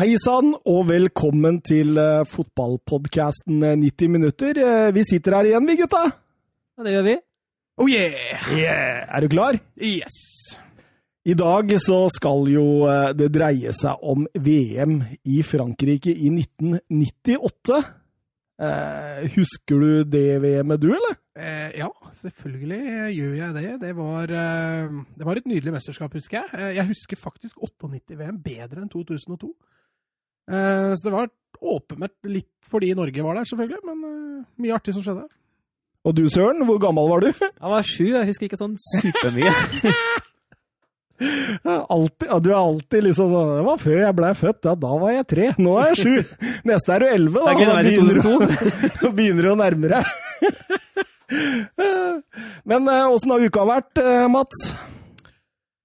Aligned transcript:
Hei 0.00 0.14
sann, 0.16 0.54
og 0.64 0.86
velkommen 0.88 1.58
til 1.60 1.98
uh, 2.00 2.22
fotballpodkasten 2.24 3.58
90 3.82 4.08
minutter. 4.08 4.56
Uh, 4.56 4.86
vi 4.96 5.02
sitter 5.04 5.34
her 5.36 5.48
igjen, 5.50 5.66
vi 5.68 5.74
gutta. 5.76 6.00
Ja, 6.08 6.86
det 6.86 6.94
gjør 6.94 7.04
vi. 7.04 7.16
Oh 7.84 7.90
yeah! 7.90 8.46
yeah! 8.48 9.02
Er 9.12 9.20
du 9.20 9.28
klar? 9.28 9.58
Yes! 9.76 10.16
I 11.28 11.34
dag 11.36 11.74
så 11.84 11.98
skal 12.14 12.48
jo 12.48 12.64
uh, 12.88 13.10
det 13.12 13.28
dreie 13.34 13.74
seg 13.76 14.00
om 14.00 14.24
VM 14.40 15.02
i 15.28 15.42
Frankrike 15.44 16.14
i 16.16 16.32
1998. 16.32 17.82
husker 19.36 19.84
du 19.84 20.08
det 20.16 20.40
VM-et, 20.40 20.80
du, 20.80 20.94
eller? 20.96 21.18
Eh, 21.36 21.76
ja, 21.78 21.88
selvfølgelig 22.20 22.80
gjør 23.14 23.34
jeg 23.36 23.54
det. 23.54 23.76
Det 23.80 23.92
var, 23.96 24.32
eh, 24.32 24.96
det 25.18 25.26
var, 25.28 25.36
et 25.36 25.46
nydelig 25.46 25.72
mesterskap, 25.72 26.12
husker 26.12 26.40
jeg. 26.40 26.48
Eh, 26.56 26.76
jeg 26.76 26.86
husker 26.86 27.16
faktisk 27.16 27.60
98-VM 27.60 28.40
bedre 28.42 28.82
enn 28.82 28.88
2002. 28.92 29.52
Eh, 30.50 30.94
så 30.96 31.06
det 31.06 31.12
var 31.14 31.30
åpenbart 31.60 32.16
litt 32.30 32.48
fordi 32.70 32.92
Norge 32.94 33.22
var 33.26 33.34
der, 33.38 33.46
selvfølgelig, 33.50 33.82
men 33.86 34.02
eh, 34.06 34.48
mye 34.62 34.74
artig 34.76 34.94
som 34.94 35.04
skjedde. 35.04 35.26
Og 36.06 36.16
du, 36.16 36.24
Søren, 36.32 36.62
hvor 36.64 36.78
gammel 36.80 37.10
var 37.10 37.24
du? 37.24 37.30
Jeg 37.34 37.72
var 37.74 37.86
sju, 37.86 38.06
jeg 38.14 38.28
husker 38.30 38.48
ikke 38.48 38.60
sånn 38.60 38.76
supermye. 38.80 39.52
Altid, 41.20 42.30
ja, 42.30 42.38
du 42.40 42.46
er 42.48 42.56
alltid 42.56 43.02
liksom 43.04 43.28
sånn 43.28 43.50
Det 43.58 43.64
var 43.66 43.80
før 43.82 43.98
jeg 43.98 44.16
blei 44.16 44.30
født. 44.38 44.62
Ja, 44.64 44.72
da 44.86 44.92
var 45.02 45.10
jeg 45.12 45.26
tre. 45.28 45.50
Nå 45.60 45.74
er 45.76 45.90
jeg 45.90 45.98
sju. 46.00 46.38
Neste 46.70 46.94
er 46.94 47.04
du 47.04 47.08
elleve. 47.10 47.42
Da, 47.44 47.50
da 49.02 49.10
begynner, 49.12 49.44
du 49.44 49.50
å 49.52 49.58
nærme 49.60 49.90
deg. 49.92 50.14
Men 52.72 52.88
åssen 52.88 53.34
har 53.34 53.44
uka 53.44 53.68
vært, 53.68 54.00
Mats? 54.32 54.70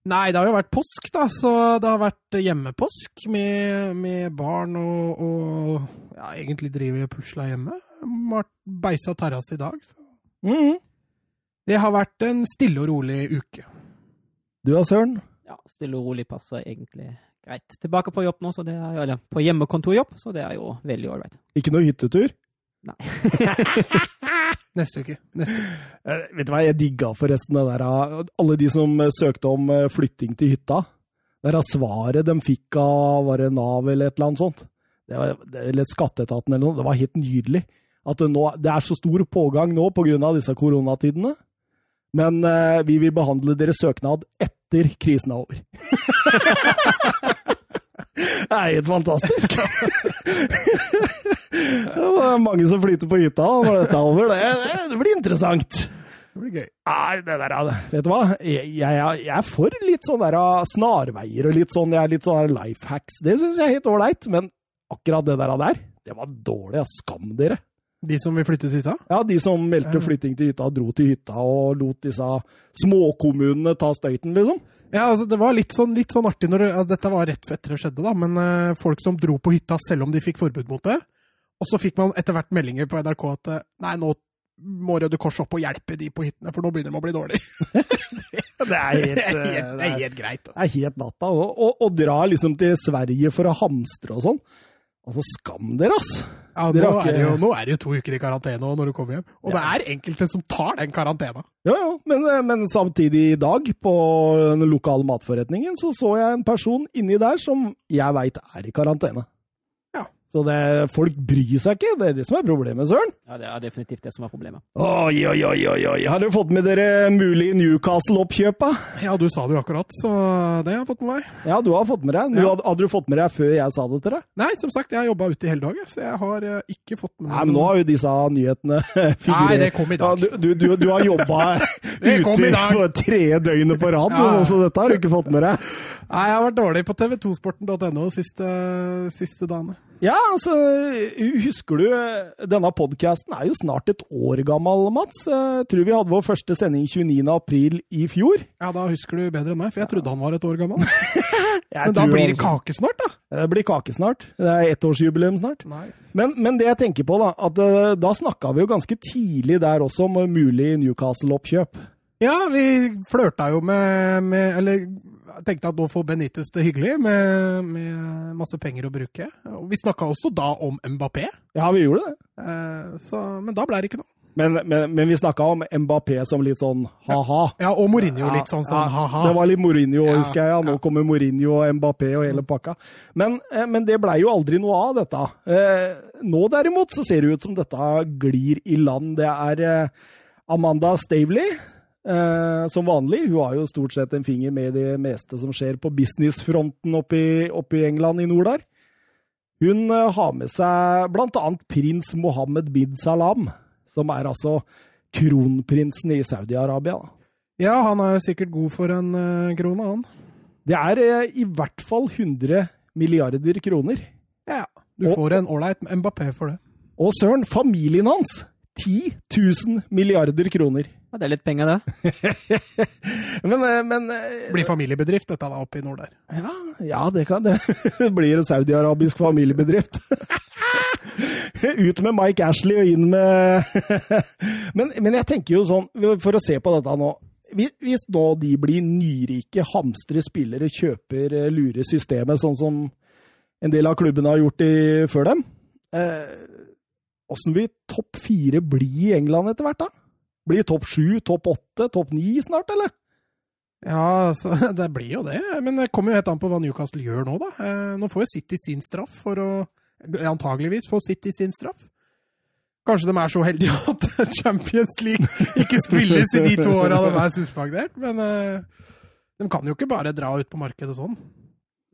Nei, 0.06 0.30
det 0.30 0.38
har 0.38 0.50
jo 0.50 0.54
vært 0.54 0.74
påsk, 0.74 1.08
da. 1.16 1.26
Så 1.34 1.52
det 1.82 1.90
har 1.90 2.02
vært 2.02 2.38
hjemmepåsk 2.38 3.26
med, 3.34 3.96
med 3.98 4.36
barn 4.38 4.76
og, 4.78 5.22
og 5.26 6.18
ja, 6.18 6.34
egentlig 6.38 6.70
driver 6.76 7.08
og 7.08 7.14
pusler 7.16 7.54
hjemme. 7.54 7.80
Beisa 8.86 9.16
terrasse 9.18 9.58
i 9.58 9.62
dag. 9.62 9.80
Mm. 10.46 10.76
Det 11.66 11.80
har 11.82 11.96
vært 11.96 12.28
en 12.28 12.44
stille 12.50 12.84
og 12.84 12.92
rolig 12.92 13.24
uke. 13.34 13.66
Du 14.66 14.76
da, 14.76 14.84
Søren? 14.86 15.18
Ja, 15.46 15.58
stille 15.74 15.98
og 15.98 16.12
rolig 16.12 16.28
passer 16.30 16.62
egentlig 16.62 17.10
greit. 17.46 17.66
Tilbake 17.82 18.14
på 18.14 18.26
jobb 18.26 18.46
nå, 18.46 18.54
så 18.54 18.66
det 18.66 18.78
er, 18.78 19.02
eller 19.04 19.22
på 19.30 19.42
hjemmekontorjobb, 19.42 20.14
så 20.22 20.34
det 20.34 20.46
er 20.46 20.56
jo 20.58 20.76
veldig 20.86 21.12
ålreit. 21.18 21.38
Ikke 21.58 21.74
noe 21.74 21.86
hyttetur? 21.86 22.34
Nei. 22.86 22.98
Neste 24.76 25.04
uke. 25.06 25.16
Neste 25.40 25.56
uke. 25.56 25.78
Uh, 26.06 26.26
vet 26.38 26.48
du 26.48 26.52
hva, 26.54 26.64
jeg 26.66 26.78
digga 26.80 27.14
forresten 27.18 27.60
det 27.60 27.66
der 27.70 27.86
Alle 27.86 28.60
de 28.60 28.70
som 28.74 29.00
søkte 29.16 29.52
om 29.52 29.72
eh, 29.74 29.88
flytting 29.92 30.36
til 30.38 30.54
hytta. 30.56 30.84
Det 31.46 31.54
der 31.54 31.68
svaret 31.68 32.26
de 32.26 32.36
fikk 32.42 32.78
av 32.82 33.28
var 33.28 33.44
det 33.44 33.52
Nav 33.54 33.88
eller 33.92 34.10
et 34.10 34.18
eller 34.18 34.32
annet 34.32 34.42
sånt. 34.42 34.66
Det 35.06 35.18
var, 35.20 35.36
eller 35.62 35.86
Skatteetaten 35.88 36.56
eller 36.56 36.64
noe. 36.66 36.78
Det 36.78 36.86
var 36.88 36.98
helt 36.98 37.20
nydelig. 37.20 37.64
At 38.06 38.22
det, 38.22 38.30
nå, 38.34 38.48
det 38.62 38.72
er 38.74 38.86
så 38.86 38.98
stor 38.98 39.26
pågang 39.30 39.74
nå 39.74 39.90
pga. 39.94 40.34
disse 40.34 40.54
koronatidene. 40.58 41.36
Men 42.16 42.42
uh, 42.46 42.82
vi 42.88 42.98
vil 43.04 43.14
behandle 43.14 43.58
deres 43.60 43.82
søknad 43.84 44.26
etter 44.42 44.90
krisen 45.00 45.36
er 45.36 45.44
over. 45.44 45.62
det 48.50 48.58
er 48.58 48.76
helt 48.76 48.88
fantastisk. 48.88 49.56
det 51.96 52.08
er 52.28 52.40
mange 52.44 52.66
som 52.70 52.82
flyter 52.84 53.10
på 53.12 53.20
hytta 53.22 53.46
når 53.66 53.84
dette 53.84 54.00
er 54.00 54.10
over. 54.14 54.32
Det, 54.32 54.54
det, 54.64 54.80
det 54.92 55.00
blir 55.02 55.18
interessant. 55.18 55.82
Det 56.36 56.42
blir 56.42 56.58
gøy. 56.60 56.68
Nei, 56.90 57.20
det 57.24 57.38
der, 57.42 57.56
vet 57.94 58.06
du 58.06 58.12
hva? 58.12 58.22
Jeg, 58.44 58.72
jeg, 58.76 59.04
jeg 59.24 59.36
er 59.38 59.48
for 59.48 59.78
litt 59.88 60.08
sånn 60.08 60.24
der 60.26 60.40
snarveier 60.74 61.50
og 61.50 61.56
litt 61.56 61.76
sånn, 61.76 61.96
jeg 61.96 62.02
er 62.02 62.12
litt 62.12 62.28
sånn 62.28 62.52
life 62.52 62.92
hacks. 62.92 63.22
Det 63.24 63.38
syns 63.40 63.62
jeg 63.62 63.70
er 63.70 63.78
helt 63.78 63.88
ålreit, 63.92 64.28
men 64.34 64.52
akkurat 64.92 65.26
det 65.28 65.40
der, 65.40 65.56
der, 65.62 65.80
det 66.06 66.18
var 66.18 66.30
dårlig. 66.30 66.84
Skam 66.92 67.32
dere. 67.40 67.62
De 68.06 68.20
som 68.22 68.36
vil 68.38 68.46
flytte 68.46 68.68
til 68.68 68.82
hytta? 68.82 68.96
Ja, 69.10 69.24
de 69.26 69.38
som 69.42 69.64
meldte 69.70 70.02
flytting 70.04 70.36
til 70.38 70.52
hytta, 70.52 70.68
dro 70.74 70.92
til 70.96 71.14
hytta 71.14 71.40
og 71.42 71.80
lot 71.80 72.04
disse 72.06 72.28
småkommunene 72.84 73.74
ta 73.80 73.92
støyten, 73.98 74.36
liksom. 74.36 74.60
Ja, 74.94 75.10
altså 75.10 75.26
Det 75.26 75.40
var 75.42 75.56
litt 75.56 75.74
sånn, 75.76 75.96
litt 75.98 76.14
sånn 76.14 76.28
artig 76.30 76.48
når 76.52 76.62
det, 76.62 76.70
altså, 76.72 76.90
Dette 76.94 77.12
var 77.12 77.28
rett 77.32 77.52
etter 77.52 77.74
det 77.74 77.80
skjedde, 77.82 78.06
da. 78.06 78.14
Men 78.16 78.38
uh, 78.38 78.78
folk 78.80 79.02
som 79.04 79.18
dro 79.20 79.40
på 79.40 79.56
hytta 79.56 79.80
selv 79.88 80.06
om 80.06 80.14
de 80.14 80.24
fikk 80.24 80.40
forbud 80.42 80.70
mot 80.72 80.84
det. 80.86 81.00
Og 81.62 81.70
så 81.70 81.80
fikk 81.82 81.98
man 82.02 82.14
etter 82.20 82.36
hvert 82.36 82.52
meldinger 82.56 82.88
på 82.92 83.00
NRK 83.00 83.26
at 83.32 83.52
nei, 83.84 83.96
nå 84.02 84.14
må 84.56 85.00
Røde 85.02 85.18
Kors 85.20 85.42
opp 85.44 85.58
og 85.58 85.64
hjelpe 85.64 85.98
de 86.00 86.08
på 86.14 86.26
hyttene, 86.28 86.52
for 86.56 86.64
nå 86.64 86.72
begynner 86.72 86.94
de 86.94 87.00
å 87.00 87.04
bli 87.04 87.16
dårlige. 87.16 87.42
det, 88.70 88.78
er 88.78 89.02
helt, 89.02 89.20
det, 89.20 89.26
er 89.26 89.50
helt, 89.52 89.74
det 89.80 89.88
er 89.88 89.98
helt 90.00 90.16
greit. 90.20 90.44
Altså. 90.46 90.56
Det 90.56 90.68
er 90.68 90.74
helt 90.78 91.02
natta. 91.02 91.32
Å 91.32 91.90
dra 91.92 92.22
liksom 92.32 92.56
til 92.60 92.78
Sverige 92.80 93.34
for 93.36 93.52
å 93.52 93.58
hamstre 93.64 94.16
og 94.16 94.24
sånn. 94.30 94.40
Altså, 95.06 95.22
skam 95.36 95.76
dere, 95.78 96.00
ass! 96.00 96.16
Ja, 96.56 96.70
nå, 96.72 96.80
ikke... 96.80 97.12
er 97.12 97.20
jo, 97.20 97.34
nå, 97.38 97.50
er 97.54 97.68
det 97.68 97.76
jo, 97.76 97.80
to 97.84 97.92
uker 98.00 98.16
i 98.16 98.20
karantene 98.22 98.64
når 98.64 98.90
du 98.90 98.94
kommer 98.96 99.18
hjem. 99.18 99.26
Og 99.44 99.52
ja. 99.52 99.60
det 99.60 99.64
er 99.68 99.92
enkelte 99.94 100.28
som 100.32 100.42
tar 100.50 100.80
den 100.80 100.96
karantena. 100.96 101.44
Ja, 101.68 101.76
ja, 101.76 101.92
men, 102.10 102.26
men, 102.48 102.64
samtidig 102.72 103.26
i 103.34 103.38
dag, 103.38 103.68
på 103.86 103.94
den 104.40 104.66
lokale 104.72 105.06
matforretningen, 105.06 105.76
så 105.78 105.92
så 105.94 106.16
jeg 106.18 106.40
en 106.40 106.48
person 106.48 106.88
inni 106.98 107.20
der 107.22 107.42
som 107.44 107.68
jeg 107.92 108.18
veit 108.18 108.40
er 108.42 108.66
i 108.66 108.74
karantene. 108.74 109.28
Så 110.36 110.42
det, 110.44 110.92
folk 110.92 111.16
bryr 111.16 111.60
seg 111.64 111.78
ikke. 111.78 111.94
Det 111.96 112.08
er 112.12 112.16
det 112.18 112.26
som 112.28 112.36
er 112.36 112.44
problemet, 112.44 112.90
Søren. 112.90 113.14
Ja, 113.24 113.38
det 113.40 113.46
er 113.48 113.62
definitivt 113.64 114.04
det 114.04 114.12
som 114.12 114.26
er 114.28 114.32
problemet. 114.34 114.60
Oi, 114.76 115.22
oi, 115.32 115.38
oi, 115.48 115.62
oi, 115.72 115.78
oi. 115.94 116.02
Har 116.12 116.20
dere 116.20 116.34
fått 116.34 116.52
med 116.52 116.68
dere 116.68 117.08
mulig 117.16 117.54
Newcastle-oppkjøpa? 117.56 118.74
Ja, 119.06 119.14
du 119.16 119.30
sa 119.32 119.46
det 119.48 119.56
jo 119.56 119.62
akkurat, 119.64 119.96
så 119.96 120.12
det 120.68 120.74
har 120.74 120.82
jeg 120.82 120.90
fått 120.90 121.06
med 121.06 121.14
meg. 121.14 121.30
Ja, 121.48 121.62
du 121.64 121.72
har 121.72 121.88
fått 121.88 122.04
med 122.04 122.18
deg. 122.18 122.36
Ja. 122.36 122.50
Hadde, 122.50 122.68
hadde, 122.68 122.84
du 122.84 122.92
fått 122.92 123.08
med 123.14 123.22
deg 123.22 123.32
før 123.32 123.56
jeg 123.56 123.78
sa 123.78 123.88
det 123.94 124.02
til 124.04 124.18
deg? 124.18 124.28
Nei, 124.44 124.52
som 124.60 124.76
sagt, 124.76 124.92
jeg 124.92 125.00
har 125.00 125.08
jobba 125.08 125.32
ute 125.32 125.48
i 125.48 125.54
hele 125.54 125.64
dag, 125.64 125.82
så 125.94 126.04
jeg 126.04 126.22
har 126.26 126.48
uh, 126.52 126.76
ikke 126.76 127.00
fått 127.00 127.14
med 127.16 127.30
meg 127.30 127.38
Nei, 127.38 127.48
men 127.48 127.56
nå 127.56 127.66
har 127.70 127.80
jo 127.80 127.90
disse 127.94 128.20
nyhetene 128.36 128.84
figurert. 128.92 129.32
Nei, 129.32 129.58
det 129.64 129.74
kom 129.80 129.96
i 129.96 130.02
dag. 130.04 130.28
Ja, 130.28 130.36
du, 130.36 130.52
du, 130.52 130.70
du, 130.84 130.88
har 130.92 131.08
jobba 131.14 131.42
ute 132.12 132.38
på 132.76 132.92
tre 133.06 133.26
døgnet 133.48 133.86
på 133.88 133.96
rad, 133.96 134.20
ja. 134.20 134.32
så 134.52 134.60
dette 134.66 134.84
har 134.84 134.92
du 134.92 135.00
ikke 135.00 135.16
fått 135.16 135.32
med 135.32 135.48
deg. 135.48 135.72
Nei, 136.06 136.28
jeg 136.30 136.38
har 136.38 136.46
vært 136.46 136.60
dårlig 136.60 136.86
på 136.86 136.96
tv2sporten.no 137.00 138.06
siste, 138.14 138.48
siste 139.14 139.48
dagene. 139.50 139.78
Ja, 140.04 140.16
altså 140.34 140.52
Husker 141.46 141.80
du 141.80 141.86
Denne 142.52 142.72
podkasten 142.76 143.32
er 143.32 143.46
jo 143.48 143.56
snart 143.56 143.88
et 143.90 144.04
år 144.12 144.42
gammel, 144.48 144.90
Mats. 144.94 145.24
Jeg 145.30 145.68
tror 145.72 145.88
vi 145.88 145.96
hadde 145.96 146.12
vår 146.12 146.26
første 146.26 146.58
sending 146.60 146.84
29. 146.90 147.24
april 147.32 147.80
i 147.96 148.10
fjor. 148.12 148.44
Ja, 148.62 148.74
da 148.76 148.86
husker 148.92 149.22
du 149.22 149.30
bedre 149.30 149.56
enn 149.56 149.62
meg, 149.62 149.72
for 149.74 149.86
jeg 149.86 149.92
trodde 149.94 150.12
han 150.12 150.22
var 150.22 150.36
et 150.36 150.46
år 150.46 150.60
gammel. 150.60 150.84
men 151.80 151.96
da 151.96 152.06
blir 152.12 152.34
det 152.34 152.38
kake 152.42 152.76
snart, 152.76 153.00
da? 153.02 153.10
Det 153.40 153.48
blir 153.56 153.68
kake 153.68 153.96
snart. 153.96 154.28
Det 154.38 154.52
er 154.52 154.76
ettårsjubileum 154.76 155.40
snart. 155.40 155.66
Nice. 155.70 155.98
Men, 156.14 156.36
men, 156.38 156.60
det 156.60 156.70
jeg 156.70 156.82
tenker 156.84 157.08
på, 157.08 157.18
da, 157.24 157.32
at 157.48 157.64
eh, 157.64 157.96
da 158.00 158.14
snakka 158.16 158.54
vi 158.56 158.66
jo 158.66 158.72
ganske 158.76 159.00
tidlig 159.10 159.60
der 159.64 159.84
også 159.86 160.10
om 160.10 160.22
mulig 160.30 160.76
Newcastle-oppkjøp. 160.84 161.82
Ja, 162.24 162.36
vi 162.52 162.66
flørta 163.12 163.50
jo 163.52 163.60
med, 163.60 164.24
med 164.24 164.60
Eller 164.62 164.86
tenkte 165.46 165.72
at 165.72 165.78
nå 165.80 165.88
får 165.92 166.06
Benitez 166.08 166.52
det 166.54 166.66
hyggelig 166.68 166.98
med, 167.02 167.66
med 167.68 168.36
masse 168.40 168.60
penger 168.62 168.88
å 168.88 168.94
bruke. 168.94 169.30
Og 169.52 169.70
vi 169.72 169.80
snakka 169.82 170.08
også 170.12 170.32
da 170.36 170.54
om 170.64 170.78
Mbappé. 170.96 171.28
Ja, 171.58 171.72
vi 171.76 171.86
gjorde 171.86 172.08
det. 172.10 172.18
Eh, 172.46 173.00
så, 173.10 173.24
men 173.44 173.58
da 173.58 173.66
ble 173.68 173.82
det 173.82 173.92
ikke 173.92 174.02
noe. 174.04 174.12
Men, 174.36 174.58
men, 174.68 174.92
men 174.92 175.08
vi 175.08 175.18
snakka 175.18 175.44
om 175.44 175.62
Mbappé 175.64 176.18
som 176.28 176.42
litt 176.44 176.60
sånn 176.60 176.82
ha-ha. 177.08 177.44
Ja, 177.64 177.70
og 177.72 177.88
Mourinho 177.94 178.28
litt 178.34 178.52
sånn 178.52 178.66
sånn 178.68 178.90
ha-ha. 178.92 179.22
det 179.30 179.36
var 179.38 179.48
litt 179.48 179.62
Mourinho, 179.64 180.04
ja, 180.04 180.18
husker 180.20 180.42
jeg. 180.42 180.52
Ja. 180.52 180.58
Nå 180.68 180.76
kommer 180.84 181.06
Mourinho 181.08 181.54
og 181.62 181.78
Mbappé 181.78 182.10
og 182.20 182.26
hele 182.28 182.44
pakka. 182.44 182.76
Men, 183.16 183.38
eh, 183.54 183.64
men 183.64 183.88
det 183.88 184.00
blei 184.04 184.18
jo 184.26 184.34
aldri 184.34 184.60
noe 184.60 184.82
av 184.90 184.98
dette. 185.00 185.22
Eh, 185.48 186.20
nå 186.28 186.44
derimot 186.52 186.92
så 186.92 187.06
ser 187.08 187.24
det 187.24 187.38
ut 187.38 187.48
som 187.48 187.56
dette 187.56 187.94
glir 188.20 188.60
i 188.68 188.76
land. 188.82 189.16
Det 189.22 189.32
er 189.32 189.64
eh, 189.64 190.12
Amanda 190.52 190.98
Stavely 191.00 191.48
Eh, 192.06 192.68
som 192.70 192.86
vanlig. 192.86 193.24
Hun 193.28 193.42
har 193.42 193.56
jo 193.58 193.66
stort 193.66 193.96
sett 193.96 194.14
en 194.14 194.24
finger 194.24 194.54
med 194.54 194.76
i 194.76 194.84
det 194.84 194.98
meste 195.02 195.40
som 195.42 195.54
skjer 195.56 195.80
på 195.82 195.90
businessfronten 195.90 196.94
oppe 197.00 197.18
i, 197.18 197.30
oppe 197.50 197.80
i 197.80 197.86
England 197.88 198.22
i 198.22 198.28
nord 198.30 198.46
der. 198.52 198.66
Hun 199.66 199.90
eh, 199.90 200.12
har 200.14 200.36
med 200.38 200.52
seg 200.54 201.10
bl.a. 201.14 201.46
prins 201.72 202.14
Mohammed 202.14 202.70
bin 202.76 202.94
Salam, 203.02 203.50
som 203.90 204.12
er 204.14 204.30
altså 204.30 204.60
kronprinsen 205.16 206.14
i 206.14 206.22
Saudi-Arabia. 206.28 207.00
Ja, 207.62 207.80
han 207.88 208.02
er 208.04 208.18
jo 208.18 208.26
sikkert 208.28 208.54
god 208.54 208.76
for 208.76 208.94
en 208.94 209.10
eh, 209.18 209.56
krone, 209.58 209.90
han. 209.90 210.06
Det 210.66 210.76
er 210.78 211.02
uh, 211.02 211.26
i 211.30 211.46
hvert 211.46 211.84
fall 211.86 212.08
100 212.10 212.68
milliarder 212.98 213.60
kroner. 213.62 214.00
Ja, 214.50 214.64
du 214.98 215.12
og, 215.12 215.18
får 215.20 215.36
en 215.38 215.50
ålreit 215.54 215.86
Mbappé 215.86 216.32
for 216.34 216.50
det. 216.50 216.58
Og 216.98 217.14
søren, 217.18 217.46
familien 217.46 218.10
hans 218.10 218.40
10 218.82 219.14
000 219.38 219.84
milliarder 219.94 220.50
kroner. 220.50 220.90
Ja, 221.16 221.20
det 221.22 221.28
er 221.30 221.32
litt 221.32 221.46
penger, 221.48 221.70
det. 221.70 222.10
men, 223.48 223.62
eh, 223.64 223.78
men 223.88 224.10
eh, 224.12 224.50
Blir 224.52 224.66
familiebedrift, 224.68 225.30
dette 225.30 225.48
da, 225.48 225.62
oppe 225.64 225.80
i 225.80 225.84
nord 225.86 226.02
der? 226.02 226.10
Ja, 226.36 226.52
ja 226.84 227.04
det 227.16 227.24
kan 227.30 227.46
det. 227.46 227.54
det 228.02 228.10
blir 228.12 228.42
en 228.42 228.44
saudiarabisk 228.44 229.22
familiebedrift. 229.24 230.02
Ut 231.88 232.04
med 232.04 232.18
Mike 232.20 232.44
Ashley 232.44 232.82
og 232.82 232.92
inn 232.92 233.08
med 233.14 233.64
men, 234.76 234.92
men, 234.92 235.16
jeg 235.22 235.30
tenker 235.30 235.56
jo 235.56 235.64
sånn, 235.64 235.88
for 236.20 236.36
å 236.36 236.44
se 236.44 236.60
på 236.60 236.74
dette 236.76 237.00
nå 237.00 237.14
Hvis 237.56 238.04
nå 238.12 238.28
de 238.42 238.52
blir 238.60 238.84
nyrike, 238.84 239.64
hamstre 239.72 240.20
spillere, 240.26 240.68
kjøper 240.68 241.40
lurer 241.48 241.88
systemet, 241.88 242.44
sånn 242.44 242.60
som 242.60 242.86
en 243.64 243.72
del 243.72 243.88
av 243.88 243.96
klubbene 243.96 244.36
har 244.36 244.44
gjort 244.44 244.68
i, 244.68 244.74
før 245.08 245.32
dem. 245.32 245.46
Åssen 247.32 247.56
vil 247.56 247.72
topp 247.88 248.20
fire 248.20 248.60
bli 248.60 249.14
i 249.14 249.14
England 249.16 249.54
etter 249.54 249.70
hvert, 249.70 249.86
da? 249.86 250.05
Blir 250.46 250.68
topp 250.68 250.86
sju, 250.86 251.20
topp 251.26 251.48
åtte, 251.56 251.90
topp 251.90 252.14
ni 252.14 252.38
snart, 252.46 252.70
eller? 252.74 252.94
Ja, 253.86 254.34
så, 254.38 254.54
det 254.80 254.90
blir 254.94 255.18
jo 255.18 255.24
det. 255.26 255.42
Men 255.62 255.82
det 255.82 255.92
kommer 255.94 256.14
jo 256.14 256.20
helt 256.20 256.30
an 256.32 256.42
på 256.42 256.50
hva 256.52 256.62
Newcastle 256.62 257.04
gjør 257.06 257.26
nå, 257.28 257.40
da. 257.42 257.52
Eh, 257.66 257.96
nå 258.02 258.10
får 258.12 258.26
jo 258.26 258.32
City 258.38 258.62
sin 258.62 258.86
straff 258.86 259.24
for 259.26 259.42
å 259.42 259.50
Antageligvis 260.06 260.90
får 260.92 261.02
City 261.02 261.32
sin 261.34 261.54
straff. 261.56 261.88
Kanskje 262.86 263.10
de 263.10 263.18
er 263.18 263.32
så 263.32 263.42
heldige 263.42 263.78
at 263.94 264.34
Champions 264.38 265.00
League 265.02 265.48
ikke 265.58 265.80
spilles 265.82 266.36
i 266.38 266.44
de 266.44 266.58
to 266.60 266.76
åra 266.76 267.00
de 267.02 267.14
er 267.18 267.32
suspendert, 267.34 267.96
men 267.98 268.20
uh, 268.22 268.84
de 269.42 269.48
kan 269.50 269.66
jo 269.66 269.74
ikke 269.74 269.90
bare 269.90 270.14
dra 270.14 270.36
ut 270.38 270.50
på 270.52 270.60
markedet 270.62 270.94
sånn. 270.98 271.16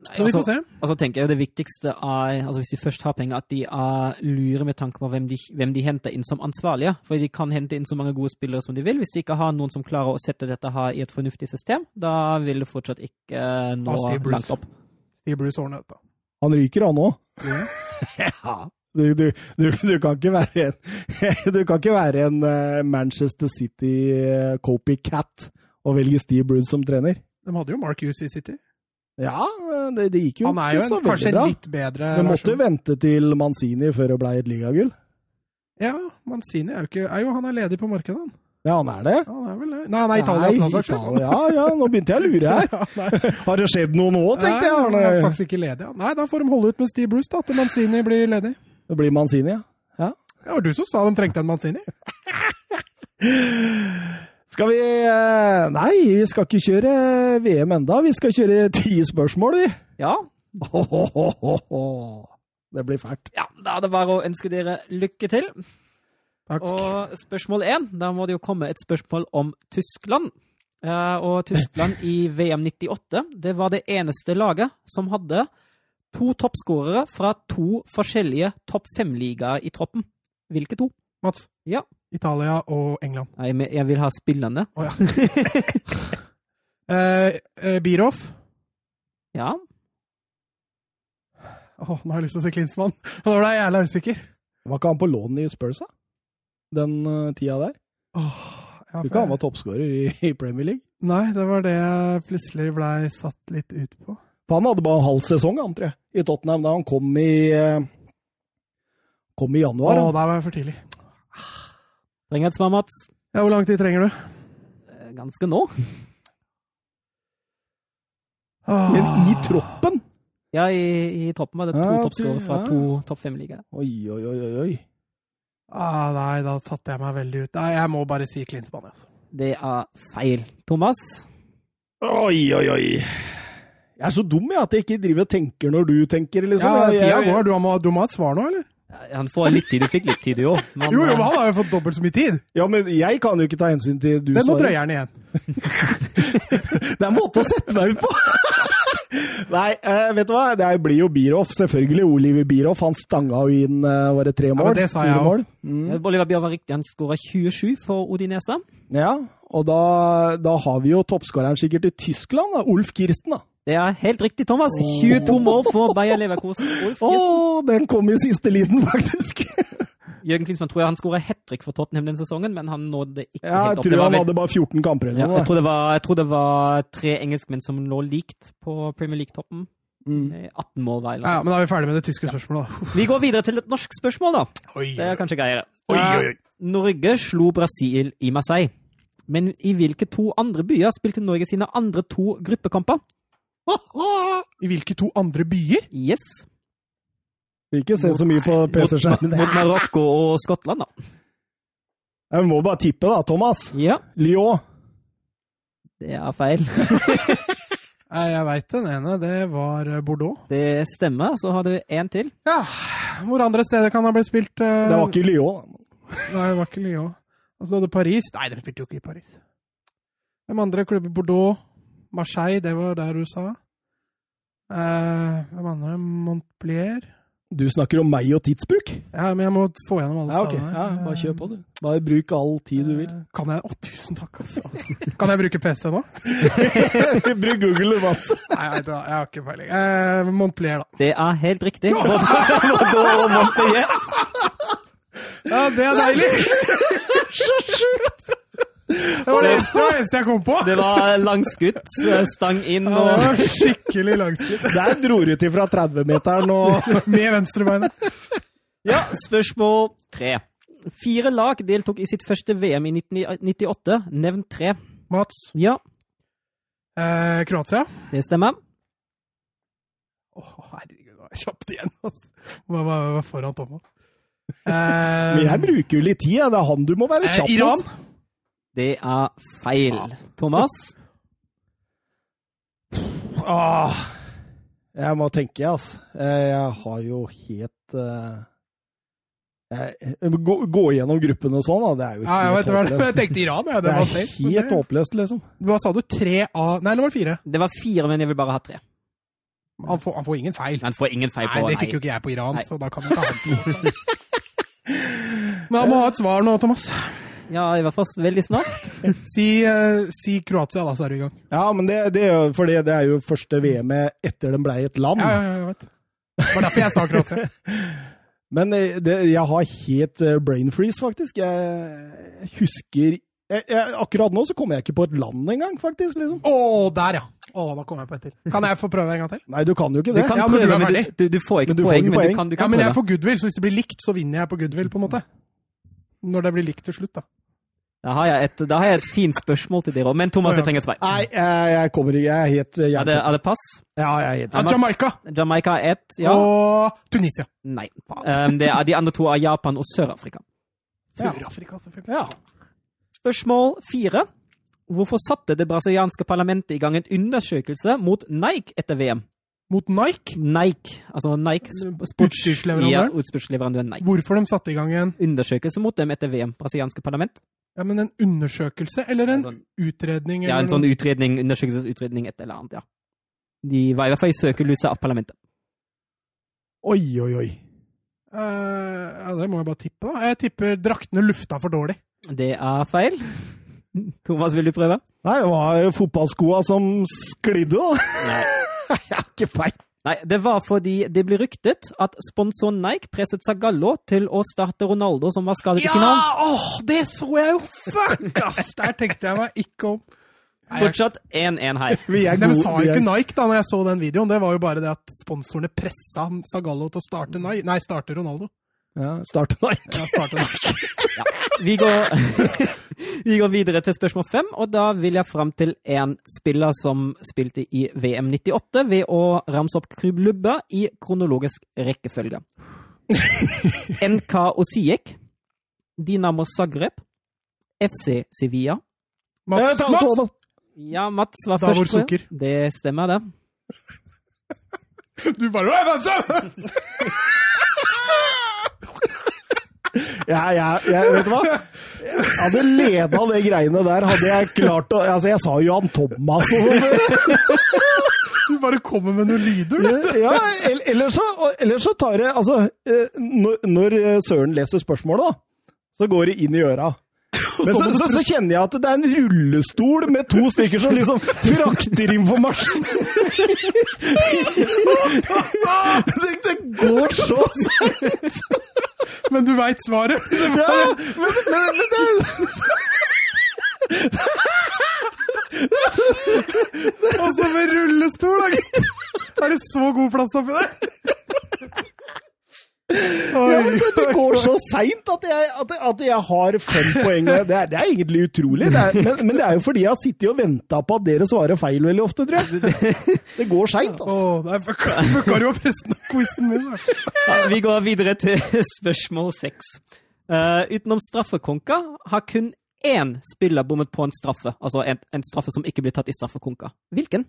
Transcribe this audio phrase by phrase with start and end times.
[0.02, 0.76] Nei, Så vi får altså, se.
[0.82, 4.22] altså tenker jeg Det viktigste er, altså hvis de først har penger, at de er
[4.26, 6.96] lure med tanke på hvem de, hvem de henter inn som ansvarlige.
[7.06, 8.98] For de kan hente inn så mange gode spillere som de vil.
[8.98, 11.86] Hvis de ikke har noen som klarer å sette dette her i et fornuftig system,
[11.94, 13.44] da vil det fortsatt ikke
[13.78, 14.66] nå Steve langt opp.
[15.22, 16.00] Steve Bruce ordner dette.
[16.42, 17.18] Han ryker, han òg.
[17.46, 17.62] Ja.
[18.18, 18.54] Ja.
[18.92, 20.74] Du, du, du, du kan ikke være en,
[21.54, 25.46] du kan ikke være en eh, Manchester City eh, copycat
[25.86, 27.22] og velge Steve Bruce som trener.
[27.46, 28.58] De hadde jo Mark Hughes i City.
[29.22, 29.44] Ja,
[29.94, 31.44] det, det gikk jo Han er jo ikke så en, kanskje en bra.
[31.52, 34.90] litt bedre Men måtte jo vente til Manzini før det ble et ligagull.
[35.82, 35.94] Ja,
[36.28, 38.30] Manzini er jo ikke er jo, Han er ledig på markedet, han.
[38.62, 39.14] Ja, han er det.
[39.26, 39.80] Ja, han er vel det.
[39.90, 40.98] Nei, han er Italias landslagssjef.
[41.02, 42.66] Italia, ja, ja, nå begynte jeg å lure her.
[43.02, 43.06] Ja.
[43.46, 44.74] Har det skjedd noe nå, tenkte jeg.
[44.76, 45.86] Nei, han er faktisk ikke ledig.
[45.98, 48.52] Nei, da får de holde ut med Steve Bruce, da, til Manzini blir ledig.
[48.86, 49.62] Det blir Manzini, ja.
[49.98, 50.10] ja.
[50.42, 51.82] Det var du som sa de trengte en Manzini.
[54.52, 56.92] Skal vi eh, Nei, vi skal ikke kjøre
[57.44, 58.02] VM enda.
[58.04, 59.68] Vi skal kjøre ti spørsmål, vi.
[60.02, 60.16] Ja,
[62.72, 63.30] Det blir fælt.
[63.36, 65.48] ja, da er det bare å ønske dere lykke til.
[66.50, 66.64] Takk.
[66.68, 70.30] Og spørsmål én, da må det jo komme et spørsmål om Tyskland.
[70.82, 75.46] Eh, og Tyskland i VM 98, det var det eneste laget som hadde
[76.12, 80.04] to toppskårere fra to forskjellige topp fem-ligaer i troppen.
[80.52, 80.90] Hvilke to?
[81.24, 81.46] Mats.
[81.64, 81.84] Ja.
[82.12, 83.30] Italia og England.
[83.40, 84.66] Nei, men jeg vil ha spillerne.
[84.76, 84.92] Å ja.
[86.92, 87.78] eh, eh,
[89.32, 89.54] Ja.
[91.82, 92.92] Åh, nå har jeg lyst til å se Klinsmann.
[93.24, 94.20] Nå ble jeg jævla usikker.
[94.68, 95.88] Var ikke han på lån i Spurs, da?
[96.78, 97.72] Den uh, tida der?
[98.16, 98.42] Åh,
[98.92, 100.84] ja, Tror ikke han var toppskårer i, i Premier League.
[101.02, 104.14] Nei, det var det jeg plutselig blei satt litt ut på.
[104.46, 107.08] For han hadde bare en halv sesong, han, tror jeg, i Tottenham da han kom
[107.18, 107.80] i eh,
[109.38, 109.98] Kom i Å, januar.
[109.98, 110.74] der var jeg for tidlig.
[112.32, 112.94] Trenger et svar, Mats?
[113.36, 114.22] Ja, Hvor lang tid trenger du?
[114.88, 115.66] Eh, Ganske nå.
[118.72, 118.92] Åh.
[118.94, 120.00] Men i troppen!
[120.52, 122.66] Ja, i, i troppen var det to Ja, toppskårere fra ja.
[122.68, 123.62] to topp fem-ligaer.
[123.72, 124.52] Oi, oi, oi, oi.
[124.64, 124.72] oi.
[125.72, 127.52] Ah, nei, da satte jeg meg veldig ut.
[127.56, 128.90] Nei, jeg må bare si Klinsmann.
[128.90, 129.06] Altså.
[129.32, 130.42] Det er feil.
[130.68, 131.00] Thomas?
[132.04, 132.84] Oi, oi, oi.
[134.02, 136.48] Jeg er så dum jeg, at jeg ikke driver og tenker når du tenker.
[136.50, 136.76] liksom.
[136.76, 137.48] Ja, tida går.
[137.48, 138.68] Du må, du må ha et svar nå, eller?
[138.92, 139.82] Ja, Han får litt tid.
[139.82, 140.60] Du fikk litt tid, du òg.
[140.76, 142.40] Jo, jo, men han har jo fått dobbelt så mye tid.
[142.58, 145.10] Ja, men jeg kan jo ikke ta hensyn til du Det må drøyer han igjen.
[146.98, 148.12] Det er en måte å sette meg ut på!
[149.52, 150.44] Nei, eh, vet du hva?
[150.56, 151.52] Det blir jo Bierhoff.
[151.56, 152.80] Selvfølgelig Oliver Bierhoff.
[152.84, 154.70] Han stanga jo inn eh, var det tre mål.
[154.70, 155.26] men det sa jeg òg.
[155.28, 155.44] mål.
[155.62, 155.86] Mm.
[155.98, 156.72] Oliver Bierhoff var riktig.
[156.76, 158.56] Han skåra 27 for Odinese.
[158.92, 159.16] Ja,
[159.52, 159.80] og da,
[160.40, 162.64] da har vi jo toppskåreren sikkert i Tyskland, da.
[162.72, 163.42] Ulf Kirsten, da.
[163.66, 164.74] Det er helt riktig, Thomas.
[165.00, 166.66] 22 mål for Bayer Leverkosen.
[166.88, 167.66] Ulf Å, Kirsten.
[167.68, 169.44] den kom i siste liten, faktisk!
[170.26, 173.24] Jørgen Klinsmann tror jeg han skåra hat trick for Tottenham den sesongen, men han nådde
[173.24, 173.82] ikke Ja, helt jeg opp.
[173.82, 175.38] Det tror var han vel- hadde bare 14 kamper eller ja, noe.
[175.40, 179.18] jeg, tror det var, jeg tror det var tre engelskmenn som lå likt på Premier
[179.22, 179.64] League-toppen.
[180.06, 180.22] Mm.
[180.34, 181.16] Eh, 18 mål hver.
[181.22, 182.90] Ja, ja, men da er vi ferdig med det tyske spørsmålet, da.
[182.98, 184.44] Vi går videre til et norsk spørsmål, da.
[184.78, 185.64] Oi, Det er kanskje greiere.
[185.90, 186.34] Oi, oi, oi.
[186.74, 188.70] Norge slo Brasil i Marseille.
[189.30, 192.98] Men i hvilke to andre byer spilte Norge sine andre to gruppekamper?
[194.62, 195.86] I hvilke to andre byer?
[195.94, 196.24] Yes.
[197.72, 199.32] Ikke se så mye på PC-skjermen.
[199.38, 201.06] mot Marokko og Skottland, da.
[202.32, 203.70] Jeg må bare tippe, da, Thomas.
[203.76, 204.60] Ja, Lyon.
[206.00, 206.64] det er feil.
[208.12, 209.14] Jeg veit den ene.
[209.16, 210.42] Det var eh, Bordeaux.
[210.50, 211.32] Det stemmer.
[211.40, 212.28] Så har du én til.
[212.44, 212.58] Ja,
[213.24, 214.52] hvor andre steder kan det ha blitt spilt?
[214.60, 214.66] Uh...
[214.90, 215.78] Det var ikke Lyon.
[216.34, 217.14] Nei, det var ikke Lyon.
[217.60, 218.28] Og så hadde Paris.
[218.36, 219.32] Nei, de spilte jo ikke i Paris.
[220.44, 221.08] Hvem andre klubber?
[221.08, 221.56] Bordeaux,
[222.12, 223.48] Marseille, det var der du sa.
[224.72, 225.96] Eh, hvem andre?
[225.98, 227.00] Montpellier.
[227.52, 228.88] Du snakker om meg og tidsbruk?
[229.12, 230.56] Ja, men jeg må få gjennom alle Ja, okay.
[230.56, 230.72] stedene.
[230.78, 231.56] Ja, bare kjør på, du.
[231.84, 233.10] Bare bruk all tid du vil.
[233.12, 234.62] Eh, Kan jeg Å, tusen takk, altså.
[235.20, 236.00] Kan jeg bruke PC nå?
[237.44, 238.30] bruk Google, du, Mats.
[238.54, 239.68] Nei, jeg, da- jeg har ikke peiling.
[239.68, 241.02] Eh, Montpellier, da.
[241.02, 241.92] Det er helt riktig.
[243.36, 243.86] Montpellier.
[245.52, 246.32] Ja, det er deilig!
[249.32, 250.56] Det var det eneste, jeg kom på.
[250.66, 251.92] Det var langskutt,
[252.34, 254.66] stang inn Ja, det og var skikkelig langskutt.
[254.76, 257.92] Der dro du til fra 30-meteren og Med venstrebeinet.
[258.88, 260.36] Ja, spørsmål tre.
[260.98, 264.00] Fire lag deltok i sitt første VM i 1998.
[264.12, 264.74] Nevn tre.
[265.12, 265.48] Mats.
[265.54, 265.78] Ja,
[266.92, 267.86] Eh, Kroatia.
[268.12, 268.52] det stemmer.
[270.36, 270.42] Å,
[270.74, 271.22] herregud.
[271.40, 272.26] Kjapt igjen, altså.
[272.68, 273.80] Hva var, foran Thomas.
[274.66, 276.34] Men Eh, jeg bruker jo litt tid.
[276.36, 276.50] jeg.
[276.52, 277.84] Det er han du må være eh, kjapp Iran.
[278.76, 279.28] Det er
[279.62, 279.98] feil.
[280.40, 280.70] Thomas?
[283.46, 283.92] Ah,
[284.96, 285.98] jeg må tenke, altså.
[286.14, 288.38] Eh, Jeg har jo helt eh,
[289.72, 291.92] jeg, gå, gå gjennom gruppene og sånn, da.
[292.00, 292.82] Det er jo Ja, jeg hva.
[293.06, 293.80] Jeg tenkte Iran, ja.
[293.80, 295.42] Det, Det var er helt det- håpløst, liksom.
[295.64, 296.02] Hva sa du?
[296.02, 297.38] Tre av Nei, eller var det fire?
[297.44, 298.80] Det var fire, men jeg vil bare ha tre.
[299.88, 300.78] Han får, han får ingen feil.
[300.84, 302.64] Han får ingen feil på Nei, det fikk jo ikke jeg på Iran, Nei.
[302.68, 303.94] så da kan du ikke ha det.
[305.72, 306.90] Men han må ha et svar nå, Thomas.
[307.52, 308.86] Ja, i hvert fall veldig snart.
[309.34, 311.32] Si, uh, si Kroatia, da, så er du i gang.
[311.52, 314.62] Ja, men det, det, er jo- for det, det er jo første VM-et etter den
[314.64, 315.20] blei et land.
[315.20, 315.86] Ja, ja, ja, jeg vet.
[316.42, 317.48] Det var derfor jeg sa Kroatia.
[318.56, 321.38] Men eh, det, jeg har helt eh, brain freeze, faktisk.
[321.40, 323.14] Jeg husker
[323.52, 326.16] jeg, jeg, Akkurat nå så kommer jeg ikke på et land engang, faktisk.
[326.20, 326.38] liksom.
[326.48, 327.24] Å, der, ja.
[327.52, 328.34] Å, da kom jeg på et til.
[328.52, 329.40] Kan jeg få prøve en gang til?
[329.52, 330.22] Nei, du kan jo ikke det.
[330.24, 332.12] Du kan Ja, prøve, men du, du, du får ikke Men du får poeng, ikke
[332.14, 332.32] men poeng.
[332.32, 334.14] du kan, du Ja, kan men jeg får goodwill, så hvis det blir likt, så
[334.16, 335.20] vinner jeg på goodwill, på en måte.
[336.32, 337.24] Når det blir likt til slutt, da.
[338.02, 340.56] Da har jeg et, da har jeg et fint spørsmål til dere òg, men Thomas,
[340.58, 340.96] jeg trenger et svar.
[341.04, 342.24] Nei, jeg, jeg kommer ikke.
[342.26, 343.62] Jeg er helt Er det, er det pass?
[343.94, 346.32] Ja, jeg er helt Ja, Jamaica Jamaica er ett, ja.
[346.34, 347.46] og Tunisia.
[347.62, 347.86] Nei.
[348.10, 350.42] Um, det er, de andre to er Japan og Sør-Afrika.
[351.18, 352.16] Sør-Afrika, selvfølgelig.
[352.16, 352.26] Ja.
[353.20, 354.26] Spørsmål fire.
[354.92, 359.22] Hvorfor satte det brasilianske parlamentet i gang en undersøkelse mot Nike etter VM?
[359.72, 360.36] Mot Nike.
[360.36, 362.42] Nike, altså Nike sp- sports...
[362.42, 362.92] Utstyrsleverandøren?
[362.92, 364.04] Ja, utstyrsleverandøren Nike.
[364.04, 366.52] Hvorfor de satte i gang en Undersøkelse mot dem etter VM.
[366.60, 367.40] Brasilianske parlament.
[367.78, 369.44] ja, men en undersøkelse eller en
[369.80, 370.42] utredning?
[370.44, 372.82] Ja, en sånn utredning, undersøkelsesutredning, et eller annet, ja.
[373.64, 375.36] De var i hvert fall i søkelyset av parlamentet.
[376.84, 377.46] Oi, oi, oi.
[378.34, 380.26] Uh, ja, det må jeg bare tippe, da.
[380.28, 381.96] Jeg tipper draktene lufta for dårlig.
[382.28, 383.16] Det er feil.
[384.26, 384.98] Thomas, vil du prøve?
[385.24, 388.10] Nei, det var fotballskoa som sklidde, da.
[388.28, 388.42] Nei.
[389.10, 389.74] Jeg har ikke feil.
[390.04, 394.88] Nei, det var fordi det ble ryktet at sponsoren Nike presset Zagallo til å starte
[394.90, 395.92] Ronaldo, som var skadet i Ja!
[395.94, 396.40] finalen.
[396.48, 397.60] Åh, det så jeg jo!
[397.86, 398.72] Fuck, ass!
[398.80, 400.00] Der tenkte jeg meg ikke om.
[400.72, 401.98] Nei, Fortsatt 1-1 her.
[402.08, 404.00] Vi er De gode- sa vi jo er- ikke Nike da når jeg så den
[404.00, 404.28] videoen.
[404.32, 407.62] Det var jo bare det at sponsorene pressa Zagallo til å starte Nike.
[407.68, 408.48] Nei, starte Ronaldo.
[408.98, 409.98] Ja, starte Nike.
[410.00, 410.74] Ja, starte Nike.
[411.18, 411.24] ja.
[411.62, 412.08] Vi går,
[413.24, 417.10] vi går videre til spørsmål fem, og da vil jeg fram til en spiller som
[417.26, 422.42] spilte i VM 98, ved å ramse opp klubber i kronologisk rekkefølge.
[424.14, 425.16] NK Osijek,
[425.98, 427.02] Dinamo Zagreb,
[427.82, 428.78] FC Sevilla.
[429.46, 430.30] Mats, Eh, Mats!
[430.76, 431.90] Ja, Mats var Davor først.
[431.98, 432.22] Sukker.
[432.30, 433.20] Det stemmer, det.
[435.38, 435.70] Du bare!
[439.92, 441.40] Jeg, jeg, jeg, vet du hva?
[442.02, 446.48] Jeg hadde leda det greiene der, hadde jeg klart å Altså, jeg sa Johan Thomas
[446.56, 448.08] og sånn.
[448.48, 450.18] Du bare kommer med noen lyder, du.
[450.18, 450.32] Ja,
[450.66, 451.26] ellers eller så,
[451.62, 452.56] eller så tar jeg Altså,
[452.88, 456.90] eh, når, når eh, Søren leser spørsmålet, da, så går det inn i øra.
[457.58, 460.94] Men så, så, så kjenner jeg at det er en rullestol med to stykker som
[460.96, 462.82] liksom frakter informasjon.
[466.22, 468.38] Det, det går så seint!
[469.32, 470.20] Men du veit svaret.
[470.30, 470.88] Det Ja, var- ja,
[471.20, 472.02] men, men, men det,
[477.20, 478.76] Og så med rullestol, da, gitt!
[479.42, 480.68] Er det så god plass oppi der?
[482.92, 487.30] Oi, ja, det, det går så seint at, at, at jeg har fem poeng.
[487.30, 489.92] Det er, det er egentlig utrolig, det er, men, men det er jo fordi jeg
[489.92, 492.62] har sittet og venta på at dere svarer feil veldig ofte, tror jeg.
[493.38, 494.28] Det, går seint, altså.
[494.44, 496.68] Åh, fucka fucka opp resten av quizen min.
[497.30, 499.76] Ja, vi går videre til spørsmål seks.
[500.28, 501.80] Uh, utenom straffekonka
[502.12, 502.52] har kun
[502.84, 504.52] én spiller bommet på en straffe.
[504.60, 506.74] Altså en, en straffe som ikke blir tatt i straffekonka.
[506.92, 507.24] Hvilken?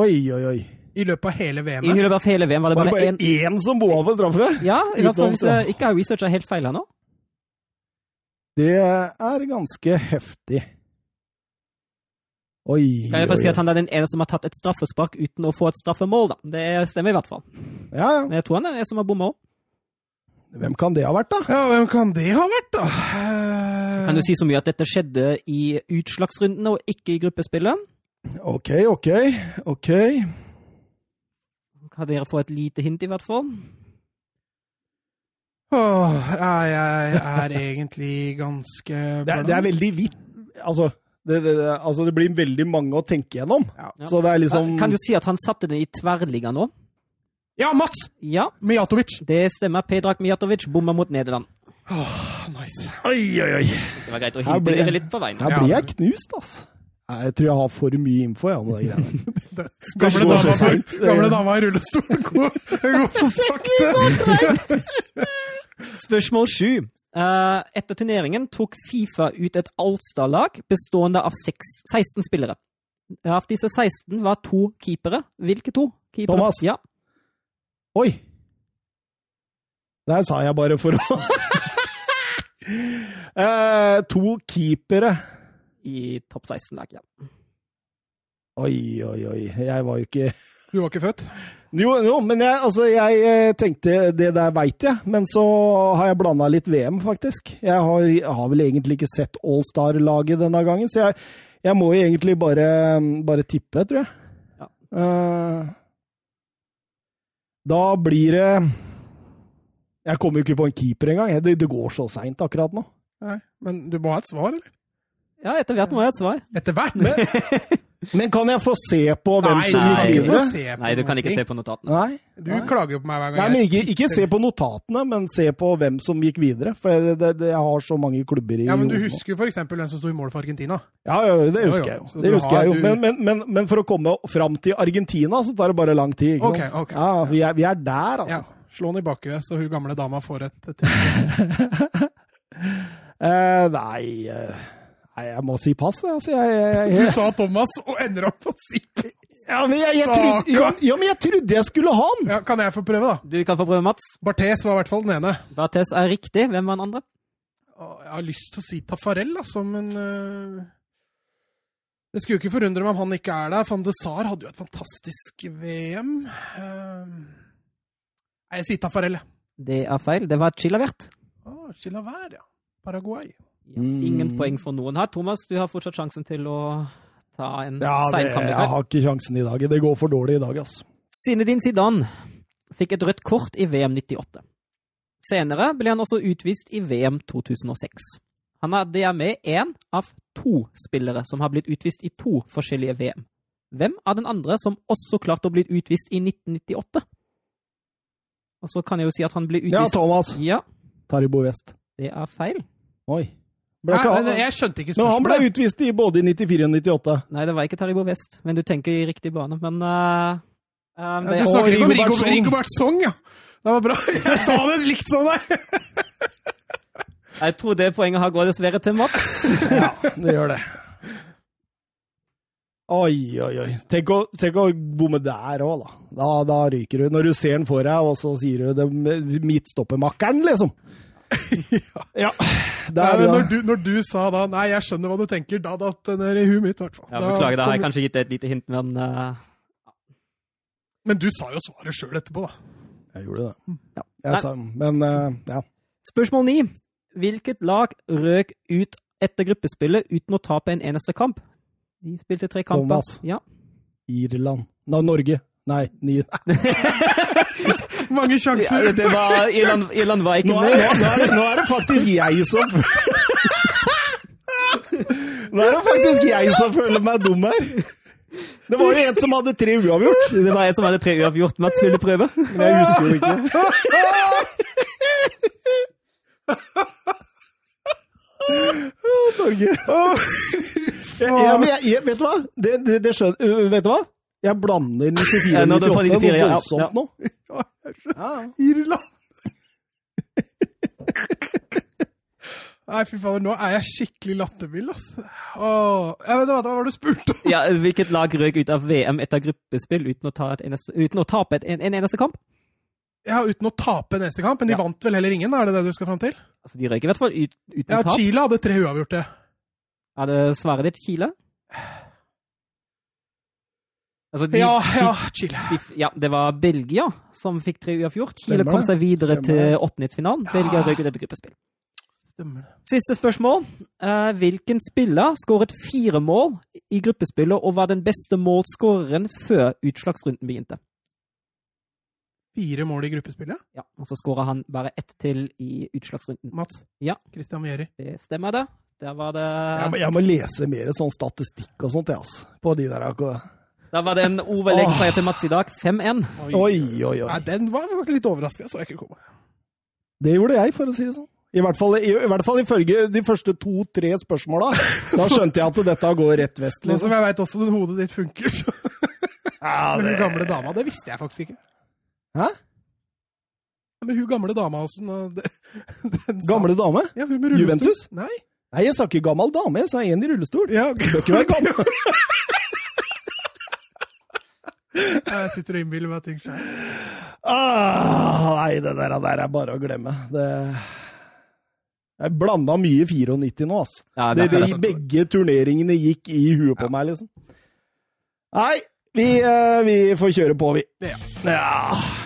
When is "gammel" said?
369.28-369.52, 371.52-372.22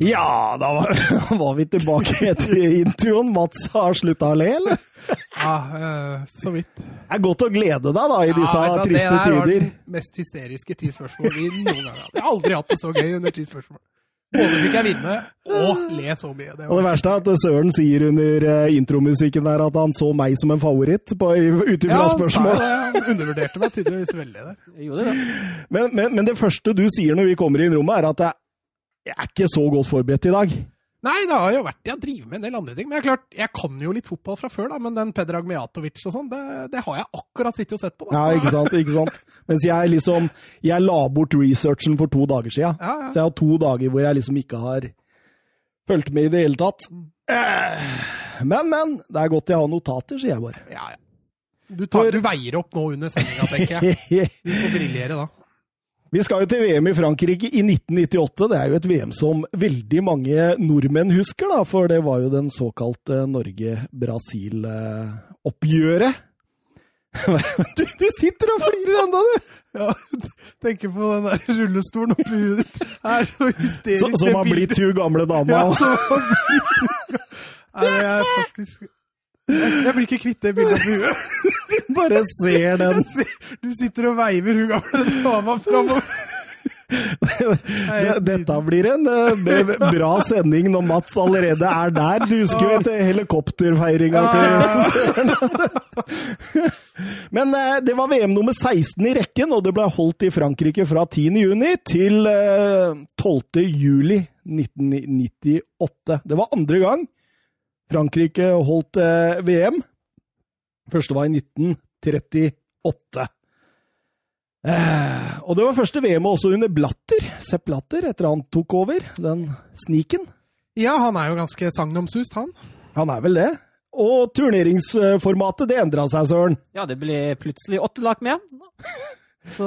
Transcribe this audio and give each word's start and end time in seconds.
Ja, 0.00 0.56
da 0.60 0.70
var, 0.74 0.94
var 1.42 1.54
vi 1.58 1.66
tilbake 1.68 2.30
etter 2.30 2.56
introen. 2.80 3.32
Mats 3.36 3.66
har 3.74 3.94
slutta 3.98 4.32
å 4.32 4.38
le, 4.38 4.48
eller? 4.56 4.80
Ja, 5.36 5.54
eh, 5.76 6.24
så 6.40 6.52
vidt. 6.54 6.70
Det 6.80 7.16
er 7.18 7.22
godt 7.24 7.44
å 7.44 7.50
glede 7.52 7.92
deg 7.92 8.10
da, 8.14 8.18
i 8.24 8.32
disse 8.36 8.64
Ja, 8.64 8.80
triste 8.80 8.90
Det 8.90 9.12
der 9.12 9.36
var 9.36 9.46
tider. 9.46 9.68
den 9.68 9.70
mest 9.98 10.20
hysteriske 10.20 10.76
ti 10.78 10.90
spørsmål 10.94 11.32
vi 11.36 11.48
noen 11.50 11.80
gang 11.84 11.96
hadde. 11.96 12.12
Jeg 12.16 12.22
har 12.24 12.30
aldri 12.32 12.56
hatt 12.60 12.72
det 12.72 12.80
så 12.80 12.92
gøy 12.96 13.16
under 13.18 13.34
ti 13.36 13.44
spørsmål. 13.48 13.80
Både 14.30 14.58
fikk 14.62 14.74
jeg 14.78 14.86
vinne 14.86 15.14
og 15.50 15.78
le 15.98 16.12
så 16.14 16.28
mye. 16.30 16.52
Det 16.54 16.66
Og 16.70 16.78
det 16.78 16.84
verste 16.86 17.10
er 17.10 17.16
at 17.18 17.30
Søren 17.42 17.72
sier 17.74 18.04
under 18.06 18.44
eh, 18.52 18.76
intromusikken 18.78 19.48
der 19.48 19.64
at 19.64 19.78
han 19.80 19.94
så 19.98 20.12
meg 20.14 20.36
som 20.38 20.52
en 20.54 20.60
favoritt 20.62 21.16
på, 21.18 21.30
ut 21.34 21.86
ifra 21.88 21.96
ja, 21.98 22.12
spørsmål. 22.14 22.60
Ja, 22.62 22.76
Han 22.94 23.08
undervurderte 23.16 23.58
meg 23.64 23.74
tydeligvis 23.74 24.14
veldig 24.14 24.44
der. 24.44 24.54
Jeg 24.76 24.86
gjorde 24.86 25.08
det. 25.08 25.16
Men, 25.74 25.90
men, 25.98 26.14
men 26.14 26.28
det 26.30 26.36
første 26.38 26.76
du 26.78 26.84
sier 26.94 27.18
når 27.18 27.32
vi 27.32 27.34
kommer 27.42 27.64
inn 27.66 27.74
i 27.74 27.80
rommet, 27.80 27.98
er 27.98 28.08
at 28.12 28.22
jeg, 28.28 28.38
jeg 29.10 29.16
er 29.18 29.32
ikke 29.32 29.48
så 29.50 29.64
godt 29.74 29.90
forberedt 29.90 30.28
i 30.30 30.36
dag. 30.36 30.52
Nei, 31.00 31.14
det 31.24 31.32
har 31.32 31.54
jo 31.54 31.60
vært 31.64 31.88
jeg 31.88 31.96
driver 32.02 32.26
med 32.28 32.36
en 32.36 32.42
del 32.44 32.56
andre 32.58 32.74
ting. 32.76 32.88
Men 32.90 32.98
jeg, 32.98 33.04
klart, 33.06 33.22
jeg 33.32 33.48
kan 33.56 33.78
jo 33.80 33.92
litt 33.96 34.08
fotball 34.10 34.36
fra 34.36 34.50
før, 34.52 34.66
da, 34.74 34.78
men 34.84 34.98
den 34.98 35.12
Pedrag 35.16 35.46
Mijatovic 35.48 36.02
og 36.10 36.12
sånn, 36.12 36.26
det, 36.28 36.40
det 36.74 36.82
har 36.84 36.98
jeg 36.98 37.06
akkurat 37.22 37.56
sittet 37.56 37.76
og 37.78 37.80
sett 37.80 37.94
på. 37.96 38.08
Da. 38.10 38.18
Ja, 38.18 38.36
ikke 38.36 38.52
sant? 38.52 38.74
ikke 38.76 38.96
sant? 38.98 39.16
Mens 39.48 39.64
jeg 39.64 39.90
liksom 39.94 40.28
Jeg 40.68 40.84
la 40.84 40.98
bort 41.08 41.32
researchen 41.40 41.96
for 41.96 42.12
to 42.12 42.26
dager 42.28 42.52
siden. 42.52 42.76
Ja, 42.76 42.92
ja. 43.06 43.08
Så 43.14 43.22
jeg 43.22 43.26
har 43.30 43.36
to 43.40 43.48
dager 43.64 43.94
hvor 43.94 44.04
jeg 44.04 44.18
liksom 44.20 44.40
ikke 44.42 44.60
har 44.60 44.90
fulgt 45.88 46.12
med 46.14 46.28
i 46.28 46.32
det 46.36 46.44
hele 46.44 46.60
tatt. 46.60 46.84
Eh, 47.32 47.88
Men, 48.44 48.68
men. 48.70 48.94
Det 49.08 49.24
er 49.24 49.32
godt 49.32 49.50
jeg 49.56 49.58
har 49.64 49.72
notater, 49.72 50.20
sier 50.20 50.34
jeg 50.36 50.44
bare. 50.44 50.66
ja, 50.68 50.90
ja. 50.92 51.00
Du, 51.70 51.84
tar, 51.86 52.08
du 52.10 52.18
veier 52.18 52.56
opp 52.58 52.74
nå 52.74 52.82
under 52.96 53.12
sendinga, 53.14 53.44
tenker 53.46 53.84
jeg. 53.88 54.30
Du 54.44 54.50
får 54.52 54.72
briljere 54.74 55.16
da. 55.20 55.26
Vi 56.10 56.18
skal 56.26 56.42
jo 56.42 56.48
til 56.50 56.58
VM 56.64 56.88
i 56.90 56.94
Frankrike 56.96 57.46
i 57.46 57.60
1998. 57.62 58.48
Det 58.50 58.56
er 58.58 58.66
jo 58.66 58.74
et 58.80 58.88
VM 58.90 59.12
som 59.14 59.46
veldig 59.54 60.02
mange 60.02 60.58
nordmenn 60.58 61.14
husker, 61.14 61.46
da, 61.52 61.62
for 61.68 61.86
det 61.90 62.00
var 62.02 62.20
jo 62.24 62.30
den 62.32 62.50
såkalte 62.50 63.26
Norge-Brasil-oppgjøret. 63.30 66.14
Du, 67.74 67.82
du 67.82 68.06
sitter 68.20 68.46
og 68.54 68.62
flirer 68.62 69.02
ennå, 69.02 69.18
du! 69.18 69.34
Ja, 69.80 69.88
tenker 70.62 70.88
på 70.94 71.02
den 71.10 71.24
der 71.26 71.42
rullestolen 71.58 72.14
oppi 72.14 72.36
huet 72.38 72.58
ditt. 72.60 72.74
Er 73.02 73.26
så 73.26 73.50
hysterisk. 73.50 74.02
Så, 74.02 74.06
som 74.22 74.30
har 74.38 74.46
blitt 74.46 74.78
hun 74.78 74.94
gamle 74.94 75.26
dama. 75.26 75.50
Ja, 75.50 75.74
som 75.74 75.90
har 75.90 75.98
blitt 76.46 76.70
Nei, 77.70 77.86
jeg 77.86 78.10
er 78.10 78.14
faktisk 78.30 78.78
jeg, 79.50 79.94
blir 79.94 80.06
ikke 80.08 80.22
kvitt 80.24 80.42
det 80.46 80.54
bildet 80.56 80.82
på 80.84 80.96
huet. 80.96 81.16
Bare 81.98 82.24
ser 82.38 82.80
den. 82.80 83.04
Du 83.62 83.70
sitter 83.76 84.10
og 84.10 84.18
veiver 84.20 84.62
hun 84.62 84.68
gamle 84.74 85.22
dama 85.24 85.56
framover. 85.64 86.04
Dette 88.26 88.56
blir 88.66 88.88
en 88.90 89.06
eh, 89.10 89.74
bra 89.78 90.10
sending 90.26 90.70
når 90.72 90.86
Mats 90.88 91.16
allerede 91.20 91.68
er 91.68 91.92
der. 91.94 92.24
Du 92.26 92.34
husker 92.40 92.64
jo 92.64 92.78
etter 92.78 93.04
helikopterfeiringa 93.10 94.24
til 94.34 94.48
Søren. 94.94 95.32
Men 97.36 97.54
eh, 97.56 97.78
det 97.86 97.94
var 97.98 98.10
VM 98.10 98.34
nummer 98.34 98.56
16 98.56 99.06
i 99.06 99.14
rekken, 99.20 99.54
og 99.54 99.64
det 99.66 99.74
ble 99.76 99.86
holdt 99.90 100.26
i 100.26 100.32
Frankrike 100.34 100.86
fra 100.88 101.06
10. 101.06 101.38
juni 101.44 101.76
til 101.86 102.26
eh, 102.30 102.98
12. 103.22 103.64
juli 103.70 104.20
1998. 104.44 106.20
Det 106.26 106.38
var 106.38 106.54
andre 106.56 106.84
gang 106.84 107.08
Frankrike 107.90 108.52
holdt 108.66 109.00
eh, 109.02 109.40
VM. 109.46 109.80
Første 110.90 111.14
var 111.16 111.26
i 111.26 111.40
1938. 111.40 113.26
Eh, 114.60 115.30
og 115.46 115.56
det 115.56 115.64
var 115.64 115.78
første 115.78 116.02
VM 116.04 116.28
også 116.30 116.52
under 116.54 116.70
Blatter. 116.72 117.26
Sepp 117.42 117.66
Blatter, 117.70 118.06
etter 118.10 118.28
han 118.28 118.44
tok 118.52 118.76
over. 118.82 119.06
Den 119.18 119.48
sniken. 119.86 120.28
Ja, 120.78 120.94
han 121.02 121.18
er 121.18 121.30
jo 121.30 121.40
ganske 121.40 121.72
sagnomsust, 121.74 122.36
han. 122.38 122.52
Han 122.94 123.10
er 123.12 123.24
vel 123.24 123.40
det. 123.40 123.50
Og 124.00 124.30
turneringsformatet, 124.38 125.68
det 125.70 125.80
endra 125.82 126.06
seg, 126.10 126.28
Søren. 126.30 126.58
Ja, 126.76 126.86
det 126.86 127.00
ble 127.00 127.34
plutselig 127.40 127.80
åtte 127.82 128.04
lag 128.06 128.22
med. 128.22 128.38
Så 129.50 129.66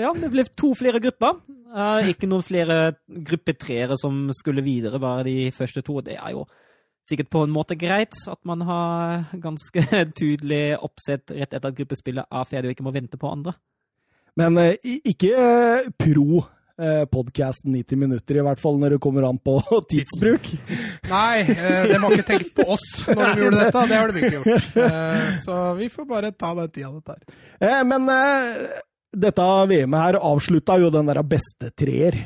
ja, 0.00 0.14
det 0.16 0.30
ble 0.32 0.46
to 0.56 0.72
flere 0.78 1.02
grupper. 1.04 1.42
Eh, 1.68 2.14
ikke 2.14 2.30
noen 2.30 2.46
flere 2.46 2.78
gruppetreere 3.06 3.98
som 4.00 4.28
skulle 4.36 4.64
videre, 4.64 5.00
bare 5.02 5.26
de 5.28 5.36
første 5.52 5.84
to. 5.84 6.00
Det 6.04 6.16
er 6.16 6.32
jo 6.36 6.46
sikkert 7.08 7.30
på 7.32 7.42
en 7.46 7.54
måte 7.54 7.76
greit 7.78 8.16
at 8.28 8.38
man 8.48 8.62
har 8.68 9.24
ganske 9.40 9.84
tydelig 10.20 10.76
oppsett 10.78 11.32
rett 11.34 11.54
etter 11.56 11.70
at 11.72 11.78
gruppespillet 11.78 12.28
er 12.28 12.48
ferdig 12.48 12.70
og 12.70 12.76
ikke 12.76 12.86
må 12.86 12.94
vente 12.94 13.20
på 13.20 13.30
andre. 13.32 13.56
Men 14.38 14.58
eh, 14.62 14.76
ikke 15.08 15.32
eh, 15.34 15.88
pro 15.98 16.42
eh, 16.78 17.04
podkasten 17.10 17.74
90 17.74 17.98
minutter, 18.04 18.38
i 18.38 18.44
hvert 18.46 18.62
fall 18.62 18.78
når 18.78 18.94
det 18.94 19.00
kommer 19.02 19.26
an 19.26 19.40
på 19.42 19.56
tidsbruk. 19.90 20.50
Nei, 21.10 21.42
eh, 21.42 21.88
de 21.90 21.98
har 21.98 22.16
ikke 22.18 22.28
tenkt 22.28 22.52
på 22.58 22.68
oss 22.76 22.86
når 23.08 23.24
de 23.24 23.44
gjorde 23.46 23.62
dette. 23.64 23.86
Det 23.90 24.00
har 24.02 24.12
de 24.14 24.22
ikke 24.22 24.34
gjort. 24.36 24.68
Så 25.46 25.60
vi 25.80 25.90
får 25.96 26.10
bare 26.12 26.34
ta 26.36 26.52
den 26.60 26.70
tida 26.76 26.92
det 26.94 27.04
tar. 27.08 27.24
Eh, 27.58 27.80
men 27.88 28.06
dette 29.18 29.52
VM-et 29.72 30.04
her 30.04 30.20
avslutta 30.20 30.76
jo 30.78 30.90
den 30.94 31.08
der 31.08 31.22
beste 31.26 31.72
treer. 31.74 32.18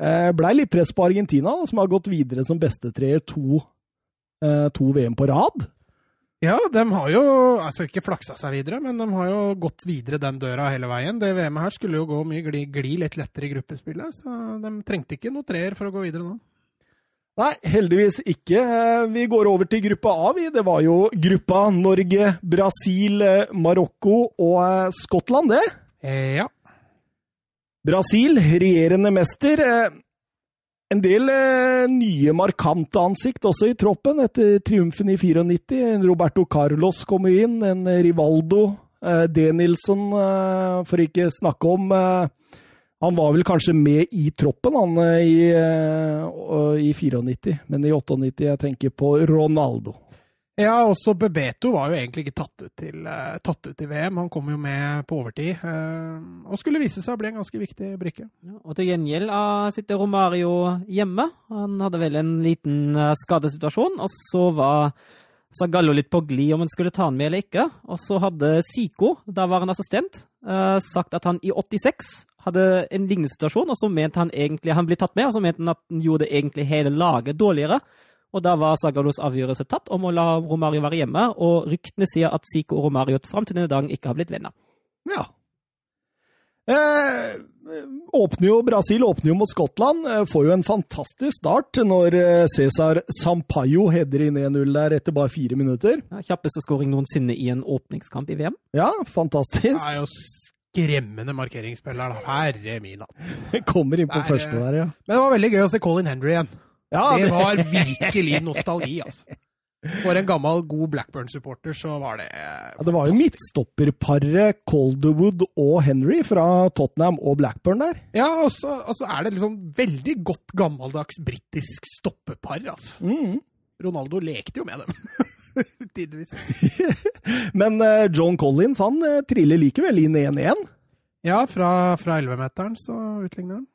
Eh, 0.00 0.30
Blei 0.32 0.54
litt 0.56 0.70
press 0.72 0.92
på 0.96 1.04
Argentina, 1.04 1.52
da, 1.52 1.66
som 1.68 1.82
har 1.82 1.90
gått 1.92 2.08
videre 2.08 2.44
som 2.46 2.58
beste 2.60 2.92
treer 2.96 3.20
to, 3.20 3.60
to 4.40 4.92
VM 4.96 5.14
på 5.18 5.26
rad. 5.28 5.66
Ja, 6.40 6.54
de 6.72 6.82
har 6.88 7.10
jo 7.12 7.22
altså 7.60 7.84
ikke 7.84 8.00
flaksa 8.00 8.32
seg 8.40 8.54
videre, 8.54 8.78
men 8.80 8.96
de 8.96 9.04
har 9.12 9.26
jo 9.28 9.40
gått 9.60 9.84
videre 9.84 10.16
den 10.22 10.38
døra 10.40 10.70
hele 10.72 10.88
veien. 10.88 11.18
Det 11.20 11.34
VM-et 11.36 11.66
her 11.66 11.74
skulle 11.74 11.98
jo 12.00 12.06
gå 12.08 12.20
mye 12.24 12.40
gli, 12.46 12.62
gli 12.72 12.94
litt 13.02 13.18
lettere 13.20 13.44
i 13.44 13.50
gruppespillet, 13.52 14.14
så 14.22 14.36
de 14.62 14.70
trengte 14.88 15.18
ikke 15.18 15.32
noe 15.34 15.44
treer 15.44 15.76
for 15.76 15.90
å 15.90 15.92
gå 15.92 16.06
videre 16.06 16.24
nå. 16.24 16.38
Nei, 17.40 17.52
heldigvis 17.72 18.22
ikke. 18.28 18.56
Eh, 18.60 19.04
Vi 19.12 19.26
går 19.30 19.48
over 19.52 19.68
til 19.68 19.80
gruppa 19.84 20.10
A. 20.12 20.32
vi. 20.36 20.48
Det 20.52 20.64
var 20.66 20.80
jo 20.84 20.96
gruppa 21.12 21.60
Norge, 21.72 22.32
Brasil, 22.42 23.20
eh, 23.22 23.52
Marokko 23.52 24.16
og 24.40 24.56
eh, 24.64 24.90
Skottland, 24.96 25.52
det. 25.52 25.62
Eh, 26.02 26.40
ja. 26.40 26.48
Brasil, 27.86 28.36
regjerende 28.40 29.12
mester. 29.12 29.62
En 30.90 30.98
del 30.98 31.28
eh, 31.30 31.86
nye 31.86 32.32
markante 32.34 32.98
ansikt 32.98 33.44
også 33.46 33.68
i 33.70 33.76
troppen 33.78 34.18
etter 34.24 34.56
triumfen 34.66 35.12
i 35.12 35.14
94. 35.14 36.00
Roberto 36.02 36.42
Carlos 36.50 37.04
kom 37.06 37.28
inn, 37.30 37.60
en 37.62 37.86
Rivaldo, 37.86 38.64
eh, 38.98 39.28
Denilson, 39.30 40.08
eh, 40.18 40.80
for 40.90 41.04
ikke 41.04 41.28
snakke 41.30 41.70
om 41.76 41.94
eh, 41.94 42.26
Han 43.00 43.14
var 43.16 43.30
vel 43.32 43.46
kanskje 43.46 43.72
med 43.72 44.10
i 44.12 44.32
troppen 44.34 44.74
han 44.76 44.98
eh, 45.06 45.30
i, 45.30 45.38
eh, 45.54 46.82
i 46.82 46.90
94, 46.92 47.54
men 47.70 47.86
i 47.86 47.94
98 47.94 48.50
jeg 48.50 48.60
tenker 48.66 48.90
på 48.90 49.14
Ronaldo. 49.30 49.94
Ja, 50.60 50.74
også 50.84 51.14
Bebeto 51.16 51.72
var 51.72 51.90
jo 51.90 51.96
egentlig 51.96 52.26
ikke 52.26 52.36
tatt 52.42 52.64
ut 52.66 52.72
til, 52.78 53.04
uh, 53.06 53.38
tatt 53.40 53.70
ut 53.70 53.76
til 53.76 53.88
VM. 53.88 54.18
Han 54.20 54.30
kom 54.32 54.50
jo 54.52 54.58
med 54.60 55.06
på 55.08 55.20
overtid. 55.22 55.62
Uh, 55.64 56.50
og 56.50 56.60
skulle 56.60 56.82
vise 56.82 57.00
seg 57.00 57.16
å 57.16 57.20
bli 57.20 57.30
en 57.30 57.40
ganske 57.40 57.62
viktig 57.62 57.94
brikke. 58.00 58.26
Ja, 58.44 58.58
og 58.60 58.76
til 58.76 58.90
gjengjeld 58.90 59.32
sitter 59.76 60.00
Romario 60.00 60.52
hjemme. 60.90 61.30
Han 61.54 61.80
hadde 61.80 62.02
vel 62.02 62.20
en 62.20 62.34
liten 62.44 62.98
skadesituasjon, 63.22 63.96
og 64.02 64.12
så 64.30 64.46
var 64.56 64.92
Zagallo 65.56 65.94
litt 65.96 66.10
på 66.12 66.20
glid 66.28 66.54
om 66.54 66.62
han 66.62 66.70
skulle 66.70 66.92
ta 66.94 67.08
han 67.08 67.16
med 67.18 67.30
eller 67.30 67.46
ikke. 67.46 67.66
Og 67.88 67.98
så 68.02 68.20
hadde 68.22 68.58
Siko, 68.68 69.16
da 69.26 69.48
var 69.50 69.64
han 69.64 69.72
assistent, 69.72 70.22
sagt 70.86 71.16
at 71.16 71.26
han 71.26 71.40
i 71.42 71.50
86 71.50 72.12
hadde 72.46 72.66
en 72.88 73.08
lignende 73.08 73.32
situasjon, 73.32 73.72
og 73.72 73.76
så 73.76 73.90
mente 73.92 74.20
han 74.20 74.30
egentlig 74.30 74.76
han 74.76 74.86
ble 74.88 74.96
tatt 75.00 75.16
med, 75.18 75.28
og 75.28 75.34
så 75.34 75.42
mente 75.44 75.60
han 75.60 75.72
at 75.74 75.80
han 75.90 76.04
gjorde 76.04 76.30
egentlig 76.30 76.68
hele 76.70 76.92
laget 76.94 77.38
dårligere. 77.40 77.80
Og 78.30 78.44
da 78.44 78.54
var 78.58 78.78
Zagalos 78.78 79.18
avgjørelse 79.22 79.66
tatt 79.66 79.90
om 79.90 80.06
å 80.06 80.14
la 80.14 80.26
Romario 80.38 80.84
være 80.84 81.02
hjemme, 81.02 81.26
og 81.42 81.66
ryktene 81.70 82.06
sier 82.08 82.30
at 82.30 82.46
Zico 82.46 82.78
og 82.78 82.88
Romario 82.88 83.18
fram 83.26 83.46
til 83.48 83.58
denne 83.58 83.70
dagen 83.70 83.90
ikke 83.90 84.12
har 84.12 84.18
blitt 84.18 84.30
venner. 84.30 84.54
Ja. 85.10 85.26
Eh, 86.70 87.40
åpner 88.12 88.48
jo, 88.48 88.62
Brasil 88.62 89.02
åpner 89.04 89.32
jo 89.32 89.38
mot 89.40 89.50
Skottland. 89.50 90.06
Eh, 90.06 90.24
får 90.30 90.46
jo 90.46 90.52
en 90.54 90.62
fantastisk 90.66 91.40
start 91.40 91.80
når 91.86 92.16
eh, 92.18 92.44
Cæsar 92.54 93.02
Sampaio 93.22 93.88
header 93.90 94.28
inn 94.28 94.38
1-0 94.38 94.74
der 94.76 94.94
etter 95.00 95.16
bare 95.16 95.32
fire 95.32 95.58
minutter. 95.58 95.98
Ja, 96.12 96.22
kjappeste 96.30 96.62
skåring 96.62 96.92
noensinne 96.94 97.34
i 97.34 97.50
en 97.50 97.64
åpningskamp 97.66 98.30
i 98.30 98.38
VM. 98.38 98.58
Ja, 98.76 98.92
fantastisk. 99.10 99.80
Det 99.80 99.96
er 99.96 99.98
jo 99.98 100.06
skremmende 100.70 101.34
markeringsspiller, 101.34 102.14
da. 102.14 102.24
Herre 102.28 102.78
min 102.84 103.02
hatt. 103.02 103.30
Kommer 103.72 103.98
inn 103.98 104.10
på 104.10 104.20
der, 104.20 104.28
første 104.30 104.54
der, 104.54 104.82
ja. 104.84 104.90
Men 105.06 105.16
det 105.16 105.22
var 105.24 105.38
veldig 105.38 105.54
gøy 105.56 105.64
å 105.66 105.70
se 105.72 105.82
Colin 105.82 106.10
Henry 106.10 106.36
igjen. 106.36 106.52
Ja, 106.90 107.04
det... 107.16 107.24
det 107.24 107.30
var 107.34 107.62
virkelig 107.70 108.42
nostalgi, 108.42 108.98
altså. 109.04 109.38
For 110.02 110.12
en 110.12 110.26
gammel, 110.28 110.58
god 110.68 110.90
Blackburn-supporter 110.92 111.72
så 111.72 111.94
var 112.02 112.18
det 112.20 112.26
ja, 112.34 112.82
Det 112.84 112.92
var 112.92 113.08
jo 113.08 113.14
midtstopperparet 113.16 114.58
Calderwood 114.68 115.46
og 115.56 115.78
Henry 115.86 116.18
fra 116.26 116.68
Tottenham 116.76 117.16
og 117.24 117.38
Blackburn 117.40 117.80
der. 117.80 118.02
Ja, 118.12 118.28
og 118.44 118.52
så 118.52 118.82
altså 118.84 119.08
er 119.08 119.24
det 119.24 119.38
liksom 119.38 119.56
veldig 119.78 120.18
godt 120.32 120.52
gammeldags 120.52 121.22
britisk 121.24 121.88
stoppepar, 121.94 122.60
altså. 122.74 123.00
Mm. 123.00 123.38
Ronaldo 123.80 124.20
lekte 124.20 124.60
jo 124.60 124.68
med 124.68 124.84
dem. 124.84 124.92
Tidvis. 125.96 126.36
Men 127.60 127.80
uh, 127.80 128.04
John 128.12 128.36
Collins 128.36 128.84
han 128.84 129.00
uh, 129.00 129.22
triller 129.24 129.60
likevel 129.64 130.04
inn 130.04 130.20
1-1. 130.20 130.60
Ja, 131.24 131.40
fra, 131.48 131.96
fra 132.00 132.20
11-meteren 132.20 132.76
så 132.80 132.96
utligner 133.24 133.62
han. 133.62 133.68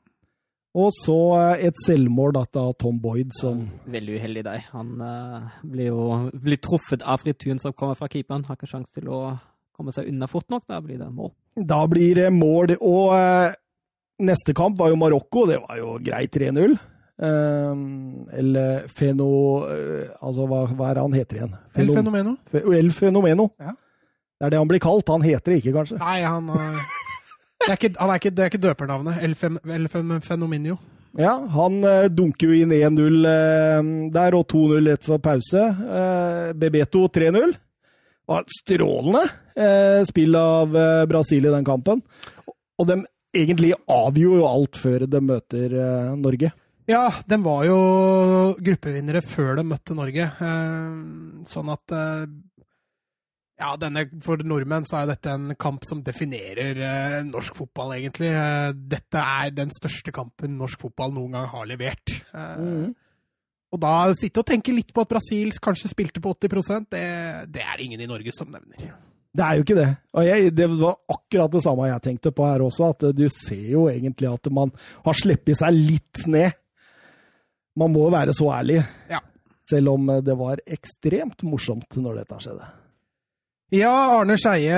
Og 0.75 0.91
så 0.91 1.17
eh, 1.39 1.67
et 1.69 1.83
selvmål 1.85 2.33
da, 2.35 2.45
av 2.59 2.73
Tom 2.81 2.97
Boyd, 3.01 3.31
som 3.37 3.63
Veldig 3.91 4.17
uheldig 4.19 4.43
der. 4.47 4.63
Han 4.75 4.95
uh, 4.99 5.59
blir 5.63 5.93
jo 5.93 6.07
blir 6.33 6.59
truffet 6.59 7.05
av 7.05 7.21
frityren 7.23 7.61
som 7.61 7.75
kommer 7.75 7.95
fra 7.95 8.09
keeperen. 8.11 8.43
Har 8.47 8.59
ikke 8.59 8.71
sjanse 8.73 8.91
til 8.97 9.07
å 9.07 9.21
komme 9.75 9.95
seg 9.95 10.09
unna 10.11 10.27
fort 10.31 10.49
nok. 10.51 10.65
Da 10.67 10.81
blir 10.83 10.99
det 10.99 11.07
mål. 11.15 11.31
Da 11.55 11.79
blir 11.87 12.19
det 12.19 12.27
mål. 12.35 12.75
Og 12.81 13.15
uh, 13.15 13.55
neste 14.27 14.55
kamp 14.57 14.75
var 14.81 14.91
jo 14.91 14.99
Marokko. 14.99 15.45
Det 15.53 15.61
var 15.63 15.79
jo 15.79 15.95
greit 16.03 16.35
3-0. 16.35 16.75
Uh, 17.15 18.27
eller 18.35 18.89
Feno 18.91 19.29
Altså, 19.63 20.43
hva, 20.43 20.65
hva, 20.67 20.89
er 20.89 20.97
det 20.97 21.05
han 21.05 21.15
heter 21.15 21.39
igjen? 21.39 21.57
Feno, 21.71 21.85
El 21.85 21.95
Fenomeno. 22.01 22.37
El 22.81 22.93
Fenomeno. 22.99 23.49
Ja. 23.63 23.77
Det 24.35 24.49
er 24.49 24.51
det 24.51 24.59
han 24.59 24.67
blir 24.67 24.83
kalt. 24.83 25.07
Han 25.07 25.23
heter 25.23 25.53
det 25.53 25.63
ikke, 25.63 25.77
kanskje? 25.77 26.03
Nei, 26.03 26.19
han... 26.27 26.51
Det 26.51 27.04
er 27.71 27.79
ikke, 27.79 27.95
er 27.97 28.19
ikke, 28.19 28.33
det 28.35 28.43
er 28.43 28.51
ikke 28.51 28.65
døpernavnet. 28.65 29.23
El 29.23 29.87
Fenominio. 30.25 30.77
Ja, 31.15 31.37
han 31.55 31.79
eh, 31.87 32.09
dunker 32.11 32.51
jo 32.51 32.57
inn 32.59 32.73
1-0 32.75 33.27
eh, 33.29 33.91
der, 34.11 34.35
og 34.35 34.49
2-0 34.51 34.89
rett 34.89 35.05
for 35.05 35.23
pause. 35.23 35.61
Eh, 35.71 36.49
Bebeto 36.59 37.05
3-0. 37.07 37.55
Strålende 38.51 39.21
eh, 39.53 40.01
spill 40.09 40.35
av 40.35 40.73
Brasil 41.07 41.45
i 41.45 41.53
den 41.53 41.67
kampen. 41.67 42.01
Og 42.75 42.89
de 42.89 42.99
egentlig 43.35 43.71
avgjorde 43.87 44.41
jo 44.41 44.49
alt 44.49 44.79
før 44.81 45.05
de 45.07 45.21
møter 45.23 45.75
Norge. 46.19 46.51
Ja, 46.89 47.05
de 47.25 47.37
var 47.41 47.63
jo 47.65 47.77
gruppevinnere 48.61 49.23
før 49.25 49.55
de 49.59 49.65
møtte 49.69 49.95
Norge. 49.97 50.27
sånn 51.49 51.71
at 51.73 51.95
ja, 53.55 53.71
denne, 53.79 54.03
For 54.23 54.41
nordmenn 54.43 54.85
så 54.87 54.99
er 55.01 55.13
dette 55.13 55.31
en 55.31 55.53
kamp 55.59 55.85
som 55.87 56.01
definerer 56.03 56.81
eh, 56.83 57.17
norsk 57.27 57.55
fotball, 57.55 57.93
egentlig. 57.95 58.33
Eh, 58.35 58.73
dette 58.75 59.21
er 59.21 59.53
den 59.55 59.71
største 59.71 60.11
kampen 60.15 60.57
norsk 60.59 60.83
fotball 60.83 61.15
noen 61.15 61.37
gang 61.37 61.47
har 61.53 61.69
levert. 61.69 62.17
Eh, 62.35 62.59
mm. 62.59 62.89
Og 63.75 63.81
da 63.81 63.95
sitte 64.19 64.43
og 64.43 64.49
tenke 64.49 64.75
litt 64.75 64.91
på 64.95 65.03
at 65.03 65.11
Brasil 65.11 65.55
kanskje 65.63 65.91
spilte 65.91 66.23
på 66.23 66.35
80 66.35 66.87
det, 66.91 67.05
det 67.55 67.63
er 67.63 67.83
ingen 67.83 68.03
i 68.03 68.09
Norge 68.11 68.35
som 68.35 68.51
nevner. 68.51 68.91
Det 69.35 69.43
er 69.43 69.57
jo 69.57 69.65
ikke 69.65 69.79
det. 69.79 69.89
Og 70.15 70.27
jeg, 70.27 70.51
det 70.55 70.69
var 70.75 70.99
akkurat 71.11 71.51
det 71.51 71.63
samme 71.63 71.89
jeg 71.89 72.03
tenkte 72.03 72.35
på 72.35 72.45
her 72.47 72.63
også, 72.63 72.91
at 72.91 73.09
du 73.15 73.25
ser 73.31 73.65
jo 73.71 73.87
egentlig 73.91 74.31
at 74.31 74.51
man 74.53 74.71
har 75.07 75.15
sluppet 75.15 75.59
seg 75.59 75.75
litt 75.75 76.27
ned. 76.27 76.55
Man 77.79 77.91
må 77.91 78.07
være 78.11 78.35
så 78.35 78.51
ærlig. 78.55 78.81
Ja. 79.11 79.19
Selv 79.67 79.95
om 79.95 80.11
det 80.23 80.35
var 80.39 80.63
ekstremt 80.63 81.43
morsomt 81.47 81.99
når 81.99 82.21
dette 82.21 82.39
skjedde. 82.43 82.67
Ja, 83.73 83.93
Arne 84.19 84.37
Skeie, 84.37 84.75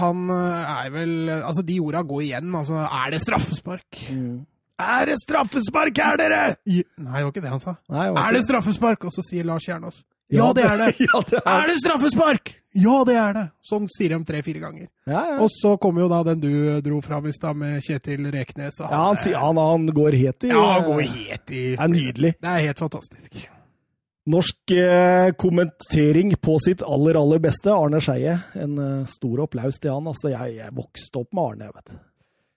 han 0.00 0.30
eh, 0.32 0.70
er 0.72 0.94
vel 0.94 1.12
Altså, 1.42 1.64
de 1.66 1.76
orda 1.84 2.00
går 2.06 2.22
igjen. 2.30 2.48
Altså, 2.56 2.80
er 2.86 3.12
det 3.12 3.20
straffespark? 3.24 4.06
Mm. 4.08 4.40
Er 4.82 5.12
det 5.12 5.18
straffespark 5.20 5.98
her, 6.00 6.16
dere?! 6.18 6.40
Nei, 6.64 6.80
det 6.80 7.26
var 7.26 7.28
ikke 7.28 7.44
det 7.44 7.52
han 7.52 7.62
sa. 7.62 7.76
Nei, 7.92 8.08
det 8.08 8.24
er 8.24 8.38
det 8.38 8.42
straffespark? 8.46 9.04
Og 9.06 9.14
så 9.14 9.24
sier 9.26 9.46
Lars 9.46 9.68
Kjernås. 9.68 10.00
Ja, 10.32 10.48
det 10.56 10.64
er 10.64 10.78
det! 10.80 10.90
ja, 11.06 11.20
det 11.28 11.38
er. 11.42 11.46
er. 11.52 11.70
det 11.70 11.78
straffespark?! 11.82 12.54
Ja, 12.72 13.02
det 13.04 13.16
er 13.20 13.34
det! 13.36 13.46
Sånn 13.68 13.86
sier 13.92 14.14
de 14.14 14.22
tre-fire 14.26 14.62
ganger. 14.62 14.86
Ja, 15.04 15.22
ja. 15.34 15.38
Og 15.44 15.52
så 15.52 15.74
kommer 15.80 16.06
jo 16.06 16.10
da 16.10 16.22
den 16.30 16.40
du 16.40 16.52
dro 16.84 17.02
fram 17.04 17.28
i 17.28 17.34
stad, 17.36 17.58
med 17.60 17.84
Kjetil 17.84 18.30
Reknes. 18.32 18.80
Han, 18.80 18.94
ja, 18.94 19.02
han, 19.10 19.20
sier, 19.20 19.36
han, 19.42 19.60
han 19.60 19.90
går 19.92 20.16
helt 20.22 20.48
i 20.48 20.54
Ja, 20.54 20.62
han 20.78 20.86
går 20.88 21.02
helt 21.04 21.52
i 21.52 21.64
Det 21.74 21.82
er 21.84 21.92
nydelig. 21.92 22.32
Det 22.40 22.54
er 22.54 22.70
helt 22.70 22.80
fantastisk. 22.80 23.44
Norsk 24.30 24.70
eh, 24.70 25.32
kommentering 25.34 26.36
på 26.38 26.54
sitt 26.62 26.82
aller, 26.86 27.18
aller 27.18 27.40
beste. 27.42 27.72
Arne 27.74 27.98
Skeie. 28.02 28.36
En 28.54 28.78
eh, 28.78 29.06
stor 29.10 29.42
applaus 29.48 29.80
til 29.82 29.90
han. 29.90 30.06
Altså, 30.06 30.30
jeg, 30.30 30.58
jeg, 30.60 30.74
vokste 30.76 31.22
opp 31.24 31.32
med 31.34 31.42
Arne, 31.42 31.68
jeg 31.70 31.76
vet. 31.78 31.94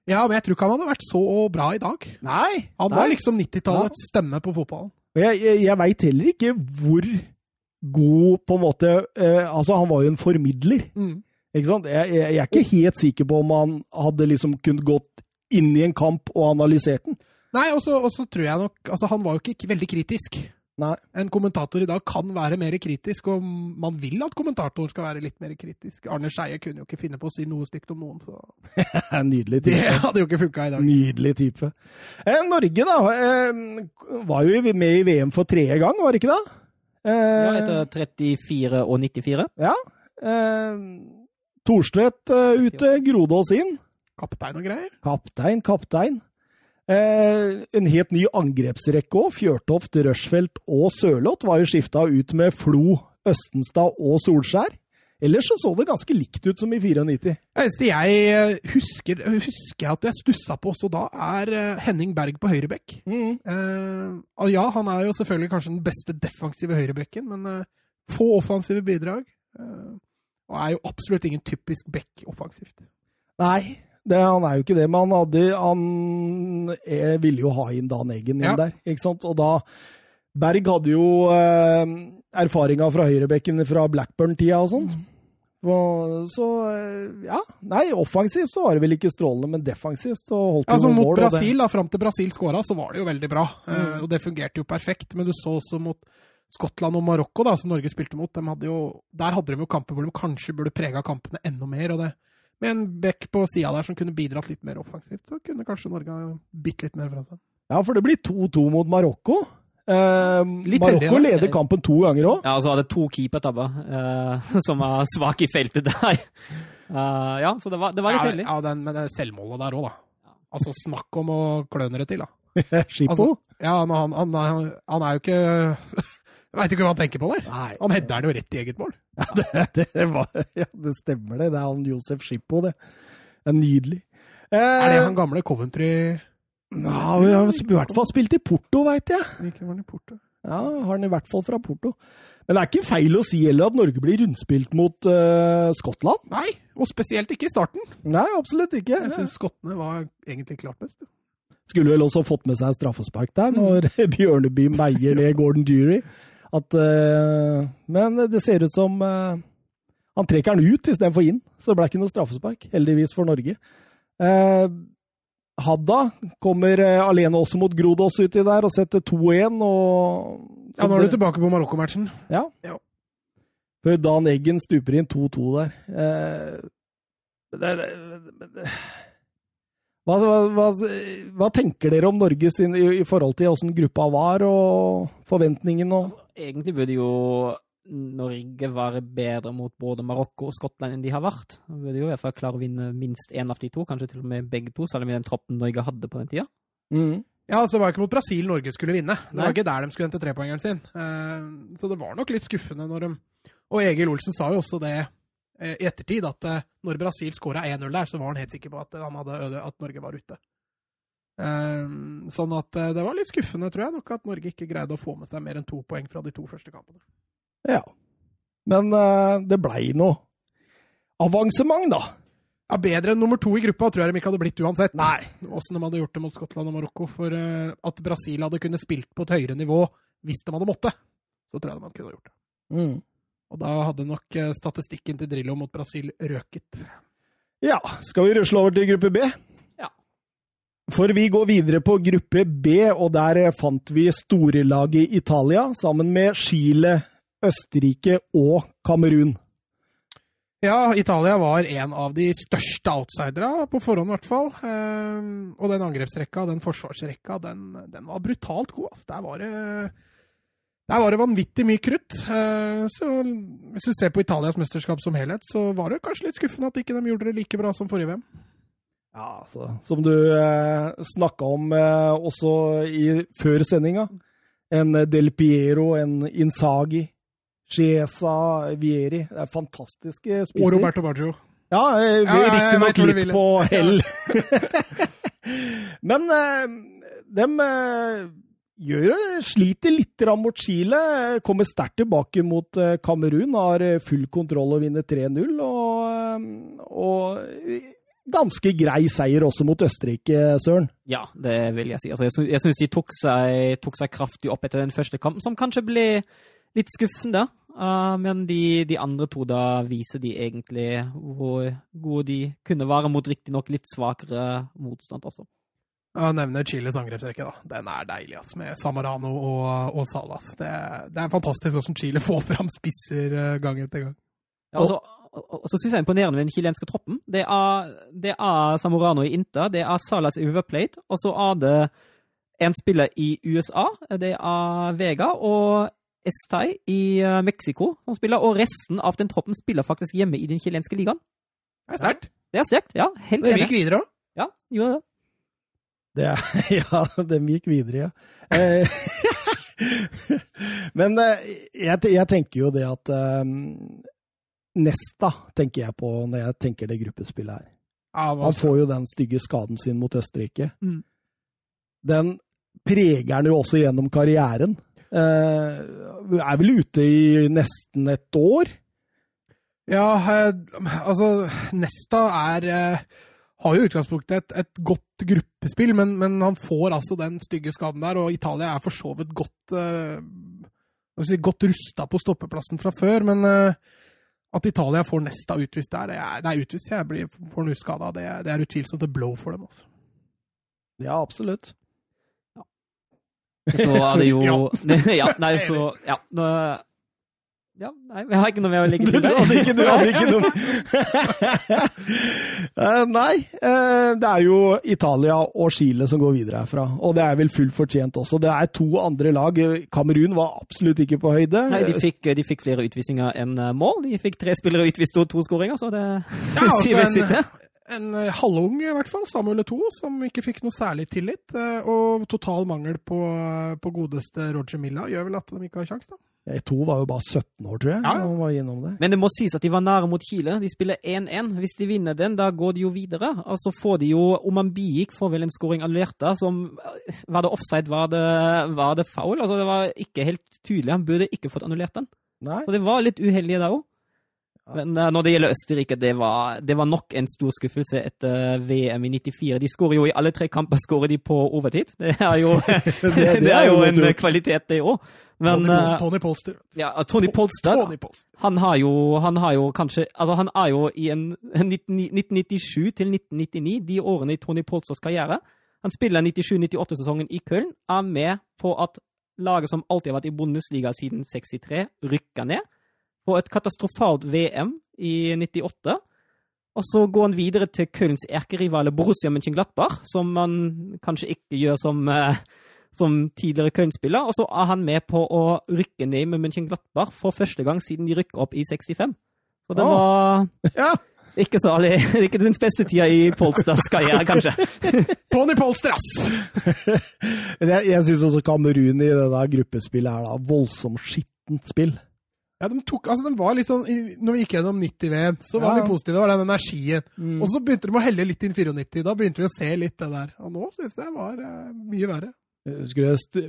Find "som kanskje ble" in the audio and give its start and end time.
305.46-306.06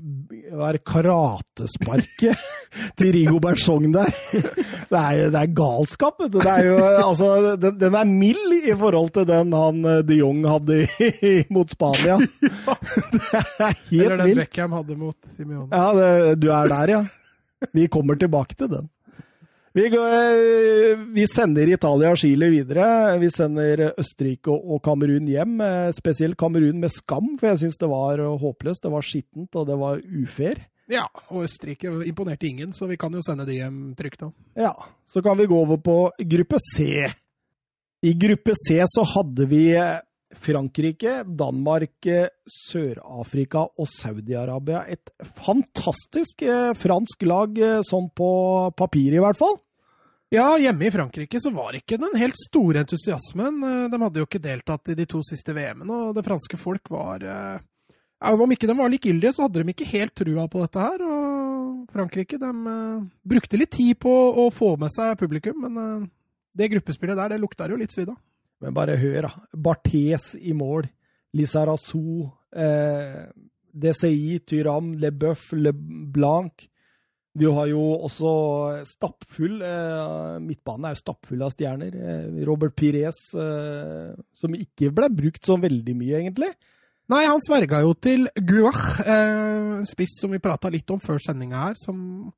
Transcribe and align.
være 0.53 0.79
karatesparket 0.85 2.43
til 3.01 3.13
Rigo 3.15 3.39
Bertsong 3.41 3.87
der? 3.95 4.11
Det 4.87 4.99
er, 5.01 5.31
det 5.35 5.41
er 5.41 5.49
galskap, 5.57 6.21
vet 6.21 6.31
du. 6.31 6.37
Det 6.39 6.51
er 6.53 6.67
jo, 6.69 6.77
altså, 7.09 7.57
den, 7.59 7.79
den 7.81 7.95
er 7.99 8.05
mild 8.07 8.53
i 8.71 8.75
forhold 8.79 9.09
til 9.17 9.25
den 9.27 9.51
han 9.57 9.81
eh, 9.83 10.03
de 10.07 10.19
Jong 10.21 10.45
hadde 10.47 10.77
mot 11.57 11.73
Spania. 11.75 12.19
Det 12.23 13.23
er 13.35 13.73
Eller 13.91 14.21
den. 14.21 14.37
Beckham 14.39 14.77
hadde 14.77 14.95
mot 15.01 15.17
Simeone. 15.35 15.67
Ja, 15.75 15.89
det, 15.97 16.37
du 16.45 16.47
er 16.55 16.71
der, 16.71 16.93
ja. 16.93 17.01
Vi 17.75 17.89
kommer 17.91 18.15
tilbake 18.21 18.55
til 18.55 18.71
den. 18.71 18.87
Vi, 19.77 19.89
går, 19.93 20.09
eh, 20.09 20.99
vi 21.12 21.27
sender 21.29 21.68
Italia 21.68 22.09
og 22.14 22.16
Chile 22.16 22.47
videre. 22.49 22.87
Vi 23.20 23.29
sender 23.29 23.91
Østerrike 24.01 24.49
og 24.49 24.79
Kamerun 24.87 25.27
hjem. 25.29 25.59
eh, 25.61 25.91
Spesielt 25.93 26.39
Kamerun 26.41 26.81
med 26.81 26.89
skam, 26.95 27.35
for 27.37 27.51
jeg 27.51 27.59
syns 27.61 27.77
det 27.83 27.91
var 27.91 28.18
eh, 28.18 28.39
håpløst. 28.41 28.81
Det 28.87 28.93
var 28.95 29.05
skittent, 29.05 29.51
og 29.53 29.66
det 29.68 29.77
var 29.77 30.01
ufair. 30.01 30.62
Ja, 30.89 31.05
og 31.29 31.45
Østerrike 31.45 31.93
imponerte 32.09 32.49
ingen, 32.49 32.72
så 32.72 32.89
vi 32.89 32.97
kan 32.97 33.12
jo 33.12 33.20
sende 33.20 33.45
de 33.45 33.59
hjem 33.59 33.93
trygt 33.99 34.22
da. 34.24 34.31
Ja, 34.57 34.72
så 35.05 35.20
kan 35.20 35.37
vi 35.37 35.45
gå 35.51 35.59
over 35.61 35.77
på 35.77 35.99
gruppe 36.24 36.62
C. 36.72 37.11
I 38.01 38.14
gruppe 38.16 38.57
C 38.57 38.81
så 38.89 39.05
hadde 39.12 39.45
vi 39.51 39.74
Frankrike, 40.41 41.18
Danmark, 41.37 42.09
Sør-Afrika 42.49 43.66
og 43.77 43.93
Saudi-Arabia. 43.93 44.87
Et 44.89 45.12
fantastisk 45.45 46.47
fransk 46.81 47.29
lag, 47.29 47.61
sånn 47.85 48.09
på 48.16 48.33
papir 48.79 49.12
i 49.12 49.20
hvert 49.20 49.37
fall. 49.37 49.59
Ja, 50.35 50.57
hjemme 50.59 50.89
i 50.89 50.91
Frankrike 50.91 51.39
så 51.41 51.53
var 51.55 51.77
ikke 51.79 51.99
den 52.03 52.16
helt 52.18 52.35
store 52.41 52.83
entusiasmen. 52.83 53.61
Eh, 53.62 53.85
De 53.93 54.01
hadde 54.03 54.18
jo 54.22 54.27
ikke 54.27 54.43
deltatt 54.43 54.91
i 54.91 54.97
de 54.99 55.07
to 55.07 55.20
siste 55.27 55.55
VM-ene, 55.55 55.87
og 56.09 56.16
det 56.16 56.24
franske 56.27 56.59
folk 56.59 56.91
var 56.91 57.22
eh, 57.22 57.61
ja, 58.16 58.33
Om 58.35 58.53
ikke 58.57 58.66
de 58.66 58.74
var 58.79 58.91
likegyldige, 58.91 59.35
så 59.37 59.47
hadde 59.47 59.62
de 59.62 59.74
ikke 59.74 59.87
helt 59.93 60.14
trua 60.18 60.49
på 60.51 60.64
dette 60.64 60.83
her. 60.83 61.05
Og 61.07 61.87
Frankrike 61.95 62.41
de 62.43 62.51
eh, 62.74 63.07
brukte 63.22 63.61
litt 63.61 63.74
tid 63.77 63.95
på 64.03 64.12
å 64.43 64.49
få 64.55 64.74
med 64.81 64.91
seg 64.95 65.14
publikum, 65.20 65.62
men 65.68 66.09
det 66.57 66.70
gruppespillet 66.72 67.18
der, 67.18 67.35
det 67.35 67.43
lukta 67.43 67.68
jo 67.70 67.77
litt 67.79 67.93
svidd 67.95 68.11
av. 68.14 68.18
Men 68.64 68.72
bare 68.74 68.95
hør, 68.97 69.27
da. 69.29 69.47
Barthes 69.53 70.31
i 70.41 70.55
mål. 70.57 70.89
Lizarazou. 71.37 72.31
eh, 72.57 73.27
DCI, 73.77 74.39
Tyram, 74.49 74.95
LeBeuf, 74.97 75.51
LeBlanc. 75.53 76.64
Du 77.37 77.51
har 77.53 77.68
jo 77.68 77.82
også 78.07 78.30
stappfull 78.89 79.59
eh, 79.61 80.39
Midtbanen 80.41 80.89
er 80.89 80.95
jo 80.95 81.03
stappfull 81.03 81.43
av 81.45 81.53
stjerner. 81.53 81.93
Eh, 81.93 82.41
Robert 82.49 82.72
Pires, 82.78 83.18
eh, 83.37 84.14
som 84.41 84.57
ikke 84.57 84.89
ble 84.97 85.11
brukt 85.12 85.45
så 85.45 85.59
veldig 85.61 85.97
mye, 85.99 86.22
egentlig. 86.22 86.55
Nei, 87.12 87.22
han 87.28 87.43
sverga 87.45 87.82
jo 87.84 87.93
til 88.03 88.26
Guach, 88.49 88.99
eh, 89.05 89.76
en 89.78 89.87
spiss 89.87 90.16
som 90.22 90.32
vi 90.34 90.43
prata 90.43 90.72
litt 90.72 90.91
om 90.91 91.03
før 91.03 91.20
sendinga 91.22 91.68
her, 91.68 91.78
som 91.78 92.32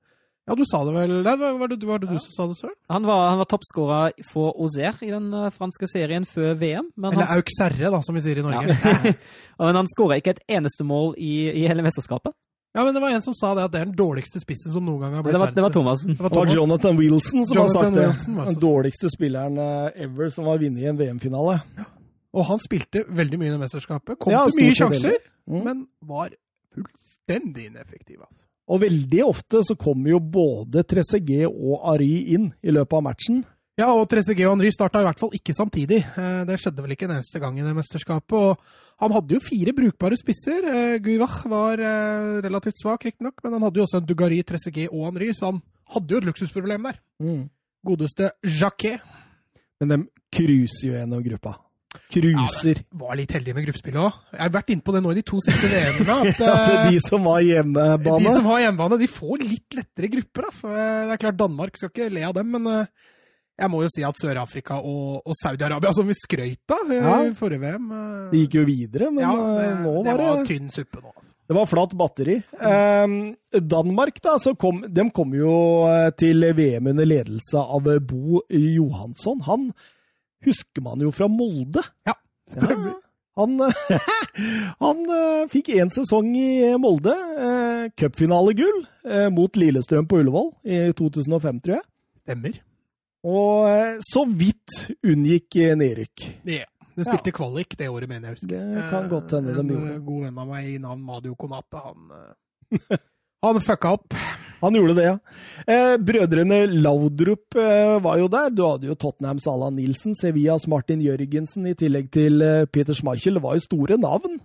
Ja, 0.49 0.55
du 0.57 0.64
sa 0.64 0.80
det 0.84 0.94
vel 0.94 1.11
var 1.26 1.68
det, 1.68 1.78
var 1.84 2.01
det 2.01 2.09
du 2.09 2.18
som 2.18 2.32
sa 2.32 2.44
det, 2.49 2.57
Søren? 2.57 2.76
Han 2.88 3.05
var, 3.05 3.26
han 3.28 3.38
var 3.38 3.49
toppskåra 3.53 3.99
for 4.30 4.55
Auxerre 4.57 5.05
i 5.05 5.12
den 5.12 5.28
eh, 5.32 5.51
franske 5.53 5.88
serien 5.92 6.24
før 6.24 6.55
VM. 6.57 6.90
Men 6.96 7.12
Eller 7.12 7.28
han, 7.28 7.42
Auxerre, 7.42 7.90
da, 7.92 8.01
som 8.03 8.16
vi 8.16 8.24
sier 8.24 8.40
i 8.40 8.44
Norge. 8.44 8.72
ja. 8.72 9.12
men 9.61 9.80
han 9.82 9.90
skåra 9.92 10.16
ikke 10.18 10.36
et 10.36 10.44
eneste 10.59 10.88
mål 10.88 11.14
i, 11.20 11.51
i 11.53 11.66
hele 11.68 11.84
mesterskapet. 11.84 12.32
Ja, 12.77 12.85
men 12.85 12.95
det 12.95 13.01
var 13.01 13.11
en 13.11 13.23
som 13.25 13.35
sa 13.35 13.55
det 13.57 13.62
at 13.64 13.73
det 13.73 13.81
er 13.81 13.87
den 13.89 13.97
dårligste 13.97 14.41
spissen 14.43 14.73
som 14.75 14.85
noen 14.85 15.01
gang 15.01 15.14
har 15.16 15.23
blitt 15.25 15.33
Det 15.35 15.41
var, 15.41 15.53
det 15.57 15.62
var. 15.64 15.73
Thomassen. 15.75 16.14
Det 16.19 16.23
var 16.27 16.31
Thomas. 16.35 16.55
Jonathan 16.55 16.97
Wilson 17.01 17.47
som 17.49 17.57
har 17.62 17.69
sagt 17.73 17.95
det. 17.97 18.07
Wilson 18.11 18.37
Den 18.51 18.59
dårligste 18.62 19.11
spilleren 19.14 19.57
eh, 19.59 20.03
ever 20.05 20.29
som 20.35 20.45
har 20.51 20.59
vunnet 20.61 20.83
i 20.85 20.91
en 20.91 20.99
VM-finale. 21.01 21.61
Og 22.37 22.45
han 22.45 22.61
spilte 22.61 23.05
veldig 23.09 23.39
mye 23.41 23.49
i 23.49 23.55
det 23.57 23.61
mesterskapet. 23.62 24.19
Kom 24.21 24.33
Ja, 24.37 24.45
til 24.51 24.61
mye 24.62 24.77
sjanser, 24.77 25.16
Mm. 25.49 25.62
men 25.64 25.87
var 26.05 26.29
fullstendig 26.77 27.71
ineffektiv. 27.71 28.19
Altså. 28.21 28.43
Og 28.69 28.83
veldig 28.83 29.23
ofte 29.25 29.62
så 29.64 29.75
kommer 29.81 30.11
jo 30.12 30.19
både 30.21 30.83
Trezeguet 30.85 31.49
og 31.49 31.81
Ari 31.95 32.35
inn 32.35 32.51
i 32.62 32.71
løpet 32.75 32.99
av 32.99 33.03
matchen. 33.07 33.45
Ja, 33.79 33.93
og 33.95 34.09
Trezeguet 34.11 34.49
og 34.49 34.57
Henry 34.57 34.72
starta 34.74 34.99
i 34.99 35.07
hvert 35.07 35.20
fall 35.20 35.35
ikke 35.37 35.55
samtidig. 35.55 36.01
Eh, 36.18 36.41
Det 36.49 36.57
skjedde 36.59 36.83
vel 36.83 36.95
ikke 36.97 37.07
en 37.07 37.14
eneste 37.14 37.39
gang 37.39 37.59
i 37.61 37.62
det 37.62 37.74
mesterskapet. 37.76 38.35
Og 38.35 39.05
han 39.05 39.12
hadde 39.14 39.37
jo 39.37 39.45
fire 39.45 39.74
brukbare 39.76 40.16
spisser. 40.18 40.64
Eh, 40.66 40.97
Guivach 41.05 41.45
var 41.47 41.79
eh, 41.79 42.41
relativt 42.43 42.81
svak, 42.83 43.05
riktignok, 43.07 43.39
men 43.45 43.55
han 43.55 43.62
hadde 43.68 43.79
jo 43.79 43.85
også 43.87 44.01
en 44.01 44.09
Dugari, 44.09 44.41
Trezeguet 44.43 44.91
og 44.91 45.05
Henry, 45.07 45.31
så 45.31 45.53
han 45.53 45.61
hadde 45.95 46.11
jo 46.11 46.18
et 46.18 46.26
luksusproblem 46.26 46.89
der. 46.91 46.99
Godeste 47.87 48.33
Jacquet. 48.43 48.99
Men 49.79 49.93
de 49.93 49.99
cruiser 50.35 50.89
jo 50.89 50.97
gjennom 50.97 51.22
gruppa. 51.22 51.53
Cruiser. 52.12 52.81
Var 52.99 53.14
litt 53.16 53.31
heldig 53.33 53.55
med 53.55 53.64
gruppespillet 53.68 54.01
òg. 54.03 54.16
Jeg 54.35 54.43
har 54.43 54.51
vært 54.59 54.72
inne 54.74 54.85
på 54.85 54.93
det 54.97 55.03
nå 55.05 55.12
i 55.14 55.18
de 55.20 55.22
to 55.31 55.39
siste 55.45 55.70
VM-ene. 55.70 56.16
At, 56.33 56.43
At 56.57 56.72
eh, 56.72 56.89
de 56.91 56.99
som 57.07 57.31
har 57.31 57.47
hjemmebane 57.47 58.18
De 58.26 58.35
som 58.41 58.51
har 58.51 58.64
hjemmebane, 58.66 58.99
de 58.99 59.09
får 59.14 59.47
litt 59.47 59.79
lettere 59.79 60.11
grupper. 60.16 60.49
Da. 60.51 60.74
Det 61.07 61.14
er 61.14 61.22
klart 61.22 61.39
Danmark 61.45 61.79
skal 61.79 61.93
ikke 61.95 62.11
le 62.18 62.26
av 62.26 62.35
dem, 62.41 62.51
men 62.59 62.68
jeg 63.59 63.70
må 63.72 63.80
jo 63.82 63.88
si 63.90 64.04
at 64.06 64.18
Sør-Afrika 64.20 64.76
og, 64.80 65.22
og 65.26 65.34
Saudi-Arabia, 65.42 65.90
som 65.96 66.06
vi 66.06 66.14
skrøt 66.14 66.74
av 66.76 66.92
eh, 66.94 67.00
Ja. 67.02 67.16
i 67.26 67.32
forrige 67.34 67.61
VM 67.64 67.88
Det 67.90 68.30
De 68.32 68.42
gikk 68.44 68.54
jo 68.61 68.64
videre, 68.68 69.11
men 69.11 69.24
ja, 69.24 69.32
det, 69.34 69.72
nå 69.82 69.94
var 69.96 70.04
det 70.06 70.14
var 70.20 70.36
var 70.38 70.44
tynn 70.46 70.70
suppe 70.70 71.00
nå. 71.02 71.11
Altså. 71.16 71.34
Det 71.48 71.56
var 71.56 71.66
flatt 71.70 71.92
batteri. 71.96 72.34
Eh, 72.61 73.61
Danmark, 73.72 74.18
da, 74.22 74.34
så 74.38 74.52
kom, 74.61 74.82
de 74.86 75.06
kom 75.16 75.32
jo 75.34 75.52
eh, 75.88 76.11
til 76.20 76.44
VM 76.54 76.90
under 76.92 77.09
ledelse 77.09 77.62
av 77.62 77.88
eh, 77.88 77.98
Bo 78.04 78.42
Johansson. 78.52 79.40
Han 79.48 79.70
husker 80.44 80.84
man 80.84 81.00
jo 81.02 81.11
fra 81.16 81.26
Molde. 81.32 81.82
Ja, 82.06 82.14
Ja, 82.54 82.76
han 83.38 83.59
han 84.84 85.02
eh, 85.14 85.42
fikk 85.52 85.68
én 85.74 85.90
sesong 85.94 86.30
i 86.36 86.74
Molde. 86.80 87.12
eh, 87.16 87.48
eh, 87.48 87.90
cupfinalegull 87.96 88.84
eh, 89.09 89.28
mot 89.32 89.56
Lillestrøm 89.56 90.06
på 90.11 90.20
Ullevål 90.22 90.52
i 90.68 90.80
2005, 90.98 91.61
tror 91.64 91.78
jeg. 91.78 91.86
Stemmer. 92.26 92.56
Og 93.27 93.69
eh, 93.71 94.01
så 94.05 94.25
vidt 94.31 94.83
unngikk 95.03 95.57
eh, 95.59 95.77
nedrykk. 95.79 96.27
Ja. 96.47 96.66
Den 96.99 97.07
spilte 97.07 97.31
kvalik 97.31 97.77
det 97.79 97.87
året, 97.93 98.11
mener 98.11 98.33
jeg 98.33 98.41
husker. 98.41 98.62
Det 98.75 98.85
kan 98.91 99.05
godt 99.11 99.37
hende 99.37 99.53
de 99.55 99.62
en 99.62 99.69
gjorde. 99.71 99.93
En 99.95 100.05
god 100.07 100.25
venn 100.27 100.41
av 100.43 100.49
meg 100.51 100.71
i 100.73 100.79
navn 100.83 101.05
Madio 101.07 101.37
Konata, 101.39 101.83
han 101.85 102.09
eh, 102.16 102.99
Han 103.47 103.61
fucka 103.62 103.93
opp. 103.99 104.16
Han 104.59 104.75
gjorde 104.75 104.97
det, 104.99 105.05
ja. 105.07 105.19
Eh, 105.71 105.93
brødrene 106.03 106.64
Laudrup 106.66 107.55
eh, 107.55 107.93
var 108.03 108.19
jo 108.19 108.27
der. 108.27 108.49
Du 108.51 108.64
hadde 108.66 108.89
jo 108.89 108.97
Tottenhams 108.99 109.47
Allan 109.47 109.77
Nilsen, 109.79 110.16
Sevillas 110.19 110.66
Martin 110.66 110.99
Jørgensen 110.99 111.69
i 111.71 111.77
tillegg 111.79 112.09
til 112.11 112.43
eh, 112.43 112.64
Peter 112.66 112.99
Schmeichel. 112.99 113.39
Det 113.39 113.45
var 113.45 113.55
jo 113.55 113.62
store 113.62 114.01
navn 114.03 114.41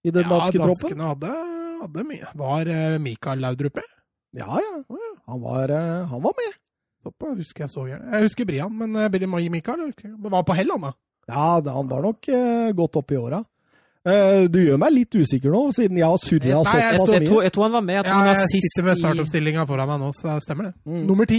i 0.00 0.08
den 0.14 0.24
danske 0.24 0.56
troppen. 0.56 0.94
danskene 0.96 1.10
hadde, 1.10 1.34
hadde 1.82 2.06
mye. 2.08 2.32
Var 2.40 2.72
eh, 2.72 2.96
Mikael 3.04 3.44
Laudrup 3.44 3.76
med? 3.76 3.92
Ja, 4.40 4.48
ja. 4.64 4.80
Han 5.28 5.44
var, 5.44 5.76
eh, 5.76 6.08
han 6.08 6.24
var 6.24 6.32
med. 6.40 6.56
Såpass 7.04 7.36
husker 7.36 7.66
jeg 7.66 7.72
så 7.72 7.82
gjerne. 7.88 8.12
Jeg 8.14 8.28
husker 8.28 8.46
Brian, 8.48 8.76
men 8.80 8.94
uh, 8.96 9.08
Billy 9.12 9.28
Mai 9.28 9.48
Mikael 9.52 9.82
husker 9.84 10.08
jeg. 10.08 10.14
Men 10.16 10.32
var 10.32 10.46
på 10.48 10.56
hell, 10.56 10.70
han 10.72 10.86
da. 10.88 10.92
Ja, 11.28 11.48
han 11.60 11.90
var 11.90 12.04
nok 12.04 12.28
eh, 12.28 12.70
godt 12.76 12.96
oppe 13.00 13.16
i 13.16 13.18
åra. 13.20 13.42
Uh, 14.04 14.44
du 14.52 14.58
gjør 14.60 14.80
meg 14.80 14.92
litt 14.92 15.16
usikker 15.16 15.52
nå, 15.52 15.60
siden 15.72 15.96
jeg 15.96 16.04
har 16.04 16.18
surra 16.20 16.58
såpass 16.60 16.74
Jeg, 16.76 16.88
jeg, 16.92 17.20
mye. 17.24 17.44
jeg 17.46 17.52
tror 17.56 17.64
han 17.64 17.76
var 17.76 17.84
med. 17.84 17.94
Jeg 17.96 18.04
tror 18.04 18.12
Ja, 18.12 18.16
han 18.18 18.28
var 18.28 18.34
jeg 18.36 18.50
sist 18.52 18.66
sitter 18.68 18.86
med 18.86 18.96
i 18.96 19.00
startoppstillinga 19.00 19.68
foran 19.68 19.92
meg 19.92 20.02
nå, 20.02 20.10
så 20.16 20.34
stemmer 20.44 20.68
det. 20.68 20.74
Mm. 20.84 21.04
Nummer 21.08 21.28
ti. 21.30 21.38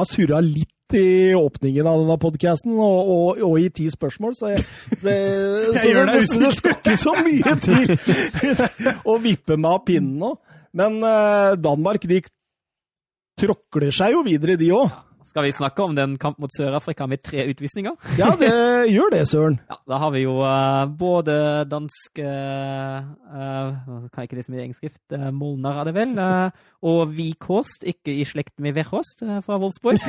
Har 0.00 0.08
surra 0.08 0.40
litt 0.44 0.96
i 0.96 1.32
åpningen 1.36 1.88
av 1.88 2.00
denne 2.00 2.16
podkasten, 2.20 2.72
og, 2.76 3.12
og, 3.12 3.42
og 3.44 3.58
i 3.60 3.68
ti 3.72 3.88
spørsmål, 3.92 4.36
så, 4.36 4.54
jeg, 4.54 4.64
det, 5.04 5.16
så 5.80 5.92
gjør 5.92 6.08
det, 6.08 6.16
det, 6.20 6.40
det 6.44 6.52
skal 6.56 6.76
ikke 6.78 6.96
så 7.00 7.14
mye 7.20 7.56
til 7.64 7.94
å 9.12 9.18
vippe 9.24 9.56
meg 9.60 9.70
av 9.72 9.84
pinnen 9.88 10.16
nå. 10.20 10.34
Men 10.76 11.00
uh, 11.04 11.52
Danmark 11.60 12.08
de 12.08 12.22
tråkler 13.38 13.94
seg 13.94 14.16
jo 14.16 14.26
videre, 14.26 14.58
de 14.60 14.70
òg. 14.76 14.92
Skal 15.32 15.46
vi 15.46 15.52
snakke 15.56 15.80
om 15.80 15.94
den 15.96 16.18
kamp 16.20 16.36
mot 16.42 16.52
Sør-Afrika 16.52 17.06
med 17.08 17.22
tre 17.24 17.46
utvisninger? 17.48 17.94
Ja, 18.18 18.34
det 18.36 18.50
gjør 18.92 19.14
det, 19.14 19.22
søren. 19.30 19.54
Ja, 19.70 19.78
da 19.88 20.00
har 20.02 20.10
vi 20.12 20.26
jo 20.26 20.34
uh, 20.44 20.84
både 20.84 21.36
danske 21.70 22.26
uh, 22.26 23.70
Kan 24.12 24.20
jeg 24.20 24.28
ikke 24.28 24.36
det 24.36 24.44
som 24.44 24.58
i 24.58 24.60
egen 24.60 24.76
skrift? 24.76 25.00
Uh, 25.08 25.30
Molnar, 25.32 25.80
er 25.80 25.88
det 25.88 25.94
vel? 25.96 26.12
Uh, 26.20 26.52
og 26.84 27.16
Vikhorst, 27.16 27.80
ikke 27.88 28.12
i 28.12 28.26
slekt 28.28 28.60
med 28.60 28.76
Verhorst 28.76 29.24
eh, 29.24 29.40
fra 29.46 29.56
Wolfsburg. 29.62 30.04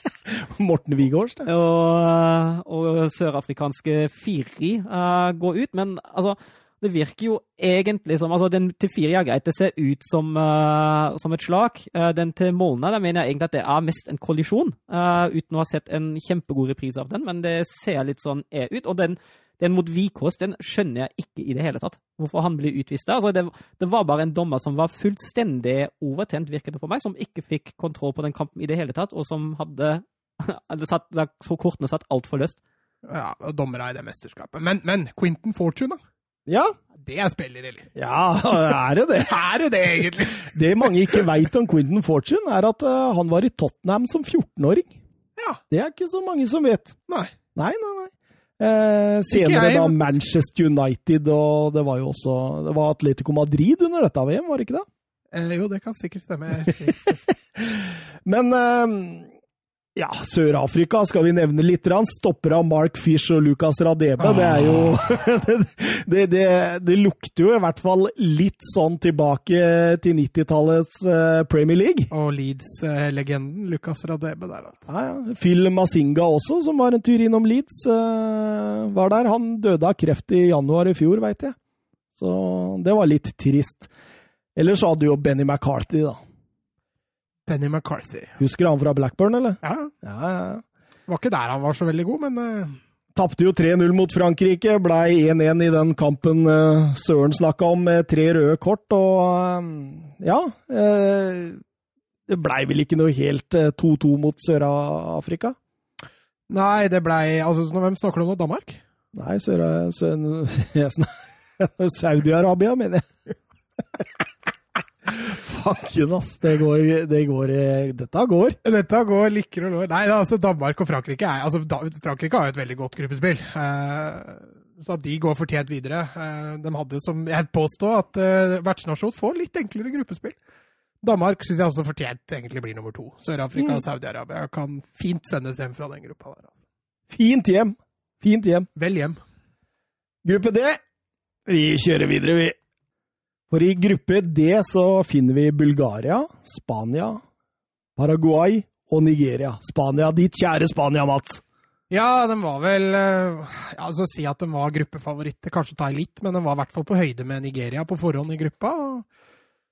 Morten 0.68 0.98
Wigårdst. 0.98 1.40
og, 1.48 2.66
og 2.66 3.08
sørafrikanske 3.14 4.10
Firi 4.12 4.74
går 4.84 5.62
ut. 5.62 5.72
Men 5.78 5.96
altså, 6.04 6.34
det 6.82 6.90
virker 6.94 7.26
jo 7.26 7.38
egentlig 7.58 8.18
som 8.20 8.32
altså 8.32 8.48
Den 8.52 8.70
til 8.78 8.90
fire 8.94 9.18
er 9.20 9.26
greit, 9.26 9.46
det 9.46 9.54
ser 9.56 9.74
ut 9.76 10.04
som, 10.10 10.30
uh, 10.36 11.16
som 11.18 11.34
et 11.34 11.42
slag. 11.42 11.82
Uh, 11.96 12.12
den 12.14 12.32
til 12.32 12.54
Molna 12.54 12.92
der 12.94 13.02
mener 13.02 13.22
jeg 13.22 13.34
egentlig 13.34 13.48
at 13.50 13.56
det 13.56 13.64
er 13.64 13.84
mest 13.88 14.08
en 14.08 14.20
kollisjon, 14.22 14.72
uh, 14.92 15.26
uten 15.34 15.58
å 15.58 15.62
ha 15.62 15.66
sett 15.68 15.90
en 15.90 16.14
kjempegod 16.22 16.70
reprise 16.70 17.02
av 17.02 17.10
den. 17.10 17.26
Men 17.26 17.42
det 17.42 17.60
ser 17.70 18.04
litt 18.06 18.22
sånn 18.22 18.44
E 18.52 18.68
ut. 18.70 18.86
Og 18.86 18.96
den, 18.98 19.18
den 19.60 19.74
mot 19.74 19.90
Vikås 19.90 20.38
den 20.40 20.54
skjønner 20.62 21.06
jeg 21.06 21.26
ikke 21.26 21.44
i 21.44 21.56
det 21.58 21.66
hele 21.66 21.82
tatt. 21.82 21.98
Hvorfor 22.20 22.46
han 22.46 22.58
blir 22.60 22.78
utvist 22.78 23.10
der. 23.10 23.18
Altså, 23.18 23.34
det, 23.34 23.44
det 23.82 23.90
var 23.90 24.06
bare 24.08 24.28
en 24.28 24.34
dommer 24.36 24.62
som 24.62 24.78
var 24.78 24.92
fullstendig 24.92 25.90
overtent, 26.04 26.50
virket 26.50 26.78
det 26.78 26.82
på 26.82 26.90
meg, 26.90 27.02
som 27.02 27.18
ikke 27.18 27.46
fikk 27.46 27.74
kontroll 27.76 28.14
på 28.14 28.26
den 28.26 28.36
kampen 28.36 28.62
i 28.62 28.70
det 28.70 28.78
hele 28.78 28.94
tatt, 28.96 29.12
og 29.12 29.26
som 29.26 29.54
hadde 29.58 29.98
satt, 30.92 31.10
så 31.42 31.58
kortene 31.58 31.90
satt 31.90 32.06
altfor 32.14 32.44
løst. 32.44 32.62
Ja, 33.06 33.32
og 33.38 33.54
dommere 33.58 33.90
i 33.92 33.94
det 33.94 34.02
mesterskapet. 34.06 34.62
Men, 34.62 34.80
men 34.84 35.08
Quentin 35.18 35.54
Fortune, 35.54 35.94
da. 35.94 36.14
Ja, 36.48 36.64
Det 37.08 37.16
er 37.24 37.30
spiller, 37.32 37.64
eller? 37.70 37.84
ja, 37.96 38.24
er 38.90 38.98
det 38.98 39.06
det? 39.08 39.22
Er 39.32 39.62
det 39.62 39.70
det, 39.72 39.82
egentlig? 39.94 40.26
Det 40.60 40.74
mange 40.76 41.00
ikke 41.06 41.24
veit 41.24 41.56
om 41.56 41.66
Quentin 41.70 42.02
Fortune, 42.04 42.50
er 42.52 42.68
at 42.68 42.84
uh, 42.84 43.14
han 43.16 43.30
var 43.30 43.46
i 43.46 43.52
Tottenham 43.52 44.04
som 44.10 44.24
14-åring. 44.24 44.86
Ja. 45.38 45.54
Det 45.70 45.80
er 45.80 45.92
ikke 45.92 46.10
så 46.10 46.20
mange 46.24 46.44
som 46.50 46.64
vet. 46.66 46.92
Nei. 47.08 47.24
Nei, 47.58 47.72
nei, 47.72 47.94
nei. 48.02 48.08
Eh, 48.58 49.20
senere 49.22 49.68
jeg, 49.70 49.74
da 49.78 49.84
Manchester 49.86 50.66
United, 50.66 51.28
og 51.30 51.74
det 51.76 51.84
var 51.86 52.00
jo 52.00 52.08
også 52.10 52.32
Det 52.66 52.72
var 52.74 52.88
Atletico 52.90 53.30
Madrid 53.36 53.84
under 53.86 54.02
dette 54.02 54.24
VM, 54.26 54.48
var 54.50 54.58
det 54.58 54.66
ikke 54.66 54.80
det? 54.80 54.86
Eh, 55.38 55.52
jo, 55.54 55.68
det 55.70 55.78
kan 55.84 55.94
sikkert 55.94 56.24
stemme. 56.26 56.64
Men 58.32 58.50
eh, 58.58 58.96
ja, 59.98 60.08
Sør-Afrika 60.30 61.00
skal 61.08 61.24
vi 61.26 61.32
nevne 61.34 61.64
litt. 61.64 61.88
Han 61.90 62.06
Stopper 62.06 62.54
av 62.58 62.66
Mark 62.68 63.00
Fish 63.02 63.32
og 63.34 63.42
Lucas 63.42 63.80
Radebe. 63.82 64.30
Det 64.36 64.44
er 64.46 64.60
jo 64.62 64.76
det, 66.12 66.26
det, 66.30 66.44
det 66.86 66.98
lukter 67.00 67.48
jo 67.48 67.54
i 67.56 67.60
hvert 67.64 67.80
fall 67.82 68.06
litt 68.22 68.62
sånn 68.70 69.00
tilbake 69.02 69.62
til 70.04 70.14
90-tallets 70.20 71.00
eh, 71.02 71.40
Premier 71.50 71.80
League. 71.80 72.06
Og 72.14 72.30
Leeds-legenden 72.36 73.66
Lucas 73.72 74.04
Radebe 74.08 74.46
der, 74.46 74.68
altså. 74.70 74.86
Ja, 74.92 75.04
ja. 75.08 75.38
Phil 75.40 75.72
Masinga 75.74 76.28
også, 76.38 76.60
som 76.68 76.78
var 76.78 76.94
en 76.94 77.02
tur 77.02 77.24
innom 77.24 77.48
Leeds, 77.48 77.82
eh, 77.90 78.84
var 78.94 79.14
der. 79.14 79.32
Han 79.32 79.56
døde 79.64 79.88
av 79.88 79.98
kreft 79.98 80.36
i 80.36 80.46
januar 80.52 80.92
i 80.92 80.94
fjor, 80.98 81.18
veit 81.24 81.42
jeg. 81.48 81.58
Så 82.18 82.30
det 82.86 82.94
var 82.94 83.10
litt 83.10 83.34
trist. 83.38 83.90
Ellers 84.58 84.82
hadde 84.86 85.06
jo 85.06 85.18
Benny 85.18 85.46
McCarthy, 85.46 86.06
da. 86.06 86.16
Penny 87.48 87.68
McCarthy. 87.72 88.22
Husker 88.42 88.68
han 88.68 88.80
fra 88.80 88.92
Blackburn, 88.96 89.34
eller? 89.40 89.54
Ja, 89.64 89.76
Ja, 90.04 90.16
ja. 90.34 90.42
var 91.08 91.16
ikke 91.22 91.32
der 91.32 91.48
han 91.54 91.62
var 91.64 91.72
så 91.78 91.84
veldig 91.88 92.04
god, 92.08 92.20
men 92.28 92.34
uh... 92.38 92.76
Tapte 93.18 93.42
jo 93.42 93.50
3-0 93.56 93.90
mot 93.98 94.12
Frankrike, 94.14 94.76
blei 94.84 95.24
1-1 95.32 95.62
i 95.66 95.70
den 95.74 95.88
kampen 95.98 96.44
uh, 96.46 96.92
Søren 97.00 97.32
snakka 97.34 97.66
om, 97.74 97.80
med 97.88 98.06
tre 98.06 98.28
røde 98.36 98.54
kort, 98.62 98.84
og 98.94 99.16
eh, 99.32 99.62
ja 100.28 100.36
uh, 100.46 101.40
Det 102.30 102.38
blei 102.44 102.60
vel 102.70 102.84
ikke 102.84 102.98
noe 103.00 103.10
helt 103.16 103.50
eh, 103.58 103.72
2-2 103.74 104.12
mot 104.22 104.36
Sør-Afrika? 104.44 105.50
Nei, 106.54 106.86
det 106.92 107.00
blei 107.04 107.40
Altså, 107.42 107.66
hvem 107.74 107.96
snakker 107.98 108.20
du 108.22 108.26
om 108.28 108.32
nå? 108.34 108.38
Danmark? 108.44 108.68
Nei, 109.18 109.34
Sør- 109.42 109.90
Sør- 109.96 111.08
Saudi-Arabia, 111.98 112.76
mener 112.78 113.02
jeg. 113.02 113.38
Fakken, 115.68 116.12
ass. 116.16 116.34
Det 116.42 116.54
går, 116.60 116.84
det 117.10 117.22
går 117.28 117.52
eh, 117.54 117.90
Dette 117.96 118.24
går. 118.30 118.54
Dette 118.74 119.02
går 119.10 119.34
likker 119.34 119.68
og 119.68 119.74
lår. 119.76 119.90
Nei, 119.92 120.04
altså 120.12 120.38
Danmark 120.40 120.80
og 120.82 120.88
Frankrike 120.90 121.28
er 121.28 121.44
altså 121.46 121.62
da, 121.68 121.82
Frankrike 122.04 122.40
har 122.40 122.48
jo 122.48 122.56
et 122.56 122.62
veldig 122.62 122.78
godt 122.82 122.96
gruppespill. 123.00 123.42
Uh, 123.54 124.82
så 124.86 124.94
at 124.94 125.04
de 125.04 125.16
går 125.22 125.38
fortjent 125.38 125.72
videre. 125.72 126.04
Uh, 126.14 126.54
de 126.62 126.74
hadde, 126.76 127.02
som 127.04 127.24
jeg 127.28 127.50
påstår, 127.54 127.98
at 128.04 128.20
uh, 128.22 128.58
vertsnasjon 128.66 129.16
får 129.16 129.36
litt 129.42 129.60
enklere 129.60 129.94
gruppespill. 129.98 130.36
Danmark 131.06 131.44
syns 131.46 131.60
jeg 131.60 131.70
også 131.70 131.86
fortjent 131.86 132.34
egentlig 132.34 132.62
blir 132.64 132.74
nummer 132.74 132.94
to. 132.94 133.06
Sør-Afrika 133.22 133.76
og 133.76 133.84
Saudi-Arabia 133.84 134.48
kan 134.50 134.80
fint 134.98 135.26
sendes 135.30 135.60
hjem 135.62 135.76
fra 135.76 135.86
den 135.92 136.02
gruppa 136.08 136.34
der. 136.34 136.50
Fint 137.14 137.50
hjem. 137.52 137.76
Fint 138.22 138.48
hjem. 138.50 138.66
Vel 138.74 138.98
hjem. 138.98 139.14
Gruppe 140.28 140.50
D. 140.52 140.64
Vi 141.48 141.62
kjører 141.80 142.10
videre, 142.10 142.34
vi. 142.36 142.48
For 143.48 143.64
i 143.64 143.72
gruppe 143.80 144.20
D 144.20 144.50
så 144.68 145.02
finner 145.08 145.34
vi 145.34 145.46
Bulgaria, 145.56 146.20
Spania, 146.44 147.14
Paraguay 147.96 148.60
og 148.92 149.04
Nigeria. 149.06 149.54
Spania, 149.64 150.10
ditt 150.12 150.36
kjære 150.36 150.68
Spania, 150.68 151.06
Mats. 151.08 151.40
Ja, 151.88 152.26
den 152.28 152.42
var 152.44 152.58
vel 152.60 152.90
eh, 152.92 153.38
ja, 153.72 153.86
altså 153.86 154.04
Si 154.12 154.26
at 154.28 154.42
den 154.42 154.52
var 154.52 154.74
gruppefavoritt, 154.74 155.38
det 155.40 155.52
kanskje 155.54 155.78
tar 155.78 155.94
litt, 155.96 156.20
men 156.20 156.36
den 156.36 156.44
var 156.44 156.58
i 156.58 156.60
hvert 156.60 156.74
fall 156.74 156.84
på 156.84 156.98
høyde 156.98 157.24
med 157.24 157.46
Nigeria 157.46 157.86
på 157.88 157.96
forhånd 157.96 158.34
i 158.34 158.36
gruppa. 158.40 158.74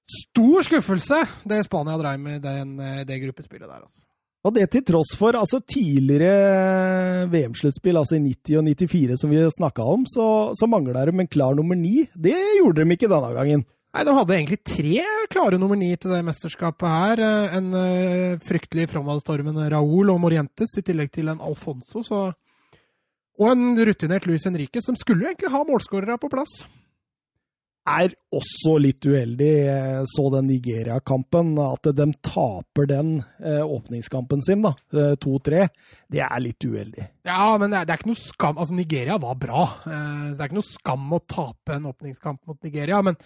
Stor 0.08 0.64
skuffelse 0.64 1.20
det 1.44 1.60
Spania 1.66 1.98
dreiv 2.00 2.22
med 2.22 2.40
den, 2.46 2.78
eh, 2.80 3.04
det 3.04 3.20
gruppespillet 3.26 3.68
der. 3.68 3.84
altså. 3.84 4.05
Og 4.46 4.54
det 4.54 4.68
til 4.70 4.84
tross 4.86 5.16
for 5.18 5.34
altså 5.34 5.58
tidligere 5.66 7.26
VM-sluttspill, 7.32 7.98
altså 7.98 8.14
i 8.14 8.22
90 8.22 8.60
og 8.60 8.68
94 8.68 9.16
som 9.18 9.32
vi 9.32 9.40
snakka 9.56 9.86
om, 9.96 10.04
så, 10.06 10.26
så 10.54 10.68
mangla 10.70 11.02
de 11.08 11.16
en 11.18 11.30
klar 11.30 11.56
nummer 11.58 11.74
ni. 11.78 12.04
Det 12.14 12.36
gjorde 12.60 12.84
de 12.84 12.94
ikke 12.94 13.10
denne 13.10 13.32
gangen. 13.34 13.64
Nei, 13.96 14.04
De 14.04 14.14
hadde 14.14 14.36
egentlig 14.36 14.60
tre 14.60 15.02
klare 15.32 15.58
nummer 15.58 15.78
ni 15.80 15.88
til 15.98 16.12
det 16.12 16.22
mesterskapet 16.26 16.86
her. 16.86 17.22
Eh, 17.26 17.56
En 17.58 17.70
uh, 17.74 18.38
fryktelig 18.44 18.90
framadstormende 18.92 19.70
Raúl 19.72 20.12
og 20.12 20.20
Morientes, 20.22 20.76
i 20.78 20.84
tillegg 20.84 21.10
til 21.16 21.32
en 21.32 21.42
Alfonso. 21.42 22.04
Så, 22.06 22.22
og 23.40 23.48
en 23.50 23.72
rutinert 23.88 24.28
Luis 24.28 24.46
Henriques. 24.46 24.86
De 24.86 24.94
skulle 25.00 25.24
jo 25.24 25.32
egentlig 25.32 25.50
ha 25.54 25.64
målskårere 25.66 26.20
på 26.22 26.30
plass. 26.30 26.60
Er 27.86 28.12
også 28.34 28.72
litt 28.82 29.06
uheldig. 29.06 29.48
Jeg 29.66 30.06
så 30.12 30.24
den 30.34 30.48
Nigeria-kampen, 30.50 31.54
at 31.62 31.88
de 31.96 32.06
taper 32.26 32.86
den 32.90 33.10
eh, 33.40 33.62
åpningskampen 33.62 34.42
sin, 34.42 34.62
da, 34.66 34.74
eh, 34.92 35.14
2-3. 35.22 35.66
Det 36.10 36.22
er 36.26 36.40
litt 36.42 36.66
uheldig. 36.66 37.08
Ja, 37.26 37.56
men 37.58 37.70
det 37.70 37.78
er, 37.80 37.84
det 37.88 37.94
er 37.94 38.00
ikke 38.02 38.12
noe 38.12 38.20
skam 38.22 38.58
Altså, 38.62 38.74
Nigeria 38.78 39.18
var 39.22 39.34
bra. 39.38 39.64
Eh, 39.86 40.32
Det 40.34 40.40
er 40.40 40.48
ikke 40.50 40.58
noe 40.60 40.70
skam 40.72 41.12
å 41.12 41.20
tape 41.26 41.76
en 41.76 41.86
åpningskamp 41.92 42.40
mot 42.46 42.58
Nigeria. 42.66 43.02
Men 43.06 43.16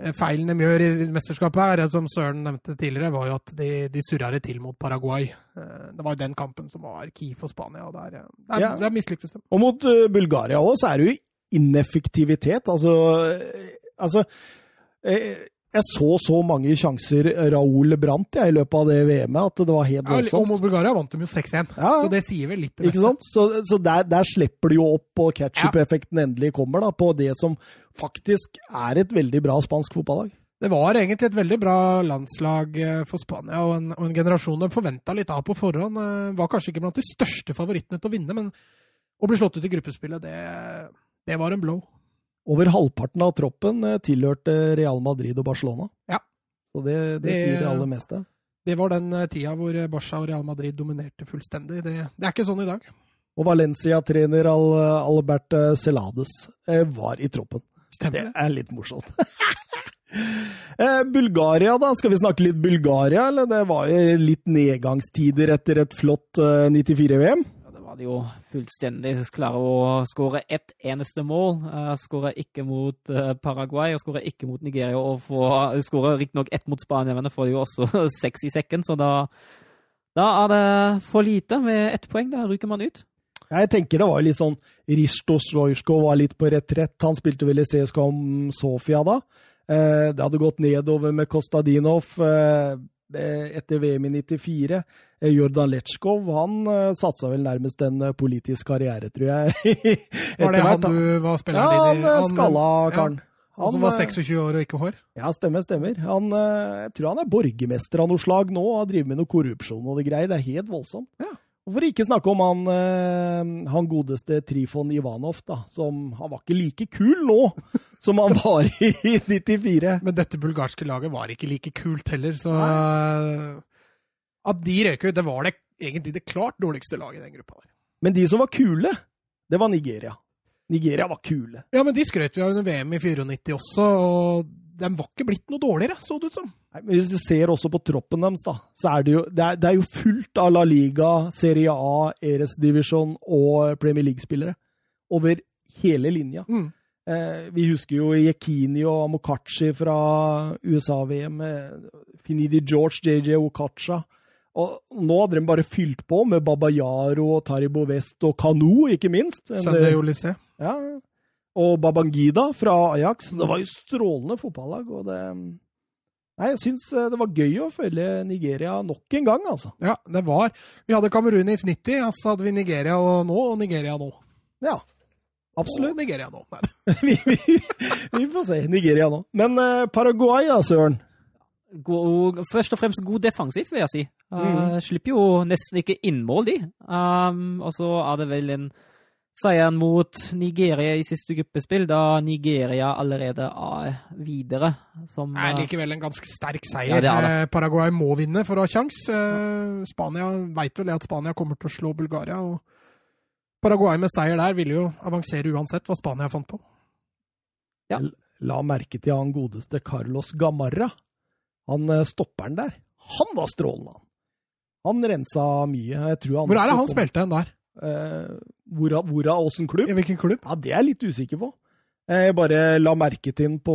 eh, 0.00 0.12
feilen 0.16 0.46
de 0.54 0.64
gjør 0.64 0.84
i 0.86 0.90
mesterskapet 1.12 1.60
her, 1.64 1.82
som 1.92 2.06
Søren 2.10 2.44
nevnte 2.46 2.76
tidligere, 2.78 3.12
var 3.14 3.26
jo 3.30 3.38
at 3.40 3.54
de, 3.58 3.70
de 3.92 4.04
surra 4.06 4.30
det 4.34 4.42
til 4.46 4.60
mot 4.62 4.78
Paraguay. 4.78 5.28
Eh, 5.56 5.88
Det 5.96 6.04
var 6.06 6.14
jo 6.14 6.22
den 6.24 6.34
kampen 6.38 6.70
som 6.70 6.82
var 6.86 7.10
key 7.14 7.34
for 7.38 7.48
Spania, 7.52 7.86
og 7.88 7.94
der, 7.98 8.20
eh, 8.22 8.30
der, 8.48 8.60
Ja. 8.60 8.76
der 8.76 8.90
mislyktes 8.94 9.32
de. 9.34 9.42
Og 9.50 9.60
mot 9.60 9.84
eh, 9.84 10.06
Bulgaria 10.08 10.58
òg, 10.62 10.76
så 10.80 10.92
er 10.94 10.98
det 10.98 11.06
jo 11.10 11.18
ineffektivitet. 11.56 12.68
Altså, 12.70 12.92
altså 14.00 14.24
eh, 15.04 15.46
Jeg 15.70 15.84
så 15.86 16.16
så 16.18 16.40
mange 16.42 16.72
sjanser 16.74 17.28
Raoul 17.52 17.94
brant 18.02 18.34
jeg, 18.40 18.50
i 18.50 18.54
løpet 18.56 18.74
av 18.80 18.88
det 18.90 18.96
VM-et 19.06 19.52
at 19.52 19.60
det 19.68 19.74
var 19.76 19.86
helt 19.86 20.08
Ja, 20.10 20.38
og 20.40 20.48
mot 20.50 20.62
Bulgaria 20.62 20.90
vant 20.96 21.12
de 21.14 21.20
jo 21.22 21.28
6-1, 21.30 21.76
Ja. 21.76 21.92
så 22.02 22.08
det 22.10 22.24
sier 22.26 22.50
vel 22.50 22.64
litt. 22.64 22.74
det 22.76 22.90
Ikke 22.90 23.04
sant? 23.04 23.22
Så, 23.30 23.44
så 23.68 23.78
der, 23.78 24.02
der 24.10 24.26
slipper 24.26 24.72
du 24.72 24.80
jo 24.80 24.88
opp, 24.96 25.22
og 25.22 25.30
ketchup-effekten 25.38 26.18
endelig 26.24 26.50
kommer 26.58 26.82
da, 26.82 26.90
på 26.90 27.12
det 27.14 27.36
som 27.38 27.54
faktisk 28.00 28.58
er 28.72 28.98
et 29.04 29.14
veldig 29.14 29.42
bra 29.46 29.60
spansk 29.62 29.94
fotballag. 29.94 30.32
Det 30.60 30.68
var 30.68 30.98
egentlig 30.98 31.30
et 31.30 31.38
veldig 31.38 31.56
bra 31.62 31.76
landslag 32.04 32.74
eh, 32.76 33.04
for 33.08 33.22
Spania, 33.22 33.62
og 33.64 33.76
en, 33.78 33.92
og 33.94 34.02
en 34.10 34.16
generasjon 34.18 34.60
de 34.60 34.68
forventa 34.74 35.14
litt 35.16 35.30
av 35.32 35.40
på 35.46 35.54
forhånd. 35.56 35.96
eh, 36.02 36.34
Var 36.36 36.50
kanskje 36.52 36.74
ikke 36.74 36.82
blant 36.82 36.98
de 36.98 37.06
største 37.06 37.54
favorittene 37.56 37.96
til 38.02 38.10
å 38.10 38.12
vinne, 38.12 38.34
men 38.36 38.50
å 39.22 39.30
bli 39.30 39.38
slått 39.38 39.56
ut 39.56 39.64
i 39.64 39.70
gruppespillet, 39.72 40.20
det, 40.26 40.34
det 41.26 41.36
var 41.40 41.52
en 41.52 41.60
blow. 41.62 41.80
Over 42.50 42.70
halvparten 42.72 43.22
av 43.22 43.32
troppen 43.36 43.84
eh, 43.84 43.98
tilhørte 44.02 44.54
Real 44.78 45.00
Madrid 45.04 45.38
og 45.38 45.44
Barcelona. 45.50 45.88
Ja. 46.10 46.18
Så 46.74 46.82
det, 46.86 46.96
det, 46.96 47.28
Det- 47.28 47.40
sier 47.44 47.58
det 47.60 47.68
aller 47.68 47.90
meste. 47.90 48.24
Det 48.66 48.74
var 48.76 48.90
den 48.92 49.12
eh, 49.16 49.26
tida 49.32 49.54
hvor 49.56 49.74
eh, 49.76 49.86
Barca 49.88 50.18
og 50.20 50.28
Real 50.28 50.42
Madrid 50.44 50.74
dominerte 50.76 51.24
fullstendig. 51.28 51.82
Det, 51.84 51.94
det 52.16 52.26
er 52.26 52.32
ikke 52.34 52.44
sånn 52.48 52.60
i 52.64 52.68
dag. 52.68 52.82
Og 53.40 53.46
Valencia-trener 53.46 54.48
Al 54.50 54.64
Albert 55.06 55.54
Celades 55.80 56.32
var 56.92 57.20
i 57.22 57.28
troppen. 57.32 57.62
Stemmer. 57.94 58.26
Det 58.28 58.42
er 58.42 58.50
litt 58.52 58.72
morsomt. 58.74 59.06
Bulgaria, 61.12 61.76
da. 61.78 61.92
Skal 61.96 62.10
vi 62.12 62.18
snakke 62.20 62.44
litt 62.44 62.58
Bulgaria, 62.60 63.28
eller? 63.28 63.46
Det 63.50 63.62
var 63.68 63.88
jo 63.90 64.16
litt 64.20 64.42
nedgangstider 64.50 65.52
etter 65.56 65.82
et 65.84 65.94
flott 65.96 66.40
eh, 66.40 66.66
94-VM. 66.74 67.44
Var 67.90 67.96
det 67.98 68.04
jo 68.04 68.20
fullstendig. 68.52 69.16
Klare 69.34 69.58
å 69.58 69.78
skåre 70.06 70.44
ett 70.46 70.76
eneste 70.86 71.24
mål. 71.26 71.56
Uh, 71.64 71.88
skåre 71.98 72.30
ikke 72.38 72.62
mot 72.62 73.10
eh, 73.10 73.32
Paraguay 73.42 73.96
og 73.96 73.98
skåre 73.98 74.22
ikke 74.30 74.46
mot 74.46 74.62
Nigeria. 74.62 74.94
Og 74.94 75.24
få 75.26 75.48
skåre 75.82 76.12
riktignok 76.20 76.52
ett 76.54 76.68
mot 76.70 76.78
Spania, 76.78 77.16
men 77.18 77.26
det 77.26 77.32
får 77.34 77.48
jo 77.50 77.64
også 77.64 77.88
seks 78.20 78.46
i 78.46 78.52
sekken, 78.54 78.86
så 78.86 78.94
da, 78.94 79.10
da 80.14 80.28
er 80.44 80.54
det 80.54 80.62
for 81.08 81.26
lite 81.26 81.58
med 81.64 81.96
ett 81.96 82.06
poeng. 82.12 82.30
Da 82.30 82.46
ryker 82.46 82.70
man 82.70 82.86
ut. 82.86 83.02
Jeg 83.50 83.72
tenker 83.74 84.04
det 84.04 84.10
var 84.12 84.22
litt 84.22 84.38
sånn 84.38 84.54
Risto 84.86 85.40
Slojsko 85.42 85.98
var 86.06 86.22
litt 86.22 86.38
på 86.38 86.54
retrett. 86.54 86.94
Han 87.02 87.18
spilte 87.18 87.50
vel 87.50 87.64
i 87.64 87.66
CSKA 87.66 88.06
Sofia 88.54 89.02
da. 89.02 89.18
Eh, 89.66 90.12
det 90.14 90.22
hadde 90.22 90.44
gått 90.46 90.62
nedover 90.62 91.10
med 91.10 91.26
Kostadinov 91.26 92.14
eh, 92.22 92.78
etter 93.58 93.82
VM 93.82 94.06
i 94.06 94.16
94. 94.20 94.84
Eh, 95.20 95.32
Jordan 95.36 95.68
Letsjkov 95.70 96.28
han 96.32 96.60
eh, 96.66 96.92
satsa 96.96 97.28
vel 97.28 97.42
nærmest 97.44 97.82
en 97.84 98.00
eh, 98.06 98.14
politisk 98.16 98.70
karriere, 98.72 99.10
tror 99.12 99.28
jeg. 99.28 99.74
Var 100.40 100.54
det 100.56 100.62
han 100.64 100.80
du 100.86 101.18
var 101.20 101.34
Ja, 101.34 101.42
spilleren 101.42 101.74
din 101.74 101.82
han 101.84 102.00
Ja, 102.06 102.14
han 102.22 102.30
skalla 102.32 102.70
karen. 102.94 103.20
Han 103.60 103.74
som 103.74 103.82
var 103.84 103.92
eh, 103.92 104.08
26 104.08 104.40
år 104.40 104.56
og 104.56 104.64
ikke 104.64 104.80
hår? 104.80 104.96
Ja, 105.20 105.34
stemmer, 105.36 105.60
stemmer. 105.66 105.98
Han, 106.06 106.32
jeg 106.32 106.94
tror 106.96 107.10
han 107.10 107.20
er 107.20 107.28
borgermester 107.28 108.00
av 108.00 108.08
noe 108.08 108.22
slag 108.22 108.54
nå, 108.56 108.62
og 108.78 108.88
drevet 108.88 109.10
med 109.10 109.20
noe 109.20 109.28
korrupsjon 109.28 109.84
og 109.84 110.00
det 110.00 110.06
greier. 110.08 110.30
Det 110.30 110.38
er 110.38 110.46
helt 110.46 110.72
voldsomt. 110.72 111.10
Ja. 111.20 111.34
Og 111.68 111.74
For 111.76 111.84
ikke 111.84 112.06
snakke 112.08 112.32
om 112.32 112.40
han, 112.40 113.66
han 113.68 113.88
godeste 113.90 114.38
Trifon 114.48 114.88
Ivanov, 114.96 115.42
da, 115.44 115.58
som 115.70 116.14
han 116.16 116.32
var 116.32 116.40
ikke 116.40 116.56
like 116.56 116.86
kul 116.96 117.20
nå 117.28 117.50
som 118.06 118.22
han 118.24 118.32
var 118.40 118.64
i 118.80 119.18
94. 119.28 119.98
Men 120.00 120.16
dette 120.16 120.40
bulgarske 120.40 120.88
laget 120.88 121.12
var 121.12 121.28
ikke 121.28 121.50
like 121.52 121.74
kult 121.76 122.08
heller, 122.16 122.40
så 122.40 122.56
eh, 122.56 123.60
At 124.48 124.62
de 124.64 124.78
røk 124.86 125.04
ut, 125.04 125.14
det 125.16 125.26
var 125.26 125.44
det 125.46 125.54
egentlig 125.80 126.14
det 126.16 126.24
klart 126.28 126.58
dårligste 126.60 126.98
laget 127.00 127.20
i 127.20 127.24
den 127.24 127.34
gruppa. 127.38 127.60
der. 127.60 127.70
Men 128.02 128.16
de 128.16 128.26
som 128.28 128.40
var 128.40 128.48
kule, 128.52 128.92
det 129.50 129.60
var 129.60 129.68
Nigeria. 129.68 130.14
Nigeria 130.70 131.08
var 131.10 131.20
kule. 131.24 131.64
Ja, 131.74 131.82
men 131.82 131.94
de 131.94 132.04
skrøt 132.06 132.36
vi 132.36 132.42
av 132.44 132.54
under 132.54 132.64
VM 132.64 132.94
i 132.94 133.00
94 133.02 133.56
også, 133.56 133.84
og 133.84 134.50
de 134.80 134.90
var 134.96 135.08
ikke 135.10 135.26
blitt 135.28 135.50
noe 135.52 135.60
dårligere, 135.60 135.98
så 136.00 136.16
det 136.20 136.30
ut 136.30 136.38
som. 136.38 136.48
Nei, 136.70 136.82
men 136.84 136.94
Hvis 136.94 137.10
du 137.10 137.18
ser 137.20 137.50
også 137.50 137.68
på 137.72 137.82
troppen 137.84 138.22
deres, 138.22 138.44
da, 138.46 138.54
så 138.78 138.92
er 138.94 139.06
det 139.06 139.14
jo, 139.16 139.24
det 139.28 139.44
er, 139.44 139.58
det 139.60 139.70
er 139.70 139.78
jo 139.80 139.86
fullt 139.92 140.40
av 140.40 140.52
La 140.54 140.62
Liga, 140.64 141.10
Serie 141.34 141.74
A, 141.74 142.12
Eres 142.22 142.54
Division 142.60 143.16
og 143.26 143.74
Premier 143.82 144.06
League-spillere 144.06 144.54
over 145.10 145.42
hele 145.82 146.12
linja. 146.14 146.46
Mm. 146.48 146.68
Eh, 147.10 147.50
vi 147.56 147.66
husker 147.72 147.96
jo 147.96 148.12
Yekini 148.14 148.84
og 148.86 149.08
Amokachi 149.08 149.72
fra 149.74 149.98
USA-VM. 150.62 151.40
Eh, 151.42 152.00
Finidi 152.22 152.62
George, 152.62 153.02
JJ 153.02 153.40
Okacha. 153.40 154.02
Og 154.58 154.80
nå 154.98 155.20
hadde 155.20 155.38
de 155.38 155.46
bare 155.46 155.62
fylt 155.62 156.02
på 156.10 156.24
med 156.26 156.42
Babayaro 156.42 157.28
og 157.36 157.44
Taribo 157.46 157.84
West 157.86 158.24
og 158.26 158.34
Kanu, 158.40 158.88
ikke 158.90 159.10
minst. 159.12 159.46
Sunday 159.46 159.94
Olysée. 159.94 160.34
ja. 160.58 160.74
Og 161.60 161.80
Babangida 161.82 162.52
fra 162.54 162.92
Ajax. 162.94 163.32
Det 163.34 163.46
var 163.48 163.58
jo 163.58 163.66
strålende 163.66 164.36
fotballag. 164.38 164.86
og 164.90 165.04
det... 165.08 165.18
Nei, 166.40 166.52
jeg 166.54 166.60
syns 166.62 166.84
eh, 166.94 167.08
det 167.12 167.18
var 167.20 167.32
gøy 167.36 167.56
å 167.60 167.66
følge 167.74 168.04
Nigeria 168.24 168.76
nok 168.86 169.16
en 169.18 169.26
gang, 169.26 169.42
altså. 169.50 169.72
Ja, 169.82 169.96
det 170.08 170.22
var 170.24 170.54
Vi 170.88 170.94
hadde 170.94 171.10
Kamerun 171.12 171.50
i 171.50 171.56
90, 171.58 172.06
og 172.06 172.14
så 172.16 172.32
hadde 172.32 172.46
vi 172.46 172.54
Nigeria 172.54 172.94
nå, 173.26 173.34
og 173.50 173.58
Nigeria 173.60 173.98
nå. 174.00 174.08
Ja, 174.64 174.78
absolutt. 175.58 175.90
Og 175.90 176.00
Nigeria 176.00 176.30
nå. 176.32 176.46
Vi, 177.06 177.18
vi, 177.26 177.58
vi 178.14 178.24
får 178.32 178.46
se. 178.48 178.62
Nigeria 178.70 179.10
nå. 179.12 179.24
Men 179.36 179.58
eh, 179.60 179.84
Paraguay, 179.92 180.46
da, 180.48 180.62
Søren. 180.64 180.96
God, 181.70 182.42
først 182.50 182.74
og 182.74 182.80
fremst 182.80 183.02
god 183.06 183.22
defensiv, 183.22 183.66
vil 183.70 183.84
jeg 183.84 183.92
si. 183.92 184.04
Uh, 184.32 184.38
mm. 184.42 184.78
Slipper 184.82 185.12
jo 185.12 185.24
nesten 185.46 185.80
ikke 185.82 185.98
innmål, 186.06 186.46
de. 186.48 186.56
Um, 186.86 187.60
og 187.62 187.74
så 187.76 187.90
er 188.02 188.22
det 188.22 188.30
vel 188.32 188.54
en 188.56 188.70
seier 189.40 189.70
mot 189.72 190.22
Nigeria 190.36 190.96
i 190.98 191.04
siste 191.06 191.34
gruppespill, 191.38 191.86
da 191.88 192.20
Nigeria 192.24 192.90
allerede 192.98 193.46
er 193.48 194.00
videre. 194.18 194.72
Som, 195.14 195.36
er 195.38 195.54
likevel 195.58 195.94
en 195.94 196.02
ganske 196.02 196.28
sterk 196.28 196.66
seier. 196.68 196.96
Ja, 196.96 197.00
det 197.04 197.14
det. 197.14 197.30
Eh, 197.44 197.46
Paraguay 197.52 197.92
må 197.94 198.10
vinne 198.18 198.44
for 198.48 198.58
å 198.58 198.66
ha 198.66 198.70
kjangs. 198.70 199.04
Uh, 199.08 199.86
Spania 199.88 200.28
veit 200.56 200.82
vel 200.82 200.92
at 200.94 201.06
Spania 201.06 201.36
kommer 201.38 201.60
til 201.60 201.70
å 201.70 201.76
slå 201.76 201.94
Bulgaria. 201.96 202.40
og 202.40 202.60
Paraguay 203.60 204.00
med 204.00 204.12
seier 204.12 204.40
der 204.40 204.56
ville 204.56 204.76
jo 204.76 204.88
avansere 205.04 205.52
uansett 205.52 205.86
hva 205.88 205.96
Spania 205.98 206.30
fant 206.32 206.48
på. 206.48 206.60
La 208.40 208.60
merke 208.64 208.96
til 208.96 209.12
han 209.12 209.32
godeste 209.36 209.82
Carlos 209.84 210.32
Gamarra. 210.38 210.88
Han 211.68 211.88
eh, 211.90 212.06
stopperen 212.08 212.56
der. 212.58 212.76
Han 213.18 213.34
var 213.36 213.50
strålende, 213.50 213.96
han. 213.96 214.06
Han 214.88 215.04
rensa 215.04 215.46
mye. 215.68 215.96
Han 216.00 216.16
Hvor 216.16 216.56
er 216.56 216.70
det 216.70 216.78
han 216.78 216.88
spilte 216.88 217.20
hen 217.20 217.32
der? 217.34 217.50
Eh, 217.80 218.36
hvor 218.70 218.94
hvor 219.06 219.28
av 219.32 219.46
åssen 219.46 219.68
klubb? 219.68 219.88
I 219.88 219.96
hvilken 219.96 220.16
klubb? 220.20 220.40
Ja, 220.44 220.54
det 220.56 220.72
er 220.72 220.78
jeg 220.80 220.92
litt 220.92 221.04
usikker 221.10 221.40
på. 221.40 221.52
Jeg 222.10 222.34
bare 222.34 222.78
la 222.80 222.90
merke 222.98 223.30
til 223.36 223.52
på, 223.62 223.74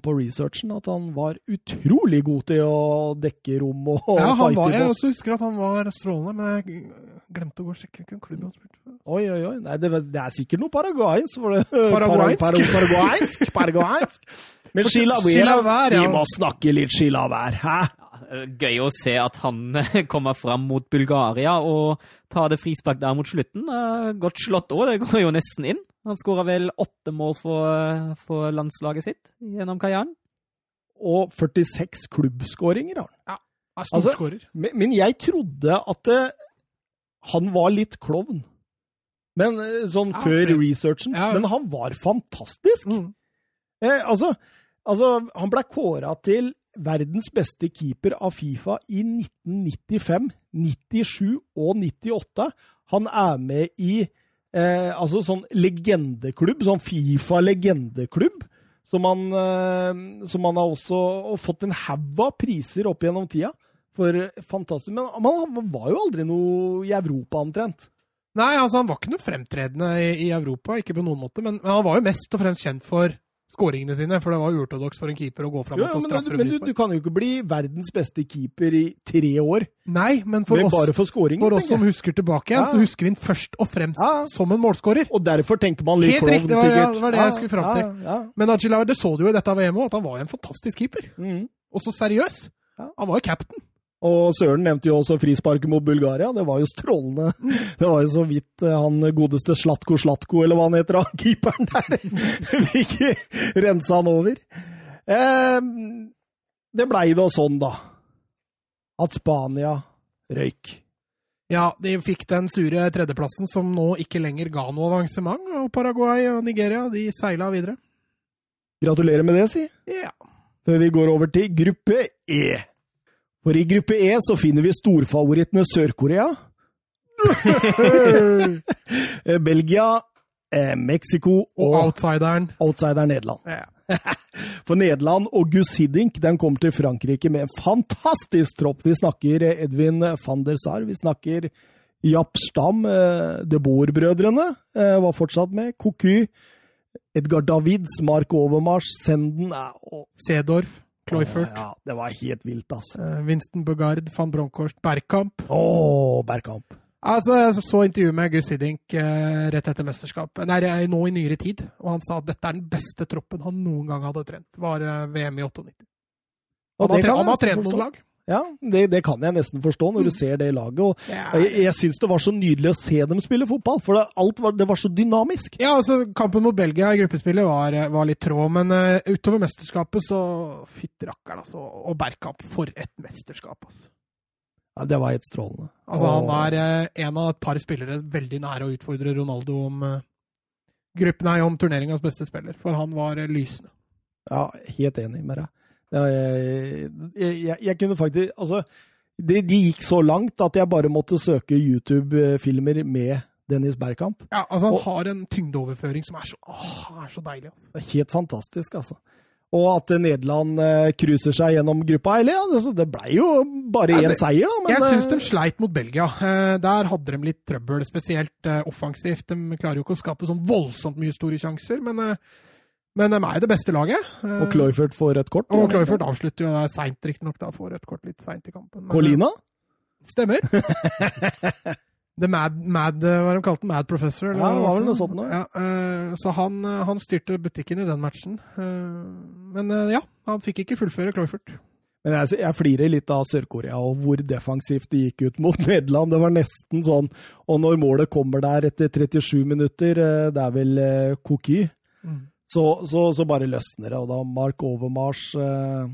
på 0.00 0.12
researchen, 0.16 0.70
at 0.72 0.86
han 0.88 1.10
var 1.12 1.36
utrolig 1.52 2.22
god 2.24 2.46
til 2.48 2.62
å 2.64 3.12
dekke 3.20 3.58
rom 3.60 3.90
og 3.92 4.06
Ja, 4.08 4.30
han 4.30 4.38
fighte 4.40 4.56
var, 4.56 4.72
jeg 4.72 4.88
også 4.94 5.10
husker 5.10 5.34
at 5.34 5.44
han 5.44 5.58
var 5.58 5.90
strålende, 5.92 6.32
men 6.38 6.46
jeg 6.54 6.64
glemte 7.36 7.60
å 7.60 7.66
gå 7.66 7.74
og 7.74 7.82
sjekke 7.82 8.00
hvilken 8.00 8.22
klubb 8.24 8.46
han 8.46 8.54
spilte 8.54 8.78
for. 8.78 8.96
Oi, 9.04 9.26
oi, 9.28 9.42
oi. 9.50 9.56
Nei, 9.66 9.76
det, 9.82 9.90
det 10.14 10.22
er 10.22 10.32
sikkert 10.32 10.64
noe 10.64 10.72
paraguayansk. 10.72 11.44
Paraguayansk? 12.00 13.52
Paraguayansk. 13.52 14.24
Men 14.74 14.88
Chilavert, 14.90 15.94
ja. 15.94 16.00
vi 16.02 16.08
må 16.10 16.24
snakke 16.34 16.72
litt 16.74 16.90
Chilavert, 16.94 17.60
hæ? 17.62 17.76
Gøy 18.58 18.78
å 18.82 18.88
se 18.94 19.12
at 19.20 19.36
han 19.44 19.76
kommer 20.12 20.34
fram 20.34 20.64
mot 20.66 20.86
Bulgaria 20.90 21.52
og 21.62 22.00
tar 22.32 22.48
det 22.50 22.58
frispark 22.62 22.98
der 23.02 23.14
mot 23.14 23.28
slutten. 23.28 23.68
Godt 24.18 24.40
slått 24.42 24.72
òg, 24.74 24.88
det 24.90 24.96
går 25.04 25.22
jo 25.26 25.32
nesten 25.36 25.68
inn. 25.74 25.82
Han 26.08 26.18
skåra 26.20 26.42
vel 26.48 26.66
åtte 26.80 27.12
mål 27.14 27.36
for, 27.38 28.14
for 28.26 28.50
landslaget 28.52 29.06
sitt 29.06 29.30
gjennom 29.40 29.78
karrieren. 29.80 30.10
Og 31.04 31.30
46 31.36 32.08
klubbskåringer 32.12 32.98
har 33.02 33.10
han. 33.12 33.38
Er 33.38 33.40
Altså- 33.84 34.12
skårer. 34.14 34.42
Men, 34.54 34.70
men 34.78 34.92
jeg 34.94 35.16
trodde 35.18 35.78
at 35.90 36.10
eh, 36.14 36.28
han 37.32 37.48
var 37.54 37.72
litt 37.74 37.96
klovn. 38.02 38.42
Men 39.38 39.58
eh, 39.62 39.80
sånn 39.90 40.12
Ja, 40.14 40.20
før 40.22 40.44
for- 40.52 40.60
researchen. 40.62 41.14
Ja. 41.18 41.30
Men 41.34 41.48
han 41.50 41.66
var 41.72 41.94
fantastisk. 41.98 42.86
Mm. 42.90 43.08
Eh, 43.82 44.00
altså, 44.06 44.34
altså, 44.84 45.16
han 45.34 45.52
ble 45.52 45.64
kåra 45.70 46.14
til 46.24 46.52
verdens 46.74 47.28
beste 47.34 47.70
keeper 47.70 48.16
av 48.18 48.34
Fifa 48.34 48.78
i 48.90 49.04
1995, 49.04 50.30
97 50.52 51.36
og 51.56 51.76
98. 51.82 52.48
Han 52.94 53.06
er 53.08 53.38
med 53.42 53.74
i 53.78 54.00
eh, 54.02 54.90
altså 54.90 55.22
sånn 55.24 55.44
legendeklubb, 55.54 56.64
sånn 56.66 56.82
Fifa-legendeklubb. 56.82 58.44
Som 58.84 59.06
han, 59.08 59.22
eh, 59.32 60.26
som 60.30 60.44
han 60.46 60.58
har 60.60 60.70
også 60.70 60.98
fått 61.40 61.64
en 61.66 61.74
haug 61.86 62.20
av 62.20 62.34
priser 62.38 62.86
opp 62.90 63.06
gjennom 63.06 63.26
tida. 63.30 63.54
For 63.94 64.26
fantastisk. 64.42 64.92
Men 64.94 65.08
han 65.22 65.70
var 65.72 65.90
jo 65.92 66.00
aldri 66.02 66.26
noe 66.26 66.84
i 66.86 66.92
Europa, 66.94 67.42
omtrent. 67.42 67.88
Nei, 68.34 68.56
altså 68.58 68.80
han 68.80 68.88
var 68.88 68.98
ikke 68.98 69.12
noe 69.12 69.22
fremtredende 69.22 69.88
i, 70.02 70.08
i 70.26 70.30
Europa, 70.34 70.80
ikke 70.80 70.96
på 70.96 71.04
noen 71.06 71.20
måte, 71.20 71.42
men, 71.44 71.60
men 71.62 71.70
han 71.70 71.84
var 71.86 72.00
jo 72.00 72.06
mest 72.08 72.34
og 72.34 72.42
fremst 72.42 72.64
kjent 72.66 72.82
for 72.86 73.14
skåringene 73.54 73.94
sine, 73.96 74.18
for 74.20 74.34
det 74.34 74.40
var 74.42 74.52
uortodoks 74.58 74.98
for 75.00 75.08
en 75.12 75.16
keeper 75.16 75.46
å 75.46 75.50
gå 75.54 75.62
fram 75.68 75.80
og 75.80 75.86
ta 75.88 75.98
men 76.00 76.04
straffer 76.08 76.36
men 76.36 76.50
du, 76.50 76.58
du 76.58 76.74
kan 76.74 76.90
jo 76.90 76.98
ikke 77.00 77.12
bli 77.14 77.30
verdens 77.46 77.92
beste 77.94 78.24
keeper 78.26 78.74
i 78.74 78.84
tre 79.06 79.30
år 79.40 79.66
Nei, 79.86 80.22
men 80.26 80.44
for 80.48 80.56
men 80.58 80.66
oss, 80.70 80.90
for 80.96 81.04
scoring. 81.08 81.40
for 81.44 81.52
oss 81.58 81.68
som 81.68 81.82
husker 81.84 82.12
tilbake 82.16 82.54
Ja. 82.56 82.64
så 82.70 82.78
husker 82.80 83.04
vi 83.06 83.10
den 83.12 83.20
først 83.20 83.54
og 83.60 83.68
fremst 83.68 84.00
Ja. 84.00 84.24
som 84.32 84.50
en 84.52 84.60
målskårer. 84.60 85.06
Og 85.12 85.22
derfor 85.24 85.56
tenker 85.60 85.84
man 85.84 86.00
litt 86.00 86.14
Helt 86.18 86.24
riktig, 86.24 86.48
det 86.48 86.56
var- 86.56 86.64
sikkert. 86.64 86.94
det 86.94 87.02
var 87.02 87.10
det 87.12 87.20
jeg 87.20 87.32
skulle 87.34 87.48
fram 87.52 87.76
til. 87.76 88.04
Ja. 88.04 88.16
Men 88.36 88.48
Achilaver, 88.50 88.84
det 88.86 88.96
så 88.96 89.16
du 89.18 89.24
jo 89.24 89.28
i 89.28 89.32
dette 89.36 89.54
VM-et, 89.54 89.84
at 89.84 89.92
han 89.92 90.02
var 90.02 90.18
en 90.20 90.26
fantastisk 90.26 90.78
keeper. 90.78 91.10
Mm. 91.18 91.48
Og 91.74 91.80
så 91.84 91.92
seriøs. 91.92 92.48
Han 92.78 93.08
var 93.08 93.16
jo 93.20 93.20
captain. 93.20 93.60
Og 94.04 94.34
Søren 94.36 94.64
nevnte 94.66 94.90
jo 94.90 94.98
også 94.98 95.16
frisparket 95.20 95.70
mot 95.72 95.84
Bulgaria. 95.84 96.28
Det 96.36 96.44
var 96.44 96.60
jo 96.60 96.68
strålende. 96.68 97.30
Det 97.80 97.86
var 97.88 98.02
jo 98.04 98.10
så 98.12 98.26
vidt 98.28 98.64
eh, 98.64 98.76
han 98.76 99.00
godeste 99.16 99.56
Slatko 99.56 99.96
Slatko, 100.00 100.42
eller 100.44 100.58
hva 100.58 100.68
han 100.68 100.76
heter, 100.76 101.00
han 101.00 101.20
keeperen 101.22 101.70
der, 101.72 101.98
fikk 102.68 102.94
rensa 103.64 104.02
han 104.02 104.10
over. 104.12 104.38
Eh, 105.08 105.58
det 106.74 106.88
blei 106.90 107.10
da 107.16 107.28
sånn, 107.32 107.60
da. 107.62 107.72
At 109.00 109.16
Spania 109.16 109.78
røyk. 110.34 110.80
Ja, 111.52 111.68
de 111.82 111.96
fikk 112.02 112.24
den 112.30 112.48
sure 112.48 112.84
tredjeplassen 112.92 113.48
som 113.50 113.72
nå 113.76 113.94
ikke 114.02 114.22
lenger 114.22 114.48
ga 114.52 114.66
noe 114.72 114.90
avansement. 114.90 115.48
Og 115.60 115.72
Paraguay 115.72 116.28
og 116.32 116.44
Nigeria 116.46 116.86
de 116.92 117.08
seila 117.14 117.50
videre. 117.52 117.76
Gratulerer 118.84 119.24
med 119.24 119.38
det, 119.38 119.48
si. 119.52 119.64
Ja. 119.88 120.12
Før 120.64 120.80
vi 120.80 120.92
går 120.92 121.12
over 121.12 121.30
til 121.32 121.52
gruppe 121.56 122.06
E. 122.28 122.46
For 123.44 123.56
i 123.56 123.64
gruppe 123.68 123.98
E 124.00 124.16
så 124.24 124.36
finner 124.40 124.64
vi 124.64 124.72
storfavorittene 124.72 125.64
Sør-Korea. 125.68 126.30
Eh, 129.24 129.38
Belgia, 129.48 130.00
eh, 130.54 130.74
Mexico 130.76 131.44
Og 131.56 131.68
og 131.74 131.76
outsideren. 131.84 132.50
outsider 132.60 133.06
Nederland. 133.06 133.40
Yeah. 133.46 133.68
For 134.66 134.74
Nederland 134.80 135.28
og 135.32 135.50
Gus 135.52 135.74
Hiddink 135.76 136.16
den 136.22 136.38
kommer 136.40 136.58
til 136.58 136.72
Frankrike 136.72 137.28
med 137.30 137.44
en 137.44 137.54
fantastisk 137.60 138.56
tropp. 138.58 138.80
Vi 138.84 138.94
snakker 138.96 139.44
Edwin 139.52 140.00
Edvin 140.02 140.18
van 140.26 140.44
der 140.44 140.56
Sar, 140.56 140.84
vi 140.88 140.96
snakker 140.96 141.50
Japp 142.04 142.36
Stam, 142.36 142.84
eh, 142.84 143.44
De 143.44 143.60
Boer-brødrene 143.60 144.50
eh, 144.76 144.96
var 145.00 145.12
fortsatt 145.16 145.52
med. 145.52 145.72
Koku, 145.80 146.26
Edgar 147.16 147.40
Davids, 147.40 148.00
Mark 148.02 148.32
Overmars, 148.34 148.90
Senden 149.04 149.52
eh, 149.52 149.72
og, 149.92 150.06
Sedorf, 150.26 150.82
Kloifert, 151.06 151.52
Ja, 151.56 151.74
det 151.84 151.94
var 151.98 152.10
helt 152.20 152.44
vilt, 152.46 152.72
altså. 152.72 152.98
Winston 153.26 153.64
Bugard, 153.64 154.08
van 154.16 154.30
Bronckhorst, 154.32 154.78
Bergkamp. 154.82 155.44
Å, 155.48 156.22
Bergkamp. 156.26 156.78
Altså, 157.04 157.34
Jeg 157.36 157.64
så 157.66 157.82
intervjuet 157.84 158.14
med 158.16 158.30
Gus 158.32 158.48
Hiddink 158.48 158.94
eh, 158.96 159.50
rett 159.52 159.66
etter 159.68 159.84
mesterskapet, 159.84 160.46
nei, 160.48 160.60
nå 160.88 161.02
i 161.06 161.10
nyere 161.12 161.36
tid, 161.36 161.60
og 161.84 161.90
han 161.98 162.00
sa 162.00 162.16
at 162.22 162.24
dette 162.30 162.48
er 162.48 162.56
den 162.56 162.64
beste 162.72 163.04
troppen 163.06 163.42
han 163.44 163.58
noen 163.64 163.86
gang 163.92 164.06
hadde 164.08 164.24
trent. 164.24 164.46
var 164.56 164.80
eh, 164.80 165.06
VM 165.12 165.38
i 165.38 165.42
98. 165.44 165.74
Og 166.80 166.88
Han 166.88 166.90
har, 166.90 166.96
det 166.96 167.04
tre- 167.04 167.10
kan 167.12 167.18
han 167.20 167.28
har 167.28 167.36
trent 167.44 167.64
noen 167.68 167.78
lag. 167.84 167.98
Ja, 168.24 168.40
det, 168.60 168.86
det 168.88 169.02
kan 169.04 169.20
jeg 169.20 169.36
nesten 169.36 169.60
forstå 169.60 169.90
når 169.92 170.06
du 170.06 170.10
ser 170.14 170.38
det 170.40 170.46
laget. 170.56 170.80
og 170.80 171.08
Jeg, 171.36 171.48
jeg 171.66 171.74
syns 171.76 171.98
det 172.00 172.08
var 172.08 172.22
så 172.24 172.32
nydelig 172.32 172.70
å 172.70 172.76
se 172.78 173.00
dem 173.10 173.20
spille 173.20 173.44
fotball, 173.48 173.82
for 173.84 173.98
det, 173.98 174.04
alt 174.22 174.38
var, 174.40 174.54
det 174.56 174.66
var 174.70 174.80
så 174.80 174.88
dynamisk. 174.88 175.58
Ja, 175.60 175.74
altså, 175.76 175.98
Kampen 176.16 176.46
mot 176.46 176.56
Belgia 176.56 176.94
i 176.94 177.02
gruppespillet 177.02 177.44
var, 177.44 177.76
var 177.92 178.08
litt 178.08 178.22
trå, 178.24 178.46
men 178.52 178.72
uh, 178.72 178.96
utover 179.12 179.42
mesterskapet 179.44 180.06
så 180.06 180.20
Fytti 180.72 181.10
rakkeren, 181.10 181.42
altså. 181.44 181.60
Og 181.60 181.98
Berkamp, 182.00 182.40
for 182.54 182.72
et 182.72 182.92
mesterskap. 183.04 183.68
Altså, 183.68 183.90
Ja, 184.78 184.86
det 184.88 184.98
var 185.02 185.12
helt 185.12 185.28
strålende. 185.28 185.68
altså 185.84 186.14
Han 186.16 186.32
er 186.38 186.56
uh, 186.56 186.88
en 187.04 187.20
av 187.20 187.28
et 187.34 187.40
par 187.44 187.60
spillere 187.60 188.00
veldig 188.16 188.40
nære 188.46 188.70
å 188.70 188.72
utfordre 188.72 189.12
Ronaldo 189.18 189.58
om 189.66 189.84
uh, 189.84 189.98
gruppen, 190.96 191.28
nei, 191.28 191.42
om 191.44 191.60
turneringas 191.60 192.00
beste 192.02 192.24
spiller, 192.24 192.56
for 192.56 192.72
han 192.80 192.96
var 192.96 193.20
uh, 193.20 193.28
lysende. 193.28 193.68
Ja, 194.32 194.48
helt 194.78 194.98
enig 195.04 195.20
med 195.20 195.42
deg. 195.42 195.52
Ja, 195.94 196.02
jeg, 196.10 196.90
jeg, 197.14 197.58
jeg, 197.62 197.78
kunne 197.78 197.96
faktisk 197.98 198.32
Altså, 198.36 198.62
de, 199.14 199.40
de 199.46 199.60
gikk 199.68 199.82
så 199.86 200.00
langt 200.02 200.40
at 200.42 200.56
jeg 200.58 200.66
bare 200.72 200.90
måtte 200.90 201.20
søke 201.22 201.54
YouTube-filmer 201.54 202.82
med 202.84 203.20
Dennis 203.50 203.76
Bergkamp. 203.76 204.24
Ja, 204.32 204.42
altså 204.50 204.66
Han 204.70 204.74
Og- 204.78 204.82
har 204.88 205.10
en 205.12 205.26
tyngdeoverføring 205.30 206.04
som 206.06 206.16
er 206.16 206.24
så, 206.24 206.36
åh, 206.48 207.04
er 207.04 207.08
så 207.12 207.20
deilig. 207.20 207.52
Altså. 207.52 207.68
Det 207.74 207.82
er 207.82 207.92
helt 207.92 208.10
fantastisk, 208.10 208.74
altså. 208.74 208.96
Og 209.54 209.68
at 209.76 209.92
Nederland 210.00 210.58
eh, 210.58 210.90
seg 211.30 211.52
gjennom 211.54 211.84
gruppa. 211.86 212.16
Eller, 212.18 212.32
ja, 212.34 212.46
det, 212.50 212.72
det 212.74 212.86
blei 212.90 213.12
jo 213.14 213.44
bare 213.70 214.00
én 214.00 214.16
seier, 214.18 214.48
da. 214.50 214.62
Men, 214.64 214.72
Jeg 214.74 214.82
syns 214.96 215.06
de 215.12 215.14
eh, 215.20 215.26
sleit 215.28 215.60
mot 215.62 215.70
Belgia. 215.70 216.08
Eh, 216.18 216.56
Der 216.58 216.88
hadde 216.90 217.12
de 217.12 217.20
litt 217.28 217.44
trøbbel, 217.46 217.84
spesielt 217.86 218.48
eh, 218.50 218.64
offensivt. 218.66 219.28
De 219.28 219.56
klarer 219.60 219.78
jo 219.78 219.84
ikke 219.86 219.94
å 219.94 220.00
skape 220.02 220.26
sånn 220.26 220.42
voldsomt 220.48 220.98
mye 220.98 221.14
store 221.14 221.38
sjanser, 221.38 221.78
men, 221.84 222.00
eh, 222.02 222.16
men 222.96 223.10
de 223.10 223.18
er 223.18 223.34
jo 223.38 223.42
det 223.44 223.48
beste 223.50 223.72
laget. 223.74 224.10
Eh, 224.22 224.36
Og 224.44 224.50
Kloifert 224.52 224.94
får 224.94 225.16
rødt 225.18 225.30
kort. 225.34 225.46
Og 225.50 225.68
Kloifert 225.72 226.02
avslutter 226.06 226.46
jo 226.46 226.66
seint, 226.70 226.98
riktignok. 227.04 227.36
Får 227.54 227.72
rødt 227.74 227.86
kort 227.90 228.04
litt 228.06 228.20
seint 228.24 228.46
i 228.46 228.52
kampen. 228.54 228.82
men, 228.84 228.90
eh, 228.90 228.94
Colina? 228.94 229.30
Stemmer. 230.06 230.40
The 232.20 232.28
Mad, 232.30 232.54
Mad 232.62 233.02
eh, 233.02 233.18
Hva 233.26 233.32
de 233.34 233.40
kalte 233.42 233.64
den? 233.64 233.70
Mad 233.72 233.88
Professor? 233.90 234.28
eller 234.30 234.38
Ja, 234.44 234.50
det 234.54 234.62
var 234.62 234.76
vel 234.78 234.84
noe 234.86 234.94
sånt. 234.98 235.22
Ja, 235.32 235.40
eh, 235.58 236.12
så 236.22 236.30
han, 236.36 236.60
eh, 236.64 236.82
han 236.86 237.00
styrte 237.02 237.38
butikken 237.42 237.80
i 237.82 237.86
den 237.88 237.98
matchen. 238.04 238.36
Eh, 238.54 239.00
Men 239.56 239.70
eh, 239.74 239.94
ja, 239.96 240.02
han 240.30 240.40
fikk 240.44 240.62
ikke 240.62 240.76
fullføre 240.78 241.12
Kloifert. 241.16 241.56
Men 242.04 242.12
jeg, 242.20 242.38
jeg 242.44 242.54
flirer 242.58 242.90
litt 242.92 243.10
av 243.10 243.24
Sør-Korea 243.26 243.78
og 243.80 243.96
hvor 244.04 244.20
defensivt 244.22 244.90
de 244.92 245.06
gikk 245.08 245.24
ut 245.26 245.38
mot 245.48 245.58
Nederland. 245.66 246.12
Det 246.14 246.20
var 246.22 246.34
nesten 246.36 246.84
sånn 246.86 247.08
Og 247.48 247.58
når 247.64 247.80
målet 247.82 248.10
kommer 248.12 248.44
der 248.44 248.68
etter 248.70 248.92
37 248.92 249.42
minutter, 249.48 249.98
eh, 249.98 250.30
det 250.30 250.44
er 250.46 250.54
vel 250.54 250.78
Koki. 251.26 251.64
Koky, 252.04 252.20
så, 252.54 252.64
så, 252.88 253.06
så 253.16 253.26
bare 253.28 253.48
løsner 253.50 253.90
det. 253.90 253.98
Og 253.98 254.10
da 254.10 254.20
Mark 254.26 254.62
Overmars 254.66 255.26
eh, 255.38 255.90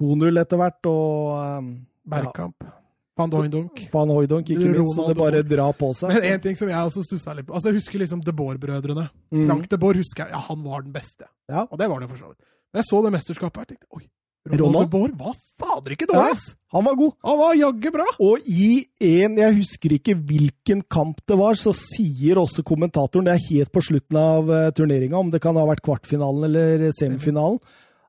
2-0 0.00 0.42
etter 0.42 0.60
hvert, 0.60 0.90
og 0.90 1.36
eh, 1.36 1.70
Bergkamp. 2.16 2.66
Van 3.16 3.32
Hooydonk. 3.32 3.86
Van 3.94 4.10
Hooydonk 4.12 4.50
ikke 4.52 4.72
minst, 4.74 4.92
så 4.98 5.06
det 5.08 5.16
bare 5.16 5.40
drar 5.46 5.72
på 5.78 5.88
seg. 5.96 6.12
Men 6.12 6.26
en 6.34 6.42
ting 6.44 6.58
som 6.58 6.68
jeg 6.68 6.76
også 6.76 7.04
stussa 7.06 7.32
litt 7.32 7.46
på 7.48 7.54
Altså 7.56 7.70
Jeg 7.70 7.78
husker 7.78 8.02
liksom 8.02 8.20
De 8.26 8.34
Boer-brødrene. 8.36 9.06
Mm. 9.32 9.46
Frank 9.46 9.70
De 9.72 9.78
Boer 9.80 10.02
husker 10.02 10.26
jeg, 10.26 10.36
ja, 10.36 10.42
han 10.50 10.60
var 10.66 10.84
den 10.84 10.92
beste. 10.92 11.24
Ja. 11.48 11.64
Og 11.64 11.80
det 11.80 11.88
var 11.88 11.96
han 11.96 12.04
jo 12.04 12.10
for 12.12 12.20
så 12.20 12.28
vidt. 12.34 12.42
Men 12.68 12.82
jeg 12.82 12.88
så 12.90 13.00
det 13.06 13.12
mesterskapet 13.14 13.62
her, 13.62 13.70
tenkte 13.70 13.88
oi, 13.96 14.04
Ronald, 14.52 14.90
Boer 14.92 15.12
var 15.18 15.34
fader 15.58 15.94
ikke 15.96 16.06
dårlig, 16.10 16.36
Ja. 16.36 16.54
Han 16.76 16.84
var 16.84 16.96
god. 16.98 17.12
Han 17.24 17.38
var 17.38 17.54
jaggu 17.56 17.90
bra! 17.94 18.06
Og 18.20 18.48
i 18.50 18.84
en, 19.00 19.36
jeg 19.40 19.54
husker 19.56 19.94
ikke 19.96 20.14
hvilken 20.28 20.82
kamp 20.92 21.22
det 21.26 21.38
var, 21.38 21.54
så 21.56 21.72
sier 21.72 22.36
også 22.42 22.64
kommentatoren, 22.66 23.24
det 23.24 23.34
er 23.36 23.46
helt 23.50 23.72
på 23.72 23.80
slutten 23.86 24.18
av 24.20 24.50
uh, 24.50 24.70
turneringa, 24.76 25.16
om 25.16 25.30
det 25.32 25.40
kan 25.40 25.56
ha 25.56 25.64
vært 25.68 25.84
kvartfinalen 25.86 26.44
eller 26.50 26.90
semifinalen, 26.98 27.58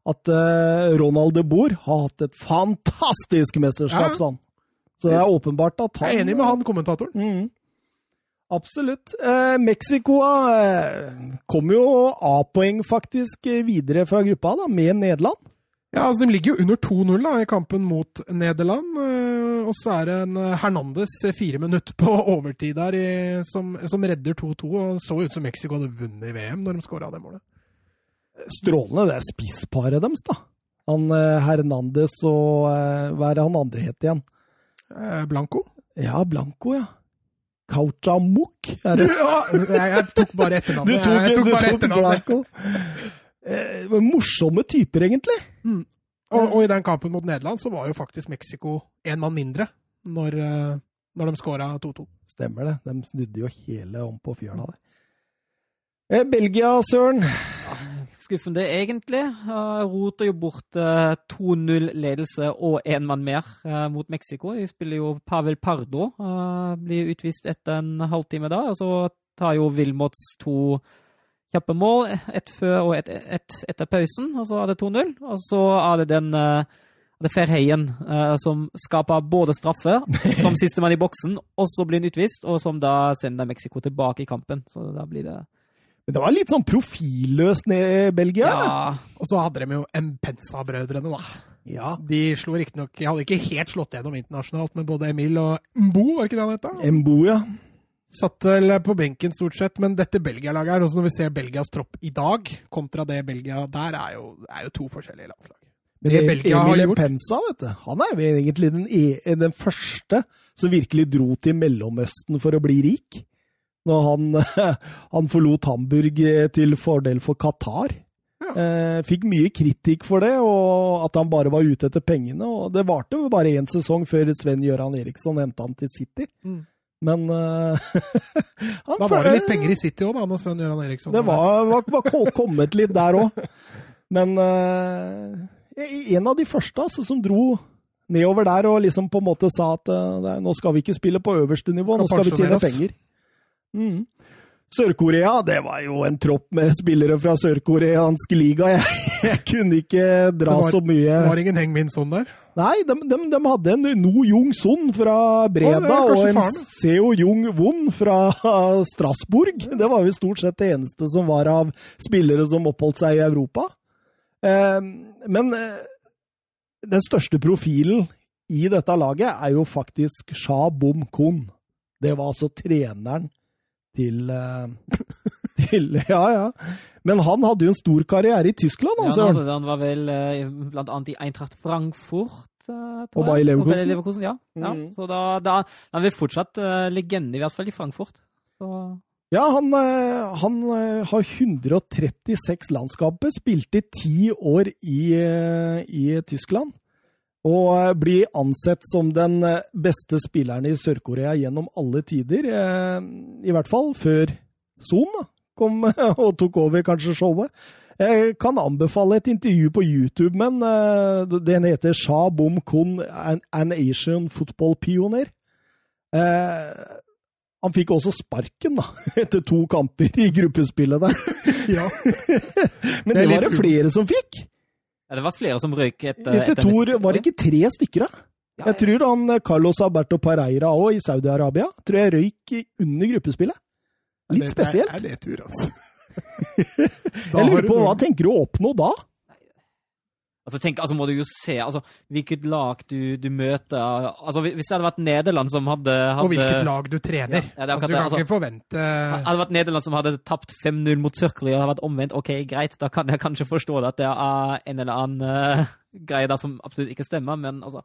at 0.08 0.28
uh, 0.32 0.98
Ronald 1.00 1.38
de 1.38 1.44
Boer 1.48 1.78
har 1.86 2.08
hatt 2.10 2.26
et 2.28 2.36
fantastisk 2.42 3.58
mesterskap, 3.64 4.18
Ja. 4.20 4.26
han. 4.26 4.40
Så 5.02 5.12
det 5.14 5.18
er 5.22 5.30
åpenbart 5.30 5.80
at 5.80 5.98
han 6.02 6.10
Jeg 6.10 6.18
er 6.18 6.26
enig 6.26 6.36
med 6.38 6.46
han 6.50 6.64
kommentatoren. 6.66 7.14
Mm, 7.14 7.50
Absolutt. 8.50 9.12
Eh, 9.20 9.58
Mexico 9.60 10.22
eh, 10.24 11.10
kom 11.52 11.68
jo 11.74 11.82
A-poeng 12.16 12.80
faktisk 12.88 13.46
eh, 13.52 13.60
videre 13.68 14.06
fra 14.08 14.22
gruppa 14.24 14.54
da, 14.62 14.68
med 14.72 14.96
Nederland. 15.02 15.36
Ja, 15.98 16.04
altså 16.08 16.24
De 16.26 16.32
ligger 16.32 16.54
jo 16.54 16.64
under 16.64 16.78
2-0 16.86 17.24
da, 17.26 17.32
i 17.42 17.48
kampen 17.50 17.84
mot 17.88 18.22
Nederland. 18.30 18.98
eh, 19.04 19.68
Og 19.68 19.74
så 19.82 19.96
er 19.98 20.06
det 20.12 20.18
en 20.28 20.38
eh, 20.40 20.54
Hernandez 20.62 21.16
fire 21.36 21.60
minutter 21.64 21.96
på 21.98 22.14
overtid 22.38 22.78
der 22.78 22.96
i, 22.96 23.08
som, 23.50 23.74
som 23.90 24.06
redder 24.08 24.38
2-2. 24.38 24.70
og 24.78 25.02
Så 25.04 25.18
ut 25.24 25.34
som 25.34 25.44
Mexico 25.48 25.76
hadde 25.80 25.90
vunnet 26.00 26.30
i 26.30 26.36
VM 26.38 26.62
når 26.64 26.78
de 26.80 26.86
skåra 26.86 27.10
det 27.14 27.22
målet. 27.24 27.42
Strålende, 28.62 29.08
det 29.10 29.16
er 29.18 29.26
spissparet 29.32 30.04
deres, 30.04 30.22
da. 30.30 30.38
Han 30.88 31.10
eh, 31.12 31.40
Hernandez 31.44 32.14
og 32.30 32.68
Hva 33.18 33.32
er 33.32 33.40
det 33.40 33.44
han 33.50 33.58
andre 33.60 33.88
het 33.90 34.06
igjen? 34.06 34.22
Blanco? 35.28 35.66
Ja, 36.00 36.22
Blanco, 36.24 36.78
ja. 36.78 36.86
Kauchamuk, 37.68 38.70
er 38.88 38.96
det? 39.02 39.08
Ja, 39.12 39.40
jeg, 39.52 39.90
jeg 39.98 40.04
tok 40.16 40.30
bare 40.40 40.62
etternavnet. 40.62 41.02
Du 41.02 41.04
tok, 41.04 41.18
jeg 41.26 41.36
tok 41.36 41.50
bare 41.52 41.72
etternavnet. 41.74 42.30
Blanco. 42.30 42.38
Eh, 43.48 43.94
morsomme 44.04 44.64
typer, 44.68 45.08
egentlig. 45.08 45.38
Og, 45.64 46.42
og 46.44 46.64
i 46.64 46.68
den 46.68 46.84
kampen 46.84 47.14
mot 47.14 47.26
Nederland 47.26 47.62
så 47.62 47.72
var 47.72 47.88
jo 47.88 47.96
faktisk 47.96 48.30
Mexico 48.30 48.82
én 49.08 49.22
mann 49.22 49.36
mindre 49.36 49.70
når, 50.04 50.36
eh, 50.44 50.74
når 51.16 51.32
de 51.32 51.40
skåra 51.40 51.70
2-2. 51.80 52.04
Stemmer 52.28 52.68
det. 52.68 52.76
De 52.84 52.98
snudde 53.08 53.46
jo 53.46 53.54
hele 53.68 54.04
om 54.04 54.20
på 54.20 54.36
fjøla 54.36 54.68
der. 54.68 54.80
Eh, 56.10 56.24
Belgia, 56.24 56.82
Søren. 56.84 57.24
Skuffende, 58.28 58.64
egentlig. 58.68 59.24
Uh, 59.48 59.88
roter 59.88 60.28
jo 60.28 60.34
bort 60.36 60.76
eh, 60.76 61.16
2-0-ledelse 61.32 62.50
og 62.52 62.82
én 62.84 63.06
mann 63.08 63.24
mer 63.24 63.46
eh, 63.64 63.88
mot 63.92 64.10
Mexico. 64.12 64.52
De 64.56 64.68
spiller 64.68 65.00
jo 65.00 65.14
Pavel 65.26 65.56
Pardo. 65.56 66.10
eh, 66.20 66.76
blir 66.84 67.12
utvist 67.14 67.48
etter 67.48 67.80
en 67.80 68.02
halvtime 68.12 68.52
da. 68.52 68.66
Og 68.72 68.76
så 68.76 68.90
tar 69.40 69.56
jo 69.56 69.70
Wilmots 69.72 70.36
to 70.44 70.82
kjappe 71.56 71.76
mål. 71.78 72.18
Ett 72.34 72.52
før 72.54 72.80
og 72.90 72.96
ett 72.98 73.10
et 73.10 73.62
etter 73.70 73.90
pausen, 73.90 74.34
og 74.38 74.48
så 74.50 74.64
er 74.64 74.72
det 74.74 74.80
2-0. 74.82 75.16
Og 75.24 75.40
så 75.46 75.64
er 75.80 76.04
det 76.04 76.10
den 76.12 76.34
uh, 76.36 76.64
det 77.18 77.32
er 77.32 77.34
Verheyen 77.34 77.88
eh, 78.06 78.36
som 78.38 78.68
skaper 78.78 79.24
både 79.26 79.56
straffe, 79.58 79.98
som 80.44 80.54
sistemann 80.60 80.94
i 80.94 81.00
boksen, 81.02 81.38
og 81.58 81.70
så 81.72 81.86
blir 81.88 81.98
han 82.02 82.12
utvist, 82.12 82.46
og 82.46 82.60
som 82.62 82.78
da 82.82 83.14
sender 83.18 83.50
Mexico 83.50 83.82
tilbake 83.82 84.22
i 84.22 84.30
kampen. 84.30 84.62
Så 84.70 84.92
da 84.94 85.06
blir 85.10 85.26
det 85.26 85.38
Men 86.06 86.14
det 86.14 86.22
var 86.22 86.32
litt 86.32 86.54
sånn 86.54 86.64
profilløst 86.64 87.66
ned 87.68 88.14
Belgia. 88.16 88.52
eller? 88.52 88.70
Ja, 88.70 89.16
Og 89.20 89.28
så 89.28 89.42
hadde 89.42 89.66
de 89.66 89.80
jo 89.80 89.86
Mpensa-brødrene, 89.98 91.10
da. 91.10 91.24
ja. 91.66 91.96
De 92.00 92.36
slo 92.40 92.54
riktignok 92.54 92.94
De 92.96 93.10
hadde 93.10 93.26
ikke 93.26 93.42
helt 93.50 93.74
slått 93.74 93.98
gjennom 93.98 94.16
internasjonalt, 94.16 94.76
men 94.76 94.86
både 94.86 95.10
Emil 95.10 95.38
og 95.42 95.58
Mbo, 95.76 96.06
var 96.20 96.30
ikke 96.30 96.38
det 96.38 96.46
han 96.46 96.54
het? 96.54 96.94
Mbo, 97.02 97.18
ja. 97.26 97.42
Satt 98.14 98.46
vel 98.48 98.72
på 98.86 98.96
benken 98.96 99.34
stort 99.36 99.56
sett, 99.60 99.80
men 99.84 99.96
dette 100.00 100.20
Belgia-laget 100.24 100.74
her, 100.78 100.84
også 100.86 100.96
når 101.02 101.08
vi 101.10 101.16
ser 101.18 101.30
Belgias 101.36 101.70
tropp 101.70 101.98
i 102.02 102.10
dag, 102.16 102.48
kontra 102.72 103.04
det 103.06 103.20
Belgia 103.28 103.66
der, 103.68 103.98
er 104.00 104.14
jo, 104.16 104.38
er 104.48 104.64
jo 104.64 104.70
to 104.74 104.88
forskjellige 104.94 105.28
landslag. 105.28 105.58
Men 106.02 106.12
Det 106.14 106.22
Em- 106.22 106.28
Belgia 106.28 106.58
har 106.64 106.78
gjort- 106.78 106.96
Pensa, 107.02 107.40
vet 107.50 107.60
du, 107.60 107.68
han 107.68 108.02
er 108.06 108.14
jo 108.14 108.30
egentlig 108.38 108.72
den, 108.72 108.88
e 108.90 109.36
den 109.36 109.52
første 109.52 110.24
som 110.56 110.70
virkelig 110.72 111.10
dro 111.12 111.36
til 111.36 111.54
Mellomøsten 111.58 112.40
for 112.40 112.52
å 112.56 112.62
bli 112.64 112.82
rik. 112.86 113.24
Når 113.88 114.02
han, 114.04 114.34
han 115.16 115.28
forlot 115.32 115.66
Hamburg 115.66 116.20
eh, 116.20 116.48
til 116.54 116.76
fordel 116.78 117.20
for 117.20 117.36
Qatar. 117.36 117.94
Ja. 118.44 118.54
Eh, 118.54 119.02
fikk 119.04 119.24
mye 119.26 119.50
kritikk 119.50 120.04
for 120.06 120.20
det, 120.22 120.34
og 120.40 121.06
at 121.08 121.16
han 121.20 121.30
bare 121.30 121.50
var 121.52 121.64
ute 121.66 121.88
etter 121.90 122.02
pengene. 122.06 122.46
og 122.46 122.72
Det 122.74 122.86
varte 122.88 123.18
jo 123.18 123.30
bare 123.34 123.52
én 123.58 123.68
sesong 123.68 124.06
før 124.08 124.32
Sven-Gøran 124.38 124.96
Eriksson 125.00 125.38
hentet 125.42 125.60
han 125.66 125.74
til 125.76 125.90
City. 125.90 126.28
Mm. 126.46 126.66
Men 127.06 127.30
uh, 127.30 127.78
han 128.90 129.02
Da 129.04 129.10
var 129.10 129.28
det 129.28 129.36
litt 129.38 129.50
penger 129.50 129.74
i 129.74 129.78
City 129.78 130.06
òg, 130.08 130.16
da, 130.18 130.26
når 130.26 130.42
Sven 130.42 130.62
Gøran 130.64 130.82
Eriksson 130.88 131.14
det 131.14 131.22
var, 131.28 131.68
var, 131.70 131.84
var 131.94 132.32
kommet 132.34 132.78
litt 132.78 132.94
der 132.96 133.20
òg. 133.20 133.44
Men 134.14 134.34
uh, 134.40 135.38
en 135.78 136.30
av 136.32 136.38
de 136.40 136.46
første 136.50 136.88
altså, 136.88 137.06
som 137.06 137.22
dro 137.22 137.58
nedover 138.10 138.48
der 138.48 138.70
og 138.70 138.80
liksom 138.86 139.10
på 139.12 139.20
en 139.22 139.28
måte 139.28 139.50
sa 139.54 139.74
at 139.76 139.92
uh, 139.92 140.38
nå 140.42 140.56
skal 140.58 140.74
vi 140.74 140.86
ikke 140.86 140.96
spille 140.98 141.22
på 141.22 141.36
øverste 141.44 141.76
nivå, 141.76 142.00
nå 142.00 142.08
Skal 142.10 142.26
vi 142.26 142.38
tjene 142.40 142.60
penger. 142.64 142.96
Mm. 143.78 144.06
Sør-Korea, 144.74 145.38
det 145.48 145.62
var 145.64 145.80
jo 145.86 146.02
en 146.04 146.18
tropp 146.20 146.50
med 146.56 146.74
spillere 146.76 147.16
fra 147.22 147.38
sørkoreansk 147.40 148.34
liga. 148.36 148.74
Jeg, 148.74 148.98
jeg 149.30 149.44
kunne 149.48 149.80
ikke 149.84 150.08
dra 150.36 150.58
var- 150.60 150.74
så 150.74 150.82
mye 150.84 151.14
Det 151.14 151.30
var 151.30 151.44
ingen 151.46 151.62
Heng 151.62 151.76
Min 151.76 151.94
Son 151.94 152.10
der. 152.12 152.28
Nei, 152.58 152.82
de, 152.88 152.96
de, 153.06 153.18
de 153.30 153.40
hadde 153.44 153.74
en 153.76 153.84
No 154.02 154.24
Jung 154.26 154.50
Son 154.58 154.90
fra 154.96 155.18
Breda 155.54 155.82
kanskje 155.84 156.16
og 156.16 156.30
en. 156.32 156.56
Seo 156.58 157.12
Jung 157.14 157.44
Won 157.58 157.92
fra 157.94 158.32
Strasbourg. 158.94 159.68
Det 159.78 159.90
var 159.92 160.06
jo 160.06 160.16
stort 160.16 160.42
sett 160.42 160.58
det 160.58 160.72
eneste 160.74 161.10
som 161.12 161.30
var 161.30 161.50
av 161.52 161.70
spillere 162.02 162.48
som 162.50 162.66
oppholdt 162.70 163.04
seg 163.04 163.20
i 163.20 163.26
Europa. 163.28 163.68
Eh, 164.42 164.80
men 165.30 165.54
eh, 165.54 165.84
den 166.88 167.06
største 167.06 167.38
profilen 167.44 168.08
i 168.50 168.66
dette 168.72 168.96
laget 168.98 169.30
er 169.30 169.54
jo 169.54 169.68
faktisk 169.68 170.34
Sha 170.38 170.68
Bom 170.74 171.06
Kun. 171.14 171.46
Det 172.02 172.16
var 172.18 172.32
altså 172.32 172.50
treneren 172.50 173.30
til, 173.98 174.30
eh, 174.34 174.98
til 175.62 176.00
Ja, 176.10 176.24
ja. 176.34 176.48
Men 177.08 177.22
han 177.24 177.44
hadde 177.48 177.66
jo 177.68 177.72
en 177.72 177.78
stor 177.80 178.04
karriere 178.10 178.52
i 178.52 178.56
Tyskland, 178.58 179.00
ja 179.00 179.08
altså. 179.10 179.26
han, 179.30 179.40
hadde- 179.40 179.56
han 179.56 179.68
var 179.72 179.80
vel 179.82 180.10
eh, 180.12 180.44
blant 180.74 180.90
annet 180.92 181.14
i 181.14 181.18
Eintracht 181.24 181.56
Frankfurt. 181.64 182.46
eh, 182.68 183.04
Og. 183.16 183.26
Bayer 183.26 183.46
Leverkusen. 183.48 183.82
Og 183.86 183.92
Leverkusen 183.94 184.24
ja. 184.28 184.34
ja. 184.60 184.74
Mhm. 184.74 184.88
Så 184.98 185.08
da, 185.08 185.22
da 185.40 185.60
han 185.64 186.02
er 186.02 186.08
vel 186.10 186.16
fortsatt 186.20 186.60
uh, 186.60 186.88
legende, 186.92 187.38
i 187.38 187.44
hvert 187.44 187.56
fall 187.56 187.70
i 187.72 187.76
Frankfurt. 187.76 188.16
Så, 188.60 188.72
Ja, 189.32 189.42
han, 189.52 189.72
han 190.42 190.60
har 191.10 191.24
136 191.84 192.70
landskaper, 192.72 193.32
spilte 193.36 193.82
i 193.82 193.88
ti 194.02 194.30
år 194.32 194.70
i, 194.82 195.00
i 195.88 196.06
Tyskland. 196.28 196.72
Og 197.48 198.00
blir 198.02 198.26
ansett 198.36 198.84
som 198.88 199.12
den 199.16 199.40
beste 199.72 200.20
spilleren 200.24 200.66
i 200.68 200.74
Sør-Korea 200.80 201.36
gjennom 201.40 201.68
alle 201.80 202.02
tider. 202.08 202.48
I 203.44 203.54
hvert 203.56 203.70
fall 203.72 203.94
før 203.96 204.32
Son 204.84 205.08
da, 205.16 205.24
kom 205.58 205.84
og 206.24 206.32
tok 206.40 206.58
over 206.68 206.86
kanskje 206.86 207.16
showet. 207.18 207.52
Jeg 207.98 208.36
kan 208.38 208.60
anbefale 208.62 209.18
et 209.18 209.28
intervju 209.32 209.72
på 209.74 209.82
YouTube, 209.82 210.38
men 210.38 210.60
eh, 210.62 211.24
den 211.48 211.66
heter 211.66 211.96
Sha 211.98 212.28
Bom 212.30 212.60
Kun, 212.62 213.00
an, 213.10 213.42
an 213.52 213.74
Asian 213.74 214.28
football 214.30 214.76
pioneer. 214.78 215.32
Eh, 216.14 216.94
han 217.66 217.74
fikk 217.74 217.90
også 217.96 218.14
sparken, 218.14 218.78
da, 218.78 218.86
etter 219.24 219.42
to 219.42 219.64
kamper 219.72 220.14
i 220.22 220.30
gruppespillet 220.36 221.02
der. 221.08 221.18
Ja. 221.68 221.84
Men 223.04 223.18
Det 223.18 223.24
det 223.26 223.30
var 223.34 223.42
det 223.44 223.58
flere 223.58 223.90
som 223.92 224.06
fikk. 224.08 224.38
ja, 225.10 225.16
det 225.18 225.24
var 225.26 225.34
flere 225.36 225.58
som 225.60 225.74
røyk 225.76 226.06
etter, 226.14 226.38
Etter 226.40 226.62
to 226.62 226.72
var 227.04 227.18
det 227.18 227.26
ikke 227.26 227.42
tre 227.44 227.60
stykker, 227.74 228.06
da? 228.06 228.22
Ja, 228.62 228.70
Jeg 228.70 228.78
tror 228.86 229.04
han 229.10 229.26
eh, 229.34 229.42
Carlos 229.44 229.82
Alberto 229.84 230.18
Pareira 230.22 230.70
òg, 230.72 230.96
i 230.96 231.02
Saudi-Arabia, 231.04 231.68
tror 231.84 232.00
jeg 232.00 232.14
røyk 232.14 232.54
under 232.86 233.12
gruppespillet. 233.16 233.58
Litt 234.36 234.52
spesielt. 234.52 234.92
Er 234.92 235.04
det 235.04 235.20
tur, 235.24 235.46
altså? 235.46 235.70
Jeg 237.38 237.46
lurer 237.46 237.68
på, 237.68 237.78
hva 237.78 237.94
tenker 238.00 238.28
du 238.28 238.34
å 238.34 238.42
oppnå 238.48 238.74
da? 238.78 238.90
Altså, 240.48 240.62
tenk, 240.64 240.78
altså 240.80 240.96
må 240.96 241.04
du 241.10 241.12
jo 241.18 241.26
se 241.28 241.58
altså, 241.60 241.82
hvilket 242.14 242.46
lag 242.48 242.80
du, 242.88 243.18
du 243.20 243.26
møter 243.36 243.82
altså, 243.84 244.40
Hvis 244.46 244.70
det 244.70 244.78
hadde 244.78 244.86
vært 244.86 245.02
Nederland 245.04 245.52
som 245.52 245.68
hadde, 245.68 245.92
hadde 245.92 246.24
Og 246.24 246.32
hvilket 246.32 246.64
lag 246.64 246.88
du 246.88 246.96
trener. 247.04 247.50
Ja, 247.50 247.66
ja, 247.66 247.74
altså, 247.76 247.90
du 247.90 247.94
kan 247.94 248.06
altså. 248.06 248.22
ikke 248.22 248.32
forvente 248.32 248.86
Hadde 248.86 249.34
det 249.34 249.42
vært 249.42 249.52
Nederland 249.58 249.88
som 249.90 249.98
hadde 249.98 250.14
tapt 250.24 250.56
5-0 250.64 251.04
mot 251.04 251.20
Sør-Korea 251.20 251.58
og 251.58 251.66
hadde 251.66 251.74
vært 251.74 251.84
omvendt, 251.90 252.16
ok, 252.16 252.32
greit, 252.48 252.80
da 252.80 252.88
kan 252.94 253.12
jeg 253.12 253.20
kanskje 253.20 253.50
forstå 253.50 253.84
det 253.84 253.92
at 253.92 254.00
det 254.00 254.08
er 254.08 254.64
en 254.72 254.86
eller 254.86 255.04
annen 255.04 255.28
uh, 255.28 255.76
greie 256.08 256.32
der 256.32 256.40
som 256.40 256.56
absolutt 256.64 256.96
ikke 256.96 257.10
stemmer, 257.10 257.36
men 257.44 257.60
altså 257.68 257.84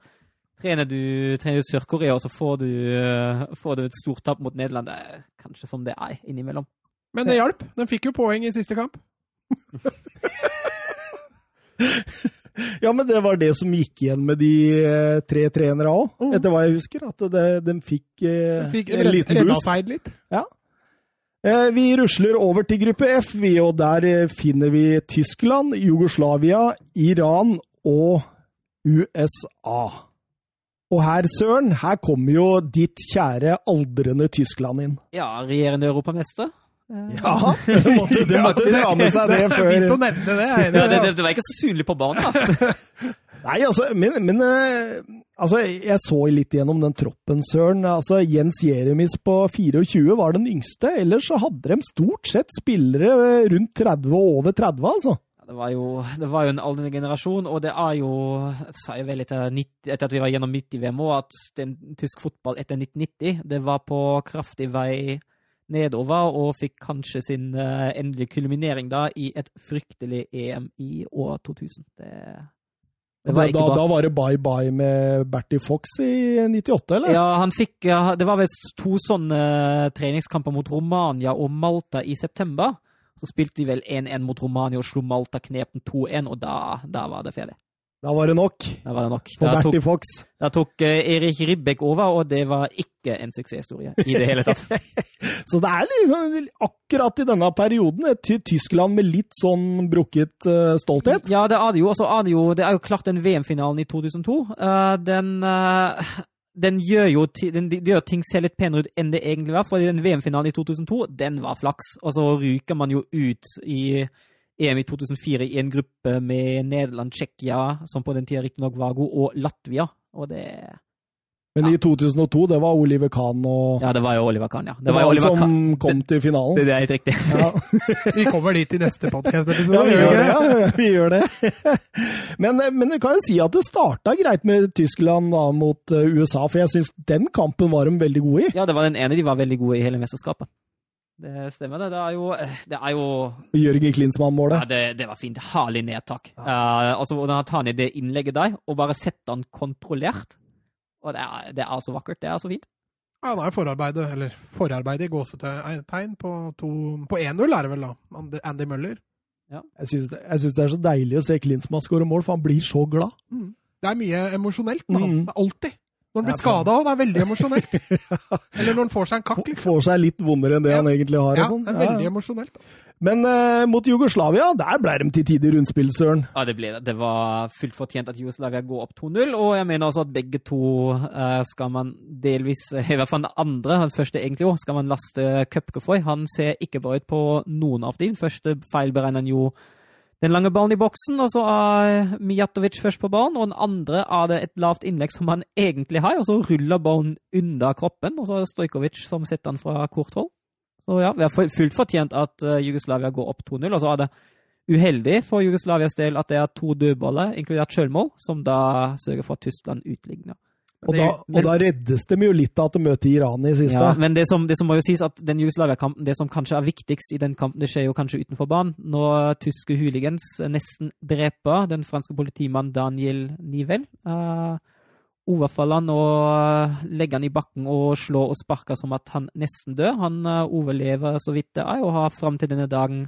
Trener 0.62 0.86
du, 0.86 1.36
trener 1.42 1.58
du 1.58 1.66
Sør-Korea, 1.66 2.14
og 2.14 2.20
så 2.22 2.30
får 2.30 2.58
du, 2.62 2.68
eh, 2.94 3.42
får 3.58 3.76
du 3.76 3.82
et 3.84 3.96
stort 3.98 4.22
tap 4.22 4.38
mot 4.40 4.54
Nederland, 4.54 4.86
det 4.86 4.94
er 4.94 5.24
kanskje 5.42 5.68
som 5.68 5.82
det 5.84 5.94
er 5.98 6.18
innimellom. 6.24 6.66
Men 7.14 7.26
det 7.26 7.34
hjalp. 7.40 7.64
Den 7.76 7.88
fikk 7.90 8.06
jo 8.08 8.12
poeng 8.16 8.44
i 8.46 8.52
siste 8.54 8.74
kamp. 8.78 8.94
Ja, 12.82 12.92
men 12.92 13.06
det 13.08 13.20
var 13.24 13.38
det 13.40 13.54
som 13.56 13.72
gikk 13.72 14.02
igjen 14.04 14.26
med 14.28 14.36
de 14.38 14.50
eh, 14.84 15.20
tre 15.24 15.46
trenere 15.54 15.88
òg, 15.88 16.10
Mm. 16.20 16.34
etter 16.36 16.52
hva 16.52 16.60
jeg 16.66 16.74
husker. 16.76 17.04
At 17.08 17.22
det, 17.32 17.44
de 17.64 17.74
fikk, 17.80 18.04
eh, 18.22 18.58
Den 18.66 18.72
fikk 18.74 18.90
en 18.92 19.00
redd- 19.06 19.14
liten 19.14 19.36
redda 19.38 19.48
boost. 19.54 19.66
Redda 19.66 19.88
litt. 19.88 20.10
Eh, 21.44 21.70
Vi 21.72 21.86
rusler 21.96 22.36
over 22.38 22.62
til 22.62 22.78
gruppe 22.84 23.08
F, 23.22 23.32
vi, 23.34 23.54
og 23.58 23.76
der 23.78 24.28
finner 24.28 24.70
vi 24.70 25.00
Tyskland, 25.00 25.74
Jugoslavia, 25.74 26.74
Iran 26.94 27.58
og 27.84 28.22
USA. 28.84 29.80
Og 30.93 31.01
her, 31.01 31.24
Søren, 31.38 31.70
her 31.80 31.97
kommer 32.05 32.34
jo 32.36 32.49
ditt 32.74 33.01
kjære 33.12 33.57
aldrende 33.70 34.26
Tyskland 34.32 34.82
inn. 34.84 34.99
Ja, 35.16 35.30
regjerende 35.49 35.88
europamester. 35.88 36.51
Eh, 36.93 37.14
Ja, 37.16 37.55
det 37.66 37.95
måtte, 37.97 38.24
du 38.28 38.34
måtte 38.45 38.66
ta 38.76 38.93
med 38.99 39.12
seg 39.14 39.30
det 39.32 39.38
Det 39.40 39.47
er 39.49 39.70
fint 39.72 39.95
å 39.95 39.99
nevne 40.03 40.36
det. 40.36 40.49
jeg 40.51 40.66
er. 40.68 40.76
Ja, 40.76 40.86
det, 40.90 40.99
det, 41.07 41.12
det 41.16 41.24
var 41.24 41.32
ikke 41.32 41.47
så 41.49 41.59
synlig 41.62 41.86
på 41.88 41.97
banen, 41.97 42.20
da. 42.22 42.72
Nei, 43.43 43.57
altså, 43.66 43.88
men, 43.99 44.18
men 44.22 44.38
eh, 44.47 45.01
altså, 45.43 45.62
jeg 45.64 45.99
så 46.05 46.18
litt 46.30 46.53
gjennom 46.55 46.78
den 46.84 46.93
troppen, 46.95 47.40
Søren. 47.43 47.80
Altså, 47.90 48.20
Jens 48.22 48.61
Jeremis 48.62 49.16
på 49.24 49.40
24 49.51 50.14
var 50.20 50.36
den 50.36 50.47
yngste. 50.53 50.93
Ellers 51.01 51.26
så 51.26 51.40
hadde 51.43 51.72
de 51.72 51.80
stort 51.88 52.30
sett 52.30 52.53
spillere 52.55 53.11
eh, 53.40 53.49
rundt 53.51 53.72
30 53.80 54.12
og 54.14 54.28
over 54.43 54.55
30, 54.61 54.86
altså. 54.93 55.16
Det 55.53 55.59
var, 55.59 55.68
jo, 55.68 55.86
det 56.16 56.28
var 56.32 56.46
jo 56.46 56.53
en 56.55 56.61
aldrende 56.64 56.90
generasjon, 56.94 57.44
og 57.44 57.59
det 57.61 57.74
er 57.76 57.96
jo 57.98 58.12
Jeg 58.48 58.76
sa 58.80 58.94
jo 58.96 59.05
vel 59.05 59.20
etter, 59.20 59.50
90, 59.53 59.90
etter 59.92 60.09
at 60.09 60.14
vi 60.14 60.22
var 60.22 60.30
gjennom 60.32 60.55
90-VM 60.55 61.03
òg, 61.05 61.11
at 61.18 61.40
den, 61.61 61.74
tysk 62.00 62.22
fotball 62.24 62.57
etter 62.57 62.78
1990 62.80 63.42
det 63.53 63.59
var 63.66 63.82
på 63.84 63.98
kraftig 64.24 64.70
vei 64.72 65.18
nedover, 65.72 66.32
og 66.40 66.57
fikk 66.57 66.78
kanskje 66.86 67.20
sin 67.26 67.50
uh, 67.53 67.90
endelige 67.92 68.32
kulminering 68.38 68.88
da 68.88 69.07
i 69.12 69.28
et 69.36 69.50
fryktelig 69.61 70.24
EM 70.32 70.70
i 70.80 71.05
år 71.05 71.36
2000. 71.44 71.84
Det, 72.00 72.14
det 73.28 73.34
var 73.36 73.53
da, 73.53 73.66
da 73.76 73.84
var 73.92 74.09
det 74.09 74.12
bye-bye 74.16 74.72
med 74.72 75.26
Bertie 75.32 75.61
Fox 75.61 75.98
i 76.00 76.40
98, 76.48 76.96
eller? 76.96 77.12
Ja, 77.12 77.26
han 77.42 77.53
fikk 77.53 77.90
ja, 77.90 78.14
Det 78.16 78.24
var 78.28 78.40
vel 78.40 78.57
to 78.80 78.96
sånne 79.05 79.42
treningskamper 79.92 80.57
mot 80.57 80.72
Romania 80.72 81.36
og 81.36 81.53
Malta 81.53 82.00
i 82.00 82.16
september. 82.16 82.78
Så 83.20 83.28
spilte 83.30 83.60
de 83.60 83.68
vel 83.68 83.82
1-1 83.86 84.24
mot 84.24 84.40
Romania 84.42 84.80
og 84.80 84.86
slo 84.88 85.02
Malta 85.06 85.38
knepen 85.42 85.82
2-1, 85.88 86.30
og 86.30 86.40
da, 86.42 86.54
da 86.84 87.06
var 87.10 87.26
det 87.26 87.34
ferdig. 87.36 87.56
Da 88.02 88.10
var 88.10 88.26
det 88.26 88.34
nok 88.34 88.64
Da 88.82 88.92
var 88.92 89.04
det 89.06 89.10
nok. 89.12 89.28
Da 89.38 89.60
tok, 89.62 89.76
Fox. 89.82 90.08
da 90.40 90.48
tok 90.50 90.82
eh, 90.82 91.04
Erik 91.14 91.38
Ribbek 91.46 91.84
over, 91.86 92.16
og 92.18 92.26
det 92.26 92.42
var 92.50 92.72
ikke 92.74 93.14
en 93.14 93.30
suksesshistorie 93.34 93.92
i 94.02 94.16
det 94.16 94.26
hele 94.26 94.42
tatt. 94.46 94.64
Så 95.50 95.60
det 95.62 95.70
er 95.70 95.86
liksom 95.86 96.34
akkurat 96.66 97.22
i 97.22 97.26
denne 97.28 97.50
perioden 97.54 98.08
et 98.10 98.32
Tyskland 98.46 98.98
med 98.98 99.06
litt 99.06 99.30
sånn 99.38 99.86
brukket 99.90 100.48
uh, 100.50 100.74
stolthet. 100.82 101.30
Ja, 101.30 101.44
det 101.50 101.60
er 101.60 101.74
det 101.74 101.82
jo. 101.82 101.92
Og 101.92 101.98
så 101.98 102.08
er 102.10 102.26
det 102.26 102.34
jo 102.34 102.44
Det 102.58 102.66
er 102.66 102.74
jo 102.74 102.82
klart 102.82 103.06
den 103.06 103.22
VM-finalen 103.22 103.82
i 103.82 103.86
2002. 103.86 104.38
Uh, 104.50 104.96
den 104.98 105.32
eh, 105.46 106.12
den 106.55 106.80
gjør 106.84 107.07
jo 107.09 107.24
den, 107.55 107.68
de 107.72 107.80
gjør 107.80 108.03
ting 108.05 108.22
ser 108.26 108.44
litt 108.44 108.59
penere 108.61 108.84
ut 108.84 109.00
enn 109.00 109.12
det 109.14 109.22
egentlig 109.24 109.55
var. 109.57 109.66
For 109.68 109.80
den 109.80 110.03
VM-finalen 110.05 110.50
i 110.50 110.55
2002, 110.55 111.07
den 111.22 111.40
var 111.44 111.59
flaks. 111.61 111.96
Og 112.03 112.14
så 112.16 112.26
ryker 112.40 112.78
man 112.78 112.92
jo 112.92 113.05
ut 113.09 113.55
i 113.64 114.05
EM 114.62 114.78
i 114.82 114.86
2004 114.86 115.48
i 115.48 115.59
en 115.62 115.72
gruppe 115.72 116.18
med 116.20 116.68
Nederland, 116.68 117.12
Tsjekkia, 117.14 117.86
som 117.88 118.05
på 118.05 118.14
den 118.16 118.28
tida 118.28 118.44
riktignok 118.44 118.76
var 118.78 118.96
god, 118.98 119.11
og 119.12 119.38
Latvia. 119.40 119.88
Og 120.12 120.28
det 120.28 120.44
Men 121.55 121.66
i 121.68 121.78
2002, 121.78 122.46
det 122.46 122.59
var 122.62 122.78
Oliver 122.80 123.11
Kahn 123.12 123.42
og 123.44 123.82
Ja, 123.84 123.90
det 123.92 124.00
var 124.00 124.16
jo 124.16 124.24
Oliver 124.30 124.48
Kahn, 124.48 124.70
ja. 124.70 124.74
Det 124.80 124.94
var, 124.96 125.05
han 125.05 125.18
som 125.20 125.57
kom 125.80 126.00
til 126.09 126.22
finalen. 126.24 126.57
Det, 126.57 126.64
det 126.64 126.72
er 126.72 126.80
helt 126.86 126.94
riktig. 126.94 127.16
Ja. 127.28 127.50
Vi 128.16 128.24
kommer 128.24 128.57
dit 128.57 128.72
i 128.72 128.80
neste 128.80 129.11
podkast. 129.12 129.53
Ja, 129.68 129.82
vi 129.84 129.98
gjør 129.98 130.16
det. 130.16 130.24
Ja, 130.30 130.70
vi 130.78 130.88
gjør 130.88 131.12
det. 131.12 131.20
Men, 132.42 132.59
men 132.72 132.94
jeg 132.94 133.00
kan 133.03 133.18
jo 133.18 133.22
si 133.26 133.36
at 133.44 133.53
det 133.53 133.62
starta 133.66 134.14
greit 134.18 134.46
med 134.48 134.70
Tyskland 134.74 135.28
da, 135.34 135.42
mot 135.55 135.92
eh, 135.94 136.09
USA, 136.16 136.46
for 136.48 136.62
jeg 136.62 136.72
syns 136.72 136.90
den 137.09 137.28
kampen 137.34 137.70
var 137.70 137.86
de 137.86 138.00
veldig 138.00 138.22
gode 138.24 138.48
i. 138.48 138.50
Ja, 138.57 138.64
det 138.66 138.74
var 138.74 138.88
den 138.88 138.96
ene 138.98 139.18
de 139.18 139.24
var 139.26 139.36
veldig 139.38 139.59
gode 139.61 139.78
i 139.78 139.84
hele 139.84 140.00
mesterskapet. 140.00 140.48
Det 141.22 141.53
stemmer, 141.55 141.78
det. 141.78 141.92
Det 141.92 142.00
er 142.00 142.16
jo, 142.16 142.30
eh, 142.34 142.61
det 142.72 142.78
er 142.80 142.94
jo 142.96 143.07
Jørgen 143.61 143.94
Klinsmann-målet. 143.94 144.64
Ja, 144.64 144.70
det, 144.72 144.82
det, 144.98 145.07
var 145.12 145.20
fint. 145.20 145.38
Herlig 145.53 145.84
nedtak. 145.86 146.32
Ja. 146.34 146.42
Uh, 146.42 146.92
altså, 146.96 147.18
Hvordan 147.18 147.44
tar 147.46 147.66
ned 147.68 147.78
det 147.78 147.92
innlegget 148.00 148.34
der, 148.40 148.57
og 148.66 148.80
bare 148.80 148.96
setter 148.98 149.36
han 149.36 149.44
kontrollert 149.53 150.38
og 151.03 151.14
det 151.16 151.22
er, 151.22 151.53
det 151.57 151.64
er, 151.66 151.80
så 151.84 151.94
vakkert. 151.94 152.20
Det 152.22 152.30
er 152.30 152.38
så 152.38 152.50
fint. 152.50 152.66
Ja, 153.22 153.36
det 153.38 153.46
er 153.46 153.55
forarbeidet, 153.55 154.05
eller 154.12 154.34
forarbeidet 154.57 155.07
i 155.07 155.12
gåsetegn 155.12 156.16
på, 156.18 156.30
på 156.59 157.18
1-0, 157.18 157.55
er 157.55 157.66
det 157.66 157.70
vel 157.70 157.86
da. 157.86 157.92
Andy 158.42 158.66
Møller. 158.70 158.96
Ja. 159.53 159.61
Jeg 159.82 159.88
syns 159.88 160.09
det, 160.09 160.18
det, 160.57 160.64
er 160.64 160.72
så 160.72 160.80
deilig 160.80 161.18
å 161.20 161.24
se 161.26 161.36
Klinsmann 161.42 161.84
skåre 161.84 162.09
mål, 162.09 162.24
for 162.26 162.36
han 162.36 162.44
blir 162.44 162.62
så 162.64 162.86
glad. 162.90 163.12
Mm. 163.30 163.53
Det 163.82 163.90
er 163.90 163.98
mye 163.98 164.22
emosjonelt 164.38 164.86
med. 164.88 165.05
Mm. 165.05 165.22
Alltid. 165.36 165.76
Når 166.12 166.20
han 166.20 166.26
blir 166.28 166.36
skada 166.36 166.72
òg, 166.76 166.82
det 166.84 166.90
er 166.92 166.96
veldig 167.00 167.20
emosjonelt. 167.24 167.74
Eller 168.60 168.74
når 168.74 168.80
han 168.82 168.90
får 168.92 169.06
seg 169.08 169.20
en 169.22 169.22
kakk. 169.30 169.46
Liksom. 169.46 169.64
Får 169.64 169.84
seg 169.86 170.00
litt 170.02 170.18
vondere 170.20 170.58
enn 170.58 170.66
det 170.66 170.74
ja. 170.74 170.80
han 170.82 170.90
egentlig 170.90 171.22
har. 171.24 171.40
Ja, 171.40 171.46
sånn. 171.48 171.62
det 171.64 171.72
er 171.72 171.78
veldig 171.86 172.08
emosjonelt. 172.10 172.60
Men 173.02 173.24
uh, 173.24 173.64
mot 173.66 173.88
Jugoslavia, 173.88 174.50
der 174.60 174.82
ble 174.84 174.98
de 175.00 175.08
til 175.16 175.24
tider 175.32 175.56
rundspill, 175.56 175.88
Søren. 175.96 176.26
Ja, 176.36 176.44
det 176.46 176.54
ble 176.58 176.74
det. 176.76 176.82
Det 176.86 176.94
var 177.00 177.48
fullt 177.56 177.78
fortjent 177.80 178.12
at 178.12 178.20
Jugoslavia 178.20 178.60
går 178.60 178.84
opp 178.84 178.92
2-0, 179.00 179.32
og 179.32 179.56
jeg 179.56 179.68
mener 179.72 179.88
også 179.88 180.04
at 180.04 180.12
begge 180.14 180.42
to 180.44 180.60
uh, 181.00 181.40
skal 181.48 181.72
man 181.72 181.96
delvis, 182.22 182.68
i 182.76 183.00
hvert 183.00 183.08
fall 183.08 183.24
den 183.24 183.32
andre, 183.40 183.80
den 183.86 183.96
første 183.96 184.20
egentlig 184.20 184.52
òg, 184.52 184.60
skal 184.60 184.82
man 184.82 184.92
laste 184.92 185.46
Køpke. 185.48 185.80
Han 186.04 186.28
ser 186.30 186.60
ikke 186.60 186.84
bra 186.84 187.00
ut 187.00 187.08
på 187.08 187.22
noen 187.48 187.88
av 187.88 187.96
dem. 187.96 188.12
Den 188.12 188.20
første 188.20 188.58
feilberegner 188.70 189.24
han 189.24 189.32
jo 189.32 189.48
den 190.23 190.31
lange 190.31 190.53
ballen 190.55 190.73
i 190.77 190.79
boksen, 190.79 191.18
og 191.20 191.33
så 191.33 191.43
er 191.51 192.12
Mijatovic 192.23 192.79
først 192.81 193.01
på 193.03 193.11
ballen, 193.11 193.37
og 193.37 193.49
den 193.49 193.57
andre 193.59 194.05
er 194.07 194.29
det 194.31 194.39
et 194.43 194.53
lavt 194.62 194.87
innlegg 194.87 195.11
som 195.11 195.31
han 195.33 195.43
egentlig 195.59 196.03
har, 196.05 196.20
og 196.20 196.29
så 196.29 196.39
ruller 196.47 196.79
ballen 196.79 197.16
under 197.35 197.75
kroppen, 197.75 198.20
og 198.20 198.29
så 198.29 198.37
er 198.37 198.45
det 198.45 198.53
Stojkovic 198.53 199.03
som 199.09 199.27
setter 199.27 199.51
den 199.51 199.59
fra 199.62 199.89
kort 199.91 200.14
hold. 200.14 200.31
Så 200.87 201.01
ja, 201.03 201.12
vi 201.16 201.23
har 201.23 201.33
fullt 201.35 201.75
fortjent 201.75 202.14
at 202.16 202.43
uh, 202.43 202.59
Jugoslavia 202.62 203.11
går 203.14 203.29
opp 203.31 203.43
2-0. 203.47 203.68
Og 203.70 203.83
så 203.83 203.93
er 203.93 204.01
det 204.01 204.09
uheldig 204.73 205.18
for 205.27 205.43
Jugoslavias 205.45 205.95
del 205.99 206.18
at 206.18 206.31
det 206.31 206.41
er 206.41 206.55
to 206.59 206.75
dødballer, 206.79 207.37
inkludert 207.39 207.75
sjølmål, 207.75 208.11
som 208.18 208.43
da 208.47 208.97
sørger 209.03 209.27
for 209.27 209.39
at 209.39 209.47
Tyskland 209.47 209.87
utligner. 209.87 210.39
Og 210.83 210.97
da, 210.99 211.05
og 211.14 211.45
da, 211.47 211.55
reddes 211.62 212.05
de 212.11 212.16
jo 212.26 212.33
litt 212.35 212.59
av 212.59 212.66
at 212.70 212.74
de 212.74 212.80
møter 212.83 213.09
Iran 213.12 213.45
i 213.47 213.55
siste. 213.55 213.78
Ja, 213.78 213.93
men 213.99 214.16
det 214.16 214.24
som, 214.26 214.49
det 214.51 214.57
som 214.59 214.66
må 214.66 214.80
jo 214.80 214.83
sies 214.83 215.03
at 215.05 215.20
den 215.22 215.39
Jugoslavia-kampen, 215.45 216.03
det 216.07 216.16
som 216.18 216.30
kanskje 216.30 216.57
er 216.59 216.66
viktigst 216.66 217.14
i 217.14 217.20
den 217.22 217.37
kampen, 217.39 217.62
det 217.62 217.70
skjer 217.70 217.87
jo 217.87 217.95
kanskje 217.95 218.24
utenfor 218.24 218.51
banen. 218.51 218.74
Når 218.83 219.39
tyske 219.45 219.76
hooligans 219.78 220.26
nesten 220.51 220.91
dreper 220.99 221.70
den 221.70 221.87
franske 221.87 222.16
politimannen 222.18 222.74
Daniel 222.74 223.28
Nivel. 223.39 223.87
Uh, 224.03 224.59
overfaller 225.30 225.78
han 225.78 225.95
og 225.95 226.91
legger 226.91 227.20
han 227.20 227.30
i 227.30 227.35
bakken 227.39 227.70
og 227.70 227.95
slår 228.03 228.35
og 228.35 228.41
sparker 228.43 228.74
som 228.78 228.99
at 228.99 229.14
han 229.14 229.30
nesten 229.39 229.78
dør. 229.78 229.95
Han 230.03 230.20
uh, 230.26 230.43
overlever 230.51 231.22
så 231.22 231.37
vidt 231.37 231.53
det 231.61 231.62
er, 231.62 231.78
og 231.78 231.95
har 231.95 232.16
fram 232.16 232.43
til 232.43 232.51
denne 232.51 232.66
dagen 232.66 233.07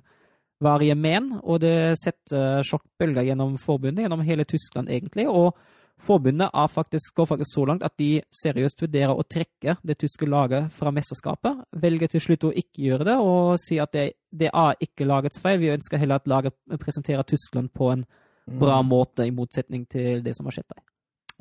varige 0.62 0.94
men. 0.94 1.32
Og 1.42 1.58
det 1.66 1.96
setter 1.98 2.62
sjokkbølger 2.62 3.32
gjennom 3.32 3.58
forbundet, 3.58 4.06
gjennom 4.06 4.22
hele 4.22 4.46
Tyskland 4.46 4.94
egentlig. 4.94 5.26
og 5.26 5.58
Forbundet 6.04 6.50
faktisk, 6.70 7.14
går 7.16 7.26
faktisk 7.26 7.54
så 7.54 7.64
langt 7.64 7.82
at 7.82 7.94
de 7.98 8.20
seriøst 8.42 8.82
vurderer 8.82 9.14
å 9.16 9.24
trekke 9.24 9.76
det 9.82 9.96
tyske 9.98 10.26
laget 10.28 10.72
fra 10.72 10.92
mesterskapet. 10.92 11.64
Velger 11.80 12.12
til 12.12 12.20
slutt 12.20 12.44
å 12.44 12.52
ikke 12.52 12.82
gjøre 12.88 13.06
det 13.08 13.14
og 13.16 13.54
sier 13.62 13.86
at 13.86 13.94
det, 13.96 14.10
det 14.30 14.50
er 14.52 14.84
ikke 14.84 15.08
lagets 15.08 15.40
feil. 15.40 15.62
Vi 15.62 15.72
ønsker 15.72 16.02
heller 16.02 16.20
at 16.20 16.28
laget 16.28 16.56
presenterer 16.82 17.24
Tyskland 17.24 17.72
på 17.72 17.88
en 17.94 18.04
bra 18.44 18.82
mm. 18.82 18.90
måte, 18.90 19.24
i 19.24 19.32
motsetning 19.32 19.86
til 19.88 20.20
det 20.24 20.36
som 20.36 20.50
har 20.50 20.58
skjedd 20.58 20.68
der. 20.74 20.82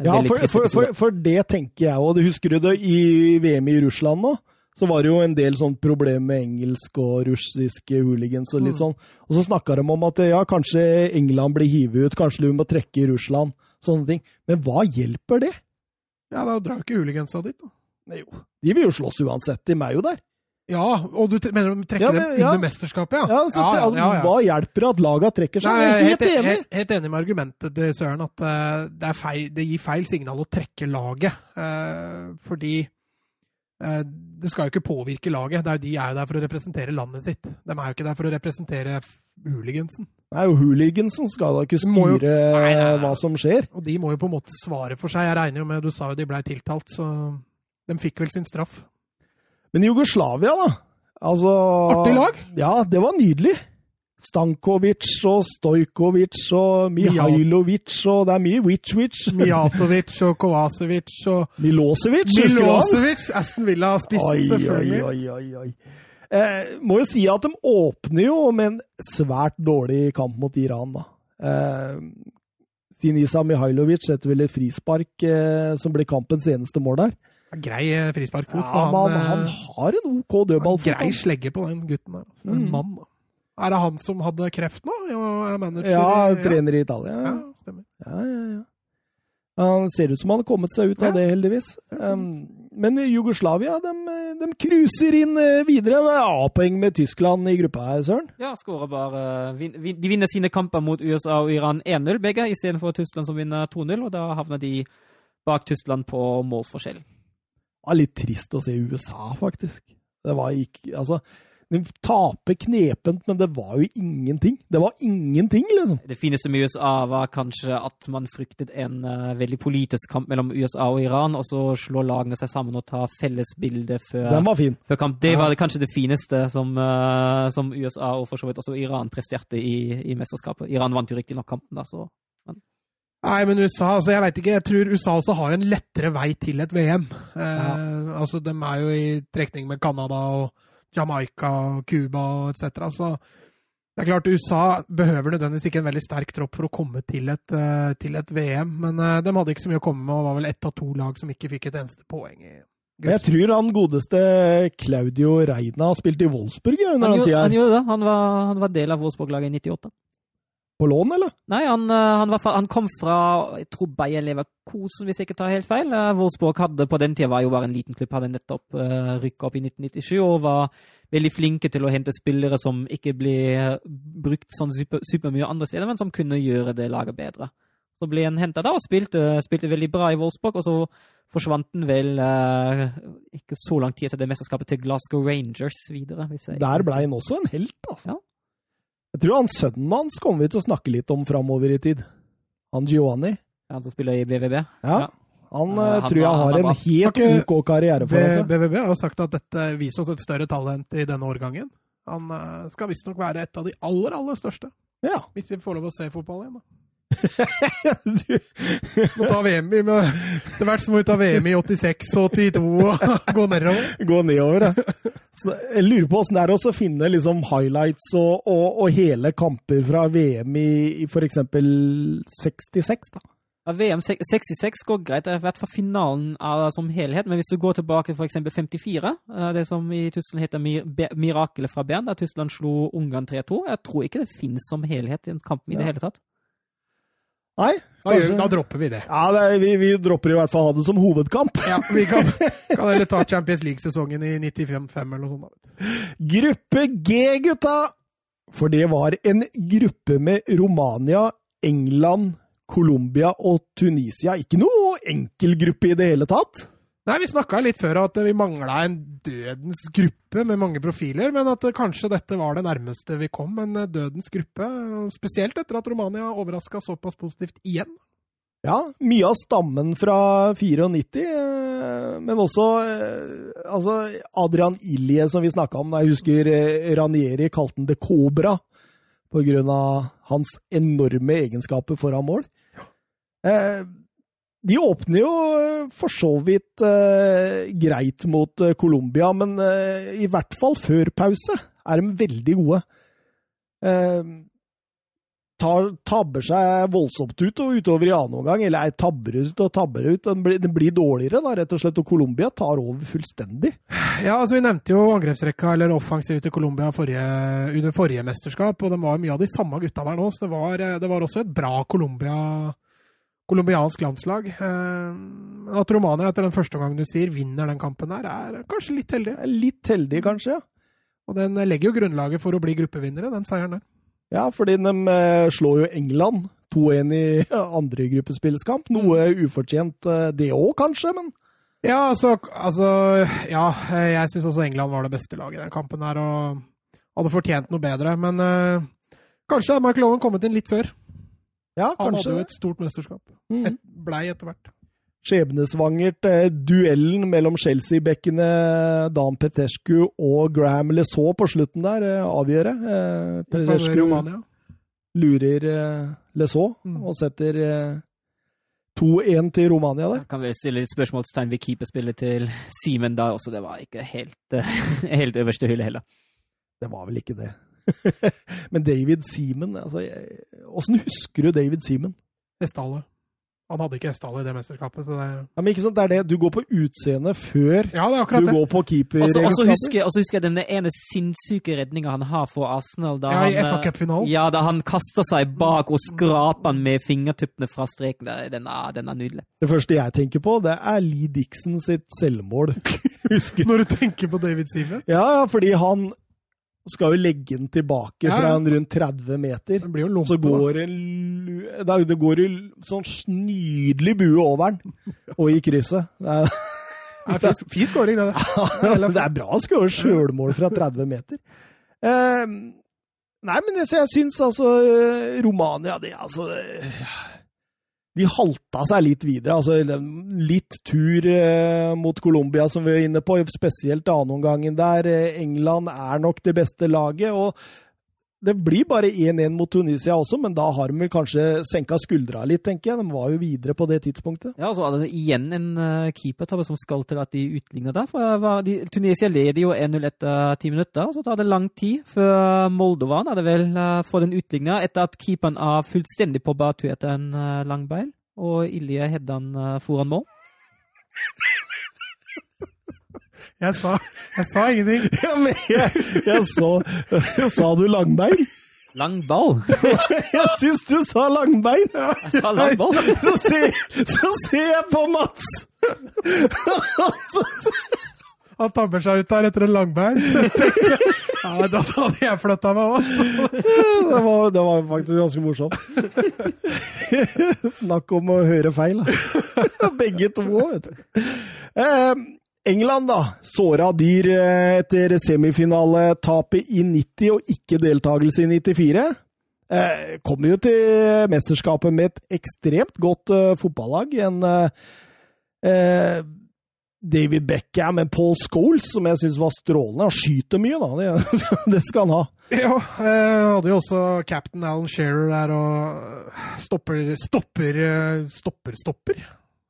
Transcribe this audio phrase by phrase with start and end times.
[0.01, 2.23] Ja, for, for, for, for, det tenker jeg òg.
[2.25, 4.33] Husker du det i VM i Russland nå?
[4.73, 8.73] Så var det jo en del sånn problem med engelsk og russiske hooligans og litt
[8.73, 8.79] mm.
[8.79, 8.95] sånn.
[9.27, 10.81] Og så snakka de om at ja, kanskje
[11.13, 13.53] England blir hivet ut, kanskje vi må trekke i Russland.
[13.83, 14.21] Sånne ting.
[14.49, 15.53] Men hva hjelper det?
[16.33, 17.69] Ja, da drar ikke hooligansa dit, da.
[18.09, 18.43] Nei, jo.
[18.63, 19.61] De vil jo slåss uansett.
[19.67, 20.21] De er jo der.
[20.71, 23.25] Ja, og du mener de trekker ja, men, dem under mesterskapet, ja?
[23.27, 25.75] Ja, så, ja, ja, ja, Hva hjelper det at laga trekker seg?
[25.75, 26.67] Nei, jeg er helt, helt, enig.
[26.77, 30.47] Helt, enig med argumentet til Søren, at uh, det, feil, det, gir feil signal å
[30.47, 31.41] trekke laget.
[31.59, 35.65] Uh, fordi uh, det skal jo ikke påvirke laget.
[35.65, 37.43] Det er jo de er jo der for å representere landet sitt.
[37.43, 38.97] De er jo ikke der for å representere
[39.45, 40.07] hooligansen.
[40.33, 43.67] Nei, hooligansen skal da ikke styre jo, nei, nei, hva som skjer.
[43.75, 45.27] Og de må jo på en måte svare for seg.
[45.27, 47.05] Jeg regner jo med, Du sa jo de blei tiltalt, så
[47.89, 48.81] de fikk vel sin straff.
[49.73, 50.71] Men Jugoslavia, da?
[51.23, 51.51] Altså
[51.93, 52.39] Artig lag?
[52.57, 53.53] Ja, det var nydelig.
[54.23, 59.33] Stankovic og Stojkovic og Mihailovic og Det er mye witch-witch.
[59.35, 65.03] Mijatovic og Kovacevic og Milosevic, Milosevic Aston Villa-spissen, selvfølgelig.
[65.03, 65.69] Oi, Oi, oi, oi.
[66.33, 70.95] Eh, må jo si at de åpner jo med en svært dårlig kamp mot Iran,
[70.95, 71.03] da.
[71.43, 71.99] Eh,
[73.03, 77.15] Sinisa Mihailovic setter vel et frispark eh, som blir kampens eneste mål der.
[77.61, 78.57] Grei eh, frisparkfot.
[78.57, 80.89] Ja, han, han, han, eh, har en OK dødballfot.
[80.89, 82.27] Grei slegge på den gutten der.
[82.47, 82.69] En mm.
[82.73, 82.95] mann.
[83.61, 84.93] Er det han som hadde kreft nå?
[85.85, 87.17] ja, trener i Italia.
[87.27, 87.83] Ja, stemmer.
[88.01, 88.61] Ja, ja, ja.
[89.61, 91.75] Han ser ut som han har kommet seg ut av det, heldigvis.
[91.93, 93.93] Um, men Jugoslavia de,
[94.39, 98.29] de cruiser inn eh, videre med A-poeng med Tyskland i gruppa her, Søren.
[98.41, 99.23] Ja, skårer bare
[99.57, 104.05] De vinner sine kamper mot USA og Iran 1-0, begge, istedenfor Tyskland som vinner 2-0.
[104.07, 104.83] Og da havner de
[105.45, 107.01] bak Tyskland på målforskjell.
[107.03, 109.83] Det var litt trist å se USA, faktisk.
[110.23, 111.19] Det var ikke Altså,
[111.73, 114.57] de taper knepent, men det var jo ingenting.
[114.69, 115.99] Det var ingenting, liksom.
[116.07, 120.51] Det fineste med USA var kanskje at man fryktet en uh, veldig politisk kamp mellom
[120.53, 124.99] USA og Iran, og så slår lagene seg sammen og tar fellesbilde før, Den før
[124.99, 125.21] kamp.
[125.23, 129.09] Det var kanskje det fineste som, uh, som, USA og for så vidt også Iran
[129.13, 130.69] presterte i, i mesterskapet.
[130.69, 132.05] Iran vant jo riktignok kampen, da, så
[133.23, 136.33] Nei, men USA altså jeg vet ikke, jeg tror USA også har en lettere vei
[136.35, 137.05] til et VM.
[137.39, 137.75] Eh, ja.
[138.19, 140.49] altså, De er jo i trekning med Canada og
[140.95, 141.53] Jamaica
[141.89, 142.89] Cuba etc.
[142.93, 143.13] Så
[143.93, 147.29] det er klart USA behøver nødvendigvis ikke en veldig sterk tropp for å komme til
[147.29, 148.77] et, uh, til et VM.
[148.87, 150.73] Men uh, de hadde ikke så mye å komme med, og var vel ett av
[150.77, 152.39] to lag som ikke fikk et eneste poeng.
[152.41, 152.55] i
[153.03, 154.19] jeg tror han godeste
[154.79, 157.41] Claudio Reina spilte i Wolfsburg under han den tida.
[157.41, 157.83] Han gjorde det.
[157.89, 158.21] Han var,
[158.51, 159.91] han var del av Wolfsburg-laget i 98.
[160.79, 161.31] På lån, eller?
[161.53, 163.17] Nei, han, eh, han, var, han kom fra
[163.61, 165.93] jeg tror Bayer Leverkosen, hvis jeg ikke tar helt feil.
[165.93, 169.13] Eh, Wolfsburg hadde på den tida var jo bare en liten klubb, hadde nettopp uh,
[169.21, 170.73] rykka opp i 1997 og var
[171.13, 173.37] veldig flinke til å hente spillere som ikke ble
[173.85, 177.51] brukt sånn super, supermye andre steder, men som kunne gjøre det laget bedre.
[178.01, 180.77] Så ble han henta da og spilte, spilte veldig bra i Wolfsburg, og så
[181.33, 182.83] forsvant han vel eh,
[183.39, 186.27] ikke så lang tid etter det mesterskapet til Glasgow Rangers videre.
[186.59, 188.17] Der ble han også en helt, altså.
[188.17, 188.19] Ja.
[189.13, 192.01] Jeg tror han sønnen hans kommer vi til å snakke litt om framover i tid.
[192.73, 193.35] Han Giovanni.
[193.69, 194.55] Han som spiller i BVB.
[194.57, 194.97] Ja.
[195.05, 195.11] Ja.
[195.53, 198.47] Han uh, han tror jeg har en helt OK karriere for seg.
[198.49, 201.69] BVB har sagt at dette viser oss et større talent i denne årgangen.
[202.09, 204.71] Han uh, skal visstnok være et av de aller, aller største.
[205.05, 205.21] Ja.
[205.37, 206.82] Hvis vi får lov å se fotball igjen, da.
[207.13, 208.39] Du-
[209.17, 210.11] Må ta VM i med,
[210.59, 213.83] Det verste må du ta VM i 86 og 82 og gå nedover.
[214.09, 215.11] Gå nedover, ja.
[215.43, 219.31] Så jeg lurer på åssen det er å finne liksom highlights og, og, og hele
[219.37, 220.67] kamper fra VM i,
[221.03, 221.39] i f.eks.
[222.43, 223.23] 66, da.
[223.63, 227.47] Ja, VM 66 går greit, det har vært for finalen av, som helhet, men hvis
[227.53, 228.35] du går tilbake til f.eks.
[228.51, 230.83] 54, eh, det som i Tyskland heter Mir
[231.15, 235.29] Mirakelet fra Bern, der Tyskland slo Ungarn 3-2, jeg tror ikke det finnes som helhet
[235.31, 235.93] i en kamp i det Ja.
[235.93, 236.19] hele tatt.
[237.61, 239.03] Nei, kanskje da dropper vi det.
[239.05, 241.59] Ja, det er, vi, vi dropper i hvert fall å ha det som hovedkamp.
[241.69, 242.25] Ja, Vi kan,
[242.73, 245.59] kan heller ta Champions League-sesongen i 95-5 eller noe sånt.
[246.33, 247.77] Gruppe G, gutta!
[248.53, 251.27] For det var en gruppe med Romania,
[251.65, 252.33] England,
[252.69, 254.35] Colombia og Tunisia.
[254.37, 256.67] Ikke noe enkel gruppe i det hele tatt.
[257.03, 258.95] Nei, Vi snakka litt før at vi mangla en
[259.25, 263.75] dødens gruppe med mange profiler, men at kanskje dette var det nærmeste vi kom en
[263.91, 264.69] dødens gruppe.
[265.11, 267.91] Spesielt etter at Romania overraska såpass positivt igjen.
[268.63, 273.97] Ja, mye av stammen fra 94, eh, men også eh, altså
[274.39, 275.97] Adrian Ilje, som vi snakka om.
[275.99, 278.55] Jeg husker eh, Ranieri kalte han det Cobra
[279.33, 282.43] av hans enorme egenskaper foran mål.
[283.43, 283.83] Eh,
[284.63, 290.29] De åpner jo eh, for så vidt eh, greit mot eh, Colombia, men eh, i
[290.31, 292.79] hvert fall før pause er de veldig gode.
[293.83, 294.21] Eh,
[295.63, 299.71] tar, tabber seg voldsomt ut og utover i annen omgang, eller er tabber ut og
[299.75, 300.21] tabber ut.
[300.25, 303.73] Den blir, den blir dårligere, da, rett og slett, og Colombia tar over fullstendig.
[304.23, 307.23] Ja, altså Vi nevnte jo angrepsrekka eller offensiv til Colombia forrige,
[307.73, 310.29] under forrige mesterskap, og det var mye av de samme gutta der nå.
[310.31, 312.37] Så det var, eh, det var også et bra Colombia,
[313.49, 314.47] colombiansk landslag.
[314.53, 318.97] Eh, At Romania etter den første omgangen du sier vinner den kampen her, er kanskje
[318.99, 319.33] litt heldig.
[319.47, 320.57] Litt heldig, kanskje.
[320.57, 320.61] ja.
[321.27, 323.83] Og den legger jo grunnlaget for å bli gruppevinnere, den seieren der.
[324.33, 327.23] Ja, fordi de eh, slår jo England 2-1 i
[327.79, 328.89] andre gruppespillskamp.
[328.91, 331.31] Noe ufortjent eh, det òg, kanskje, men
[331.83, 332.89] Ja, altså, altså
[333.51, 333.65] Ja,
[334.11, 336.61] jeg syns også England var det beste laget i den kampen her, og
[337.17, 338.17] hadde fortjent noe bedre.
[338.19, 338.85] Men eh,
[339.51, 340.91] kanskje hadde Mark Loven kommet inn litt før.
[341.77, 342.29] Ja, Han kanskje.
[342.29, 343.21] hadde jo et stort mesterskap.
[343.49, 343.65] Mm.
[343.71, 344.71] Et, blei etter hvert.
[345.23, 348.47] Skjebnesvangert eh, duellen mellom Chelsea-bekkene
[349.15, 352.73] Dan Petescu og Graham Lesaux på slutten der eh, avgjøre.
[352.95, 354.03] Eh, Petescu
[355.15, 357.03] lurer eh, Lesaux Mm.
[357.07, 357.99] og setter eh,
[358.99, 360.19] 2-1 til Romania der.
[360.21, 362.49] Jeg kan vi stille litt spørsmålstegn ved keeperspillet til
[362.83, 363.49] Simen da også.
[363.53, 364.73] Det var ikke helt, eh,
[365.23, 366.03] helt øverste hylle heller.
[366.83, 367.53] Det var vel ikke det.
[368.73, 370.05] Men David Seaman altså,
[370.67, 372.15] Åssen husker du David Seaman?
[372.61, 373.03] Hestehale.
[373.71, 376.11] Han hadde ikke hestehale i det mesterskapet, så det Ja, men ikke sant, det er
[376.11, 376.29] det.
[376.29, 378.53] Du går på utseendet før Ja, det er du akkurat det.
[378.57, 382.67] går på keeperregelskapet Og så husker, husker jeg den ene sinnssyke redninga han har for
[382.67, 383.17] Arsenal.
[383.23, 384.27] Da Ja, i han, eh, FA Cup-finalen.
[384.29, 388.27] Ja, da han kaster seg bak og skraper han med fingertuppene fra streken.
[388.51, 389.43] Den er, den er nydelig.
[389.61, 392.75] Det første jeg tenker på, det er Lee Dixon sitt selvmål.
[393.33, 394.67] Husker Når du tenker på David.
[395.07, 396.11] Ja, ja, fordi han
[396.91, 399.79] skal jo legge den tilbake Ja, fra en rundt 30 meter.
[399.79, 400.27] Det blir jo lompe.
[400.33, 400.87] Så går det,
[401.87, 404.93] da- det går en sånn nydelig bue over den,
[405.37, 406.09] og i krysset.
[406.19, 406.55] Det er,
[407.23, 409.11] Ja, fin, fin scoring, det der.
[409.15, 411.37] det er bra å skåre sjølmål fra 30 meter.
[412.03, 417.05] Eh, nei, men jeg, jeg syns altså eh, Romania det, altså, eh,
[418.13, 419.57] De halta seg litt videre.
[419.57, 419.79] altså
[420.43, 425.09] Litt tur eh, mot Colombia, som vi var inne på, spesielt annenomgangen der.
[425.09, 427.31] Eh, England er nok det beste laget.
[427.33, 427.57] og
[428.43, 432.43] det blir bare 1-1 mot Tunisia også, men da har de vel kanskje senka skuldra
[432.49, 432.99] litt, tenker jeg.
[432.99, 434.57] De var jo videre på det tidspunktet.
[434.57, 437.95] Ja, og så er det igjen en uh, keepertabbe som skal til at de utligner
[437.95, 438.09] der.
[438.11, 441.69] For var, de, Tunisia leder jo 1-0 etter ti minutter, og så tar det lang
[441.71, 446.55] tid før Moldovan det vel uh, får den utligna etter at keeperen er fullstendig på
[446.59, 450.27] batu etter en uh, lang beil, og Ilje Heddan uh, foran mål.
[453.63, 453.97] Jeg sa,
[454.37, 455.07] jeg sa ingenting.
[455.23, 456.71] Ja, men jeg, jeg så
[457.53, 458.45] Sa du langbein?
[458.93, 459.55] Langball?
[460.37, 461.87] Jeg syns du sa langbein!
[461.93, 462.93] Jeg sa langball.
[463.25, 463.71] Så ser,
[464.05, 465.47] så ser jeg på Mats!
[468.61, 470.19] Han tabber seg ut der etter en langbein.
[470.21, 473.09] ja, da hadde jeg flytta meg òg.
[473.49, 475.75] Det var, det var faktisk ganske morsomt.
[477.81, 479.01] Snakk om å høre feil.
[479.97, 480.93] Begge to òg, vet du.
[482.65, 483.35] England, da.
[483.41, 489.03] Såra dyr eh, etter semifinaletapet i 90 og ikke deltakelse i 94.
[489.73, 494.15] Eh, kommer jo til mesterskapet med et ekstremt godt eh, fotballag.
[494.29, 494.39] En
[497.03, 500.07] David Beckham, en Paul Scholes, som jeg syns var strålende.
[500.07, 501.17] Han skyter mye, da.
[501.71, 502.23] Det, skal han ha.
[502.53, 507.79] Ja, eh, hadde jo også captain Alan Shearer der og stopper, stopper,
[508.31, 509.23] stopper, stopper.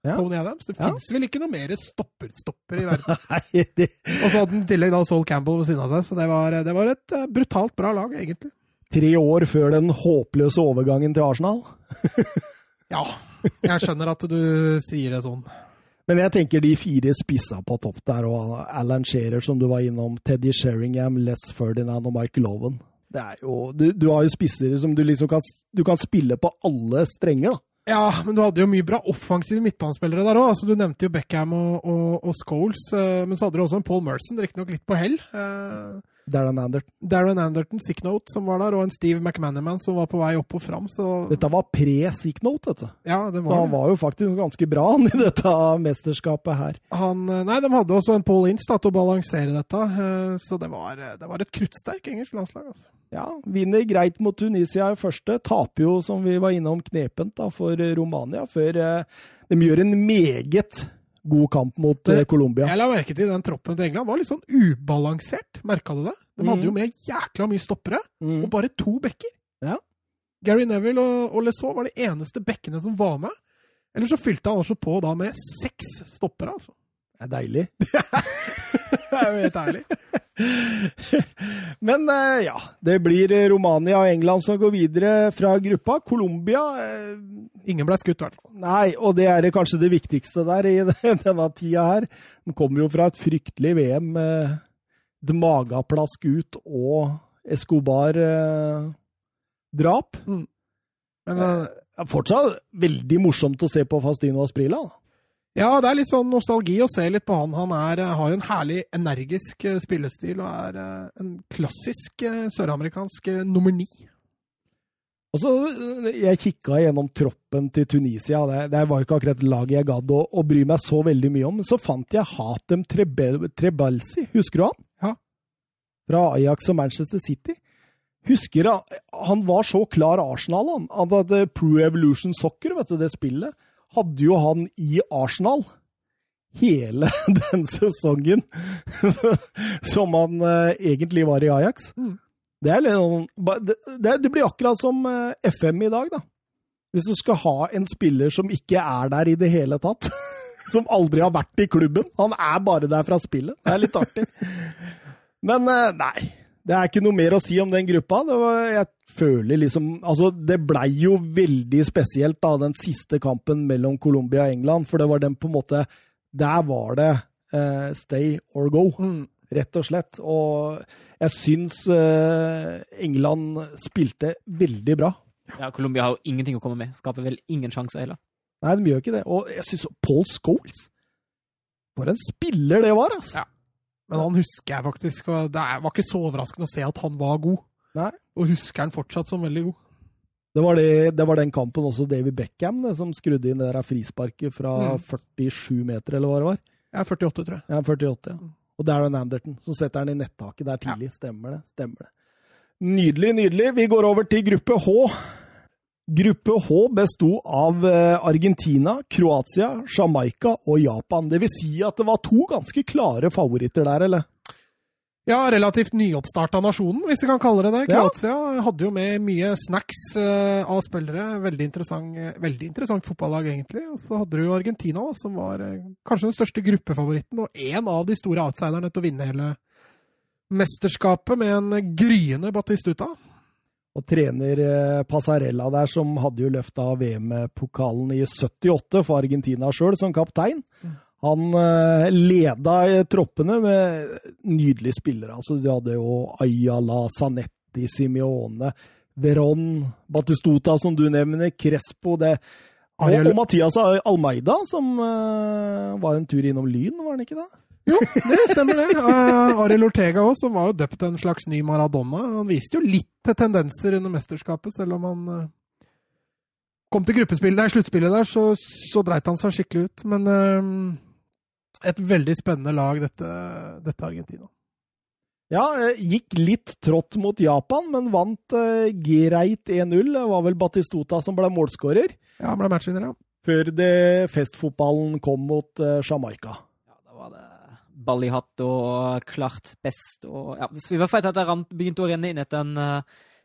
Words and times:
Ja. 0.03 0.17
Tony 0.19 0.35
Adams. 0.35 0.65
Det 0.67 0.75
Ja. 0.77 0.89
fins 0.91 1.05
vel 1.15 1.23
ikke 1.29 1.39
noe 1.39 1.51
mer 1.53 1.71
stopper-stopper 1.79 2.81
i 2.81 2.85
verden. 2.89 3.21
Nei, 3.31 3.63
de... 3.77 3.87
Og 3.87 4.25
så 4.27 4.33
hadde 4.41 4.49
han 4.51 4.63
i 4.65 4.67
tillegg 4.73 4.91
da 4.91 5.03
Sol 5.07 5.23
Campbell 5.29 5.61
ved 5.61 5.69
siden 5.71 5.83
av 5.85 5.93
seg, 5.95 6.05
så 6.09 6.17
det 6.19 6.27
var, 6.31 6.57
det 6.67 6.73
var 6.75 6.91
et 6.91 7.15
eh, 7.15 7.27
brutalt 7.31 7.75
bra 7.79 7.93
lag, 7.95 8.11
egentlig. 8.19 8.51
tre 8.93 9.13
år 9.17 9.45
før 9.49 9.71
den 9.77 9.89
håpløse 9.89 10.61
overgangen 10.61 11.15
til 11.15 11.23
Arsenal. 11.25 11.63
Ja, 12.93 13.01
jeg 13.65 13.81
skjønner 13.81 14.11
at 14.11 14.23
du 14.29 14.35
sier 14.85 15.15
det 15.15 15.23
sånn. 15.25 15.39
Men 16.05 16.19
jeg 16.19 16.33
tenker 16.35 16.61
de 16.61 16.75
fire 16.77 17.13
spissa 17.17 17.57
på 17.65 17.77
topp 17.81 18.03
der, 18.05 18.27
og 18.27 18.59
Alan 18.69 19.05
Shearer, 19.07 19.41
som 19.41 19.57
du 19.57 19.65
var 19.71 19.81
innom, 19.81 20.19
Teddy 20.27 20.51
Sheringham, 20.53 21.15
Les 21.25 21.47
Ferdinand 21.57 22.05
og. 22.05 22.75
Det 23.13 23.23
er 23.23 23.39
jo, 23.41 23.71
du, 23.73 23.87
du 23.97 24.09
har 24.11 24.27
jo 24.27 24.33
spissere 24.35 24.77
som 24.83 24.93
du 24.93 25.01
liksom 25.07 25.29
kan, 25.31 25.41
du 25.73 25.81
kan 25.87 25.97
spille 25.97 26.37
på 26.37 26.51
alle 26.67 27.05
strenger, 27.09 27.55
da. 27.55 27.63
Ja, 27.83 28.05
men 28.23 28.35
du 28.35 28.39
hadde 28.39 28.63
jo 28.63 28.69
mye 28.71 28.85
bra 28.87 29.01
offensive 29.11 29.59
midtbanespillere 29.63 30.23
der 30.23 30.39
òg. 30.39 30.53
Altså, 30.53 30.67
du 30.69 30.77
nevnte 30.79 31.09
jo 31.09 31.11
Beckham 31.11 31.51
og, 31.57 31.83
og, 31.83 32.23
og 32.23 32.35
Scholes, 32.39 32.85
eh, 32.95 33.25
men 33.27 33.35
så 33.35 33.49
hadde 33.49 33.59
du 33.59 33.63
også 33.65 33.81
en 33.81 33.87
Paul 33.89 34.05
Merson, 34.05 34.39
riktignok 34.39 34.71
litt 34.71 34.85
på 34.87 34.95
hell. 34.95 35.17
Eh, 35.35 35.97
Darren 36.25 36.57
Anderton. 36.59 36.89
Darren 37.01 37.37
Anderton, 37.39 37.79
Sicknote, 37.83 38.31
som 38.31 38.45
var 38.47 38.59
der, 38.63 38.75
og 38.77 38.83
en 38.85 38.91
Steve 38.93 39.19
McManaman 39.19 39.79
som 39.83 39.95
var 39.99 40.07
på 40.07 40.19
vei 40.21 40.33
opp 40.39 40.53
og 40.55 40.61
fram. 40.63 40.87
Så 40.87 41.27
Dette 41.29 41.49
var 41.51 41.65
pre-Sicknote, 41.73 42.71
dette. 42.73 42.89
ja, 43.05 43.19
det 43.31 43.41
Så 43.41 43.47
var 43.47 43.55
han 43.59 43.69
det. 43.69 43.77
var 43.77 43.89
jo 43.91 43.97
faktisk 43.99 44.35
ganske 44.39 44.67
bra 44.71 44.85
han 44.93 45.07
i 45.09 45.17
dette 45.19 45.53
mesterskapet 45.83 46.55
her. 46.59 46.79
Han, 46.91 47.27
eh, 47.29 47.43
nei, 47.43 47.59
de 47.59 47.71
hadde 47.73 47.97
også 47.99 48.15
en 48.15 48.23
Paul 48.23 48.47
Ince 48.49 48.69
da, 48.69 48.77
til 48.77 48.91
å 48.93 48.97
balansere 48.97 49.51
dette, 49.57 49.83
eh, 49.83 50.37
så 50.39 50.59
det 50.61 50.69
var, 50.71 50.97
eh, 50.97 51.15
det 51.19 51.27
var 51.29 51.41
et 51.43 51.51
kruttsterk 51.51 52.07
engelsk 52.13 52.33
landslag. 52.39 52.67
Altså. 52.71 52.87
Ja, 53.13 53.27
vinner 53.45 53.83
greit 53.85 54.19
mot 54.23 54.35
Tunisia 54.39 54.87
i 54.91 54.95
første. 54.97 55.37
Taper 55.45 55.83
jo, 55.85 56.01
som 56.01 56.23
vi 56.25 56.39
var 56.41 56.49
innom, 56.55 56.81
knepent 56.81 57.35
da, 57.37 57.49
for 57.53 57.75
Romania, 57.95 58.47
før 58.49 58.73
de 59.51 59.55
gjør 59.67 59.83
en 59.83 59.93
meget 60.07 60.85
god 61.23 61.49
kamp 61.51 61.77
mot 61.79 62.09
eh, 62.11 62.23
Colombia. 62.29 62.67
Jeg 62.67 62.79
la 62.79 62.89
merke 62.91 63.15
til 63.15 63.29
den 63.31 63.45
troppen 63.45 63.77
til 63.77 63.87
England 63.87 64.09
var 64.09 64.19
litt 64.19 64.29
sånn 64.29 64.43
ubalansert, 64.47 65.61
merka 65.63 65.95
du 65.95 66.03
det? 66.09 66.15
De 66.33 66.45
hadde 66.47 66.61
mm. 66.63 66.67
jo 66.67 66.73
med 66.75 66.93
jækla 67.07 67.47
mye 67.49 67.61
stoppere, 67.61 68.01
Mm. 68.23 68.43
og 68.45 68.49
bare 68.53 68.69
to 68.79 68.97
bekker. 69.03 69.31
Ja. 69.63 69.77
Gary 70.43 70.63
Neville 70.67 71.01
og, 71.01 71.35
og 71.35 71.43
Lesault 71.43 71.75
var 71.75 71.87
de 71.89 72.05
eneste 72.05 72.39
bekkene 72.43 72.79
som 72.83 72.95
var 72.95 73.17
med. 73.19 73.33
Eller 73.95 74.09
så 74.09 74.17
fylte 74.17 74.49
han 74.49 74.61
også 74.63 74.75
på 74.79 74.97
da 75.03 75.13
med 75.15 75.35
seks 75.37 75.99
stoppere, 76.15 76.55
altså. 76.55 76.73
Det 77.23 77.29
er 77.29 77.33
deilig. 77.39 77.67
Det 79.13 79.19
er 79.19 79.29
jo 79.29 79.37
helt 79.43 79.57
ærlig. 79.61 79.83
Men 81.85 82.09
eh, 82.09 82.39
ja, 82.47 82.55
det 82.81 82.95
blir 83.05 83.31
eh, 83.33 83.49
Romania 83.51 83.99
og 84.01 84.09
England 84.09 84.41
som 84.45 84.57
går 84.59 84.71
videre 84.73 85.31
fra 85.35 85.51
gruppa. 85.61 85.99
Colombia 86.05 86.61
eh, 86.81 87.13
Ingen 87.69 87.85
ble 87.87 87.97
skutt, 88.01 88.19
i 88.19 88.23
hvert 88.25 88.35
fall. 88.35 88.51
Nei, 88.59 88.95
og 88.97 89.15
det 89.15 89.27
er 89.29 89.51
kanskje 89.53 89.79
det 89.83 89.91
viktigste 89.93 90.43
der 90.47 90.65
i 90.67 90.75
denne 91.23 91.47
tida 91.55 91.83
her. 91.91 92.03
De 92.43 92.51
kommer 92.57 92.79
jo 92.83 92.89
fra 92.91 93.07
et 93.11 93.21
fryktelig 93.21 93.73
VM 93.77 94.07
med 94.17 94.35
et 95.23 95.33
mageplask 95.37 96.25
ut 96.27 96.57
og 96.65 97.13
Escobar-drap. 97.53 98.89
Men 100.27 100.47
eh, 101.29 101.67
Fortsatt 102.09 102.57
veldig 102.81 103.19
morsomt 103.21 103.61
å 103.63 103.69
se 103.69 103.85
på 103.85 104.01
Fastino 104.01 104.41
Asprila. 104.43 104.81
da. 104.81 105.02
Ja, 105.57 105.69
det 105.81 105.89
er 105.89 105.99
litt 105.99 106.09
sånn 106.09 106.31
nostalgi 106.31 106.79
å 106.81 106.89
se 106.91 107.05
litt 107.09 107.25
på 107.27 107.35
han. 107.37 107.53
Han 107.57 107.75
er, 107.77 108.01
eh, 108.01 108.15
har 108.19 108.33
en 108.33 108.47
herlig 108.47 108.83
energisk 108.95 109.65
eh, 109.69 109.77
spillestil 109.83 110.39
og 110.41 110.49
er 110.49 110.81
eh, 110.81 111.05
en 111.21 111.35
klassisk 111.53 112.25
søramerikansk 112.55 113.29
nummer 113.45 113.75
ni. 113.75 113.87
Og 115.33 115.41
så, 115.41 115.51
eh, 115.65 116.21
Jeg 116.21 116.39
kikka 116.39 116.77
gjennom 116.77 117.09
troppen 117.09 117.69
til 117.73 117.85
Tunisia. 117.85 118.45
Det, 118.45 118.71
det 118.71 118.87
var 118.89 119.01
ikke 119.01 119.17
akkurat 119.17 119.41
laget 119.43 119.79
jeg 119.79 119.87
gadd 119.89 120.11
å, 120.13 120.21
å 120.29 120.43
bry 120.45 120.63
meg 120.69 120.79
så 120.79 121.01
veldig 121.03 121.31
mye 121.33 121.47
om. 121.49 121.55
Men 121.57 121.65
så 121.65 121.79
fant 121.81 122.13
jeg 122.13 122.29
Hatem 122.35 122.85
Trebe 122.85 123.49
Trebalsi. 123.49 124.27
Husker 124.35 124.61
du 124.61 124.65
han? 124.67 124.79
Ja. 125.01 125.13
Fra 126.09 126.23
Ajax 126.37 126.69
og 126.69 126.77
Manchester 126.77 127.21
City. 127.23 127.57
Husker 128.29 128.69
Han 128.69 129.01
han 129.23 129.41
var 129.45 129.65
så 129.67 129.83
klar 129.89 130.21
Arsenal, 130.21 130.69
han. 130.69 130.87
Hadde 130.93 131.47
Pro 131.49 131.79
Evolution 131.81 132.33
Soccer, 132.33 132.77
vet 132.77 132.93
du, 132.93 132.97
det 133.01 133.09
spillet. 133.11 133.57
Hadde 133.93 134.25
jo 134.25 134.37
han 134.41 134.67
i 134.81 134.99
Arsenal 135.13 135.63
hele 136.59 137.09
den 137.39 137.65
sesongen 137.69 138.43
som 139.93 140.13
han 140.17 140.41
eh, 140.41 140.75
egentlig 140.93 141.25
var 141.29 141.43
i 141.43 141.49
Ajax. 141.53 141.91
Mm. 141.97 142.17
Det, 142.63 142.71
er 142.71 142.83
litt 142.85 142.95
sånn- 142.95 144.05
det, 144.05 144.29
blir 144.31 144.45
akkurat 144.47 144.79
som 144.79 145.01
eh, 145.09 145.49
FM 145.49 145.81
i 145.87 145.91
dag, 145.93 146.11
da. 146.13 146.21
Hvis 146.93 147.09
du 147.09 147.15
skal 147.17 147.39
ha 147.41 147.57
en 147.73 147.87
spiller 147.89 148.29
som 148.33 148.51
ikke 148.53 148.77
er 148.77 149.09
der 149.09 149.33
i 149.33 149.37
det 149.39 149.49
hele 149.53 149.79
tatt. 149.81 150.09
Som 150.71 150.85
aldri 150.95 151.19
har 151.19 151.33
vært 151.35 151.59
i 151.59 151.65
klubben. 151.67 152.05
Han 152.15 152.31
er 152.39 152.61
bare 152.63 152.87
der 152.87 153.03
fra 153.03 153.17
spillet. 153.19 153.57
Det 153.67 153.71
er 153.73 153.81
litt 153.83 153.97
artig. 153.99 154.23
Men 155.43 155.67
eh, 155.67 155.89
nei. 155.99 156.29
Det 156.63 156.75
er 156.77 156.87
ikke 156.87 157.01
noe 157.03 157.15
mer 157.17 157.33
å 157.35 157.41
si 157.43 157.57
om 157.59 157.71
den 157.73 157.87
gruppa. 157.89 158.21
Det 158.23 158.35
var, 158.39 158.59
jeg 158.71 158.87
føler 159.17 159.59
liksom 159.59 159.87
Altså, 159.99 160.29
det 160.31 160.61
blei 160.63 160.87
jo 161.01 161.17
veldig 161.19 161.81
spesielt, 161.89 162.39
da, 162.43 162.53
den 162.61 162.75
siste 162.79 163.19
kampen 163.23 163.65
mellom 163.67 163.97
Colombia 163.99 164.45
og 164.47 164.53
England. 164.55 164.87
For 164.87 165.01
det 165.03 165.09
var 165.11 165.19
den 165.25 165.35
på 165.35 165.49
en 165.51 165.57
måte 165.57 165.83
Der 166.33 166.63
var 166.69 166.95
det 166.97 167.09
eh, 167.53 167.89
stay 167.99 168.37
or 168.55 168.69
go 168.73 168.85
Mm. 168.97 169.27
rett 169.53 169.75
og 169.77 169.85
slett. 169.85 170.19
Og 170.23 170.79
jeg 171.21 171.29
syns 171.35 171.83
eh, 171.91 172.79
England 173.05 173.59
spilte 173.83 174.31
veldig 174.47 174.95
bra. 174.97 175.11
Ja, 175.59 175.69
Colombia 175.69 176.07
har 176.07 176.15
jo 176.15 176.23
ingenting 176.31 176.55
å 176.57 176.61
komme 176.63 176.79
med. 176.79 176.95
Skaper 176.97 177.21
vel 177.27 177.37
ingen 177.51 177.69
sjanse 177.75 177.99
heller. 177.99 178.17
Nei, 178.63 178.77
de 178.79 178.89
gjør 178.89 179.03
ikke 179.03 179.13
det. 179.19 179.25
Og 179.27 179.51
jeg 179.51 179.67
syns 179.67 179.83
Paul 180.01 180.23
Scholes 180.31 180.85
For 181.99 182.07
en 182.09 182.17
spiller 182.17 182.81
det 182.81 182.93
var, 182.95 183.11
altså! 183.19 183.43
Ja. 183.43 183.49
Men 184.13 184.21
han 184.27 184.37
husker 184.39 184.75
jeg 184.77 184.85
faktisk, 184.87 185.27
og 185.33 185.51
det 185.51 185.61
er- 185.63 185.81
var 185.83 185.91
ikke 185.91 186.05
så 186.07 186.21
overraskende 186.29 186.67
å 186.69 186.73
se 186.73 186.83
at 186.85 186.97
han 187.03 187.17
var 187.17 187.37
god. 187.43 187.57
Nei. 187.97 188.11
Og 188.37 188.47
husker 188.53 188.83
han 188.85 188.91
fortsatt 188.93 189.27
som 189.29 189.41
veldig 189.45 189.63
god. 189.67 189.75
Det 190.53 190.61
var, 190.61 190.75
det, 190.77 191.15
det 191.17 191.25
var 191.27 191.35
den 191.41 191.51
kampen 191.51 191.83
også 191.89 192.05
David 192.07 192.35
Beckham 192.37 192.83
det, 192.83 192.95
som 192.97 193.11
skrudde 193.11 193.49
inn 193.49 193.57
det 193.57 193.71
der 193.73 193.81
frisparket 193.81 194.53
fra 194.53 194.73
Mm. 194.93 194.99
47 195.01 195.83
meter, 195.83 196.13
eller 196.19 196.27
hva 196.29 196.37
det 196.37 196.45
var. 196.51 196.59
Er 196.93 197.03
48, 197.09 197.43
tror 197.43 197.55
jeg. 197.57 197.63
Ja, 197.69 197.81
48, 197.81 198.27
ja. 198.29 198.37
Og 198.79 198.85
Darren 198.85 199.15
Anderton, 199.15 199.57
som 199.61 199.73
setter 199.73 200.05
den 200.05 200.13
i 200.21 200.23
nettaket 200.23 200.65
der 200.65 200.77
tidlig. 200.77 201.11
Stemmer 201.13 201.51
det. 201.57 201.61
Stemmer 201.73 202.05
det. 202.05 202.09
Nydelig, 202.81 203.33
nydelig. 203.37 203.73
Vi 203.75 203.87
går 203.87 204.03
over 204.05 204.23
til 204.29 204.43
gruppe 204.43 204.77
H. 204.79 205.09
Gruppe 206.03 206.51
H 206.67 206.89
besto 206.91 207.37
av 207.45 207.85
eh, 207.87 208.25
Argentina, 208.27 208.97
Kroatia, 209.07 209.83
Jamaica 209.87 210.57
og 210.67 210.79
Japan. 210.83 211.29
Det 211.31 211.39
vil 211.39 211.51
si 211.51 211.77
at 211.83 211.95
det 211.99 212.07
var 212.09 212.19
to 212.23 212.43
ganske 212.49 212.83
klare 212.83 213.31
favoritter 213.31 213.87
der, 213.87 214.07
eller? 214.09 214.25
Ja, 215.23 215.45
relativt 215.47 215.93
nyoppstarta 215.95 216.59
nasjonen, 216.59 217.05
hvis 217.07 217.21
vi 217.23 217.29
kan 217.29 217.39
kalle 217.39 217.63
det 217.63 217.71
det. 217.71 217.83
Ja. 217.87 218.01
Kroatia 218.01 218.63
hadde 218.65 218.83
jo 218.83 218.91
med 218.91 219.23
mye 219.23 219.53
snacks 219.55 220.01
uh, 220.19 220.67
av 220.67 220.81
spillere. 220.83 221.39
Veldig 221.45 221.67
interessant, 221.69 222.17
veldig 222.43 222.67
interessant 222.67 223.07
fotballag, 223.07 223.47
egentlig. 223.53 223.85
Og 223.87 224.01
så 224.03 224.19
hadde 224.19 224.41
du 224.41 224.51
Argentina, 224.51 225.05
som 225.15 225.39
var 225.39 225.63
uh, 225.63 225.77
kanskje 226.03 226.27
den 226.27 226.35
største 226.35 226.65
gruppefavoritten, 226.67 227.39
og 227.45 227.63
en 227.71 227.87
av 227.95 228.03
de 228.09 228.19
store 228.19 228.43
outsiderne 228.43 228.91
til 228.91 228.99
å 228.99 229.07
vinne 229.07 229.29
hele 229.31 229.53
mesterskapet 230.51 231.39
med 231.39 231.55
en 231.55 231.95
gryende 231.95 232.51
Batistuta. 232.51 233.07
Og 233.93 234.05
trener 234.09 234.59
eh, 234.63 235.03
Passarella 235.05 235.69
der, 235.73 235.89
som 235.91 236.15
hadde 236.17 236.41
jo 236.41 236.51
løfta 236.53 236.87
VM-pokalen 236.97 238.15
i 238.15 238.23
78 238.25 239.03
for 239.05 239.19
Argentina 239.19 239.69
sjøl, 239.75 239.97
som 239.99 240.13
kaptein. 240.15 240.63
Han 241.23 241.53
eh, 241.55 242.07
leda 242.11 242.77
troppene 243.05 243.59
med 243.63 244.17
nydelige 244.49 244.97
spillere. 244.97 245.37
Altså, 245.37 245.59
de 245.61 245.71
hadde 245.71 245.95
jo 245.99 246.23
Ayala, 246.41 247.05
Sanetti, 247.13 247.87
Simione. 247.91 248.73
Veron, 249.13 249.85
Batistuta, 250.09 250.79
som 250.81 250.95
du 250.97 251.05
nevner, 251.13 251.51
Crespo 251.53 252.17
det, 252.17 252.37
og, 253.01 253.13
og 253.13 253.35
Mathias 253.35 253.77
Almeida, 253.77 254.55
som 254.69 254.93
eh, 255.01 255.93
var 256.01 256.17
en 256.17 256.25
tur 256.29 256.45
innom 256.45 256.67
Lyn, 256.69 256.97
var 257.01 257.15
han 257.15 257.23
ikke 257.25 257.37
det? 257.39 257.47
Jo, 257.89 257.97
det 258.29 258.39
stemmer 258.53 258.79
det. 258.79 258.87
Uh, 258.95 259.59
Ariel 259.65 259.87
Ortega 259.89 260.23
òg, 260.23 260.37
som 260.39 260.55
var 260.55 260.69
jo 260.69 260.77
døpt 260.83 261.03
en 261.03 261.19
slags 261.19 261.49
ny 261.51 261.59
Maradona. 261.67 262.21
Han 262.39 262.47
viste 262.47 262.79
jo 262.79 262.83
litt 262.85 263.09
til 263.25 263.35
tendenser 263.39 263.97
under 263.99 264.13
mesterskapet, 264.13 264.75
selv 264.77 264.97
om 264.97 265.07
han 265.09 265.27
uh, 265.27 265.43
kom 266.93 267.03
til 267.03 267.19
gruppespillet, 267.19 267.59
der, 267.59 267.73
sluttspillet 267.73 268.13
der, 268.13 268.27
så, 268.29 268.51
så 268.59 269.03
dreit 269.05 269.27
han 269.27 269.39
seg 269.41 269.57
skikkelig 269.57 269.89
ut. 269.89 270.05
Men 270.13 270.29
uh, 270.31 271.87
et 271.91 271.99
veldig 271.99 272.35
spennende 272.39 272.75
lag, 272.75 273.01
dette, 273.03 273.31
dette 273.83 274.07
Argentina. 274.07 274.47
Ja, 275.53 275.65
eh, 275.77 275.99
gikk 275.99 276.37
litt 276.39 276.77
trått 276.81 277.17
mot 277.21 277.37
Japan, 277.41 277.89
men 277.93 278.09
vant 278.13 278.55
uh, 278.55 278.87
greit 279.05 279.69
1-0. 279.69 280.13
Det 280.15 280.23
var 280.31 280.45
vel 280.47 280.57
Batistota 280.57 281.19
som 281.21 281.37
ble 281.37 281.51
målskårer, 281.53 282.15
Ja, 282.39 282.53
han 282.53 282.61
ble 282.61 282.71
matchvinner, 282.73 283.11
ja. 283.11 283.13
før 283.45 283.69
det 283.75 284.31
festfotballen 284.33 285.19
kom 285.23 285.43
mot 285.51 285.83
uh, 285.83 285.99
Jamaica. 286.01 286.55
Ja, 286.87 286.97
da 287.03 287.19
var 287.19 287.35
det 287.35 287.43
ball 288.05 288.23
i 288.27 288.31
hatt 288.33 288.63
og 288.65 289.23
klart 289.29 289.73
best. 289.83 290.25
Og, 290.29 290.55
ja, 290.59 290.67
vi 290.89 290.97
var 291.01 291.07
ferdig 291.11 291.31
at 291.31 291.35
det 291.39 291.45
rant- 291.47 291.69
begynte 291.73 292.03
å 292.05 292.09
renne 292.11 292.29
inn 292.33 292.41
etter 292.43 292.59
en, 292.63 292.77
eh, 292.77 293.01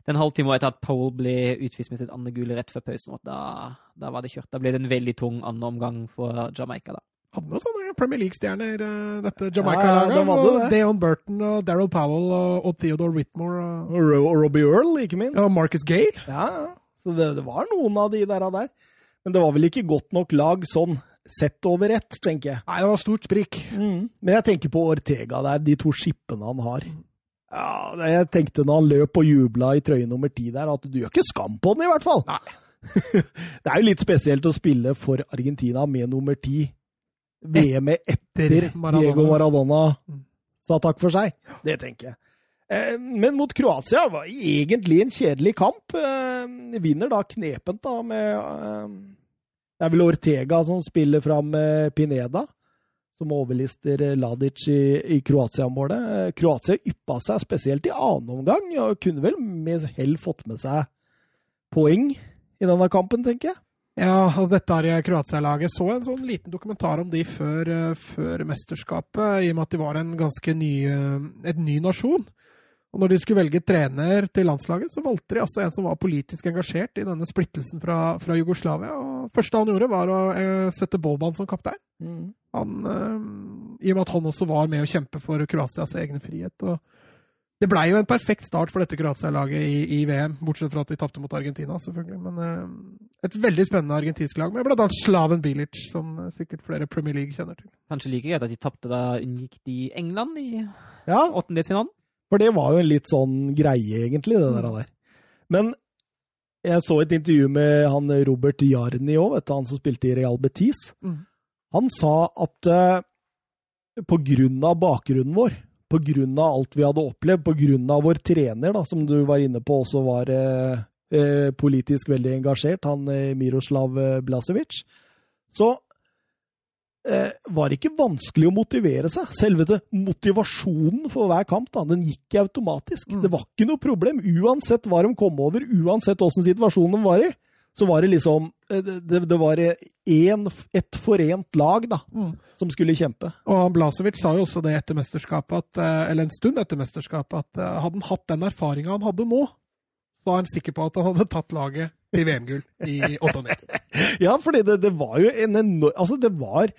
en 0.09 0.15
halvtime 0.19 0.55
etter 0.55 0.71
at 0.73 0.81
Pole 0.81 1.11
ble 1.15 1.35
utvist 1.67 1.91
med 1.91 1.99
sitt 1.99 2.09
andre 2.13 2.31
gule 2.33 2.55
rett 2.57 2.71
før 2.73 2.81
pausen. 2.87 3.13
og 3.13 3.21
Da, 3.23 3.75
da 3.97 4.09
var 4.11 4.21
det 4.25 4.31
kjørt. 4.31 4.49
Da 4.51 4.57
ble 4.59 4.71
det 4.73 4.81
en 4.81 4.89
veldig 4.89 5.15
tung 5.19 5.41
andre 5.43 5.67
omgang 5.67 6.07
for 6.09 6.49
Jamaica. 6.57 6.93
da. 6.93 6.99
Hadde 7.35 7.45
noen 7.51 7.61
sånne 7.61 7.93
Premier 7.95 8.17
League-stjerner, 8.23 8.81
eh, 8.81 9.21
dette 9.21 9.51
Jamaica-laget. 9.53 10.15
de 10.15 10.23
hadde 10.31 10.49
og 10.49 10.59
det. 10.63 10.69
Deon 10.71 10.99
Burton 10.99 11.41
og 11.45 11.65
Daryl 11.65 11.89
Powell 11.93 12.31
og, 12.33 12.65
og 12.65 12.77
Theodore 12.79 13.13
Whitmore 13.13 13.59
og, 13.61 13.91
Og 13.91 14.25
og 14.25 14.37
Robbie 14.43 14.65
Earl, 14.65 14.95
ikke 15.03 15.17
minst. 15.19 15.37
og 15.37 15.51
Marcus 15.51 15.83
Gale. 15.85 16.17
Ja, 16.27 16.47
ja. 16.49 16.67
Så 17.05 17.13
det, 17.15 17.35
det 17.37 17.45
var 17.45 17.65
noen 17.71 17.97
av 17.97 18.09
de 18.11 18.25
der, 18.25 18.39
der. 18.49 18.67
Men 19.23 19.33
det 19.35 19.41
var 19.43 19.51
vel 19.53 19.69
ikke 19.69 19.85
godt 19.87 20.11
nok 20.15 20.31
lag 20.33 20.65
sånn 20.65 20.97
sett 21.33 21.65
over 21.69 21.89
ett, 21.95 22.17
tenker 22.23 22.49
jeg. 22.53 22.61
Nei, 22.67 22.79
det 22.81 22.89
var 22.89 23.01
stort 23.01 23.27
sprik. 23.27 23.59
Men 23.73 24.33
jeg 24.35 24.45
tenker 24.47 24.71
på 24.73 24.83
Ortega 24.93 25.41
der, 25.45 25.59
de 25.63 25.75
to 25.79 25.91
skippene 25.95 26.45
han 26.49 26.59
har. 26.65 26.87
Ja, 27.49 28.07
Jeg 28.07 28.29
tenkte 28.31 28.65
når 28.65 28.75
han 28.81 28.89
løp 28.91 29.17
og 29.17 29.25
jubla 29.25 29.71
i 29.77 29.81
trøye 29.81 30.07
nummer 30.09 30.29
ti 30.29 30.51
der, 30.53 30.69
at 30.69 30.83
du 30.85 30.99
gjør 30.99 31.09
ikke 31.13 31.23
skam 31.25 31.55
på 31.61 31.73
den, 31.75 31.85
i 31.87 31.91
hvert 31.91 32.05
fall. 32.05 32.23
Nei. 32.27 32.57
det 33.63 33.67
er 33.73 33.79
jo 33.81 33.87
litt 33.89 33.99
spesielt 34.03 34.45
å 34.45 34.53
spille 34.55 34.93
for 34.95 35.23
Argentina 35.33 35.85
med 35.89 36.09
nummer 36.13 36.37
ti. 36.39 36.67
VM-et 37.41 38.03
etter 38.15 38.69
Maradona. 38.75 39.01
Diego 39.03 39.25
Maradona 39.29 39.83
Mm. 40.09 40.23
sa 40.67 40.77
takk 40.79 40.99
for 40.99 41.09
seg. 41.09 41.33
Det 41.65 41.79
tenker 41.81 42.07
jeg. 42.11 42.15
Eh, 42.69 42.97
Men 42.99 43.35
mot 43.35 43.51
Kroatia 43.53 44.07
var 44.11 44.25
egentlig 44.29 45.01
en 45.01 45.09
kjedelig 45.09 45.55
kamp. 45.57 45.95
Eh, 45.95 46.45
Vinner 46.79 47.09
da 47.09 47.23
knepent 47.23 47.81
da 47.81 48.01
med 48.03 48.35
eh, 48.35 48.87
Det 49.79 49.87
er 49.87 49.93
vel 49.93 50.01
Ortega 50.03 50.57
som 50.67 50.81
spiller 50.83 51.21
fram 51.23 51.53
eh, 51.55 51.87
Pineda, 51.95 52.41
som 53.15 53.31
overlister 53.31 54.01
eh, 54.03 54.17
Ladic 54.19 54.65
i, 54.67 54.81
i 55.15 55.21
Kroatia-målet. 55.23 56.09
Eh, 56.15 56.31
Kroatia 56.35 56.75
yppa 56.83 57.21
seg 57.23 57.39
spesielt 57.45 57.87
i 57.87 57.93
annen 57.95 58.41
omgang, 58.41 58.67
og 58.83 58.99
kunne 58.99 59.23
vel 59.23 59.39
med 59.39 59.87
hell 59.95 60.17
fått 60.19 60.43
med 60.51 60.59
seg 60.59 60.83
poeng 61.71 62.09
i 62.11 62.67
denne 62.67 62.89
kampen, 62.91 63.23
tenker 63.23 63.53
jeg. 63.53 63.61
Ja, 63.99 64.25
altså 64.27 64.49
dette 64.51 64.81
er 64.83 65.05
Kroatia-laget. 65.07 65.71
Så 65.71 65.87
en 65.93 66.03
sånn 66.03 66.27
liten 66.27 66.51
dokumentar 66.51 66.99
om 66.99 67.07
de 67.11 67.23
før, 67.27 67.95
før 67.95 68.43
mesterskapet, 68.51 69.45
i 69.47 69.53
og 69.53 69.61
med 69.61 69.63
at 69.63 69.73
de 69.77 69.79
var 69.79 69.99
en 69.99 70.11
ganske 70.19 70.55
ny, 70.59 70.73
et 71.47 71.59
ny 71.59 71.79
nasjon. 71.83 72.27
Og 72.89 73.03
når 73.03 73.11
de 73.11 73.19
skulle 73.21 73.43
velge 73.43 73.61
trener 73.61 74.25
til 74.33 74.47
landslaget, 74.49 74.89
så 74.93 75.03
valgte 75.05 75.37
de 75.37 75.43
altså 75.43 75.61
en 75.61 75.73
som 75.75 75.85
var 75.85 75.99
politisk 76.01 76.47
engasjert 76.49 76.97
i 76.97 77.05
denne 77.05 77.27
splittelsen 77.29 77.81
fra, 77.83 78.17
fra 78.21 78.37
Jugoslavia. 78.39 78.95
Og 78.97 79.33
første 79.35 79.61
han 79.61 79.69
gjorde, 79.69 79.91
var 79.91 80.09
å 80.09 80.21
eh, 80.33 80.69
sette 80.73 81.01
Boban 81.01 81.37
som 81.37 81.47
kaptein. 81.49 81.77
Han, 82.57 82.77
eh, 82.89 83.85
I 83.85 83.93
og 83.93 83.99
med 83.99 84.05
at 84.07 84.15
han 84.15 84.31
også 84.31 84.49
var 84.49 84.71
med 84.71 84.81
å 84.81 84.89
kjempe 84.89 85.21
for 85.21 85.45
Kroatias 85.49 85.93
egen 86.01 86.23
frihet. 86.23 86.55
og 86.65 86.79
det 87.59 87.67
blei 87.67 87.89
jo 87.89 87.97
en 87.99 88.07
perfekt 88.07 88.45
start 88.47 88.71
for 88.71 88.79
dette 88.79 88.95
Kroatia-laget 88.95 89.59
i, 89.59 89.79
i 89.97 90.03
VM, 90.07 90.37
bortsett 90.39 90.71
fra 90.71 90.85
at 90.85 90.93
de 90.93 90.97
tapte 90.99 91.19
mot 91.19 91.33
Argentina, 91.35 91.75
selvfølgelig. 91.83 92.19
Men 92.23 92.37
eh, 92.45 93.25
et 93.27 93.35
veldig 93.43 93.65
spennende 93.67 93.97
argentinsk 93.97 94.39
lag, 94.39 94.55
med 94.55 94.71
annet 94.71 94.95
Slaven 95.01 95.43
Bilic, 95.43 95.75
som 95.91 96.13
eh, 96.23 96.29
sikkert 96.37 96.63
flere 96.63 96.87
Premier 96.87 97.17
League 97.17 97.35
kjenner 97.35 97.59
til. 97.59 97.67
Kanskje 97.91 98.13
like 98.13 98.29
greit 98.29 98.45
at 98.47 98.53
de 98.53 98.59
tapte 98.63 98.91
da 98.91 99.01
unngikk 99.19 99.59
de 99.67 99.91
England 99.99 100.39
i 100.39 100.47
Ja, 100.63 101.25
åttendedelsfinalen. 101.27 101.91
For 102.29 102.41
det 102.41 102.51
var 102.55 102.73
jo 102.73 102.81
en 102.81 102.89
litt 102.89 103.09
sånn 103.09 103.37
greie, 103.57 104.05
egentlig, 104.05 104.37
det 104.37 104.49
der. 104.53 104.67
der. 104.69 104.89
Men 105.49 105.71
jeg 106.65 106.83
så 106.85 106.99
et 107.01 107.15
intervju 107.15 107.47
med 107.51 107.87
han 107.89 108.11
Robert 108.27 108.61
Jarni 108.65 109.15
òg, 109.19 109.39
han 109.47 109.67
som 109.67 109.79
spilte 109.79 110.11
i 110.11 110.17
Real 110.19 110.37
Betis. 110.41 110.91
Mm. 111.01 111.23
Han 111.75 111.89
sa 111.93 112.13
at 112.45 112.69
uh, 112.69 113.01
på 114.05 114.19
grunn 114.25 114.61
av 114.65 114.77
bakgrunnen 114.81 115.35
vår, 115.37 115.55
på 115.89 116.01
grunn 116.05 116.37
av 116.37 116.59
alt 116.59 116.77
vi 116.77 116.85
hadde 116.85 117.05
opplevd, 117.11 117.45
på 117.45 117.55
grunn 117.63 117.89
av 117.89 118.03
vår 118.05 118.21
trener, 118.25 118.73
da, 118.75 118.83
som 118.85 119.05
du 119.09 119.21
var 119.29 119.41
inne 119.41 119.61
på 119.65 119.81
også 119.85 120.03
var 120.05 120.29
uh, 120.29 120.81
uh, 121.15 121.49
politisk 121.57 122.11
veldig 122.11 122.35
engasjert, 122.39 122.85
han 122.89 123.07
Miroslav 123.39 123.95
Blasevic, 124.25 124.83
så 125.57 125.73
var 127.49 127.71
det 127.71 127.77
ikke 127.79 127.95
vanskelig 127.97 128.49
å 128.49 128.53
motivere 128.53 129.09
seg. 129.09 129.29
Selve 129.33 129.79
motivasjonen 129.95 131.07
for 131.09 131.31
hver 131.31 131.45
kamp 131.49 131.69
da, 131.73 131.85
den 131.87 132.03
gikk 132.05 132.35
automatisk. 132.41 133.13
Mm. 133.13 133.21
Det 133.23 133.31
var 133.33 133.45
ikke 133.47 133.67
noe 133.69 133.81
problem. 133.81 134.19
Uansett 134.41 134.89
hva 134.89 134.99
de 135.05 135.13
kom 135.17 135.39
over, 135.41 135.63
uansett 135.63 136.21
åssen 136.25 136.45
situasjonen 136.45 136.99
de 136.99 137.07
var 137.07 137.23
i, 137.23 137.31
så 137.79 137.85
var 137.85 138.01
det 138.01 138.11
liksom 138.13 138.51
eh, 138.71 138.83
Det, 138.83 139.19
det, 139.25 139.37
var 139.39 139.59
en, 139.59 140.47
et 140.73 140.99
forent 140.99 141.55
lag 141.55 141.87
da, 141.89 142.01
som 142.59 142.71
skulle 142.73 142.97
kjempe. 142.97 143.31
Og 143.49 143.71
Blasevic 143.75 144.19
sa 144.19 144.33
jo 144.37 144.45
også 144.47 144.63
det 144.65 144.75
etter 144.77 144.97
mesterskapet, 144.97 145.63
at, 145.63 145.81
eh, 145.81 146.11
eller 146.11 146.27
en 146.27 146.33
stund 146.33 146.59
etter 146.61 146.79
mesterskapet, 146.79 147.45
at 147.45 147.61
eh, 147.61 147.79
hadde 147.83 147.99
han 147.99 148.07
hatt 148.09 148.25
den 148.33 148.47
erfaringa 148.49 148.95
han 148.97 149.07
hadde 149.07 149.27
nå, 149.29 149.45
er 150.27 150.41
han 150.41 150.49
sikker 150.49 150.75
på 150.75 150.85
at 150.89 150.99
han 150.99 151.07
hadde 151.13 151.27
tatt 151.31 151.55
laget 151.55 151.95
til 152.13 152.25
VM-gull 152.27 152.63
i 152.85 153.17
98. 153.17 153.81
Ja, 154.25 154.35
fordi 154.41 154.61
det, 154.65 154.79
det 154.83 154.91
var 154.97 155.19
jo 155.21 155.31
en 155.31 155.59
enorm 155.59 155.93
Altså, 155.95 156.17
det 156.19 156.31
var 156.39 156.73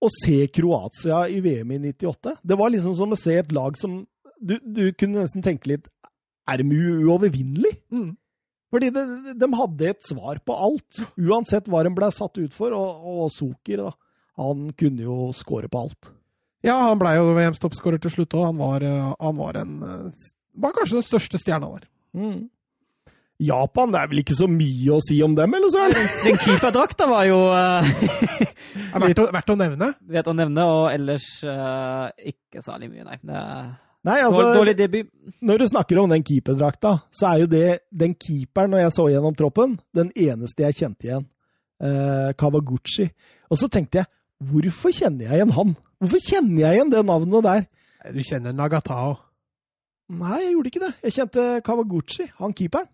å 0.00 0.08
se 0.22 0.46
Kroatia 0.48 1.26
i 1.28 1.40
VM 1.44 1.74
i 1.76 1.80
98. 1.90 2.36
Det 2.42 2.58
var 2.58 2.72
liksom 2.72 2.94
som 2.96 3.12
å 3.12 3.18
se 3.20 3.36
et 3.40 3.52
lag 3.52 3.76
som 3.80 4.02
Du, 4.40 4.56
du 4.64 4.86
kunne 4.96 5.26
nesten 5.26 5.44
tenke 5.44 5.68
litt 5.68 5.90
Er 6.48 6.62
de 6.62 6.66
uovervinnelige? 7.04 7.82
Mm. 7.92 8.14
Fordi 8.70 8.92
de, 8.94 9.02
de 9.34 9.48
hadde 9.58 9.90
et 9.90 10.06
svar 10.06 10.38
på 10.46 10.54
alt, 10.54 11.02
uansett 11.18 11.66
hva 11.66 11.82
de 11.82 11.90
ble 11.90 12.06
satt 12.14 12.38
ut 12.38 12.54
for. 12.54 12.70
Og, 12.70 13.06
og 13.24 13.32
Zucker, 13.34 13.82
da. 13.82 13.90
Han 14.38 14.68
kunne 14.78 15.02
jo 15.02 15.30
score 15.34 15.68
på 15.70 15.80
alt. 15.82 16.10
Ja, 16.62 16.76
han 16.86 17.00
blei 17.00 17.16
jo 17.16 17.32
VM-toppskårer 17.34 18.00
til 18.02 18.12
slutt 18.14 18.36
òg. 18.36 18.46
Han, 18.52 18.60
var, 18.60 18.84
eh, 18.86 19.08
han 19.18 19.38
var 19.40 19.58
en 19.58 19.80
eh, 19.82 20.28
Var 20.60 20.76
kanskje 20.76 21.00
den 21.00 21.06
største 21.08 21.40
stjerna 21.40 21.72
der. 21.74 21.88
Mm. 22.16 22.48
Japan, 23.40 23.92
det 23.92 24.00
er 24.02 24.08
vel 24.10 24.20
ikke 24.20 24.36
så 24.36 24.46
mye 24.52 24.96
å 24.96 25.00
si 25.04 25.16
om 25.24 25.34
dem, 25.36 25.54
eller 25.56 25.72
søren? 25.72 26.08
Den 26.26 26.40
keeperdrakta 26.40 27.06
var 27.08 27.28
jo 27.28 27.38
uh, 27.48 27.86
er 28.94 29.04
verdt 29.06 29.22
å, 29.22 29.30
verdt 29.32 29.54
å 29.54 29.56
nevne. 29.56 29.92
Verdt 30.16 30.28
å 30.28 30.34
nevne, 30.36 30.66
og 30.68 30.90
ellers 30.92 31.28
uh, 31.48 32.10
ikke 32.20 32.64
særlig 32.66 32.90
mye, 32.92 33.06
nei. 33.08 33.16
Det 33.24 33.38
er 33.38 33.70
Nei, 34.06 34.16
altså, 34.24 34.46
dårlig 34.56 34.72
debut. 34.78 35.08
Når 35.44 35.60
du 35.60 35.66
snakker 35.68 35.98
om 36.00 36.08
den 36.08 36.22
keeperdrakta, 36.24 36.94
så 37.12 37.34
er 37.34 37.42
jo 37.42 37.48
det 37.52 37.66
den 37.92 38.14
keeperen, 38.16 38.72
når 38.72 38.86
jeg 38.86 38.94
så 38.96 39.04
gjennom 39.12 39.36
troppen, 39.36 39.74
den 39.96 40.08
eneste 40.16 40.64
jeg 40.64 40.78
kjente 40.78 41.08
igjen. 41.08 41.26
Eh, 41.84 42.30
Kawaguchi. 42.40 43.10
Og 43.52 43.60
så 43.60 43.68
tenkte 43.72 44.00
jeg, 44.00 44.10
hvorfor 44.40 44.94
kjenner 44.96 45.28
jeg 45.28 45.40
igjen 45.40 45.52
han? 45.52 45.74
Hvorfor 46.00 46.24
kjenner 46.24 46.62
jeg 46.62 46.78
igjen 46.78 46.94
det 46.94 47.04
navnet 47.10 47.44
der? 47.44 47.66
Du 48.16 48.22
kjenner 48.24 48.56
Nagatao. 48.56 49.18
Nei, 50.10 50.38
jeg 50.42 50.52
gjorde 50.56 50.70
ikke 50.72 50.82
det. 50.82 50.92
Jeg 51.06 51.12
kjente 51.18 51.42
Kawaguchi, 51.66 52.24
han 52.40 52.52
keeperen. 52.56 52.88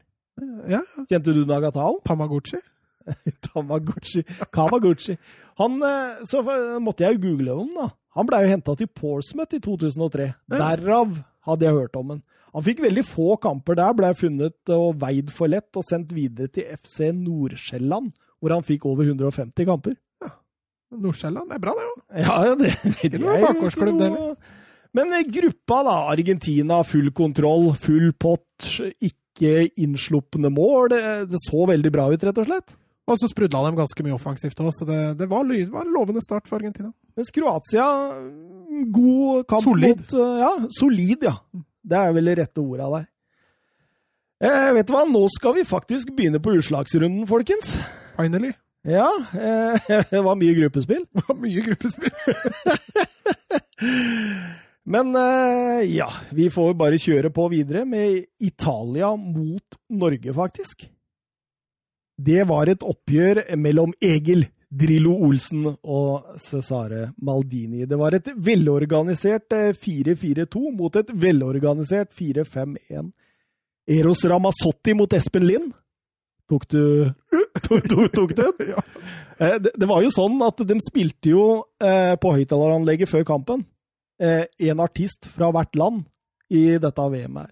Ja, 0.68 0.82
Kjente 1.08 1.32
du 1.32 1.44
Nagatao? 1.48 1.94
Pamaguchi? 2.04 2.58
Tamaguchi. 3.46 4.20
Kawaguchi. 4.56 5.16
Han, 5.60 5.78
eh, 5.82 6.18
så 6.28 6.42
måtte 6.82 7.06
jeg 7.06 7.16
jo 7.16 7.22
google 7.30 7.54
om, 7.62 7.70
da. 7.76 7.86
Han 8.16 8.28
blei 8.28 8.42
jo 8.44 8.50
henta 8.52 8.74
til 8.76 8.88
Porsmouth 8.92 9.56
i 9.56 9.60
2003. 9.64 10.26
Derav 10.52 11.14
hadde 11.48 11.64
jeg 11.68 11.76
hørt 11.78 11.96
om 11.96 12.10
han. 12.14 12.20
Han 12.56 12.64
fikk 12.64 12.80
veldig 12.84 13.04
få 13.04 13.36
kamper 13.40 13.76
der, 13.76 13.92
blei 13.96 14.12
funnet 14.16 14.72
og 14.72 14.96
veid 15.00 15.32
for 15.36 15.48
lett 15.52 15.76
og 15.76 15.84
sendt 15.84 16.12
videre 16.16 16.48
til 16.52 16.64
FC 16.78 17.10
Nordsjælland, 17.16 18.12
hvor 18.40 18.54
han 18.56 18.64
fikk 18.64 18.84
over 18.88 19.04
150 19.08 19.64
kamper. 19.68 19.96
Nordsjælland, 20.96 21.48
det 21.50 21.56
er 21.58 21.64
bra, 21.64 21.74
det 21.76 21.88
òg. 21.90 21.98
Ja, 22.22 22.36
det, 22.54 22.70
det, 23.02 23.10
det 23.12 23.20
er 23.20 23.40
jo 23.42 23.68
ikke 23.72 23.88
noe- 23.90 24.36
Men 24.96 25.12
eh, 25.16 25.26
gruppa, 25.28 25.82
da. 25.86 25.96
Argentina, 26.14 26.80
full 26.86 27.12
kontroll, 27.16 27.70
full 27.80 28.10
pott, 28.16 28.66
ikke 29.04 29.66
innslupne 29.82 30.48
mål. 30.52 30.90
Det, 30.94 31.00
det 31.32 31.40
så 31.44 31.66
veldig 31.68 31.92
bra 31.94 32.08
ut, 32.12 32.24
rett 32.24 32.42
og 32.42 32.48
slett. 32.48 32.76
Og 33.06 33.18
så 33.20 33.28
sprudla 33.30 33.60
de 33.68 33.76
ganske 33.78 34.02
mye 34.02 34.16
offensivt 34.16 34.58
òg, 34.64 34.72
så 34.74 34.86
det, 34.88 34.98
det 35.20 35.28
var, 35.30 35.46
var 35.46 35.84
en 35.84 35.92
lovende 35.94 36.22
start 36.24 36.48
for 36.48 36.58
Argentina. 36.58 36.88
Mens 37.14 37.30
Kroatia, 37.30 37.84
god 38.90 39.44
kamp 39.46 39.62
Solid. 39.62 40.00
mot 40.00 40.14
eh, 40.18 40.40
Ja, 40.42 40.50
solid, 40.74 41.22
ja. 41.28 41.36
Det 41.86 42.00
er 42.00 42.16
vel 42.16 42.32
det 42.32 42.38
rette 42.40 42.64
ordet 42.64 42.88
der. 42.96 43.06
Eh, 44.42 44.72
vet 44.74 44.88
du 44.88 44.92
hva, 44.96 45.04
nå 45.08 45.22
skal 45.32 45.54
vi 45.60 45.62
faktisk 45.68 46.10
begynne 46.16 46.42
på 46.42 46.56
utslagsrunden, 46.58 47.28
folkens. 47.30 47.76
Finally. 48.18 48.50
Ja, 48.86 49.06
eh, 49.38 49.86
det 50.10 50.24
var 50.26 50.34
mye 50.42 50.58
gruppespill. 50.58 51.06
Det 51.06 51.24
var 51.30 51.38
mye 51.46 51.62
gruppespill. 51.70 52.10
Men 54.86 55.16
eh, 55.18 55.82
ja, 55.96 56.06
vi 56.30 56.46
får 56.50 56.76
bare 56.78 56.98
kjøre 57.02 57.32
på 57.34 57.48
videre 57.50 57.82
med 57.88 58.22
Italia 58.38 59.10
mot 59.18 59.80
Norge, 59.90 60.34
faktisk. 60.34 60.86
Det 62.16 62.44
var 62.48 62.70
et 62.70 62.84
oppgjør 62.86 63.42
mellom 63.58 63.92
Egil 64.00 64.46
Drillo 64.70 65.12
Olsen 65.26 65.66
og 65.68 66.38
Cesare 66.42 67.10
Maldini. 67.22 67.84
Det 67.86 67.98
var 67.98 68.16
et 68.16 68.30
velorganisert 68.34 69.52
4-4-2 69.82 70.62
mot 70.74 70.96
et 70.98 71.12
velorganisert 71.12 72.14
4-5-1. 72.18 73.10
Eros 73.86 74.24
Ramazzotti 74.26 74.94
mot 74.98 75.12
Espen 75.18 75.46
Lind. 75.46 75.70
Tok 76.46 76.66
du 76.70 76.82
tok, 77.66 77.86
tok, 77.90 78.10
tok 78.14 78.36
den? 78.38 78.66
Ja. 78.72 78.82
Eh, 79.36 79.58
det, 79.60 79.86
var 79.86 80.00
jo 80.00 80.10
sånn 80.14 80.38
at 80.46 80.62
de 80.64 80.78
spilte 80.80 81.34
jo 81.34 81.46
eh, 81.82 82.14
på 82.16 82.36
høyttaleranlegget 82.38 83.10
før 83.10 83.26
kampen. 83.28 83.66
Eh, 84.22 84.44
en 84.70 84.80
artist 84.80 85.28
fra 85.28 85.50
hvert 85.52 85.76
land 85.76 86.04
i 86.52 86.78
dette 86.80 87.08
VM 87.12 87.40
her. 87.42 87.50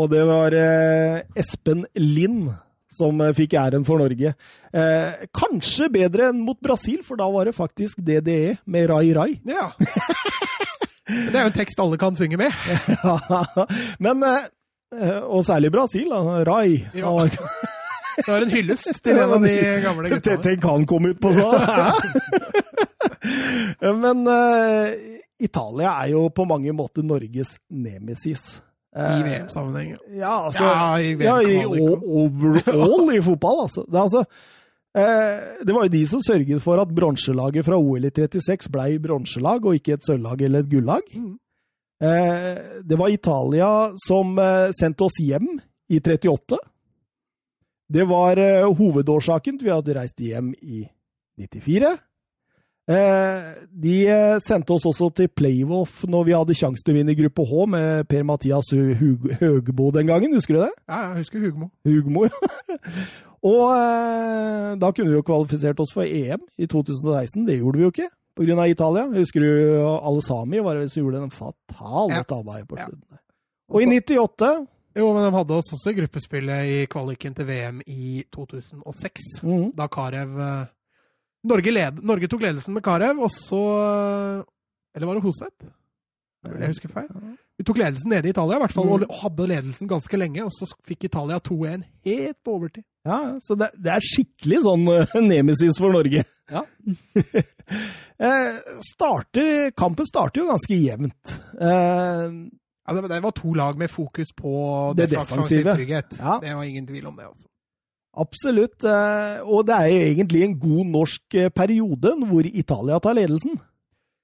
Og 0.00 0.08
det 0.12 0.22
var 0.24 0.54
eh, 0.56 1.18
Espen 1.36 1.84
Lind 2.00 2.48
som 2.96 3.20
eh, 3.20 3.34
fikk 3.36 3.58
æren 3.60 3.84
for 3.88 4.00
Norge. 4.00 4.32
Eh, 4.72 5.26
kanskje 5.36 5.90
bedre 5.92 6.30
enn 6.30 6.40
mot 6.46 6.60
Brasil, 6.64 7.02
for 7.04 7.20
da 7.20 7.28
var 7.32 7.48
det 7.48 7.56
faktisk 7.58 8.00
DDE 8.00 8.56
med 8.64 8.88
Rai 8.92 9.12
Rai. 9.16 9.30
Ja. 9.48 9.70
Det 11.12 11.34
er 11.34 11.42
jo 11.42 11.50
en 11.50 11.56
tekst 11.56 11.80
alle 11.82 12.00
kan 12.00 12.16
synge 12.16 12.40
med. 12.40 12.52
Men 14.04 14.22
Eh, 15.00 15.22
og 15.22 15.44
særlig 15.44 15.72
Brasil. 15.72 16.10
da. 16.10 16.16
Rai. 16.52 16.86
Ja. 16.94 17.28
Det 18.16 18.28
var 18.28 18.44
en 18.44 18.50
hyllest 18.50 19.04
til 19.04 19.16
en 19.16 19.30
av 19.32 19.40
de 19.40 19.80
gamle 19.82 20.08
gutta. 20.12 20.36
Tenk 20.36 20.64
han 20.68 20.86
kom 20.86 21.06
ut 21.08 21.20
på 21.20 21.32
sånn! 21.32 21.56
Men 24.04 24.26
Italia 25.42 25.96
er 26.02 26.12
jo 26.14 26.26
på 26.34 26.46
mange 26.48 26.72
måter 26.76 27.04
Norges 27.06 27.56
nemesis. 27.70 28.60
I 28.92 29.22
VM-sammenheng. 29.24 29.94
Ja, 30.18 30.34
altså, 30.46 30.66
ja, 30.68 30.98
i, 31.00 31.14
ja, 31.16 31.38
i 31.40 31.62
overall 31.64 33.14
i 33.14 33.22
fotball, 33.24 33.62
altså. 33.64 33.86
Det, 33.88 34.00
altså 34.02 34.20
eh, 34.98 35.62
det 35.64 35.72
var 35.72 35.86
jo 35.86 35.94
de 35.94 36.02
som 36.10 36.24
sørget 36.24 36.60
for 36.62 36.82
at 36.82 36.92
bronselaget 36.92 37.64
fra 37.64 37.78
OL 37.80 38.04
i 38.04 38.12
36 38.12 38.68
ble 38.74 38.98
bronselag, 39.00 39.64
og 39.64 39.80
ikke 39.80 39.96
et 39.96 40.04
sølvlag 40.04 40.44
eller 40.44 40.66
et 40.66 40.70
gullag. 40.74 41.08
Mm. 41.16 41.38
Eh, 42.02 42.58
det 42.84 42.98
var 43.00 43.14
Italia 43.14 43.72
som 44.08 44.38
eh, 44.38 44.68
sendte 44.80 45.06
oss 45.08 45.20
hjem 45.22 45.48
i 45.88 46.00
38. 46.00 46.58
Det 47.92 48.04
var 48.10 48.36
eh, 48.36 48.66
hovedårsaken 48.66 49.58
til 49.58 49.68
vi 49.68 49.74
hadde 49.74 49.94
reist 49.94 50.20
hjem 50.20 50.50
i 50.60 50.82
94. 51.38 51.92
De 52.86 53.96
sendte 54.42 54.74
oss 54.74 54.86
også 54.90 55.10
til 55.14 55.28
playoff 55.30 56.00
når 56.10 56.24
vi 56.26 56.34
hadde 56.34 56.56
sjanse 56.58 56.82
til 56.82 56.96
å 56.96 56.98
vinne 56.98 57.14
gruppe 57.14 57.44
H 57.46 57.66
med 57.70 58.08
Per-Mathias 58.10 58.72
Høgmo 58.74 59.90
den 59.94 60.08
gangen. 60.10 60.34
Husker 60.34 60.58
du 60.58 60.64
det? 60.64 60.72
Ja, 60.90 61.12
jeg 61.12 61.22
husker 61.22 61.44
Hugmo. 61.44 61.70
Hugmo, 61.86 62.26
ja. 62.26 62.80
Og 63.52 63.70
da 64.78 64.90
kunne 64.94 65.10
vi 65.10 65.16
jo 65.18 65.24
kvalifisert 65.26 65.80
oss 65.82 65.94
for 65.94 66.06
EM 66.06 66.42
i 66.58 66.68
2016. 66.70 67.46
Det 67.46 67.58
gjorde 67.58 67.80
vi 67.80 67.86
jo 67.86 67.94
ikke 67.94 68.10
pga. 68.38 68.66
Italia. 68.66 69.06
Husker 69.12 69.40
du 69.40 69.50
Alesami 69.82 70.60
var 70.60 70.78
det 70.78 70.90
som 70.92 71.02
gjorde 71.02 71.24
en 71.26 71.34
fatal 71.34 72.14
ja. 72.14 72.22
tabbe 72.22 72.62
på 72.68 72.78
slutten? 72.78 73.08
Ja. 73.10 73.22
Og 73.72 73.82
i 73.82 73.88
98 73.88 74.52
Jo, 74.98 75.08
men 75.14 75.24
de 75.24 75.32
hadde 75.32 75.56
oss 75.56 75.72
også 75.72 75.92
i 75.92 75.96
gruppespillet 76.02 76.68
i 76.68 76.78
kvaliken 76.92 77.34
til 77.34 77.46
VM 77.48 77.80
i 77.86 78.22
2006. 78.32 79.28
Mm. 79.42 79.70
Da 79.78 79.86
Karev 79.88 80.34
eh, 80.36 80.66
Norge, 81.48 81.74
led, 81.74 82.02
Norge, 82.06 82.28
tok 82.30 82.44
ledelsen 82.44 82.76
med 82.76 82.84
Karev, 82.86 83.18
og 83.18 83.30
så 83.34 83.62
Eller 84.94 85.08
var 85.08 85.18
det 85.18 85.24
Hoseth? 85.24 85.72
Jeg 86.42 86.72
husker 86.72 86.90
feil. 86.90 87.10
Vi 87.58 87.64
tok 87.66 87.78
ledelsen 87.78 88.10
nede 88.10 88.26
i 88.26 88.32
Italia, 88.34 88.56
i 88.58 88.62
hvert 88.64 88.74
fall, 88.74 88.88
mm. 88.88 89.04
og 89.06 89.18
hadde 89.20 89.46
ledelsen 89.46 89.90
ganske 89.90 90.18
lenge. 90.18 90.42
Og 90.42 90.50
så 90.50 90.66
fikk 90.88 91.06
Italia 91.06 91.38
2-1 91.38 91.84
helt 92.08 92.38
på 92.42 92.56
overtid. 92.56 92.84
Ja, 93.06 93.38
Så 93.42 93.54
det, 93.58 93.68
det 93.78 93.92
er 93.94 94.06
skikkelig 94.06 94.62
sånn 94.64 94.88
uh, 94.90 95.14
nemesis 95.22 95.78
for 95.78 95.94
Norge. 95.94 96.24
Ja. 96.52 96.64
eh, 98.26 98.58
starter, 98.90 99.70
kampen 99.78 100.08
starter 100.08 100.42
jo 100.42 100.48
ganske 100.50 100.78
jevnt. 100.78 101.36
Eh, 101.54 102.26
ja, 102.82 102.96
det, 102.96 103.06
det, 103.06 103.22
var 103.24 103.34
to 103.38 103.54
lag 103.54 103.78
med 103.78 103.90
fokus 103.90 104.34
på 104.36 104.52
det 104.98 105.08
defensive. 105.14 105.76
trygghet. 105.78 106.18
Ja. 106.18 106.40
Det 106.42 106.54
var 106.58 106.66
ingen 106.66 106.86
tvil 106.86 107.06
om 107.06 107.16
det. 107.16 107.30
altså. 107.30 107.46
Absolutt. 108.12 108.84
Eh, 108.84 109.42
og 109.48 109.66
det 109.68 109.76
er 109.76 110.06
egentlig 110.12 110.44
en 110.44 110.56
god 110.60 110.88
norsk 110.98 111.36
eh, 111.40 111.52
periode 111.54 112.12
hvor 112.28 112.48
Italia 112.48 112.98
tar 113.00 113.16
ledelsen. 113.16 113.56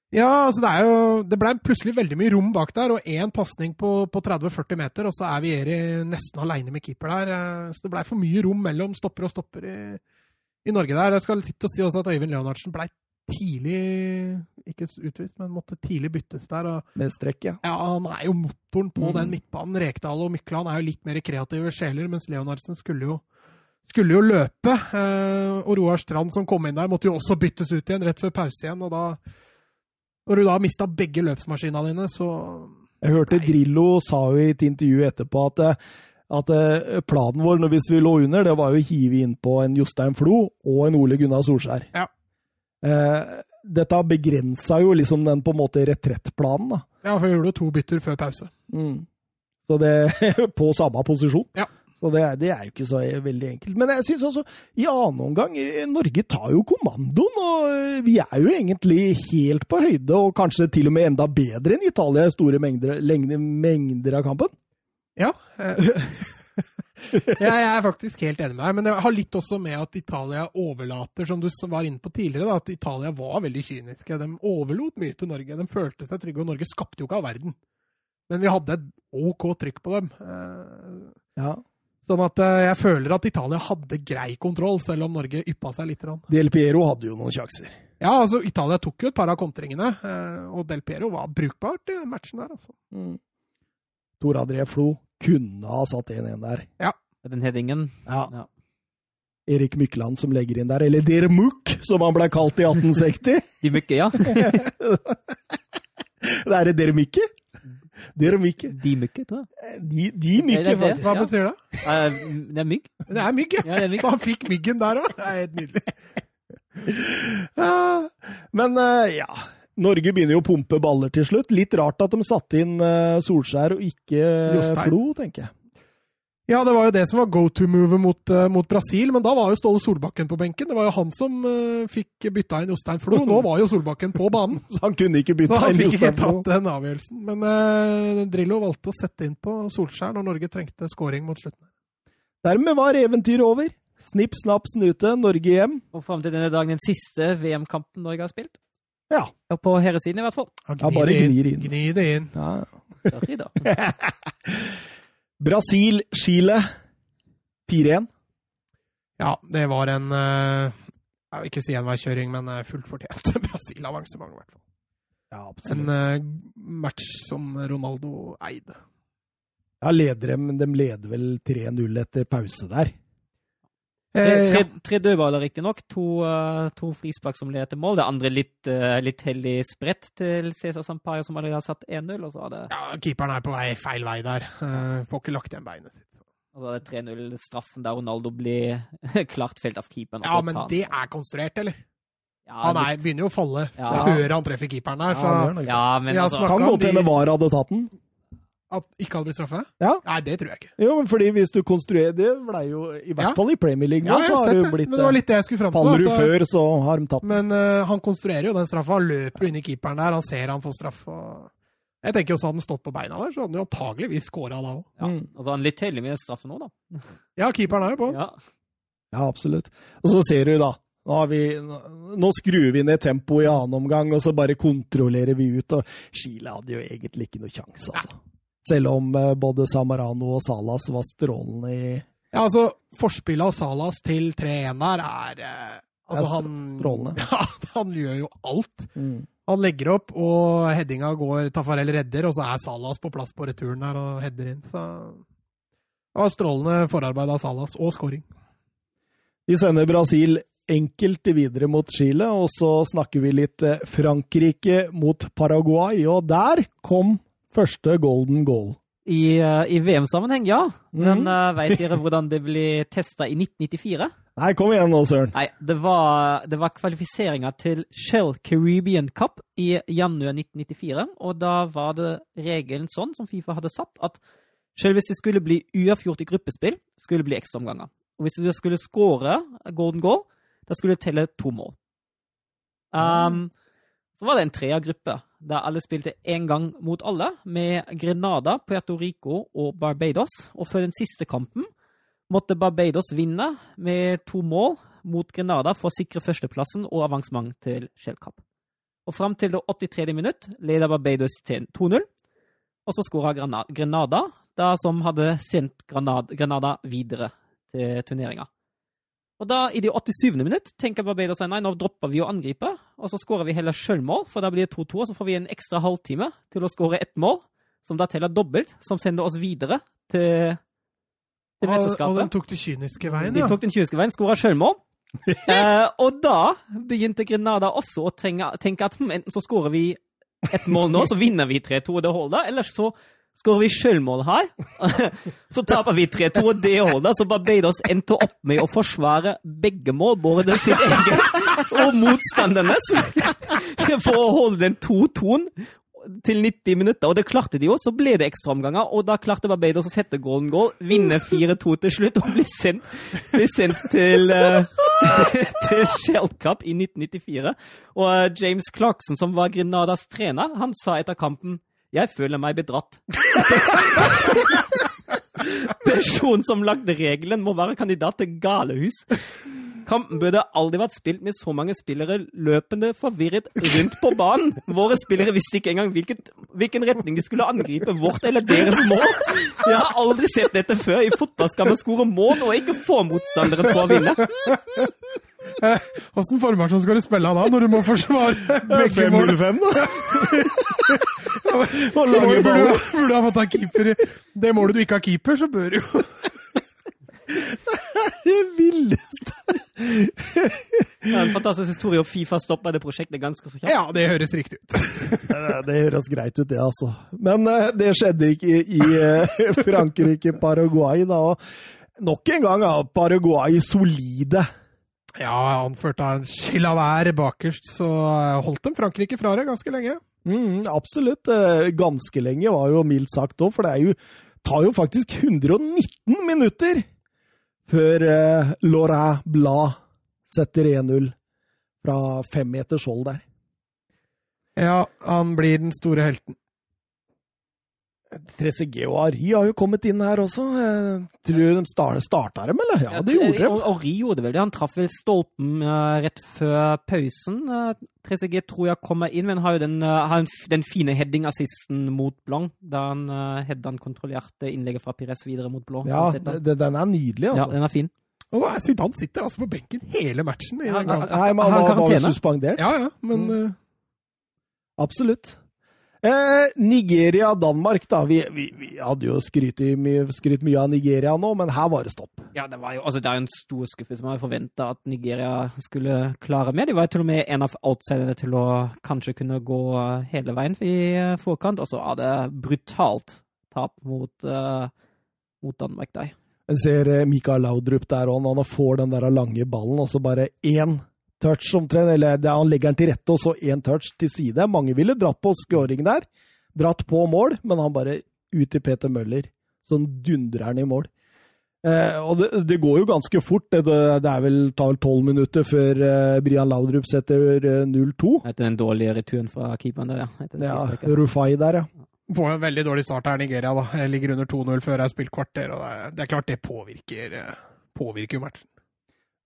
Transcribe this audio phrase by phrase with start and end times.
[0.09, 3.29] Ja, altså det er jo Det ble plutselig veldig mye rom bak der, og én
[3.33, 5.75] pasning på, på 30-40 meter, og så er Vieri
[6.09, 7.33] nesten aleine med keeper der.
[7.35, 9.77] Eh, så det blei for mye rom mellom stopper og stopper i,
[10.69, 11.17] i Norge der.
[11.17, 12.89] Jeg skal sitte og si også at Øyvind Leonardsen blei
[13.29, 16.65] tidlig Ikke utvist, men måtte tidlig byttes der.
[16.65, 17.55] Og, med strekk, ja.
[17.65, 19.15] Ja, han er jo motoren på mm.
[19.17, 19.81] den midtbanen.
[19.81, 23.19] Rekdal og Mykland er jo litt mer kreative sjeler, mens Leonardsen skulle jo
[23.89, 24.73] skulle jo løpe.
[24.95, 28.21] Eh, og Roar Strand som kom inn der, måtte jo også byttes ut igjen rett
[28.21, 28.81] før pause igjen.
[28.85, 29.03] og da
[30.29, 32.27] når du da mista begge løpsmaskinene dine, så
[33.01, 33.45] Jeg hørte Nei.
[33.47, 35.61] Drillo sa jo i et intervju etterpå at,
[36.37, 39.61] at eh, planen vår når vi lå under, det var jo å hive inn på
[39.63, 41.87] en Jostein Flo og en Ole Gunnar Solskjær.
[41.95, 42.05] Ja.
[42.85, 46.81] Eh, dette begrensa jo liksom den på en måte retrettplanen, da.
[47.07, 48.49] Ja, for vi gjorde to bytter før pause.
[48.75, 49.07] Mm.
[49.69, 49.95] Så det
[50.59, 51.47] På samme posisjon.
[51.57, 51.65] Ja.
[51.99, 53.75] Så det, det, er jo ikke så veldig enkelt.
[53.79, 54.43] Men jeg syns også,
[54.79, 55.57] i annen omgang
[55.91, 60.87] Norge tar jo kommandoen, og vi er jo egentlig helt på høyde, og kanskje til
[60.87, 64.53] og med enda bedre enn Italia i store mengder, mengder av kampen.
[65.19, 65.33] Ja.
[67.39, 70.45] jeg er faktisk helt enig med deg, men det har litt også med at Italia
[70.53, 74.19] overlater, som du var inne på tidligere, da, at Italia var veldig kyniske.
[74.21, 75.59] De overlot mye til Norge.
[75.59, 77.55] De følte seg trygge, og Norge skapte jo ikke all verden.
[78.29, 78.87] Men vi hadde et
[79.25, 80.09] OK trykk på dem.
[80.21, 80.97] Eh,
[81.41, 81.55] ja.
[82.09, 85.85] Sånn at eh, jeg føler at Italia hadde grei kontroll, selv om Norge yppa seg
[85.91, 86.01] litt.
[86.33, 87.69] Del Piero hadde jo noen sjanser.
[87.99, 91.89] Ja, altså Italia tok jo et par av kontringene, eh, og Del Piero var brukbart
[91.91, 92.49] i den matchen der.
[92.55, 92.71] altså.
[92.95, 93.17] Mm.
[94.19, 94.87] Tor André Flo
[95.21, 96.59] kunne ha satt 1-1 der.
[96.81, 96.91] Ja.
[97.29, 97.89] Den headingen.
[98.07, 98.23] Ja.
[98.33, 98.45] ja.
[99.49, 103.41] Erik Mykland som legger inn der, eller Der Muck, som han ble kalt i 1860.
[103.61, 104.07] De Mykke, ja.
[106.49, 107.25] det er det Der Mykke?
[108.19, 108.65] Det er mygg.
[108.83, 109.81] De mykket, tror jeg.
[109.91, 111.05] De, de mygge, faktisk.
[111.05, 111.53] Hva betyr det?
[111.83, 112.17] Uh,
[112.55, 112.89] det er mygg.
[113.09, 113.63] Det er mygg, ja.
[113.67, 114.07] ja det er mygg.
[114.07, 115.13] Han fikk myggen der òg.
[115.17, 115.85] Det er helt nydelig.
[118.61, 119.29] men uh, ja.
[119.79, 121.53] Norge begynner jo å pumpe baller til slutt.
[121.55, 122.81] Litt rart at de satte inn
[123.23, 124.25] Solskjær og ikke
[124.75, 125.53] Flo, tenker jeg.
[126.49, 129.35] Ja, det var jo det som var go to-movet mot, uh, mot, Brasil, men da
[129.37, 130.65] var jo Ståle Solbakken på benken.
[130.71, 133.19] Det var jo han som uh, fikk bytta inn Jostein Flo.
[133.27, 134.57] Nå var jo Solbakken på banen.
[134.73, 135.83] Så han kunne ikke bytta inn Jostein Flo?
[135.83, 137.19] Han fikk ikke tatt den avgjørelsen.
[137.27, 141.67] Men uh, Drillo valgte å sette inn på Solskjær når Norge trengte scoring mot slutten.
[142.45, 143.69] Dermed var eventyret over.
[144.09, 145.77] Snipp, snapp, snute, Norge hjem.
[145.93, 148.55] Og fram til denne dagen den siste VM-kampen Norge har spilt.
[149.13, 149.27] Ja.
[149.53, 150.49] Og på herresiden i hvert fall.
[150.65, 151.61] Ja, Ja, bare det gnir inn.
[151.61, 152.31] Gni det inn.
[152.33, 152.63] ja.
[152.99, 153.93] Større
[155.39, 155.51] i dag.
[155.51, 156.63] Brasil, Chile
[157.71, 158.07] 4-1.
[159.19, 160.71] Ja, det var en eh,
[161.31, 164.61] Jeg vil ikke si enveiskjøring, men eh, fullt fortjent Brasil-avansement, i hvert fall.
[165.29, 165.89] Ja, absolutt.
[165.89, 168.77] En match som Ronaldo eide.
[169.79, 172.89] Ja, leder dem, de leder vel 3-0 etter pause der.
[174.15, 175.83] Tre, Eh, tre, tre dødballer, riktignok.
[175.93, 177.95] To, uh, to frispark som leder til mål.
[177.99, 182.23] Det andre litt, uh, litt heldig spredt til Cæsar Sampaio, som allerede har satt 1-0.
[182.25, 182.61] Og så hadde...
[182.73, 184.47] ja, keeperen er på vei feil vei der.
[184.63, 186.05] Uh, får ikke lagt igjen beinet sitt.
[186.57, 188.81] og så er det 3-0-straffen der Ronaldo blir
[189.35, 190.25] klart felt av keeperen.
[190.25, 191.77] Ja, men det er konstruert, eller?
[192.49, 193.91] ja, Han er, begynner jo å falle Ja.
[194.09, 195.13] før han treffer keeperen der.
[195.13, 195.67] Ja, Så det.
[195.69, 197.89] Ja, men Ja, altså, snakk- kan om godt hende de- VAR hadde tatt den.
[198.71, 199.59] At ikke hadde blitt straffe?
[199.81, 199.95] Ja.
[200.05, 200.71] Nei, det tror jeg ikke.
[200.85, 203.33] Jo, men fordi hvis du konstruerer Det blei jo I hvert Ja.
[203.37, 204.71] fall i Premier League Ja, jeg så har sett det.
[204.73, 205.79] blitt Men det var eh, litt det jeg skulle fram til.
[205.79, 207.31] Faller du eh, før, så har de tatt den.
[207.33, 208.99] Men uh, han konstruerer jo den straffa.
[208.99, 210.17] Han løper jo inn i keeperen der.
[210.19, 210.99] Han ser han får straff.
[211.07, 211.47] Og...
[212.05, 214.29] Jeg tenker jo så Hadde han stått på beina der, så hadde han jo antageligvis
[214.29, 214.83] skåra da òg.
[214.99, 215.07] ja.
[215.07, 215.23] Mm.
[215.35, 217.01] altså han litt heldig med straffen nå, da.
[217.41, 218.11] Ja, keeperen er jo på.
[218.13, 218.29] Ja.
[219.09, 219.71] Ja, absolutt.
[220.03, 220.75] Og så ser du, da.
[221.09, 221.41] Nå, har vi,
[222.21, 225.73] nå skrur vi ned tempoet i annen omgang, og så bare kontrollerer vi ut.
[225.73, 228.19] Og Chile hadde jo egentlig ikke noe sjanse, altså.
[228.67, 232.69] Selv om eh, både Samarano og Salas var strålende i Ja, altså,
[232.99, 235.77] Forspillet av Salas til 3-1 her er eh,
[236.09, 237.13] Altså, han strålende.
[237.31, 237.43] Ja,
[237.75, 238.85] han gjør jo alt.
[239.49, 243.45] Han legger opp, og headinga går Tafarel redder, og så er Salas på plass på
[243.45, 244.63] returen her og header inn.
[244.69, 244.81] Så
[246.09, 248.23] det var strålende forarbeid av Salas, og scoring.
[249.49, 255.29] Vi sender Brasil enkelt videre mot Chile, og så snakker vi litt eh, Frankrike mot
[255.37, 257.15] Paraguay, og der kom
[257.55, 258.73] første golden goal.
[259.09, 260.61] I, eh, i VM-sammenheng, ja.
[260.93, 261.29] Men mm.
[261.29, 264.09] uh, veit dere hvordan det ble testa i 1994?
[264.39, 265.31] Nei, kom igjen nå, Søren.
[265.33, 271.07] Nei, det var, det var kvalifiseringa til Shell Caribbean Cup i januar 1994.
[271.25, 274.19] Og da var det regelen sånn, som Fifa hadde satt, at
[274.79, 277.89] selv hvis det skulle bli uavgjort i gruppespill, skulle det bli ekstraomganger.
[278.19, 279.39] Og hvis du skulle score
[279.75, 280.23] golden goal,
[280.69, 281.73] da skulle det telle to mål.
[282.93, 283.49] Um,
[284.19, 288.97] så var det en treergruppe der alle spilte én gang mot alle, med Grenada, Puerto
[288.99, 290.51] Rico og Barbados.
[290.53, 291.65] Og før den siste kampen
[292.29, 297.87] måtte Barbados vinne med to mål mot Grenada for å sikre førsteplassen og avansement til
[297.95, 298.35] Shell Cup.
[299.07, 300.13] Og fram til det 83.
[300.13, 302.03] minutt leder Barbados til 2-0.
[302.85, 303.33] Og så skåra
[303.69, 304.23] Grenada,
[304.57, 307.31] da som hadde sendt Granada, videre
[307.73, 308.47] til turneringa.
[309.39, 310.35] Og da, i det 87.
[310.43, 314.25] minutt, tenker Barbados nei, nå dropper vi å angripe, og så skårer vi heller sjølmål,
[314.27, 316.99] for da blir det 2-2, og så får vi en ekstra halvtime til å skåre
[316.99, 317.39] ett mål,
[317.87, 319.79] som da teller dobbelt, som sender oss videre
[320.11, 320.57] til,
[321.63, 322.11] til mesterskapet.
[322.11, 323.47] og den tok den kyniske veien, De ja.
[323.47, 324.75] tok den kyniske veien, skåra sjølmål.
[325.55, 326.51] eh, og da
[326.91, 329.85] begynte Grenada også å tenke, tenke at hm, enten så skårer vi
[330.51, 332.91] et mål nå, så vinner vi 3-2, og det holder, eller så
[333.39, 334.49] skårer vi sjølmål her.
[335.55, 337.15] så taper vi 3-2, og det holder.
[337.17, 342.93] Så Barbados endte opp med å forsvare begge mål, både sitt eget og motstandernes,
[344.05, 345.49] for å holde den 2-2-en
[346.25, 347.77] til 90 minutter, og det klarte de jo.
[347.79, 351.95] Så ble det ekstraomganger, og da klarte Barbados å sette golden goal, vinne 4-2 til
[351.95, 352.87] slutt og bli sendt,
[353.33, 354.67] bli sendt til, eh,
[355.67, 357.55] til Shell Cup i 1994.
[357.99, 361.59] Og eh, James Clarkson, som var Grenadas trener, han sa etter kampen
[361.95, 362.99] jeg føler meg bedratt.
[365.89, 369.05] Personen som lagde regelen, må være kandidat til galehus.
[369.89, 374.51] Kampen burde aldri vært spilt med så mange spillere løpende forvirret rundt på banen.
[374.69, 376.29] Våre spillere visste ikke engang hvilket,
[376.61, 379.07] hvilken retning de skulle angripe, vårt eller deres mål.
[379.65, 381.01] Jeg har aldri sett dette før.
[381.07, 384.13] I fotball skal man skåre mål og ikke få motstanderen for å vinne.
[386.19, 389.31] Åssen formasjon skal du spille da, når du må forsvare begge mål?
[389.37, 389.69] 505, da.
[391.55, 391.63] og
[391.95, 392.83] Burde lange du baller.
[392.93, 393.95] burde ha fått ha keeper i
[394.43, 396.03] det målet du ikke har keeper, så bør du jo
[398.25, 399.33] Det villeste
[399.77, 403.69] Det er en fantastisk historie, og Fifa stoppa det prosjektet ganske så kjapt.
[403.71, 404.73] Ja, det høres riktig ut.
[405.29, 406.89] Det det høres greit ut, det, altså.
[407.15, 411.19] Men eh, det skjedde ikke i, i eh, Frankrike-Paraguay, da.
[411.31, 414.43] Og nok en gang er Paraguay solide.
[415.17, 419.95] Ja, anført av en Chilavert bakerst, så eh, holdt dem Frankrike fra det ganske lenge.
[420.29, 421.27] Mm, absolutt.
[421.31, 423.95] Eh, Ganske lenge var jo mildt sagt òg, for det er jo,
[424.45, 426.83] tar jo faktisk 119 minutter
[427.69, 429.79] før eh, Laurent Blad
[430.29, 431.09] setter 1-0
[431.85, 431.97] fra
[432.29, 433.19] femmeters hold der.
[434.59, 436.35] Ja, han blir den store helten.
[438.09, 440.45] Trezeguet og Ari har jo kommet inn her også.
[440.57, 442.81] Eh, tror du de start, starta dem, eller?
[442.87, 443.49] Ja, det gjorde de.
[443.69, 444.41] Ari gjorde det vel det.
[444.41, 447.43] Han traff vel stolpen uh, rett før pausen.
[447.45, 447.75] Uh,
[448.07, 452.55] Trezeguet tror jeg kommer inn, men har jo den, har den fine heading-assisten mot Blanc.
[452.59, 455.91] Da han hadde headan kontrollerte innlegget fra Pires videre mot Blanc.
[455.91, 457.45] Ja, den er nydelig, altså.
[457.45, 457.91] Ja, den er fin.
[458.31, 460.61] Og Han sitter altså på benken hele matchen.
[460.61, 462.59] I den Nei, men han var, jo suspendert.
[462.61, 463.53] Ja, ja, men mm.
[464.79, 465.37] Absolutt.
[466.01, 468.05] Eh, Nigeria-Danmark, da.
[468.05, 470.05] Vi, vi, vi, hadde jo skrytt mye,
[470.47, 472.21] mye av Nigeria nå, men her var det stopp.
[472.37, 474.03] Ja, det, var jo, altså, det er en stor skuffelse.
[474.05, 476.69] Man hadde forventa at Nigeria skulle klare mer.
[476.69, 478.45] De var jo til og med en av outsiderne til å
[478.85, 479.63] kanskje kunne gå
[480.13, 480.77] hele veien i
[481.19, 481.59] forkant.
[481.59, 482.13] Og så er det
[482.47, 483.19] brutalt
[483.51, 484.69] tap mot, uh,
[485.43, 486.13] mot Danmark der.
[486.49, 489.89] Jeg ser eh, Mikael Laudrup der òg, når han får den der lange ballen, og
[489.91, 490.79] så bare én
[491.21, 494.47] touch omtrent, eller han legger den til rette, og så én touch til side.
[494.51, 496.07] Mange ville dratt på scoring der,
[496.57, 497.99] dratt på mål, men han bare
[498.35, 499.27] ut til Peter Møller.
[499.67, 500.87] Sånn dundrer han i mål.
[501.67, 503.49] Eh, og det, det, går jo ganske fort.
[503.51, 508.13] Det, det er vel tar tolv minutter før eh, Brian Laudrup setter eh, 0-2.
[508.23, 510.29] Etter den dårlige returen fra keeperen der, ja.
[510.45, 511.85] ja, Rufai der, ja.
[512.15, 513.51] På en veldig dårlig start her, Nigeria.
[513.53, 513.65] da.
[513.83, 515.51] Jeg ligger under 2-0 før jeg har spilt kvarter.
[515.53, 517.35] og det er, det er klart det påvirker, eh,
[517.77, 518.47] påvirker matchen.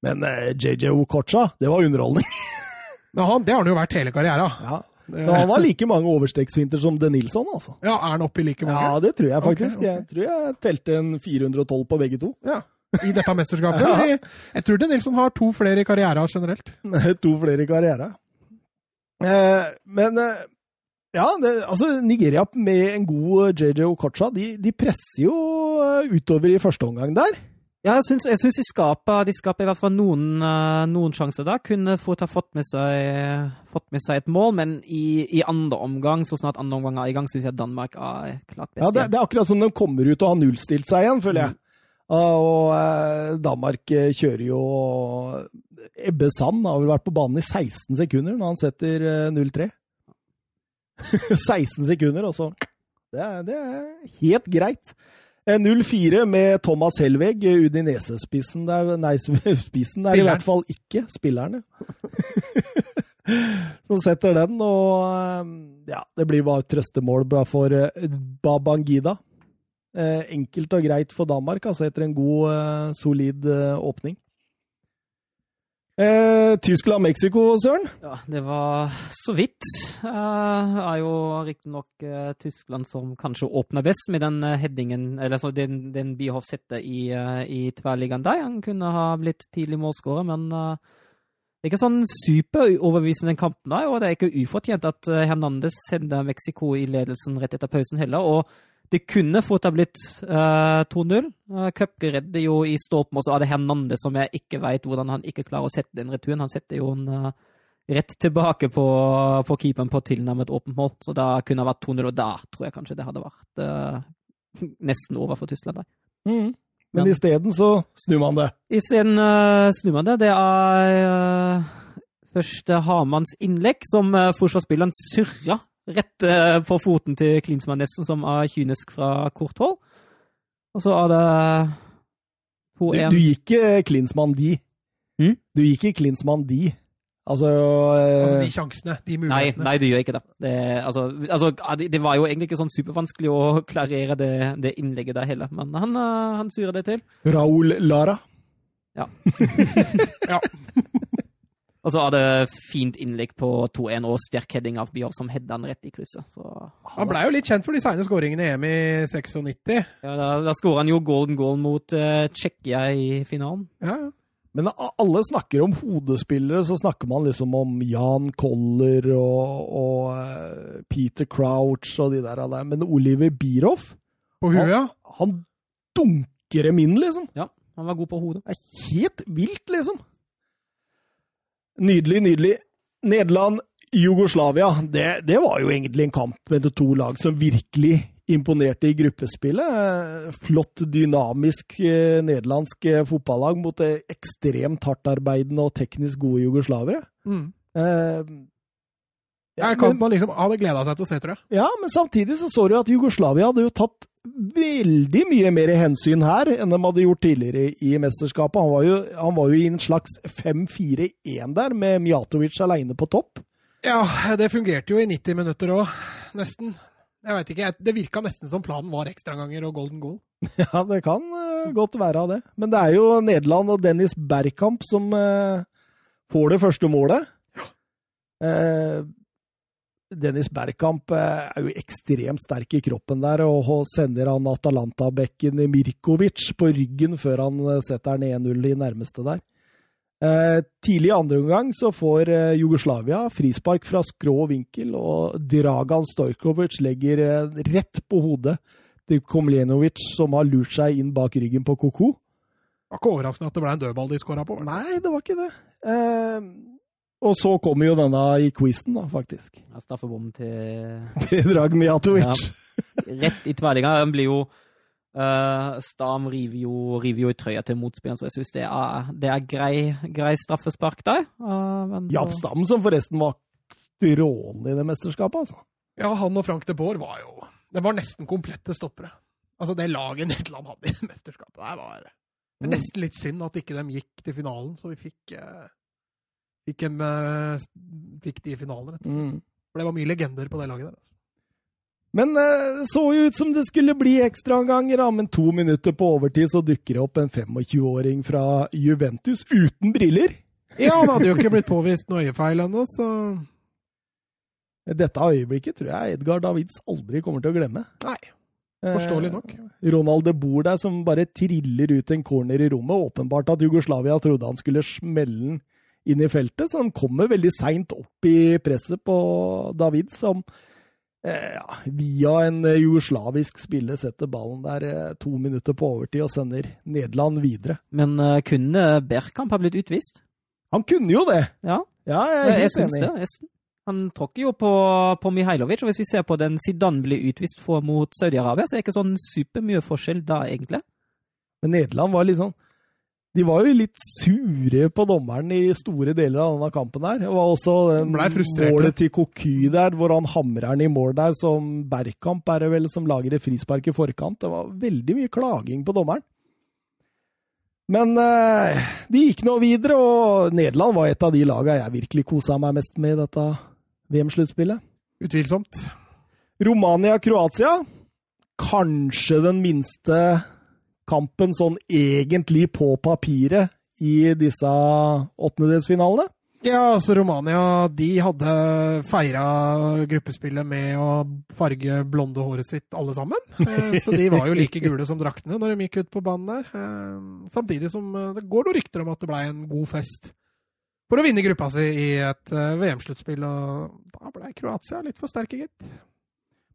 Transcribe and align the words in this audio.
Men 0.03 0.25
JJ 0.59 0.89
eh, 0.89 0.95
Okocha, 0.95 1.49
det 1.59 1.69
var 1.71 1.83
underholdning. 1.83 2.25
Han, 3.17 3.43
det 3.45 3.53
har 3.53 3.61
han 3.61 3.69
jo 3.69 3.75
vært 3.77 3.93
hele 3.93 4.09
karrieren. 4.09 4.49
Ja. 4.65 4.79
Men 5.05 5.27
han 5.29 5.51
har 5.51 5.61
like 5.67 5.85
mange 5.85 6.09
overstegsfinter 6.09 6.79
som 6.81 6.95
De 6.97 7.11
Nilsson, 7.13 7.45
altså. 7.53 7.75
Ja, 7.85 7.93
Er 7.93 8.15
han 8.15 8.23
oppe 8.25 8.41
i 8.41 8.47
like 8.47 8.65
mange? 8.65 8.79
Ja, 8.81 9.01
det 9.03 9.11
tror 9.19 9.29
jeg 9.29 9.43
faktisk. 9.45 9.77
Okay, 9.77 9.89
okay. 9.89 9.99
Jeg 9.99 10.07
tror 10.09 10.23
jeg 10.23 10.55
telte 10.65 10.95
en 10.97 11.11
412 11.21 11.83
på 11.91 11.99
begge 12.01 12.19
to. 12.23 12.31
Ja, 12.47 12.63
I 13.03 13.13
dette 13.13 13.35
mesterskapet? 13.37 13.85
ja. 13.91 14.07
jeg, 14.15 14.23
jeg, 14.55 14.65
tror 14.65 14.81
De 14.81 14.89
Nilsson 14.89 15.19
har 15.19 15.35
to 15.37 15.51
flere 15.53 15.83
i 15.83 15.87
karrieren 15.87 16.33
generelt. 16.33 16.73
to 17.21 17.35
flere 17.45 17.67
i 17.67 17.69
karrieren. 17.69 18.17
Eh, 19.23 19.69
men 19.85 20.17
eh, 20.17 20.43
ja, 21.13 21.27
det, 21.37 21.53
altså 21.69 21.99
Nigeria 22.01 22.47
med 22.57 22.95
en 22.95 23.05
god 23.05 23.61
JJ 23.61 23.85
Okocha, 23.85 24.31
de, 24.33 24.55
de 24.57 24.73
presser 24.73 25.27
jo 25.27 25.35
eh, 25.85 26.09
utover 26.09 26.55
i 26.55 26.61
første 26.61 26.89
omgang 26.89 27.13
der. 27.13 27.37
Ja, 27.83 27.97
jeg 27.97 28.05
syns, 28.07 28.23
jeg 28.29 28.39
syns 28.39 28.57
de, 28.61 28.63
skaper, 28.63 29.25
de 29.27 29.33
skaper 29.35 29.65
i 29.65 29.67
hvert 29.67 29.79
fall 29.81 29.91
noen, 29.91 30.37
uh, 30.39 30.85
noen 30.87 31.11
sjanser 31.15 31.43
da. 31.43 31.57
Kunne 31.59 31.97
fort 31.99 32.21
ha 32.23 32.29
fått 32.31 32.53
med 32.55 32.63
seg, 32.63 33.49
fått 33.73 33.89
med 33.91 34.03
seg 34.05 34.21
et 34.21 34.29
mål, 34.31 34.53
men 34.55 34.77
i, 34.87 35.25
i, 35.27 35.41
andre 35.43 35.81
omgang, 35.83 36.23
så 36.23 36.39
snart 36.39 36.61
andre 36.61 36.79
omgang 36.79 37.01
er 37.03 37.11
i 37.11 37.15
gang, 37.17 37.27
syns 37.27 37.49
jeg 37.49 37.57
Danmark 37.59 37.97
er 37.99 38.37
klart 38.47 38.69
best. 38.71 38.85
Ja, 38.85 38.91
det, 38.95 39.09
det, 39.11 39.19
er 39.19 39.27
akkurat 39.27 39.49
som 39.49 39.59
de 39.59 39.67
kommer 39.75 40.07
ut 40.07 40.23
og 40.23 40.31
har 40.31 40.39
nullstilt 40.39 40.87
seg 40.87 41.09
igjen, 41.09 41.19
føler 41.25 41.43
jeg. 41.43 41.55
Mm. 41.57 41.59
Og 42.15 42.71
uh, 42.71 43.35
Danmark 43.43 43.83
kjører 43.91 44.45
jo 44.45 44.61
Ebbe 45.93 46.29
Sand 46.31 46.63
har 46.69 46.79
vel 46.79 46.91
vært 46.93 47.03
på 47.03 47.15
banen 47.15 47.41
i 47.41 47.43
16 47.43 47.99
sekunder 47.99 48.37
når 48.37 48.53
han 48.53 48.61
setter 48.63 49.07
0-3. 49.35 49.67
16 51.03 51.83
sekunder, 51.91 52.29
og 52.29 52.37
så 52.37 52.53
det 53.13 53.27
det 53.51 53.59
er 53.59 53.83
helt 54.21 54.47
greit. 54.55 54.95
0-4 55.43 56.23
med 56.25 56.61
Thomas 56.63 56.97
Helveg, 57.03 57.43
Udinese-spissen 57.43 58.63
der 58.67 58.93
Nei, 58.99 59.17
spissen 59.67 60.07
er 60.07 60.21
i 60.21 60.23
hvert 60.23 60.45
fall 60.45 60.63
ikke 60.71 61.03
spillerne. 61.11 61.63
Som 63.87 63.99
setter 64.03 64.35
den, 64.35 64.57
og 64.63 65.03
eh, 65.11 65.51
ja, 65.93 66.01
det 66.17 66.25
blir 66.27 66.43
bare 66.47 66.65
trøstemål 66.67 67.27
for 67.47 67.75
eh, 67.75 68.17
Babangida. 68.43 69.15
Eh, 69.93 70.33
enkelt 70.33 70.73
og 70.73 70.87
greit 70.87 71.13
for 71.15 71.29
Danmark, 71.29 71.65
altså 71.69 71.87
etter 71.87 72.07
en 72.07 72.15
god, 72.15 72.95
solid 72.97 73.45
åpning. 73.77 74.17
Eh, 75.93 76.57
Tyskland-Mexico, 76.57 77.53
Søren? 77.61 77.83
Ja, 78.01 78.17
det 78.25 78.41
var 78.41 78.89
så 79.13 79.33
vidt. 79.37 79.61
Det 80.01 80.09
eh, 80.09 80.77
er 80.81 80.95
jo 81.03 81.11
riktignok 81.45 82.01
eh, 82.01 82.31
Tyskland 82.33 82.87
som 82.89 83.11
kanskje 83.15 83.45
åpner 83.45 83.85
best 83.85 84.09
med 84.09 84.23
den 84.25 84.39
eh, 84.43 84.57
headingen, 84.57 85.19
eller 85.19 85.37
så 85.37 85.51
den, 85.53 85.91
den 85.93 86.15
Bierhoff 86.17 86.47
setter 86.49 86.81
i, 86.81 87.13
uh, 87.13 87.45
i 87.45 87.69
tverrliggeren 87.77 88.25
der. 88.25 88.41
Han 88.41 88.57
kunne 88.65 88.89
ha 88.89 89.05
blitt 89.21 89.45
tidlig 89.53 89.77
målskårer, 89.85 90.25
men 90.33 90.49
uh, 90.49 90.81
det 91.61 91.69
er 91.69 91.75
ikke 91.75 91.83
sånn 91.83 92.01
superoverbevisende 92.09 93.37
kamp, 93.37 93.59
der, 93.61 93.85
og 93.85 94.01
det 94.01 94.09
er 94.09 94.17
ikke 94.17 94.33
ufortjent 94.41 94.89
at 94.89 95.13
Hernandez 95.29 95.77
sender 95.91 96.25
Mexico 96.25 96.73
i 96.73 96.87
ledelsen 96.89 97.37
rett 97.37 97.53
etter 97.53 97.69
pausen 97.69 98.01
heller. 98.01 98.25
og 98.25 98.72
det 98.91 98.99
kunne 99.09 99.41
fort 99.41 99.65
ha 99.65 99.71
blitt 99.73 99.97
uh, 100.27 100.83
2-0. 100.91 101.29
Uh, 101.49 101.69
Køpke 101.75 102.11
redder 102.13 102.43
jo 102.43 102.59
i 102.67 102.75
stolpen, 102.81 103.17
og 103.17 103.25
så 103.25 103.35
er 103.35 103.43
det 103.43 103.49
Hernandez 103.49 104.03
som 104.03 104.15
jeg 104.19 104.41
ikke 104.41 104.59
veit 104.63 104.85
hvordan 104.85 105.15
han 105.15 105.25
ikke 105.25 105.45
klarer 105.47 105.69
å 105.69 105.73
sette 105.73 105.97
den 105.97 106.13
returen. 106.13 106.43
Han 106.43 106.51
setter 106.51 106.77
jo 106.77 106.91
en 106.93 107.07
uh, 107.09 107.31
rett 107.89 108.15
tilbake 108.19 108.69
på, 108.73 108.85
på 109.47 109.57
keeperen 109.59 109.91
på 109.91 110.03
tilnærmet 110.05 110.53
åpent 110.53 110.77
mål, 110.77 110.93
så 111.03 111.15
da 111.17 111.27
kunne 111.45 111.63
det 111.63 111.71
vært 111.71 111.87
2-0, 111.87 112.09
og 112.09 112.17
da 112.17 112.29
tror 112.51 112.67
jeg 112.67 112.75
kanskje 112.77 112.99
det 112.99 113.07
hadde 113.07 113.23
vært 113.23 113.63
uh, 113.63 114.03
nesten 114.91 115.19
over 115.19 115.39
for 115.39 115.49
Tyskland. 115.49 115.81
Der. 115.81 115.89
Mm. 116.29 116.53
Men 116.93 117.03
Men 117.03 117.11
isteden 117.11 117.53
så 117.53 117.71
snur 117.97 118.21
man 118.21 118.37
det? 118.37 118.51
Isteden 118.69 119.17
uh, 119.17 119.73
snur 119.73 119.97
man 119.97 120.11
det. 120.11 120.19
Det 120.21 120.29
er 120.29 120.99
uh, 121.09 121.63
først 122.37 122.69
Hamans 122.85 123.33
innlegg, 123.41 123.81
som 123.89 124.13
uh, 124.13 124.29
forsvarsspilleren 124.37 124.93
surra 125.09 125.63
Rett 125.87 126.23
eh, 126.23 126.59
på 126.63 126.77
foten 126.79 127.17
til 127.19 127.41
Klinsmann 127.43 127.81
nesten, 127.83 128.07
som 128.07 128.23
er 128.23 128.47
kynisk 128.51 128.93
fra 128.95 129.29
kort 129.35 129.57
hold. 129.59 129.79
Og 130.73 130.81
så 130.81 130.93
er 131.03 131.09
det 131.11 131.25
du, 132.79 132.87
du, 133.13 133.19
gikk 133.19 133.51
Klinsmann 133.85 134.33
de. 134.37 134.55
Mm? 135.21 135.35
Du 135.55 135.61
gikk 135.61 135.83
ikke 135.89 135.99
Klinsmann 136.01 136.47
de. 136.49 136.71
Altså, 137.23 137.47
eh... 137.47 138.21
altså, 138.21 138.39
de 138.41 138.51
sjansene, 138.51 138.97
de 139.07 139.17
mulighetene. 139.17 139.63
Nei, 139.63 139.69
nei, 139.69 139.77
du 139.79 139.85
gjør 139.87 140.01
ikke 140.03 140.15
det. 140.17 140.21
Det, 140.43 140.51
altså, 140.83 141.05
altså, 141.29 141.51
det 141.79 142.01
var 142.03 142.17
jo 142.19 142.25
egentlig 142.27 142.49
ikke 142.49 142.59
sånn 142.59 142.73
supervanskelig 142.73 143.31
å 143.31 143.43
klarere 143.71 144.17
det, 144.19 144.33
det 144.63 144.73
innlegget 144.81 145.15
der 145.19 145.29
heller, 145.29 145.51
men 145.55 145.71
han, 145.79 145.95
eh, 145.95 146.35
han 146.41 146.51
surer 146.51 146.75
det 146.75 146.83
til. 146.89 147.03
Raúl 147.23 147.77
Lara. 147.79 148.17
Ja. 148.99 149.07
ja. 150.33 150.41
Og 151.83 151.91
så 151.91 151.99
hadde 152.05 152.19
fint 152.71 152.95
innlegg 153.03 153.33
på 153.39 153.47
2-1 153.75 154.05
og 154.07 154.19
sterk 154.23 154.55
heading 154.55 154.77
av 154.79 154.91
Bjørn 154.95 155.15
som 155.17 155.27
hedda 155.31 155.57
han 155.57 155.67
rett 155.67 155.83
i 155.83 155.91
krysset. 155.91 156.23
Så, 156.31 156.43
han 156.95 157.09
blei 157.09 157.25
jo 157.25 157.33
litt 157.35 157.49
kjent 157.49 157.65
for 157.65 157.75
de 157.75 157.81
seine 157.83 158.05
skåringene 158.07 158.45
i 158.45 158.51
EM 158.53 158.65
i 158.69 158.75
96. 159.11 159.73
Ja, 160.05 160.13
Da, 160.15 160.27
da 160.45 160.53
skåra 160.55 160.79
han 160.79 160.91
jo 160.91 161.01
golden 161.03 161.35
goal 161.39 161.59
mot 161.59 161.95
uh, 161.95 162.23
Tsjekkia 162.31 162.85
i 162.95 163.07
finalen. 163.27 163.65
Ja, 163.83 163.97
Men 164.55 164.69
alle 164.77 165.23
snakker 165.27 165.65
om 165.65 165.73
hodespillere, 165.81 166.63
så 166.63 166.77
snakker 166.79 167.09
man 167.09 167.27
liksom 167.27 167.55
om 167.57 167.75
Jan 167.83 168.31
Koller 168.37 169.09
og, 169.17 169.75
og 169.83 169.99
uh, 170.13 170.79
Peter 170.87 171.27
Crouch 171.27 171.97
og 171.99 172.15
de 172.15 172.23
der. 172.23 172.45
Men 172.63 172.87
Oliver 172.87 173.33
Bierhoff 173.33 173.91
På 174.39 174.53
huet, 174.53 174.71
ja. 174.71 174.85
Han, 175.19 175.19
han 175.19 175.35
dunker 175.99 176.69
dem 176.69 176.79
inn, 176.79 176.95
liksom. 177.01 177.27
Ja, 177.35 177.49
han 177.75 177.91
var 177.91 177.99
god 177.99 178.11
på 178.13 178.23
hodet. 178.23 178.43
Det 178.47 178.55
er 178.55 178.89
helt 178.93 179.27
vilt, 179.27 179.67
liksom. 179.67 179.99
Nydelig, 181.81 182.21
nydelig. 182.21 182.55
Nederland, 183.03 183.61
Jugoslavia, 183.93 184.69
det, 184.89 185.21
det, 185.27 185.37
var 185.41 185.61
jo 185.61 185.69
egentlig 185.69 186.07
en 186.07 186.15
kamp 186.15 186.49
mellom 186.49 186.73
to 186.73 186.87
lag 186.97 187.17
som 187.21 187.35
virkelig 187.37 187.99
imponerte 188.31 188.87
i 188.89 188.95
gruppespillet. 188.97 190.37
Flott, 190.45 190.85
dynamisk 190.93 191.75
eh, 191.83 192.21
nederlandsk 192.23 192.87
eh, 192.89 193.03
fotballag 193.05 193.59
mot 193.59 193.83
ekstremt 193.83 194.87
hardtarbeidende 194.87 195.67
og 195.67 195.75
teknisk 195.77 196.23
gode 196.23 196.45
jugoslavere. 196.45 197.03
Mm. 197.27 197.45
Eh, 197.77 198.21
ja, 199.59 199.69
en 199.69 199.77
kamp 199.77 199.99
man 200.01 200.13
liksom 200.13 200.31
hadde 200.33 200.57
gleda 200.61 200.81
seg 200.87 200.97
til 200.97 201.05
å 201.05 201.09
se, 201.11 201.19
tror 201.21 201.35
jeg. 201.35 201.43
Ja, 201.59 201.67
men 201.81 201.91
samtidig 201.93 202.39
så 202.39 202.49
så 202.49 202.65
du 202.69 202.77
at 202.79 202.89
Jugoslavia 202.89 203.51
hadde 203.51 203.65
jo 203.67 203.73
tatt 203.73 204.07
veldig 204.55 205.23
mye 205.29 205.51
mer 205.51 205.73
hensyn 205.75 206.23
her 206.23 206.49
enn 206.55 206.71
de 206.71 206.79
hadde 206.85 207.03
gjort 207.03 207.21
tidligere 207.25 207.73
i 207.83 207.97
mesterskapet. 208.01 208.61
Han 208.61 208.71
var 208.71 208.87
jo, 208.87 208.99
han 209.19 209.35
var 209.35 209.51
jo 209.51 209.59
i 209.59 209.67
en 209.69 209.81
slags 209.83 210.15
5-4-1 210.41 211.57
der, 211.57 211.75
med 211.75 212.05
Mjatovic 212.05 212.57
aleine 212.63 212.95
på 212.97 213.09
topp. 213.11 213.43
Ja, 213.83 213.99
det 214.39 214.47
fungerte 214.53 214.95
jo 214.95 215.01
i 215.01 215.07
90 215.09 215.37
minutter 215.41 215.73
òg, 215.75 215.91
nesten. 216.39 216.71
Jeg 217.23 217.37
vet 217.37 217.51
ikke, 217.53 217.71
Det 217.79 217.95
virka 217.95 218.21
nesten 218.23 218.49
som 218.51 218.63
planen 218.63 218.91
var 218.91 219.07
ekstraganger 219.11 219.63
og 219.67 219.75
golden 219.75 219.99
goal. 220.03 220.19
Ja, 220.59 220.83
det 220.87 221.03
kan 221.05 221.23
uh, 221.23 221.71
godt 221.75 221.95
være 221.99 222.23
av 222.23 222.31
det. 222.33 222.39
Men 222.59 222.71
det 222.71 222.79
er 222.79 222.95
jo 222.97 223.05
Nederland 223.23 223.71
og 223.71 223.83
Dennis 223.83 224.15
Bergkamp 224.15 224.83
som 224.87 225.11
uh, 225.15 225.63
får 226.33 226.55
det 226.55 226.59
første 226.63 226.89
målet. 226.91 227.27
Uh, 228.43 229.07
Dennis 230.19 230.49
Bergkamp 230.53 231.13
er 231.15 231.63
jo 231.63 231.71
ekstremt 231.77 232.43
sterk 232.43 232.77
i 232.77 232.83
kroppen 232.83 233.23
der, 233.23 233.45
og 233.45 233.87
sender 233.91 234.31
han 234.31 234.49
Atalanta-bekken 234.51 235.63
Mirkovic 235.71 236.51
på 236.57 236.69
ryggen 236.73 237.17
før 237.21 237.47
han 237.47 237.63
setter 237.85 238.21
den 238.21 238.43
1-0 238.43 238.69
i 238.71 238.77
nærmeste 238.79 239.25
der. 239.25 239.41
Eh, 240.23 240.63
tidlig 240.79 241.09
i 241.09 241.11
andre 241.11 241.37
omgang 241.41 241.71
så 241.75 241.89
får 241.91 242.29
eh, 242.31 242.53
Jugoslavia 242.55 243.25
frispark 243.33 243.83
fra 243.83 243.99
skrå 244.07 244.45
vinkel, 244.47 244.93
og 244.95 245.35
Dragan 245.51 246.05
Stojkovic 246.07 246.79
legger 246.85 247.19
eh, 247.25 247.63
rett 247.73 247.99
på 248.07 248.21
hodet 248.23 248.55
til 249.09 249.19
Komljenovic, 249.19 249.99
som 250.15 250.37
har 250.37 250.47
lurt 250.47 250.71
seg 250.71 251.01
inn 251.01 251.11
bak 251.15 251.35
ryggen 251.35 251.65
på 251.67 251.75
Koko. 251.81 252.13
Det 252.13 252.95
var 252.95 253.01
ikke 253.01 253.11
overraskende 253.17 253.51
at 253.51 253.57
det 253.57 253.65
ble 253.65 253.73
en 253.73 253.81
dødball 253.81 254.13
de 254.13 254.21
skåra 254.21 254.45
på? 254.47 254.61
Nei, 254.63 255.01
det 255.03 255.11
var 255.11 255.25
ikke 255.25 255.39
det. 255.41 255.49
Og 257.23 257.37
så 257.39 257.53
kommer 257.63 257.87
jo 257.87 257.95
denne 257.97 258.23
i 258.43 258.51
quizen, 258.55 258.97
da, 258.97 259.05
faktisk. 259.11 259.55
Ja, 259.61 259.79
Straffebom 259.83 260.31
til 260.35 260.99
Predrag 261.23 261.77
Mijatovic. 261.79 262.27
Ja. 262.27 262.83
Rett 263.23 263.47
i 263.47 263.55
tverlinga. 263.57 263.95
Den 264.03 264.13
blir 264.15 264.31
jo 264.31 264.43
Uh, 265.13 265.77
Stam 265.85 266.23
river 266.25 266.57
jo, 266.63 266.97
river 266.97 267.27
jo, 267.27 267.29
i 267.29 267.35
trøya 267.37 267.61
til 267.61 267.75
motspilleren, 267.77 268.17
så 268.17 268.25
jeg 268.25 268.33
syns 268.33 268.49
det 268.55 268.63
er, 268.65 269.11
det 269.13 269.29
er 269.29 269.43
grei, 269.45 269.75
grei 270.09 270.31
straffespark 270.41 271.03
der. 271.05 271.27
Uh, 271.37 271.99
ja, 272.09 272.23
Stam 272.33 272.65
som 272.65 272.81
forresten 272.81 273.21
var 273.21 273.35
strålende 273.77 274.73
i 274.73 274.79
det 274.79 274.87
mesterskapet, 274.89 275.45
altså. 275.45 275.59
Ja, 276.01 276.09
han 276.17 276.41
og 276.41 276.47
Frank 276.47 276.65
de 276.65 276.73
Boer 276.73 276.97
var 276.97 277.19
jo 277.21 277.45
Det 277.69 277.83
var 277.85 277.93
nesten 277.93 278.25
komplette 278.25 278.73
stoppere. 278.73 279.11
Altså, 279.61 279.75
det 279.77 279.91
laget 279.91 280.27
Nederland 280.33 280.71
hadde 280.71 280.89
i 280.89 281.11
mesterskapet 281.11 281.61
der, 281.61 281.77
var 281.77 282.09
det 282.63 282.67
er 282.69 282.69
mm. 282.71 282.73
nesten 282.77 283.03
litt 283.03 283.17
synd 283.19 283.43
at 283.43 283.57
ikke 283.59 283.75
de 283.75 283.97
gikk 283.97 284.21
til 284.23 284.35
finalen, 284.37 284.75
så 284.79 284.89
vi 284.93 284.97
fikk 284.97 285.33
uh, 285.35 285.65
fikk, 286.67 286.85
en, 286.89 287.01
fikk 288.23 288.43
de 288.43 288.53
i 288.53 288.59
finalen, 288.59 288.93
rett 288.93 289.01
og 289.01 289.09
slett. 289.09 289.33
Mm. 289.33 289.41
For 289.73 289.81
det 289.81 289.87
var 289.87 289.95
mye 289.97 290.09
legender 290.11 290.51
på 290.51 290.59
det 290.61 290.69
laget 290.69 290.85
der. 290.85 290.93
altså. 290.93 291.13
Men 292.13 292.35
det 292.37 292.85
så 292.91 293.01
jo 293.15 293.25
ut 293.25 293.37
som 293.37 293.53
det 293.55 293.63
skulle 293.65 293.95
bli 293.97 294.19
ekstraomganger, 294.21 295.01
men 295.11 295.27
to 295.33 295.47
minutter 295.55 295.95
på 295.97 296.11
overtid 296.19 296.51
så 296.51 296.61
dukker 296.61 296.99
det 296.99 297.01
opp 297.01 297.17
en 297.17 297.31
25-åring 297.31 298.21
fra 298.27 298.67
Juventus 298.69 299.41
uten 299.49 299.95
briller. 299.95 300.35
Ja, 300.77 300.99
han 300.99 301.09
hadde 301.09 301.31
jo 301.31 301.33
ikke 301.37 301.55
blitt 301.55 301.69
påvist 301.69 302.05
noe 302.13 302.21
øyefeil 302.27 302.61
ennå, 302.61 302.85
så 302.89 303.07
Dette 304.83 305.25
øyeblikket 305.25 305.77
tror 305.79 305.89
jeg 305.89 306.19
Edgar 306.19 306.41
Davids 306.43 306.81
aldri 306.85 307.21
kommer 307.23 307.41
til 307.41 307.53
å 307.53 307.55
glemme. 307.55 307.85
Nei, 308.03 308.17
forståelig 308.83 309.29
nok. 309.33 309.53
Eh, 309.55 309.91
Ronald 309.95 310.25
de 310.27 310.33
Boer 310.37 310.67
der 310.67 310.77
som 310.81 311.01
bare 311.07 311.25
triller 311.25 311.95
ut 311.95 312.11
en 312.11 312.25
corner 312.27 312.61
i 312.61 312.67
rommet. 312.73 313.09
Åpenbart 313.09 313.53
at 313.55 313.63
Jugoslavia 313.63 314.19
trodde 314.21 314.49
han 314.49 314.59
skulle 314.59 314.83
smelle 314.85 315.39
den 315.39 315.61
inn 316.09 316.21
i 316.23 316.29
feltet, 316.31 316.69
så 316.69 316.81
han 316.81 316.91
kommer 316.95 317.31
veldig 317.31 317.51
seint 317.55 317.93
opp 317.95 318.27
i 318.27 318.59
presset 318.63 318.99
på 319.07 319.17
David, 319.79 320.11
som 320.11 320.43
Eh, 321.27 321.53
ja, 321.55 321.75
via 321.85 322.31
en 322.45 322.65
eh, 322.65 322.81
jugoslavisk 322.83 323.59
spiller 323.59 323.95
setter 323.95 324.27
ballen 324.27 324.59
der 324.65 324.83
eh, 324.83 325.13
to 325.23 325.29
minutter 325.39 325.71
på 325.71 325.87
overtid 325.95 326.25
og 326.25 326.31
sender 326.33 326.67
Nederland 326.83 327.39
videre. 327.39 327.77
Men 327.95 328.17
uh, 328.19 328.41
kunne 328.43 328.99
Berkamp 329.07 329.55
ha 329.55 329.59
blitt 329.61 329.77
utvist? 329.79 330.19
Han 330.75 330.83
kunne 330.83 331.13
jo 331.13 331.23
det! 331.29 331.45
Ja, 331.63 331.79
ja 332.09 332.25
jeg 332.27 332.41
er 332.41 332.59
helt 332.65 332.81
enig. 332.83 332.99
Det. 333.05 333.11
Jeg, 333.23 333.49
han 333.87 334.03
tråkker 334.11 334.49
jo 334.49 334.51
på, 334.65 334.73
på 335.23 335.31
Mihailovic, 335.31 335.85
og 335.85 335.93
hvis 335.93 336.01
vi 336.03 336.09
ser 336.11 336.27
på 336.27 336.35
den 336.39 336.59
Zidane 336.59 336.99
blir 337.05 337.23
utvist 337.31 337.63
for 337.63 337.79
mot 337.79 338.11
Saudi-Arabia, 338.19 338.67
så 338.67 338.75
er 338.75 338.81
det 338.81 338.85
ikke 338.89 338.97
sånn 338.99 339.15
supermye 339.19 339.83
forskjell 339.85 340.25
da, 340.27 340.41
egentlig. 340.49 340.83
Men 341.63 341.77
Nederland 341.77 342.17
var 342.17 342.27
litt 342.27 342.41
sånn 342.41 342.55
de 343.33 343.43
var 343.47 343.65
jo 343.65 343.73
litt 343.73 343.97
sure 344.05 344.89
på 344.93 345.05
dommeren 345.09 345.49
i 345.55 345.71
store 345.73 346.13
deler 346.13 346.43
av 346.43 346.59
denne 346.59 346.69
kampen 346.73 347.01
der. 347.01 347.23
Det 347.23 347.31
var 347.33 347.49
også 347.49 347.73
målet 348.05 348.97
til 348.99 349.09
Koky 349.13 349.71
der, 349.73 349.95
hvor 349.97 350.13
han 350.13 350.27
hamrer 350.29 350.75
den 350.75 350.85
i 350.85 350.91
mål 350.93 351.15
der, 351.17 351.33
som 351.39 351.71
Bergkamp 351.89 352.51
er 352.53 352.61
det 352.61 352.69
vel 352.75 352.85
som 352.93 353.09
lager 353.09 353.33
et 353.33 353.41
frispark 353.41 353.89
i 353.89 353.95
forkant. 353.95 354.37
Det 354.43 354.51
var 354.53 354.69
veldig 354.83 355.17
mye 355.17 355.33
klaging 355.33 355.81
på 355.87 355.97
dommeren. 355.97 356.21
Men 357.93 358.13
eh, 358.21 358.85
de 359.11 359.25
gikk 359.27 359.41
nå 359.49 359.57
videre, 359.65 359.97
og 359.97 360.53
Nederland 360.55 360.95
var 360.95 361.09
et 361.09 361.25
av 361.25 361.33
de 361.33 361.41
lagene 361.49 361.81
jeg 361.81 361.95
virkelig 361.97 362.27
kosa 362.29 362.61
meg 362.61 362.77
mest 362.77 362.95
med 363.01 363.17
i 363.17 363.21
dette 363.25 363.49
VM-sluttspillet. 364.13 364.85
Utvilsomt. 365.25 365.81
Romania-Kroatia. 366.63 367.79
Kanskje 368.61 369.41
den 369.41 369.59
minste 369.65 370.19
kampen 371.09 371.53
sånn 371.55 371.75
egentlig 371.89 372.69
på 372.75 372.93
papiret 373.01 373.73
i 374.03 374.33
disse 374.37 374.69
åttendedelsfinalene? 374.69 376.29
Ja, 376.63 376.93
altså 376.93 377.11
Romania 377.17 377.89
de 377.91 378.07
hadde 378.23 378.51
feira 379.09 379.43
gruppespillet 380.07 380.63
med 380.67 380.95
å 380.95 381.07
farge 381.57 381.97
blonde 382.07 382.39
håret 382.39 382.69
sitt 382.69 382.95
alle 382.95 383.15
sammen. 383.17 383.41
Eh, 383.59 383.97
så 384.03 384.15
de 384.15 384.29
var 384.31 384.47
jo 384.47 384.55
like 384.55 384.79
gule 384.83 385.03
som 385.07 385.19
draktene 385.19 385.59
når 385.59 385.73
de 385.73 385.87
gikk 385.87 385.99
ut 386.03 386.11
på 386.13 386.23
banen 386.23 386.47
der. 386.53 386.69
Eh, 386.79 387.49
samtidig 387.51 387.91
som 387.91 388.07
eh, 388.15 388.31
det 388.37 388.45
går 388.47 388.69
noen 388.69 388.77
rykter 388.79 389.03
om 389.03 389.11
at 389.11 389.19
det 389.19 389.29
blei 389.31 389.41
en 389.49 389.65
god 389.67 389.91
fest 389.91 390.31
for 391.11 391.19
å 391.19 391.25
vinne 391.25 391.43
gruppa 391.45 391.67
si 391.73 391.83
i 391.83 392.07
et 392.23 392.53
VM-sluttspill. 392.53 393.43
Og 393.43 394.15
da 394.15 394.31
blei 394.33 394.55
Kroatia 394.55 395.03
litt 395.03 395.19
for 395.19 395.31
sterke, 395.31 395.65
gitt. 395.65 395.91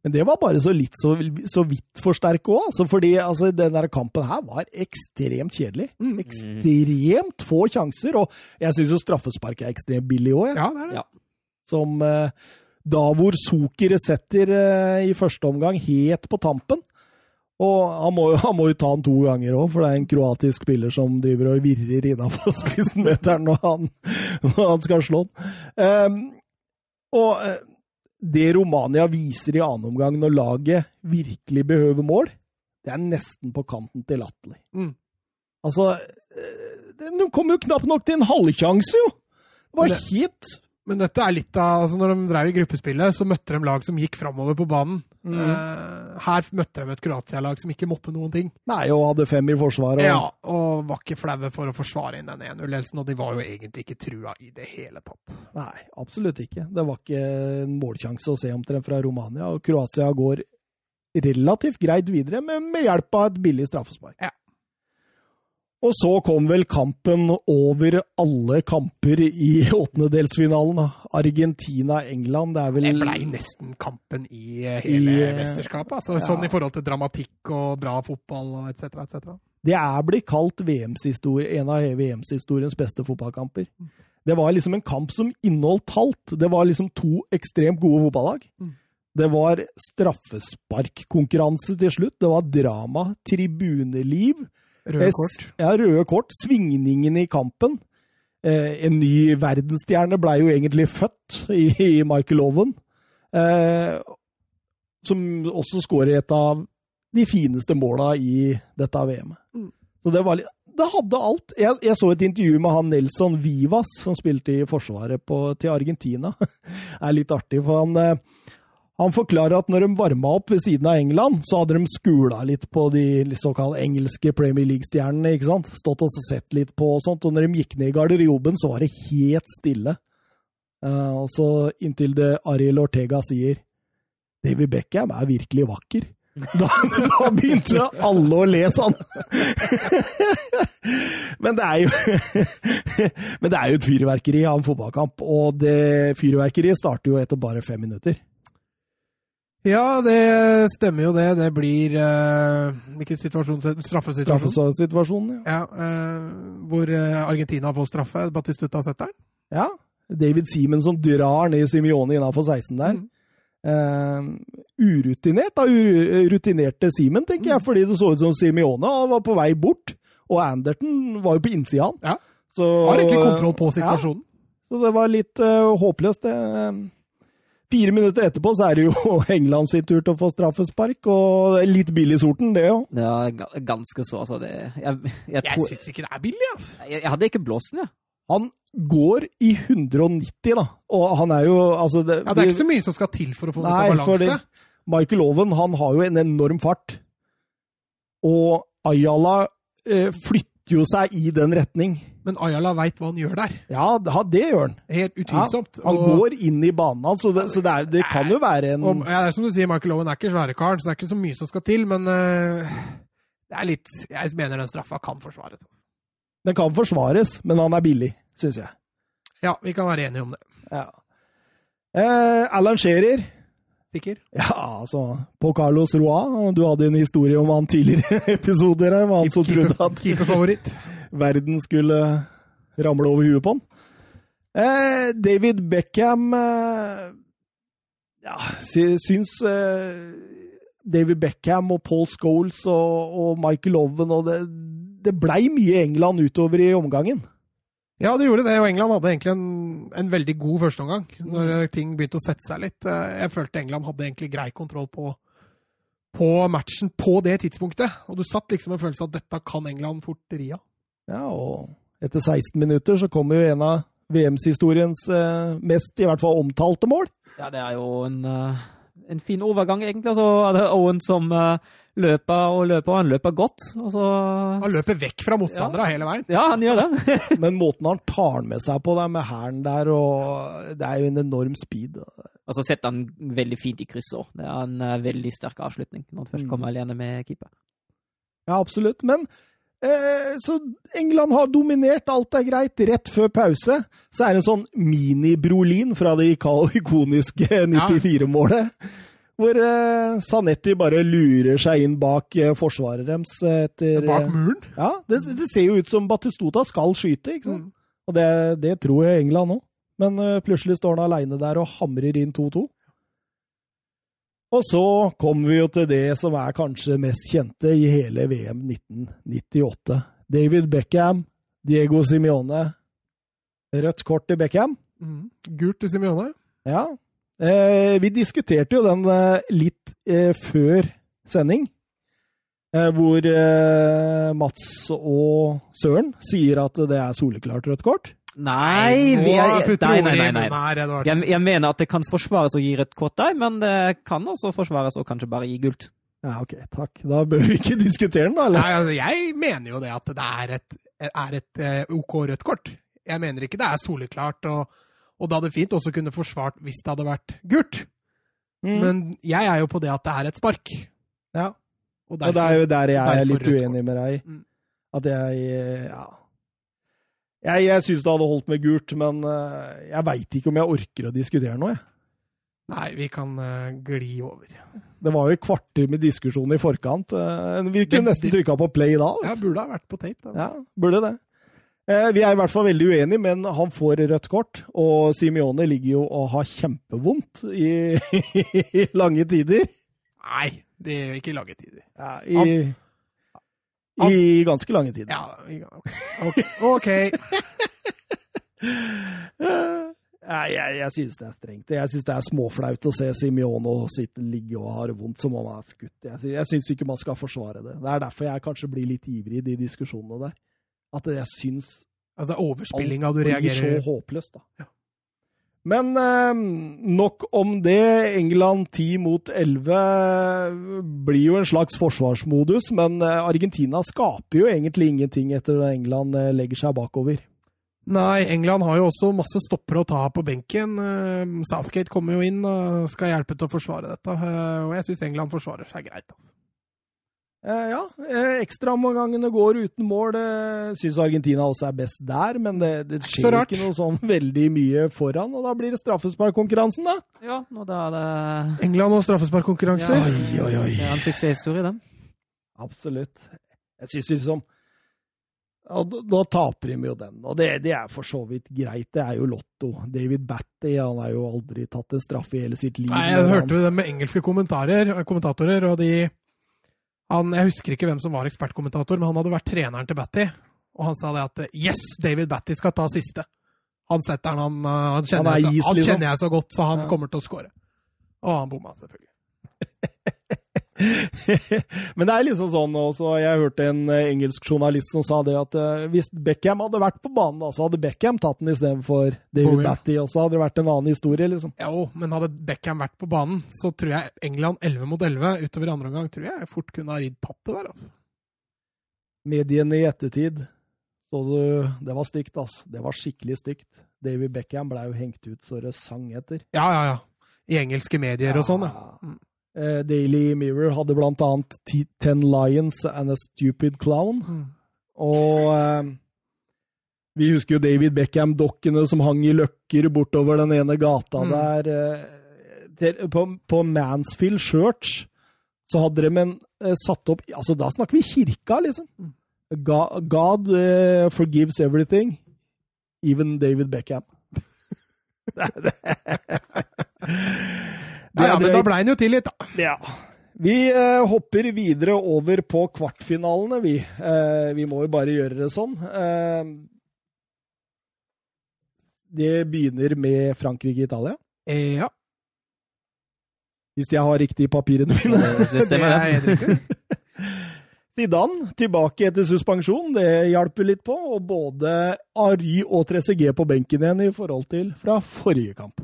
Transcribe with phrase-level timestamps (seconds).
[0.04, 1.16] Men det var bare så litt så,
[1.50, 2.68] så vidt for sterke òg.
[2.70, 5.90] Altså, fordi altså, den der kampen her var ekstremt kjedelig.
[5.98, 6.18] Mm.
[6.22, 8.20] Ekstremt få sjanser.
[8.20, 10.52] Og jeg syns jo straffespark er ekstremt billig òg.
[10.54, 11.00] Ja, det er det.
[11.00, 11.06] Ja.
[11.68, 12.30] Som eh,
[12.88, 16.84] Davor Zuki setter eh, i første omgang helt på tampen.
[17.58, 20.10] Og han må, han må jo ta den to ganger òg, for det er en
[20.12, 23.88] kroatisk spiller som driver og virrer innafor 16-meteren når, han,
[24.44, 25.56] når han skal slå den.
[25.74, 26.20] Um,
[27.18, 27.58] og eh,
[28.18, 32.30] det Romania viser i annen omgang når laget virkelig behøver mål,
[32.84, 34.58] det er nesten på kanten til latterlig.
[34.74, 34.94] Mm.
[35.66, 39.12] Altså eh, De kom jo knapt nok til en halvsjanse, jo!
[39.68, 40.56] Det var helt
[40.88, 43.84] men dette er litt av altså Når de drev i gruppespillet, så møtte de lag
[43.84, 45.02] som gikk framover på banen.
[45.26, 45.38] Mm.
[45.38, 48.50] Uh, her møtte de et Kroatia-lag som ikke måtte noen ting.
[48.70, 50.04] Nei, og hadde fem i forsvaret.
[50.04, 50.08] Og...
[50.08, 53.02] Ja, og var ikke flaue for å forsvare inn den 1-0-ledelsen.
[53.02, 55.38] Og de var jo egentlig ikke trua i det hele tatt.
[55.58, 56.68] Nei, absolutt ikke.
[56.70, 57.24] Det var ikke
[57.64, 59.50] en målsjanse å se omtrent fra Romania.
[59.52, 60.44] Og Kroatia går
[61.18, 64.16] relativt greit videre men med hjelp av et billig straffespark.
[64.22, 64.32] Ja.
[65.78, 70.80] Og så kom vel kampen over alle kamper i åttendedelsfinalen.
[71.14, 76.00] Argentina-England, det er vel Det blei nesten kampen i eh, hele i, mesterskapet.
[76.00, 76.24] Altså, ja.
[76.26, 78.90] Sånn i forhold til dramatikk og bra fotball og etc.
[79.04, 79.30] etc.
[79.68, 83.70] Det er blitt kalt en av VMs historiens beste fotballkamper.
[84.26, 86.34] Det var liksom en kamp som inneholdt alt.
[86.38, 88.42] Det var liksom to ekstremt gode fotballag.
[88.60, 88.74] Mm.
[89.18, 92.18] Det var straffesparkkonkurranse til slutt.
[92.20, 94.42] Det var drama, tribuneliv.
[94.88, 95.38] Røde kort.
[95.60, 96.34] Ja, røde kort.
[96.42, 97.78] Svingningene i kampen.
[98.46, 101.68] Eh, en ny verdensstjerne ble jo egentlig født i,
[102.00, 102.74] i Michael Owen.
[103.36, 103.98] Eh,
[105.06, 106.62] som også skårer et av
[107.14, 109.42] de fineste måla i dette VM-et.
[109.56, 109.72] Mm.
[110.04, 111.54] Så det var litt det hadde alt.
[111.58, 115.72] Jeg, jeg, så et intervju med han Nelson Vivas, som spilte i forsvaret på, til
[115.74, 116.30] Argentina.
[116.38, 118.57] det er litt artig, for han, eh,
[118.98, 122.40] Han forklarer at når de varma opp ved siden av England, så hadde de skula
[122.48, 123.04] litt på de
[123.38, 125.36] såkalt engelske Premier League-stjernene.
[125.36, 125.70] ikke sant?
[125.78, 127.22] Stått og sett litt på og sånt.
[127.28, 129.94] Og når de gikk ned i garderoben, så var det helt stille.
[130.82, 131.48] Uh, og så
[131.82, 133.58] inntil det Ariel Ortega sier
[134.46, 136.08] David Beckham er virkelig vakker.
[136.38, 138.94] Da, da begynte alle å le sånn!
[141.42, 141.88] Men det er jo
[143.42, 147.40] Men det er jo et fyrverkeri av en fotballkamp, og det fyrverkeriet starter jo etter
[147.42, 148.14] bare fem minutter.
[149.66, 151.26] Ja, det stemmer jo det.
[151.38, 153.60] Det blir uh, Hvilken situasjon?
[153.82, 154.52] Straffesituasjon?
[154.54, 155.58] Straffesituasjonen, ja.
[155.58, 156.28] ja uh,
[156.70, 158.28] hvor uh, Argentina får straffe.
[158.34, 159.16] Batistuta setter den.
[159.58, 159.66] Ja.
[160.08, 163.00] David Simen som drar ned Simione innafor 16 der.
[163.00, 163.08] Mm.
[163.68, 164.28] Uh,
[164.78, 165.66] urutinert, da.
[166.30, 167.66] Rutinerte Simen, tenker jeg, mm.
[167.66, 169.96] fordi det så ut som Simione var på vei bort.
[170.28, 171.90] Og Anderton var jo på innsida.
[172.04, 172.14] Ja.
[172.54, 174.22] Så, har egentlig kontroll på situasjonen.
[174.22, 174.24] Ja.
[174.68, 175.40] Så det var litt
[175.80, 176.32] håpløst, det.
[177.68, 181.58] Fire minutter etterpå så er det jo England sin tur til å få straffespark, og
[181.68, 182.86] litt billig sorten, det òg.
[182.96, 183.28] Ja,
[183.60, 184.38] ganske så, altså.
[184.40, 184.94] Det, jeg
[185.28, 186.70] jeg, jeg syns ikke det er billig, altså.
[186.86, 187.90] Jeg, jeg hadde ikke blåst den, jeg.
[187.92, 187.94] Ja.
[188.28, 188.50] Han
[188.92, 192.66] går i 190, da, og han er jo altså det, Ja, det er ikke så
[192.68, 194.40] mye som skal til for å få nei, noe balanse.
[194.88, 196.98] Michael Owen, han har jo en enorm fart,
[198.28, 199.46] og Ayala
[199.88, 201.96] eh, flytter jo seg i den retning.
[202.26, 203.54] Men Ayala veit hva han gjør der.
[203.72, 203.86] Ja,
[204.28, 204.76] det gjør han.
[204.92, 205.80] Helt utvilsomt.
[205.80, 206.10] Ja, han og...
[206.20, 208.84] går inn i banen hans, så det, så det, er, det kan jo være en
[208.84, 210.94] og, ja, det er som du sier, Michael Owen er ikke svære karen, så det
[210.94, 211.86] er ikke så mye som skal til.
[211.88, 212.78] Men uh,
[213.48, 215.62] det er litt Jeg mener den straffa kan forsvares.
[216.46, 218.70] Den kan forsvares, men han er billig, syns jeg.
[219.44, 220.42] Ja, vi kan være enige om det.
[220.72, 220.86] Ja.
[221.96, 223.22] Eh, Alan Shearer.
[223.92, 224.18] Sikker?
[224.36, 226.50] Ja, altså På Carlos Roa.
[226.52, 229.06] Du hadde en historie om han tidligere episoder her.
[229.08, 230.72] Han som trodde at
[231.24, 232.00] verden skulle
[232.78, 233.62] ramle over huet på han.
[234.58, 237.08] Eh, David Beckham eh,
[238.24, 239.96] Ja, syns eh,
[240.84, 244.38] David Beckham og Paul Scholes og, og Michael Owen og det,
[245.04, 247.22] det blei mye England utover i omgangen.
[247.98, 249.46] Ja, det gjorde det, og England hadde egentlig en,
[249.98, 251.06] en veldig god førsteomgang.
[251.18, 251.70] Når mm.
[251.74, 252.86] ting begynte å sette seg litt.
[252.86, 255.10] Eh, jeg følte England hadde egentlig grei kontroll på,
[256.14, 258.04] på matchen på det tidspunktet.
[258.06, 260.62] Og du satt liksom med følelsen at dette kan England fort ri av.
[261.10, 263.82] Ja, og etter 16 minutter så kommer jo en av
[264.14, 267.10] VMs-historiens eh, mest, i hvert fall omtalte mål.
[267.34, 268.62] Ja, det er jo en, uh,
[269.10, 270.14] en fin overgang, egentlig.
[270.14, 271.34] Altså, det er Owen som
[271.98, 273.66] løper og løper, og han løper godt.
[273.78, 274.04] Altså,
[274.64, 275.94] han løper vekk fra motstandere ja.
[275.94, 276.24] hele veien.
[276.32, 277.18] Ja, han gjør det.
[277.42, 281.10] Men måten han tar med seg på, der, med hæren der, og det er jo
[281.12, 281.98] en enorm speed.
[281.98, 283.04] Og så setter han
[283.38, 284.30] veldig fint i kryss òg.
[284.38, 286.52] Det er en uh, veldig sterk avslutning når han først mm.
[286.54, 287.50] kommer alene med keeper.
[288.48, 289.04] Ja, absolutt.
[289.06, 289.28] Men
[289.78, 290.60] Eh, så
[290.94, 292.80] England har dominert, alt er greit.
[292.88, 293.76] Rett før pause
[294.10, 298.72] så er det en sånn mini-Brolin fra det ikoniske 94-målet.
[299.38, 303.36] Hvor eh, Sanetti bare lurer seg inn bak eh, forsvaret deres.
[303.46, 304.58] Etter, bak muren?
[304.74, 307.36] Ja, det, det, ser jo ut som Batistota skal skyte.
[307.38, 307.68] ikke sant?
[307.68, 307.74] Mm.
[308.08, 308.28] Og det,
[308.64, 309.62] det, tror jeg England òg.
[309.98, 312.62] Men plutselig står han aleine der og hamrer inn 2-2.
[314.54, 314.84] Og så
[315.20, 319.98] kommer vi jo til det som er kanskje mest kjente i hele VM 1998.
[320.28, 321.26] David Beckham,
[321.66, 322.62] Diego Simione.
[323.76, 324.78] Rødt kort til Beckham.
[325.00, 325.28] Mm.
[325.58, 326.30] Gult til Simione.
[326.64, 326.86] Ja.
[327.38, 330.88] Eh, vi diskuterte jo den eh, litt eh, før
[331.28, 331.68] sending.
[332.74, 338.10] Eh, hvor eh, Mats og Søren sier at det er soleklart rødt kort.
[338.38, 340.48] Nei, vi er, nei, nei, nei, nei.
[341.08, 344.26] Jeg, jeg, mener at det kan forsvares å gi rødt kort der, men det kan
[344.30, 345.88] også forsvares å kanskje bare gi gult.
[346.22, 347.00] Ja, ok, takk.
[347.06, 348.46] Da bør vi ikke diskutere den, da?
[348.46, 348.62] eller?
[348.62, 350.78] Nei, altså, Jeg mener jo det at det er et,
[351.08, 352.72] er et uh, OK rødt kort.
[353.08, 354.84] Jeg mener ikke det er soleklart, og,
[355.18, 357.80] og det hadde fint også kunne forsvart hvis det hadde vært gult.
[358.66, 358.78] Mm.
[358.82, 360.72] Men jeg er jo på det at det er et spark.
[361.36, 361.50] Ja.
[362.08, 364.22] Og, derfor, og det er jo der jeg er litt uenig med deg.
[364.24, 364.40] Mm.
[364.98, 365.42] At jeg
[365.88, 366.06] Ja.
[367.38, 370.72] Jeg, jeg syns det hadde holdt med gult, men uh, jeg veit ikke om jeg
[370.74, 371.76] orker å diskutere noe.
[371.76, 371.84] Jeg.
[372.74, 374.48] Nei, vi kan uh, gli over.
[374.98, 377.14] Det var jo et kvarter med diskusjon i forkant.
[377.14, 379.12] Uh, vi kunne nesten trykka på play da.
[379.24, 380.18] Ja, burde ha vært på tape.
[380.26, 380.34] Da.
[380.34, 381.14] Ja, burde det.
[381.88, 384.64] Vi er i hvert fall veldig uenige, men han får rødt kort.
[384.76, 387.96] Og Simione ligger jo og har kjempevondt i,
[388.82, 389.64] i lange tider.
[390.28, 391.82] Nei, det er ikke lange tider.
[391.96, 392.74] Ja, i...
[393.98, 395.10] Han i ganske lange tider.
[395.10, 395.66] Ja,
[396.28, 396.38] OK.
[396.62, 397.10] okay.
[400.28, 401.70] Nei, jeg, jeg synes det er strengt.
[401.72, 405.34] Jeg synes det er småflaut å se Simione sitte, ligge og ha det vondt som
[405.34, 405.94] om han er skutt.
[406.04, 407.78] Jeg, jeg syns ikke man skal forsvare det.
[407.80, 410.36] Det er derfor jeg kanskje blir litt ivrig i de diskusjonene der.
[410.96, 411.76] At jeg syns
[412.18, 414.40] Altså overspillinga du reagerer blir så håpløst, da.
[414.58, 414.64] Ja.
[415.68, 416.34] Men eh,
[416.98, 418.16] nok om det.
[418.18, 424.90] England 10 mot 11 blir jo en slags forsvarsmodus, men eh, Argentina skaper jo egentlig
[424.94, 427.20] ingenting etter at England eh, legger seg bakover.
[427.88, 430.74] Nei, England har jo også masse stoppere å ta på benken.
[430.82, 434.90] Eh, Southgate kommer jo inn og skal hjelpe til å forsvare dette, eh, og jeg
[434.90, 436.08] syns England forsvarer seg greit.
[437.46, 440.16] Eh, ja, eh, ekstraomgangene går uten mål.
[440.18, 444.48] Eh, Syns Argentina også er best der, men det, det skjer ikke noe sånn veldig
[444.56, 445.36] mye foran.
[445.38, 446.96] Og da blir det straffesparkkonkurransen, da.
[447.22, 449.94] Ja, og da er det England og straffesparkkonkurranser.
[449.94, 450.10] Ja.
[450.10, 450.70] Oi, oi, oi.
[450.74, 451.80] Det er en suksesshistorie, den.
[452.58, 453.14] Absolutt.
[453.78, 454.46] Jeg syns liksom
[455.68, 458.88] ja, da, da taper de jo den, og det, det er for så vidt greit.
[458.94, 459.68] Det er jo lotto.
[459.92, 462.88] David Batty han har jo aldri tatt en straffe i hele sitt liv.
[462.88, 466.08] Nei, jeg hørte det med engelske kommentarer, kommentatorer, og de
[467.10, 470.26] han, Jeg husker ikke hvem som var ekspertkommentator, men han hadde vært treneren til Batty.
[470.78, 473.24] Og han sa det at Yes, David Batty skal ta siste.
[473.90, 475.88] Han setter han, han, kjenner, Han is, jeg så, han liksom.
[475.94, 476.88] kjenner jeg så godt, så han Ja.
[476.90, 477.48] kommer til å score.
[478.22, 480.37] Og han bomma, selvfølgelig.
[481.98, 485.34] Men det er liksom sånn også, Jeg hørte en eh, engelsk journalist som sa det
[485.38, 489.64] at eh, hvis Beckham hadde vært på banen, så hadde Beckham tatt den istedenfor David
[489.66, 489.98] Batty.
[490.02, 491.54] Og så hadde det vært en annen historie, liksom.
[491.60, 495.74] Jo, men hadde Beckham vært på banen, så tror jeg England 11 mot 11 utover
[495.74, 497.72] andre omgang tror jeg fort kunne ha ridd pappet der.
[497.72, 497.90] altså.
[499.28, 500.46] Mediene i ettertid
[501.08, 502.62] så du Det var stygt, ass.
[502.68, 503.68] Det var skikkelig stygt.
[504.04, 506.42] David Beckham ble jo hengt ut så det sang etter.
[506.54, 506.98] Ja, ja, ja.
[507.48, 509.14] I engelske medier og sånn, ja.
[509.58, 511.56] Eh, Daily Mirror hadde blant annet
[511.98, 514.20] Ten Lions and a Stupid Clown.
[514.22, 514.44] Mm.
[515.02, 515.82] Og uh,
[517.18, 521.30] vi husker jo David Beckham-dokkene som hang i løkker bortover den ene gata Mm.
[521.34, 521.66] der.
[521.66, 521.98] Uh,
[522.78, 522.94] der.
[523.10, 525.08] på, på Mansfield Church
[525.68, 528.86] så hadde de en, eh, satt opp altså Da snakker vi kirka, liksom.
[528.98, 529.12] Mm.
[529.64, 532.18] God, God eh, forgives everything,
[533.02, 534.02] even David Beckham.
[538.14, 539.48] Ja, men da ble han jo tilgitt, da.
[539.58, 539.74] Ja.
[540.38, 543.74] Vi eh, hopper videre over på kvartfinalene, vi.
[543.82, 545.74] Eh, vi må jo bare gjøre det sånn.
[545.82, 546.52] Eh,
[549.18, 551.16] det begynner med Frankrike-Italia.
[551.48, 551.88] Ja.
[553.78, 555.34] Hvis jeg har riktig i papirene mine.
[555.52, 556.58] Det stemmer, er det.
[557.98, 560.94] Zidane tilbake etter suspensjon, det hjelper litt på.
[561.16, 561.72] Og både
[562.18, 565.82] Ary og 3CG på benken igjen i forhold til fra forrige kamp.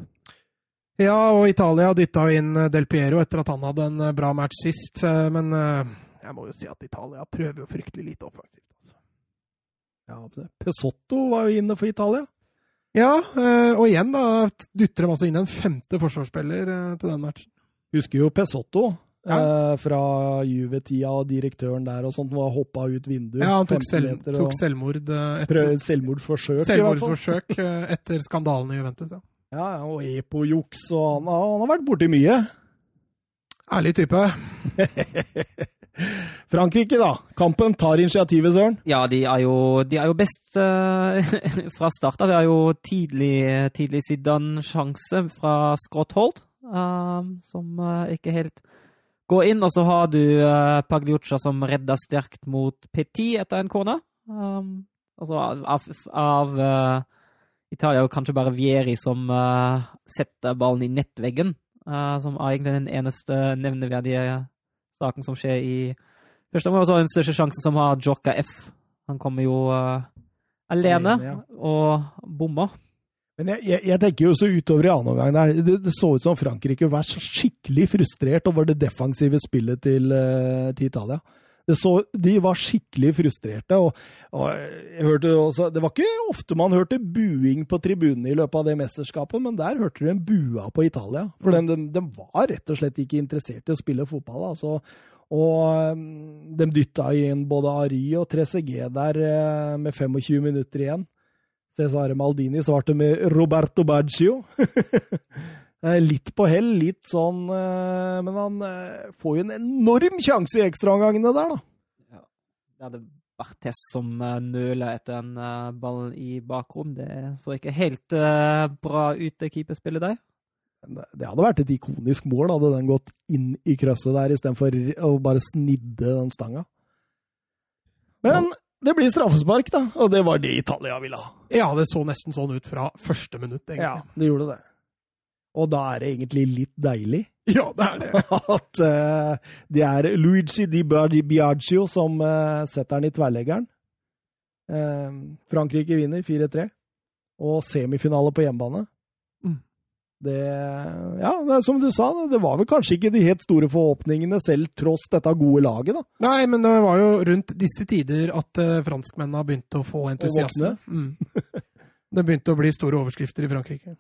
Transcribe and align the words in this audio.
Ja, 1.03 1.17
og 1.35 1.49
Italia 1.51 1.91
dytta 1.97 2.29
inn 2.31 2.53
Del 2.71 2.87
Piero 2.87 3.19
etter 3.23 3.41
at 3.43 3.49
han 3.51 3.65
hadde 3.67 3.87
en 3.91 4.03
bra 4.15 4.33
match 4.37 4.61
sist. 4.63 5.03
eh, 5.03 5.29
Men 5.35 5.51
eh, 5.53 5.95
jeg 6.23 6.35
må 6.37 6.47
jo 6.47 6.55
si 6.57 6.69
at 6.71 6.87
Italia 6.87 7.25
prøver 7.27 7.65
jo 7.65 7.67
fryktelig 7.71 8.05
lite 8.13 8.29
offensivt. 8.29 8.63
altså. 8.85 9.01
Ja, 10.09 10.47
Pesotto 10.63 11.25
var 11.33 11.49
jo 11.49 11.59
inne 11.59 11.77
for 11.77 11.91
Italia. 11.91 12.25
Ja, 12.95 13.17
eh, 13.19 13.73
og 13.75 13.89
igjen 13.91 14.13
da 14.15 14.47
dytter 14.71 15.03
de 15.09 15.11
altså 15.17 15.27
inn 15.27 15.41
en 15.41 15.51
femte 15.51 15.99
forsvarsspiller 15.99 16.71
eh, 16.77 16.95
til 17.03 17.11
den 17.11 17.25
matchen. 17.27 17.51
Husker 17.95 18.23
jo 18.23 18.31
Pesotto. 18.31 18.93
Ja. 19.25 19.39
Eh, 19.41 19.75
fra 19.81 19.99
Juve-tida 20.45 21.09
og 21.11 21.27
direktøren 21.31 21.87
der 21.89 22.05
og 22.05 22.13
sånt, 22.13 22.31
var 22.37 22.51
hoppa 22.53 22.85
ut 22.93 23.07
vinduet. 23.09 23.41
Ja, 23.43 23.55
han 23.57 23.67
tok, 23.71 23.83
selv, 23.89 24.11
meter, 24.13 24.37
tok 24.37 24.53
selvmord 24.59 24.99
eh, 25.01 25.45
etter, 25.47 25.71
selvmordsforsøk, 25.81 26.59
i 26.59 26.59
hvert 26.61 26.69
fall. 26.69 26.77
selvmordsforsøk 26.77 27.57
eh, 27.65 27.87
etter 27.97 28.21
skandalen 28.27 28.75
i 28.77 28.79
Juventus. 28.83 29.15
Ja. 29.17 29.23
Ja, 29.55 29.67
og 29.87 30.03
Epo-juks, 30.03 30.89
og 30.97 31.05
han, 31.21 31.29
har- 31.31 31.49
han 31.53 31.63
har 31.65 31.71
vært 31.77 31.87
borti 31.87 32.09
mye. 32.11 32.39
Ærlig 33.75 33.93
type. 33.97 34.23
Frankrike, 36.51 36.99
da. 36.99 37.13
Kampen 37.39 37.75
tar 37.79 38.01
initiativet, 38.03 38.53
Søren. 38.55 38.77
Ja, 38.89 39.05
de 39.11 39.21
er 39.31 39.45
jo, 39.45 39.55
de 39.87 39.99
er 40.01 40.09
jo 40.11 40.17
best 40.19 40.59
uh, 40.59 41.23
fra 41.77 41.91
start 41.95 42.23
av. 42.25 42.31
Det 42.33 42.37
er 42.41 42.49
jo 42.49 42.57
tidlig, 42.83 43.37
tidlig 43.79 44.03
siden 44.09 44.59
sjanse 44.67 45.23
fra 45.37 45.55
Scott 45.81 46.17
Holt, 46.19 46.43
uh, 46.67 47.23
som 47.47 47.79
uh, 47.79 48.11
ikke 48.15 48.35
helt 48.35 48.59
går 49.31 49.53
inn. 49.53 49.63
Og 49.65 49.71
så 49.75 49.87
har 49.87 50.11
du 50.13 50.21
uh, 50.43 50.83
Pagliuccia 50.91 51.39
som 51.43 51.63
redder 51.63 52.01
sterkt 52.03 52.43
mot 52.51 52.75
Petit 52.93 53.39
etter 53.45 53.63
en 53.63 53.71
corner. 53.73 54.03
Um, 54.29 54.83
altså 55.21 55.39
av, 55.39 55.65
av, 55.71 55.83
av 56.19 56.55
eh, 56.59 57.03
Italia 57.75 58.05
jo 58.05 58.11
kanskje 58.13 58.37
bare 58.37 58.55
Vieri 58.55 58.95
som 58.99 59.27
uh, 59.31 59.85
setter 60.11 60.57
ballen 60.59 60.87
i 60.87 60.93
nettveggen, 60.95 61.55
uh, 61.89 62.17
som 62.23 62.39
er 62.39 62.55
egentlig 62.55 62.77
den 62.79 62.89
eneste 63.01 63.41
nevneverdige 63.61 64.25
saken 65.03 65.27
som 65.27 65.37
skjer 65.39 65.59
i 65.59 65.77
første 66.55 66.71
omgang. 66.71 66.85
Og 66.85 66.89
så 66.89 67.01
den 67.03 67.13
største 67.13 67.37
sjansen 67.37 67.65
som 67.65 67.79
har 67.81 67.99
Joka 67.99 68.37
F. 68.45 68.55
Han 69.11 69.21
kommer 69.21 69.47
jo 69.47 69.59
uh, 69.75 70.07
alene 70.73 71.17
Alene, 71.19 71.33
ja. 71.33 71.37
og 71.59 72.07
bommer. 72.25 72.73
Men 73.39 73.57
jeg, 73.57 73.67
jeg, 73.67 73.83
jeg 73.91 74.01
tenker 74.01 74.29
jo 74.29 74.35
så 74.39 74.47
utover 74.47 74.87
i 74.87 74.91
annen 74.93 75.11
omgang 75.11 75.33
der, 75.35 75.57
det, 75.67 75.81
det 75.83 75.95
så 75.97 76.13
ut 76.15 76.23
som 76.23 76.37
Frankrike 76.39 76.87
var 76.87 77.03
skikkelig 77.03 77.89
frustrert 77.97 78.47
over 78.47 78.69
det 78.69 78.77
defensive 78.79 79.41
spillet 79.43 79.83
til, 79.83 80.15
til 80.79 80.87
Italia. 80.87 81.19
Så, 81.73 81.95
de 82.13 82.35
var 82.45 82.59
skikkelig 82.61 83.15
frustrerte. 83.17 83.79
Og, 83.81 83.97
og 84.37 85.25
også, 85.31 85.71
Det 85.73 85.81
var 85.81 85.95
ikke 85.95 86.27
ofte 86.29 86.59
man 86.59 86.77
hørte 86.77 86.99
buing 87.01 87.65
på 87.69 87.79
tribunene 87.81 88.33
i 88.33 88.37
løpet 88.37 88.61
av 88.61 88.69
det 88.69 88.77
mesterskapet, 88.83 89.41
men 89.41 89.57
der 89.57 89.81
hørte 89.81 90.05
du 90.05 90.11
en 90.13 90.21
bua 90.21 90.69
på 90.75 90.85
Italia. 90.85 91.31
For 91.41 91.57
de, 91.57 91.65
de, 91.71 91.89
de 91.95 92.05
var 92.19 92.53
rett 92.53 92.71
og 92.71 92.81
slett 92.81 93.01
ikke 93.01 93.23
interessert 93.23 93.69
i 93.69 93.75
å 93.75 93.81
spille 93.81 94.09
fotball. 94.09 94.51
Altså. 94.53 94.77
Og 95.33 95.97
um, 95.97 96.05
de 96.59 96.69
dytta 96.71 97.09
inn 97.17 97.47
både 97.49 97.73
Ari 97.87 98.05
og 98.21 98.29
3CG 98.31 98.91
der 98.93 99.21
eh, 99.25 99.77
med 99.81 99.97
25 99.97 100.45
minutter 100.45 100.85
igjen. 100.85 101.07
Cesare 101.75 102.15
Maldini 102.15 102.63
svarte 102.63 102.95
med 102.95 103.25
Roberto 103.33 103.83
Baggio. 103.89 104.43
Eh, 105.85 105.99
litt 106.01 106.31
på 106.37 106.47
hell, 106.49 106.71
litt 106.81 107.03
sånn 107.11 107.43
eh, 107.53 108.21
Men 108.25 108.37
han 108.39 108.63
eh, 108.65 109.11
får 109.21 109.37
jo 109.37 109.43
en 109.45 109.53
enorm 109.59 110.17
sjanse 110.25 110.57
i 110.63 110.65
ekstraomgangene 110.65 111.33
der, 111.37 111.51
da. 111.53 112.21
Det 112.75 112.87
hadde 112.89 113.01
vært 113.41 113.59
Tess 113.67 113.81
som 113.93 114.09
nøler 114.17 114.95
etter 114.95 115.19
en 115.19 115.35
ball 115.81 116.13
i 116.17 116.39
bakrom. 116.45 116.93
Det 116.97 117.09
så 117.43 117.57
ikke 117.57 117.73
helt 117.75 118.15
bra 118.85 119.05
ut, 119.19 119.35
det 119.43 119.49
keeperspillet 119.51 120.05
der. 120.05 120.19
Det- 120.85 121.27
hadde 121.27 121.43
vært 121.43 121.63
et 121.65 121.73
ikonisk 121.75 122.27
mål, 122.31 122.53
hadde 122.55 122.71
den 122.77 122.87
gått 122.91 123.11
inn 123.33 123.57
i 123.67 123.75
krøsset 123.81 124.15
der 124.15 124.35
istedenfor 124.37 124.77
å 125.03 125.11
bare 125.23 125.43
snidde 125.43 126.05
den 126.21 126.31
stanga. 126.35 126.63
Men 128.23 128.53
det 128.85 128.95
blir 128.97 129.11
straffespark, 129.11 129.71
da, 129.73 129.83
og 129.97 130.13
det 130.13 130.23
var 130.27 130.39
det 130.39 130.55
Italia 130.61 131.01
ville 131.03 131.19
ha. 131.19 131.33
Ja, 131.51 131.73
det 131.75 131.89
så 131.91 132.05
nesten 132.07 132.37
sånn 132.37 132.55
ut 132.55 132.69
fra 132.69 132.91
første 133.01 133.41
minutt, 133.41 133.65
egentlig. 133.67 133.83
Ja, 133.83 134.03
det 134.15 134.29
gjorde 134.31 134.51
det. 134.55 134.61
Og 135.55 135.71
da 135.71 135.85
er 135.95 136.03
det 136.03 136.11
egentlig 136.15 136.45
litt 136.51 136.73
deilig 136.75 137.23
Ja, 137.51 137.69
det 137.77 137.87
er 137.87 138.01
det. 138.01 138.23
at 138.57 138.81
uh, 138.83 139.53
det 139.69 139.85
er 139.87 140.09
Luigi 140.19 140.67
Di 140.71 140.83
Biagi- 140.89 141.23
Biagio 141.27 141.85
som 141.91 142.17
uh, 142.23 142.65
setter 142.71 142.99
den 143.03 143.11
i 143.11 143.15
tverrleggeren. 143.15 143.67
Uh, 144.73 145.37
Frankrike 145.53 145.99
vinner 145.99 146.25
4-3. 146.25 146.67
Og 147.45 147.61
semifinale 147.67 148.33
på 148.35 148.47
hjemmebane. 148.47 148.85
Mm. 149.45 149.59
Det, 150.25 150.39
ja, 151.21 151.33
det 151.51 151.61
som 151.67 151.79
du 151.83 151.91
sa, 151.93 152.09
det 152.31 152.41
var 152.41 152.57
vel 152.61 152.69
kanskje 152.71 152.97
ikke 152.97 153.13
de 153.13 153.25
helt 153.27 153.45
store 153.45 153.69
forhåpningene 153.69 154.39
selv, 154.41 154.71
tross 154.79 155.05
dette 155.13 155.35
gode 155.37 155.65
laget, 155.67 155.99
da. 155.99 156.05
Nei, 156.25 156.47
men 156.49 156.65
det 156.65 156.73
var 156.87 157.03
jo 157.03 157.11
rundt 157.29 157.53
disse 157.61 157.85
tider 157.91 158.33
at 158.33 158.63
uh, 158.63 158.79
franskmennene 158.87 159.45
begynte 159.45 159.83
å 159.83 159.87
få 159.87 160.07
entusiasme. 160.15 160.75
Mm. 160.89 161.61
det 162.17 162.25
begynte 162.25 162.55
å 162.55 162.61
bli 162.63 162.73
store 162.73 163.03
overskrifter 163.03 163.45
i 163.45 163.53
Frankrike. 163.53 163.99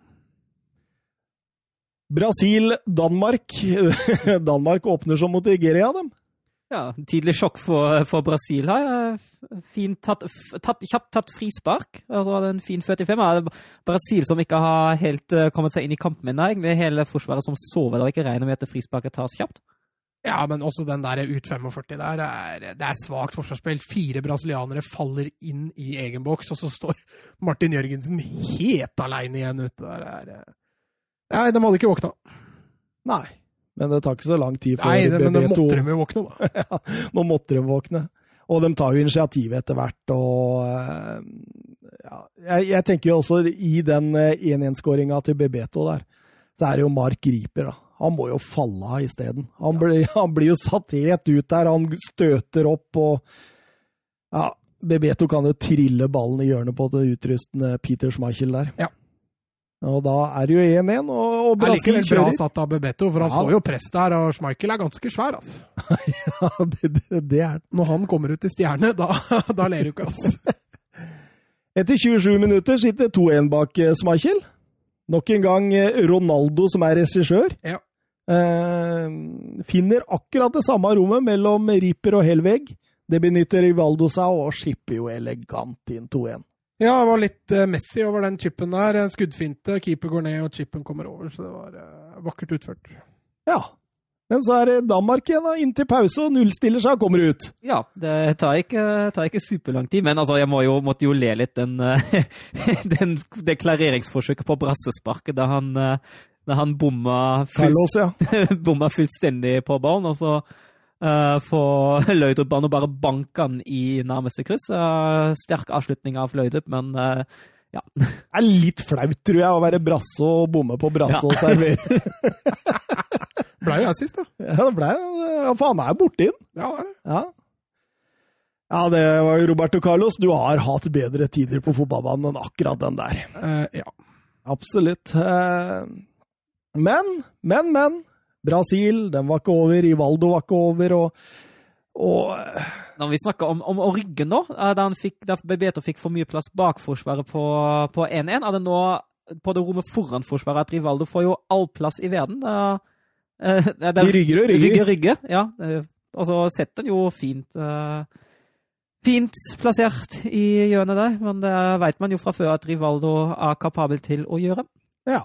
Brasil-Danmark. 2.12 3.56
Danmark 4.50 4.86
åpner 4.86 5.16
som 5.16 5.32
mot 5.32 5.46
Nigeria, 5.46 5.92
dem. 5.92 6.10
Ja, 6.72 6.88
Tidlig 7.06 7.36
sjokk 7.38 7.58
for, 7.60 8.02
for 8.08 8.24
Brasil 8.26 8.70
her. 8.70 9.18
Fint 9.74 10.00
tatt, 10.02 10.24
tatt, 10.64 10.82
kjapt 10.88 11.10
tatt 11.14 11.30
frispark. 11.36 12.02
Altså 12.08 12.40
en 12.48 12.62
fin 12.64 12.82
45. 12.82 13.52
Brasil 13.86 14.26
som 14.28 14.40
ikke 14.42 14.60
har 14.62 14.98
helt 15.02 15.36
uh, 15.36 15.50
kommet 15.54 15.74
seg 15.76 15.86
inn 15.86 15.94
i 15.94 16.00
kampen 16.00 16.26
min. 16.30 16.40
Egentlig 16.40 16.74
hele 16.80 17.06
forsvaret 17.08 17.46
som 17.46 17.58
sover 17.70 18.02
og 18.02 18.10
ikke 18.10 18.26
regner 18.26 18.48
med 18.48 18.58
at 18.58 18.70
frisparket 18.70 19.14
tas 19.14 19.36
kjapt. 19.38 19.62
Ja, 20.24 20.38
men 20.48 20.64
også 20.64 20.86
den 20.88 21.02
der 21.04 21.20
ut 21.28 21.46
45 21.46 21.98
der, 22.00 22.20
er, 22.24 22.62
det 22.80 22.86
er 22.88 22.96
svakt 22.96 23.36
forsvarsspill. 23.36 23.82
Fire 23.84 24.22
brasilianere 24.24 24.80
faller 24.80 25.28
inn 25.44 25.66
i 25.76 25.98
egen 26.00 26.24
boks, 26.24 26.48
og 26.54 26.62
så 26.62 26.70
står 26.72 26.96
Martin 27.44 27.76
Jørgensen 27.76 28.22
helt 28.24 29.04
aleine 29.04 29.42
igjen 29.42 29.66
ute 29.66 29.84
der. 29.84 30.06
Det 30.24 30.38
er, 30.38 30.54
Nei, 31.34 31.48
de 31.52 31.62
hadde 31.64 31.80
ikke 31.80 31.90
våkna. 31.90 32.12
Nei. 33.10 33.24
Men 33.74 33.90
det 33.90 34.00
tar 34.04 34.16
ikke 34.16 34.30
så 34.30 34.38
lang 34.38 34.56
tid 34.62 34.78
før 34.78 34.92
Nei, 34.92 35.06
det, 35.10 35.18
men 35.18 35.34
nå 35.34 35.42
måtte 35.50 35.78
de 35.80 35.90
jo 35.90 35.98
våkne, 35.98 36.22
da. 36.28 36.48
ja, 36.62 36.80
nå 37.16 37.24
måtte 37.26 37.56
de 37.56 37.62
våkne. 37.66 38.02
Og 38.54 38.60
de 38.60 38.70
tar 38.76 38.94
jo 38.94 39.02
initiativet 39.02 39.62
etter 39.62 39.78
hvert, 39.78 40.12
og 40.12 40.66
eh, 40.68 41.22
ja, 42.04 42.18
jeg, 42.44 42.66
jeg, 42.68 42.86
tenker 42.90 43.10
jo 43.10 43.16
også 43.22 43.38
i 43.48 43.78
den 43.86 44.10
1-1-skåringa 44.12 45.16
eh, 45.16 45.24
til 45.24 45.38
Bebeto 45.40 45.86
der, 45.88 46.04
så 46.60 46.68
er 46.68 46.76
det 46.76 46.84
jo 46.84 46.92
Mark 46.92 47.22
Griper, 47.24 47.70
da. 47.70 47.78
Han 48.04 48.16
må 48.18 48.26
jo 48.28 48.40
falle 48.42 48.90
av 48.98 49.04
isteden. 49.06 49.46
Han, 49.62 49.80
ja. 49.94 50.10
han 50.18 50.34
blir 50.36 50.52
jo 50.52 50.58
satt 50.60 50.92
helt 50.98 51.30
ut 51.30 51.48
der, 51.48 51.70
han 51.72 51.88
støter 52.04 52.70
opp 52.70 53.00
og 53.00 53.40
Ja, 54.34 54.50
Bebeto 54.84 55.28
kan 55.30 55.46
jo 55.46 55.54
trille 55.56 56.10
ballen 56.12 56.42
i 56.44 56.50
hjørnet 56.50 56.76
på 56.76 56.90
den 56.92 57.14
utrustende 57.14 57.78
Peter 57.80 58.10
Schmeichel 58.12 58.52
der. 58.52 58.72
Ja. 58.76 58.90
Og 59.84 60.00
da 60.04 60.16
er 60.40 60.48
det 60.48 60.54
jo 60.56 60.64
1-1, 60.80 61.10
og, 61.12 61.32
og 61.50 61.56
Brasil 61.60 61.98
kjører. 61.98 62.22
Bra 62.22 62.36
satt 62.38 62.60
av 62.62 62.68
Bebeto, 62.70 63.10
for 63.12 63.24
han 63.26 63.32
ja. 63.32 63.40
får 63.42 63.52
jo 63.52 63.60
press 63.66 63.88
der, 63.92 64.16
og 64.16 64.36
Schmeichel 64.36 64.72
er 64.72 64.80
ganske 64.80 65.12
svær, 65.12 65.36
altså. 65.40 65.64
ja, 66.14 66.50
det, 66.72 66.90
det, 66.96 67.22
det, 67.30 67.40
er 67.44 67.58
Når 67.74 67.90
han 67.90 68.06
kommer 68.10 68.32
ut 68.32 68.46
i 68.48 68.52
stjerne, 68.52 68.94
da, 68.96 69.10
da 69.58 69.68
ler 69.72 69.84
du 69.84 69.92
ikke, 69.92 70.08
altså. 70.08 70.54
Etter 71.80 71.98
27 71.98 72.38
minutter 72.38 72.78
sitter 72.78 73.10
2-1 73.10 73.50
bak 73.52 73.82
eh, 73.82 73.96
Schmeichel. 73.98 74.38
Nok 75.10 75.34
en 75.34 75.44
gang 75.44 75.68
eh, 75.74 76.00
Ronaldo 76.06 76.68
som 76.70 76.86
er 76.86 77.00
regissør. 77.02 77.56
Ja. 77.66 77.80
Eh, 78.30 79.08
finner 79.68 80.06
akkurat 80.06 80.54
det 80.54 80.62
samme 80.64 80.94
rommet 80.96 81.26
mellom 81.26 81.68
Riper 81.68 82.20
og 82.20 82.24
Helveg. 82.24 82.70
Det 83.10 83.20
benytter 83.20 83.66
Rivaldo 83.66 84.08
seg 84.08 84.38
og 84.38 84.54
skipper 84.56 85.00
jo 85.02 85.10
elegant 85.12 85.92
inn 85.92 86.06
2-1. 86.08 86.46
Ja, 86.82 86.98
det 87.00 87.06
var 87.06 87.22
litt 87.22 87.54
uh, 87.54 87.64
Messi 87.70 88.02
over 88.02 88.24
den 88.26 88.36
chipen 88.40 88.74
der. 88.74 88.98
En 89.04 89.12
skuddfinte, 89.12 89.78
keeper 89.82 90.10
går 90.10 90.26
ned, 90.26 90.40
og 90.42 90.54
chipen 90.54 90.82
kommer 90.86 91.06
over. 91.10 91.30
Så 91.30 91.44
det 91.44 91.52
var 91.52 91.76
uh, 91.78 92.20
vakkert 92.26 92.56
utført. 92.58 92.90
Ja. 93.46 93.60
Men 94.32 94.40
så 94.42 94.56
er 94.56 94.70
det 94.70 94.88
Danmark 94.88 95.28
igjen, 95.28 95.44
da, 95.44 95.52
inntil 95.60 95.86
pause, 95.86 96.24
og 96.24 96.32
nullstiller 96.34 96.82
seg 96.82 96.96
og 96.96 97.04
kommer 97.04 97.22
ut. 97.28 97.46
Ja, 97.62 97.82
det 97.92 98.14
tar 98.40 98.58
ikke, 98.58 98.84
tar 99.14 99.28
ikke 99.28 99.42
superlang 99.44 99.86
tid, 99.92 100.02
men 100.06 100.18
altså, 100.18 100.38
jeg 100.40 100.48
må 100.50 100.62
jo, 100.64 100.78
måtte 100.82 101.04
jo 101.04 101.12
le 101.14 101.34
litt 101.42 101.52
den, 101.60 101.76
den, 102.94 103.18
det 103.44 103.58
klareringsforsøket 103.60 104.48
på 104.48 104.56
brassesparket 104.64 105.36
da 105.36 105.46
han, 105.52 105.74
da 105.76 106.56
han 106.56 106.72
bomma, 106.80 107.18
fullst, 107.52 108.00
ja. 108.00 108.08
bomma 108.66 108.88
fullstendig 108.90 109.58
på 109.68 109.76
ballen. 109.84 110.08
og 110.08 110.16
så 110.18 110.38
Uh, 111.04 111.36
få 111.44 111.60
Løydrup 112.16 112.54
og 112.56 112.70
bare 112.72 112.88
banke 112.88 113.44
han 113.44 113.58
i 113.68 114.00
nærmeste 114.06 114.44
kryss. 114.46 114.70
Uh, 114.72 115.34
sterk 115.36 115.68
avslutning 115.74 116.16
av 116.20 116.32
Løydrup, 116.32 116.64
men 116.72 116.94
uh, 116.96 117.20
ja. 117.74 117.82
Det 117.98 118.40
er 118.40 118.46
litt 118.46 118.80
flaut, 118.88 119.18
tror 119.26 119.40
jeg, 119.42 119.50
å 119.50 119.60
være 119.60 119.82
brasse 119.84 120.24
og 120.24 120.48
bomme 120.54 120.78
på 120.80 120.88
brasse 120.94 121.20
ja. 121.20 121.28
og 121.28 121.36
servere. 121.36 121.98
blei 123.64 123.80
jo 123.82 123.88
jeg 123.90 123.98
sist, 124.00 124.16
da. 124.16 124.24
Ja, 124.46 124.56
det 124.62 124.70
blei 124.76 124.92
ja, 124.94 125.52
For 125.56 125.72
han 125.72 125.82
er 125.84 125.98
borti 125.98 126.30
den. 126.30 126.40
Ja, 126.56 126.70
det 126.70 126.78
er 126.78 126.88
det. 126.88 126.96
Ja. 127.12 127.22
ja, 128.76 128.82
det 128.96 129.04
var 129.28 129.42
jo 129.42 129.50
Roberto 129.52 129.82
Carlos. 129.84 130.18
Du 130.20 130.30
har 130.32 130.64
hatt 130.64 130.88
bedre 130.94 131.28
tider 131.28 131.60
på 131.64 131.76
fotballbanen 131.76 132.32
enn 132.32 132.40
akkurat 132.40 132.80
den 132.80 132.96
der. 133.00 133.22
ja. 133.82 133.92
Absolutt. 134.44 135.14
men, 136.76 137.14
men, 137.40 137.70
men. 137.72 138.02
Brasil, 138.44 139.08
den 139.12 139.26
var 139.28 139.42
ikke 139.42 139.54
over. 139.54 139.80
Rivaldo 139.82 140.34
var 140.34 140.44
ikke 140.44 140.60
over. 140.68 140.94
og, 140.98 141.26
og 141.94 142.36
Når 143.00 143.10
vi 143.10 143.22
snakker 143.24 143.46
om, 143.46 143.62
om 143.62 143.80
nå, 143.80 144.44
da, 144.50 144.74
han 144.82 144.98
fikk, 144.98 145.22
da 145.26 145.38
Bebeto 145.42 145.82
fikk 145.84 145.98
for 146.02 146.14
mye 146.14 146.28
plass 146.28 146.50
bak 146.54 146.82
forsvaret 146.82 147.26
på 147.26 148.06
1-1, 148.06 148.34
er 148.40 148.56
det 148.58 148.62
nå 148.62 148.80
på 149.44 149.54
det 149.56 149.62
rommet 149.64 149.88
foran 149.92 150.26
forsvaret 150.26 150.66
at 150.66 150.74
Rivaldo 150.74 151.06
får 151.08 151.24
jo 151.24 151.38
all 151.52 151.66
plass 151.72 152.00
i 152.02 152.10
verden. 152.12 152.42
Da, 152.42 152.78
eh, 153.40 153.64
De 153.64 154.04
rygger 154.12 154.42
og 154.42 154.50
rygger. 154.50 154.68
rygger, 154.68 154.86
rygger 154.86 155.16
ja. 155.30 155.46
Og 156.14 156.28
så 156.28 156.36
setter 156.54 156.84
han 156.84 156.92
jo 156.92 157.08
fint 157.10 157.46
uh, 157.58 158.04
Fint 159.04 159.36
plassert 159.60 160.22
i 160.24 160.70
hjørnet 160.70 160.96
der, 160.96 161.16
men 161.20 161.40
det 161.42 161.52
vet 161.82 161.98
man 162.00 162.14
jo 162.14 162.18
fra 162.22 162.32
før 162.32 162.54
at 162.54 162.62
Rivaldo 162.64 163.34
er 163.36 163.58
kapabel 163.60 164.00
til 164.00 164.22
å 164.24 164.38
gjøre. 164.40 164.64
Ja. 165.04 165.20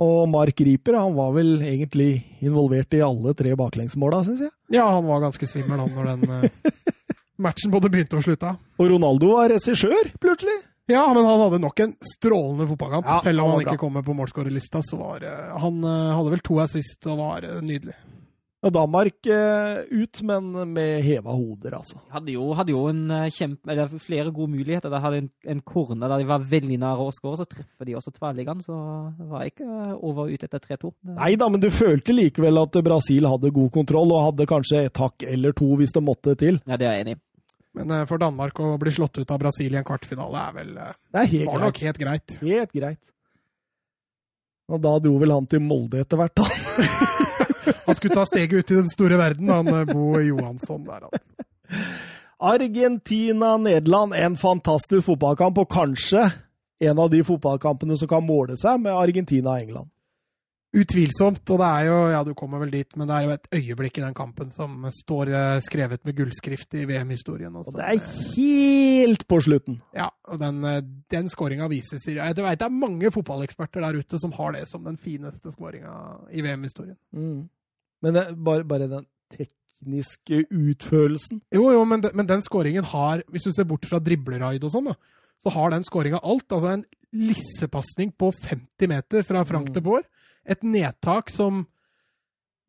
Og 0.00 0.24
Mark 0.32 0.60
Riper 0.64 0.96
han 0.96 1.12
var 1.16 1.34
vel 1.36 1.58
egentlig 1.60 2.22
involvert 2.40 2.94
i 2.96 3.02
alle 3.04 3.34
tre 3.36 3.52
baklengsmåla, 3.58 4.22
syns 4.24 4.46
jeg. 4.46 4.52
Ja, 4.72 4.86
han 4.94 5.04
var 5.08 5.20
ganske 5.26 5.48
svimmel 5.48 5.82
han 5.82 5.92
når 5.92 6.08
den 6.14 6.24
uh, 6.30 6.72
matchen 7.44 7.72
både 7.74 7.90
begynte 7.92 8.16
og 8.16 8.24
slutta. 8.24 8.54
Og 8.80 8.92
Ronaldo 8.94 9.34
var 9.36 9.52
regissør, 9.52 10.12
plutselig. 10.22 10.56
Ja, 10.90 11.04
men 11.14 11.22
han 11.28 11.42
hadde 11.44 11.60
nok 11.62 11.82
en 11.84 11.92
strålende 12.16 12.66
fotballkamp. 12.66 13.06
Ja, 13.06 13.18
Selv 13.22 13.44
om 13.44 13.52
han, 13.52 13.60
han 13.60 13.68
ikke 13.68 13.82
kom 13.84 13.92
med 13.98 14.06
på 14.08 14.16
målskårerlista, 14.16 14.80
så 14.82 14.98
var 14.98 15.26
uh, 15.28 15.58
han 15.66 15.84
uh, 15.84 16.14
hadde 16.16 16.32
vel 16.38 16.46
to 16.48 16.56
assist 16.64 17.10
og 17.10 17.20
var 17.20 17.50
nydelig. 17.60 17.98
Og 18.60 18.72
Danmark 18.74 19.24
eh, 19.24 19.78
ut, 19.88 20.18
men 20.28 20.50
med 20.74 20.98
heva 21.00 21.32
hoder, 21.32 21.78
altså. 21.78 21.96
Hadde 22.12 22.34
jo, 22.34 22.50
hadde 22.58 22.74
jo 22.74 22.82
en 22.90 23.06
eh, 23.16 23.30
kjempe, 23.32 23.64
eller 23.72 23.88
flere 24.04 24.32
gode 24.36 24.52
muligheter. 24.52 24.92
De 24.92 25.00
hadde 25.00 25.20
en, 25.22 25.30
en 25.54 25.62
korne 25.64 26.04
der 26.04 26.20
de 26.20 26.28
var 26.28 26.44
veldig 26.50 26.76
nære 26.82 27.06
å 27.06 27.14
skåre, 27.16 27.38
så 27.40 27.48
treffer 27.48 27.88
de 27.88 27.96
også 27.96 28.12
tverrliggende. 28.18 28.66
Så 28.66 28.76
var 29.30 29.46
jeg 29.46 29.54
ikke 29.54 29.96
over 29.96 30.28
ut 30.28 30.44
etter 30.44 30.60
3-2. 30.66 30.92
Nei 31.16 31.32
da, 31.40 31.48
men 31.48 31.64
du 31.64 31.70
følte 31.72 32.12
likevel 32.12 32.60
at 32.60 32.76
Brasil 32.84 33.30
hadde 33.30 33.54
god 33.56 33.72
kontroll, 33.78 34.12
og 34.12 34.26
hadde 34.28 34.48
kanskje 34.50 34.84
et 34.90 35.02
hakk 35.06 35.24
eller 35.24 35.56
to 35.56 35.72
hvis 35.80 35.96
det 35.96 36.04
måtte 36.04 36.36
til. 36.40 36.60
Ja, 36.68 36.76
det 36.76 36.90
er 36.90 36.98
jeg 36.98 37.06
enig 37.06 37.16
i. 37.16 37.22
Men 37.80 37.94
for 38.10 38.20
Danmark 38.20 38.60
å 38.60 38.74
bli 38.82 38.92
slått 38.92 39.22
ut 39.22 39.30
av 39.30 39.40
Brasil 39.40 39.72
i 39.72 39.78
en 39.78 39.86
kvartfinale 39.86 40.40
er 40.42 40.56
vel 40.56 40.72
det 40.74 41.20
er 41.22 41.28
helt 41.36 41.52
var 41.52 41.62
nok 41.68 41.80
helt 41.86 42.00
greit. 42.02 42.34
Helt 42.42 42.74
greit. 42.74 43.00
Og 44.70 44.82
da 44.82 44.98
dro 45.02 45.14
vel 45.22 45.32
han 45.32 45.48
til 45.48 45.62
Molde 45.64 46.02
etter 46.02 46.20
hvert, 46.20 46.42
da. 46.42 47.46
Han 47.86 47.94
skulle 47.98 48.14
ta 48.14 48.26
steget 48.26 48.52
ut 48.52 48.70
i 48.70 48.78
den 48.80 48.90
store 48.90 49.18
verden, 49.20 49.48
han 49.48 49.68
eh, 49.68 49.84
Bo 49.88 50.20
Johansson 50.20 50.84
der, 50.86 51.08
altså. 51.08 51.48
Argentina-Nederland, 52.40 54.14
en 54.16 54.36
fantastisk 54.40 55.04
fotballkamp, 55.10 55.58
og 55.60 55.68
kanskje 55.70 56.30
en 56.80 56.98
av 56.98 57.10
de 57.12 57.20
fotballkampene 57.24 57.98
som 58.00 58.08
kan 58.08 58.24
måle 58.24 58.56
seg 58.56 58.80
med 58.80 58.96
Argentina-England. 58.96 59.90
Utvilsomt, 60.70 61.42
og 61.50 61.58
det 61.58 61.66
er 61.66 61.86
jo 61.88 61.94
Ja, 62.12 62.20
du 62.22 62.30
kommer 62.38 62.60
vel 62.62 62.70
dit, 62.70 62.94
men 62.94 63.08
det 63.10 63.14
er 63.16 63.24
jo 63.26 63.32
et 63.34 63.48
øyeblikk 63.58 63.96
i 63.98 64.04
den 64.04 64.14
kampen 64.14 64.52
som 64.54 64.84
står 64.94 65.30
eh, 65.34 65.62
skrevet 65.66 66.04
med 66.06 66.14
gullskrift 66.14 66.76
i 66.78 66.84
VM-historien. 66.86 67.56
Og 67.58 67.72
det 67.74 67.88
er 67.88 68.04
helt 68.36 69.24
på 69.26 69.40
slutten! 69.42 69.80
Ja, 69.96 70.06
og 70.30 70.38
den, 70.38 70.62
eh, 70.64 70.84
den 71.10 71.30
skåringa 71.32 71.66
vises 71.72 72.06
i 72.06 72.14
Jeg 72.14 72.36
vet 72.38 72.60
det 72.60 72.68
er 72.68 72.76
mange 72.86 73.10
fotballeksperter 73.10 73.82
der 73.82 73.98
ute 73.98 74.20
som 74.22 74.34
har 74.36 74.54
det 74.54 74.68
som 74.70 74.86
den 74.86 74.96
fineste 74.96 75.50
skåringa 75.50 75.94
i 76.30 76.44
VM-historien. 76.46 76.98
Mm. 77.10 77.48
Men 78.02 78.14
det, 78.14 78.24
bare, 78.38 78.64
bare, 78.64 78.86
den 78.86 79.10
tekniske 79.34 80.44
utførelsen? 80.54 81.42
Jo, 81.50 81.66
jo, 81.74 81.82
men, 81.84 82.06
de, 82.06 82.14
men 82.14 82.30
den 82.30 82.46
skåringen 82.46 82.86
har, 82.94 83.26
hvis 83.26 83.50
du 83.50 83.52
ser 83.52 83.66
bort 83.66 83.90
fra 83.90 83.98
dribleraid 83.98 84.62
og 84.62 84.70
sånn, 84.70 84.94
så 85.42 85.50
har 85.50 85.74
den 85.74 85.82
skåringa 85.82 86.22
alt. 86.22 86.46
Altså 86.46 86.76
en 86.76 86.86
lissepasning 87.10 88.14
på 88.14 88.30
50 88.30 88.86
meter 88.94 89.26
fra 89.26 89.42
Frank 89.42 89.72
mm. 89.72 89.74
de 89.74 89.82
Boer. 89.82 90.06
Et 90.50 90.64
nedtak 90.66 91.30
som 91.30 91.66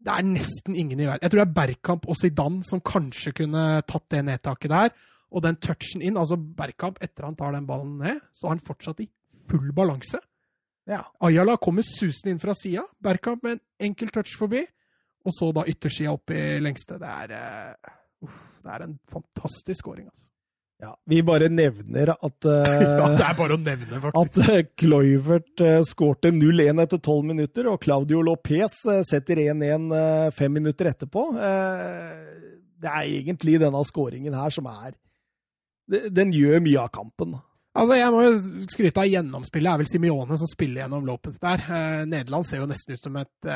Det 0.02 0.14
er 0.14 0.26
nesten 0.26 0.76
ingen 0.76 1.00
i 1.00 1.06
verden 1.06 1.26
Jeg 1.26 1.32
tror 1.32 1.42
det 1.42 1.48
er 1.48 1.58
Bergkamp 1.60 2.08
og 2.10 2.18
Zidane 2.18 2.66
som 2.66 2.82
kanskje 2.82 3.34
kunne 3.38 3.82
tatt 3.86 4.08
det 4.14 4.26
nedtaket 4.26 4.74
der. 4.74 4.94
Og 5.32 5.44
den 5.46 5.60
touchen 5.62 6.02
inn 6.02 6.18
Altså, 6.18 6.38
Bergkamp, 6.38 7.00
etter 7.02 7.28
han 7.28 7.38
tar 7.40 7.54
den 7.56 7.68
ballen 7.70 7.98
ned, 8.02 8.20
så 8.34 8.48
har 8.48 8.58
han 8.58 8.66
fortsatt 8.66 9.04
i 9.04 9.10
full 9.50 9.72
balanse. 9.76 10.20
Ja. 10.90 11.04
Ayala 11.24 11.58
kommer 11.62 11.86
susende 11.86 12.34
inn 12.34 12.42
fra 12.42 12.56
sida. 12.58 12.84
Bergkamp 13.04 13.44
med 13.46 13.60
en 13.60 13.92
enkel 13.92 14.10
touch 14.10 14.34
forbi. 14.38 14.66
Og 15.22 15.36
så 15.38 15.52
da 15.54 15.68
yttersida 15.70 16.16
opp 16.16 16.34
i 16.34 16.42
lengste. 16.60 16.98
Det 17.00 17.12
er, 17.14 17.36
uh, 18.26 18.42
det 18.66 18.74
er 18.74 18.86
en 18.88 18.98
fantastisk 19.12 19.84
scoring, 19.84 20.10
altså. 20.10 20.31
Ja, 20.82 20.96
Vi 21.06 21.20
bare 21.22 21.46
nevner 21.54 22.10
at 22.16 22.48
uh, 22.50 22.72
Ja, 23.02 23.10
det 23.14 23.26
er 23.28 23.36
bare 23.38 23.58
å 23.58 23.62
nevne, 23.62 24.00
faktisk. 24.02 24.40
At 24.42 24.50
uh, 24.50 24.64
Kluivert 24.82 25.62
uh, 25.62 25.84
skårte 25.86 26.32
0-1 26.34 26.82
etter 26.82 26.98
12 26.98 27.28
minutter, 27.30 27.70
og 27.70 27.78
Claudio 27.84 28.24
Lopez 28.26 28.80
uh, 28.90 29.04
setter 29.06 29.44
1-1 29.44 30.34
fem 30.34 30.58
minutter 30.58 30.90
etterpå. 30.90 31.28
det 32.82 32.90
er 32.90 33.14
egentlig 33.20 33.60
denne 33.62 33.84
skåringen 33.86 34.34
her 34.34 34.54
som 34.54 34.66
er 34.72 34.96
Den 36.10 36.34
gjør 36.34 36.64
mye 36.66 36.82
av 36.82 36.90
kampen. 36.96 37.38
Altså, 37.78 37.96
Jeg 38.00 38.12
må 38.12 38.24
jo 38.26 38.66
skryte 38.74 39.04
av 39.04 39.12
gjennomspillet. 39.12 39.70
Det 39.70 39.74
er 39.74 39.84
vel 39.84 39.92
Simione 39.92 40.40
som 40.42 40.50
spiller 40.50 40.84
gjennom 40.84 41.06
Lopez 41.06 41.38
der. 41.40 41.62
Nederland 42.10 42.48
ser 42.48 42.64
jo 42.64 42.70
nesten 42.72 42.98
ut 42.98 43.06
som 43.06 43.22
et 43.22 43.52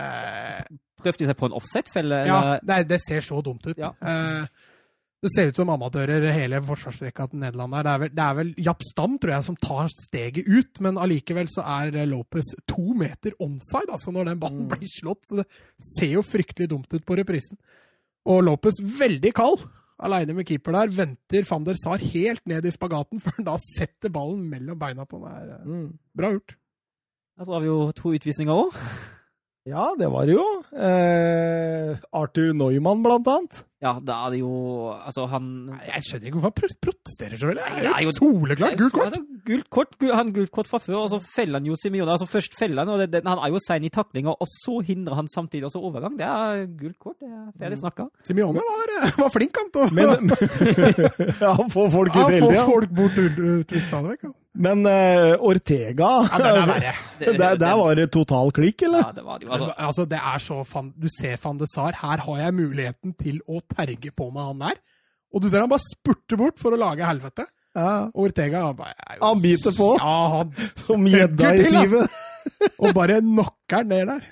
Prøvde 1.02 1.24
de 1.24 1.28
seg 1.30 1.38
på 1.40 1.50
en 1.50 1.58
offset-felle? 1.58 2.22
Ja, 2.30 2.40
det, 2.62 2.84
det, 2.90 3.02
ser 3.04 3.26
så 3.26 3.42
dumt 3.46 3.66
ut. 3.66 3.78
Ja. 3.78 3.92
Det 5.26 5.32
ser 5.34 5.48
ut 5.50 5.58
som 5.58 5.72
amatører, 5.74 6.28
hele 6.36 6.60
forsvarsrekka 6.62 7.26
til 7.32 7.40
Nederland 7.42 7.74
der. 7.74 7.86
Det 7.86 7.92
er 7.92 8.02
vel, 8.04 8.10
det 8.14 8.26
er 8.26 8.36
vel 8.38 8.50
Japp 8.68 8.84
Stam, 8.86 9.16
tror 9.18 9.32
jeg, 9.34 9.46
som 9.48 9.56
tar 9.58 9.88
steget 9.90 10.46
ut, 10.46 10.82
men 10.86 11.00
allikevel 11.02 11.50
så 11.50 11.64
er 11.80 11.96
Lopez 12.06 12.52
to 12.70 12.94
meter 13.00 13.34
onside 13.42 13.90
altså 13.96 14.14
når 14.14 14.30
den 14.30 14.44
ballen 14.44 14.68
mm. 14.68 14.76
blir 14.76 14.92
slått. 14.92 15.24
Så 15.26 15.40
det 15.40 15.48
ser 15.96 16.14
jo 16.20 16.22
fryktelig 16.22 16.70
dumt 16.76 16.94
ut 16.94 17.08
på 17.08 17.18
reprisen. 17.18 17.58
Og 18.30 18.44
Lopez 18.46 18.78
veldig 19.00 19.34
kald, 19.34 19.66
aleine 20.06 20.38
med 20.38 20.46
keeper 20.46 20.78
der, 20.78 20.94
venter 20.94 21.50
van 21.50 21.66
der 21.66 21.82
Sar 21.82 22.06
helt 22.06 22.46
ned 22.46 22.70
i 22.70 22.76
spagaten 22.76 23.24
før 23.24 23.40
han 23.40 23.50
da 23.50 23.58
setter 23.66 24.14
ballen 24.14 24.46
mellom 24.52 24.78
beina 24.78 25.10
på 25.10 25.26
den. 25.26 25.58
Mm. 25.66 25.92
Bra 26.22 26.36
gjort. 26.38 26.60
Da 27.42 27.50
har 27.50 27.66
vi 27.66 27.74
jo 27.74 27.82
to 27.98 28.14
utvisninger 28.14 28.66
òg. 28.68 28.78
Ja, 29.66 29.96
det 29.98 30.12
var 30.14 30.28
det 30.30 30.36
jo. 30.38 30.46
Eh, 30.78 31.98
Arthur 32.14 32.54
Neumann, 32.54 33.02
blant 33.02 33.26
annet. 33.34 33.64
Ja, 33.84 33.92
da 34.00 34.16
er 34.26 34.32
det 34.32 34.38
jo 34.40 34.52
Altså, 34.96 35.26
han 35.28 35.48
Jeg 35.84 36.04
skjønner 36.08 36.30
ikke 36.30 36.40
hvorfor 36.40 36.64
han 36.64 36.78
protesterer 36.86 37.40
så 37.40 37.50
veldig. 37.50 37.66
Det 37.84 37.90
er 37.92 38.06
jo 38.06 38.14
soleklart 38.16 38.78
gult 38.80 38.96
kort! 38.96 39.18
Gult 39.46 39.68
kort, 39.70 39.98
han 40.16 40.32
gult 40.34 40.52
kort 40.56 40.70
fra 40.72 40.80
før, 40.82 41.02
og 41.04 41.10
så 41.12 41.20
feller 41.36 41.60
han 41.60 41.68
jo 41.68 41.76
Simione. 41.78 42.10
Altså, 42.12 42.26
først 42.30 42.56
feller 42.58 42.86
han, 42.86 42.94
og 42.94 43.12
det, 43.12 43.22
han 43.28 43.42
er 43.42 43.52
jo 43.52 43.60
sein 43.62 43.84
i 43.86 43.92
taklinga, 43.94 44.34
og 44.34 44.50
så 44.50 44.80
hindrer 44.88 45.20
han 45.20 45.30
samtidig 45.30 45.68
også 45.68 45.84
overgang. 45.84 46.16
Det 46.18 46.26
er 46.26 46.64
gult 46.80 46.98
kort. 47.04 47.20
Det 47.20 47.30
er 47.30 47.52
ferdig 47.60 47.82
snakka. 47.84 48.08
Mm. 48.08 48.24
Simione 48.30 48.64
var, 48.72 48.96
var, 49.20 49.36
flink, 49.36 49.60
han. 49.60 49.70
til 49.76 49.94
Men, 50.00 50.34
ja, 51.46 51.54
få 51.76 51.90
folk 51.92 52.16
ut 52.16 52.24
hele 52.24 52.42
tida. 52.42 52.56
Ja, 52.56 52.66
få 52.66 52.72
folk 52.72 52.98
bort 52.98 53.22
til 53.70 53.86
stadig 53.86 54.16
vekk. 54.16 54.34
Men 54.56 54.86
uh, 54.88 55.36
Ortega 55.44 56.10
ja, 56.32 56.38
der 56.40 56.62
var 56.64 56.80
det 57.20 57.34
der, 57.40 57.58
der 57.60 57.74
var 57.76 57.96
det 58.00 58.08
total 58.12 58.52
klikk, 58.56 58.86
eller? 58.88 59.04
Ja, 59.04 59.12
det 59.16 59.26
var 59.26 59.40
det. 59.40 59.50
Altså, 59.52 59.74
altså, 59.78 60.06
det 60.06 60.20
er 60.20 60.38
så 60.40 60.64
fan, 60.64 60.94
Du 60.96 61.08
ser 61.12 61.36
van 61.44 61.60
de 61.60 61.68
Sar. 61.68 61.98
Her 62.02 62.24
har 62.24 62.38
jeg 62.40 62.56
muligheten 62.56 63.16
til 63.20 63.42
å 63.48 63.60
terge 63.72 64.14
på 64.16 64.30
med 64.34 64.50
han 64.50 64.64
der. 64.68 64.80
Og 65.36 65.44
du 65.44 65.50
ser 65.50 65.64
han 65.64 65.72
bare 65.72 65.84
spurter 65.84 66.40
bort 66.40 66.62
for 66.62 66.76
å 66.76 66.80
lage 66.80 67.08
helvete. 67.08 67.48
Ja. 67.76 68.08
Og 68.14 68.30
Ortega 68.30 68.62
han, 68.70 68.78
bare, 68.78 68.96
jo, 69.18 69.20
han 69.26 69.44
biter 69.44 69.76
på. 69.76 69.90
Ja, 70.00 70.16
han 70.38 70.54
Som 70.86 71.10
gjedda 71.12 71.52
i 71.60 71.68
sivet. 71.68 72.22
og 72.82 72.96
bare 72.96 73.20
knocker 73.24 73.82
han 73.82 73.92
ned 73.92 74.08
der. 74.14 74.32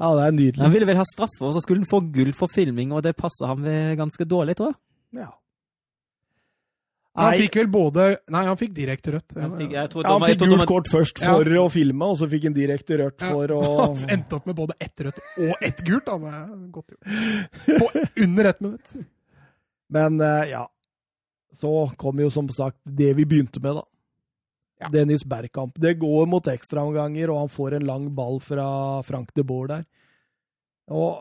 Ja, 0.00 0.14
det 0.16 0.24
er 0.24 0.36
nydelig. 0.36 0.62
Han 0.62 0.72
ville 0.72 0.88
vel 0.88 1.00
ha 1.00 1.04
straffe, 1.04 1.42
og 1.44 1.52
så 1.52 1.60
skulle 1.60 1.82
han 1.82 1.90
få 1.90 2.00
gull 2.14 2.30
for 2.36 2.48
filming, 2.52 2.94
og 2.96 3.02
det 3.04 3.18
passer 3.18 3.50
ham 3.50 3.66
ganske 3.98 4.24
dårlig, 4.24 4.54
tror 4.56 4.70
jeg. 4.72 4.80
Ja. 5.20 5.32
Han 7.18 7.36
fikk 7.40 7.56
vel 7.58 7.68
både 7.70 8.04
Nei, 8.30 8.42
han 8.46 8.58
fikk 8.58 8.74
direkte 8.76 9.14
rødt. 9.16 9.34
Han 9.34 9.54
fikk, 9.58 9.72
ja, 9.74 9.86
han 10.06 10.24
fikk 10.28 10.42
gult 10.44 10.66
kort 10.70 10.90
først 10.90 11.18
for 11.18 11.48
ja. 11.50 11.62
å 11.64 11.70
filme, 11.72 12.06
og 12.06 12.18
så 12.20 12.28
fikk 12.30 12.46
han 12.46 12.56
direkte 12.56 13.00
rødt 13.00 13.24
for 13.24 13.50
ja, 13.50 13.56
å 13.56 13.62
Så 13.62 13.78
han 13.80 14.12
endte 14.16 14.38
opp 14.38 14.50
med 14.50 14.58
både 14.60 14.76
ett 14.78 15.06
rødt 15.06 15.18
og 15.18 15.64
ett 15.66 15.82
gult. 15.86 16.10
Han 16.12 16.28
er 16.30 16.44
godt 16.70 16.94
gjort. 16.94 17.80
På 17.82 17.90
under 18.26 18.50
ett 18.52 18.60
minutt. 18.62 19.00
Men 19.90 20.20
eh, 20.22 20.52
ja. 20.54 20.66
Så 21.60 21.70
kom 22.00 22.20
jo 22.22 22.30
som 22.32 22.46
sagt 22.54 22.78
det 22.86 23.10
vi 23.18 23.26
begynte 23.28 23.60
med, 23.60 23.80
da. 23.80 23.84
Ja. 24.80 24.88
Dennis 24.94 25.26
Bergkamp. 25.28 25.74
Det 25.76 25.98
går 26.00 26.30
mot 26.30 26.46
ekstraomganger, 26.48 27.28
og 27.28 27.42
han 27.42 27.50
får 27.52 27.76
en 27.76 27.88
lang 27.88 28.06
ball 28.16 28.38
fra 28.40 28.68
Frank 29.04 29.34
de 29.36 29.44
Boer 29.44 29.68
der. 29.68 29.82
Og 30.88 31.18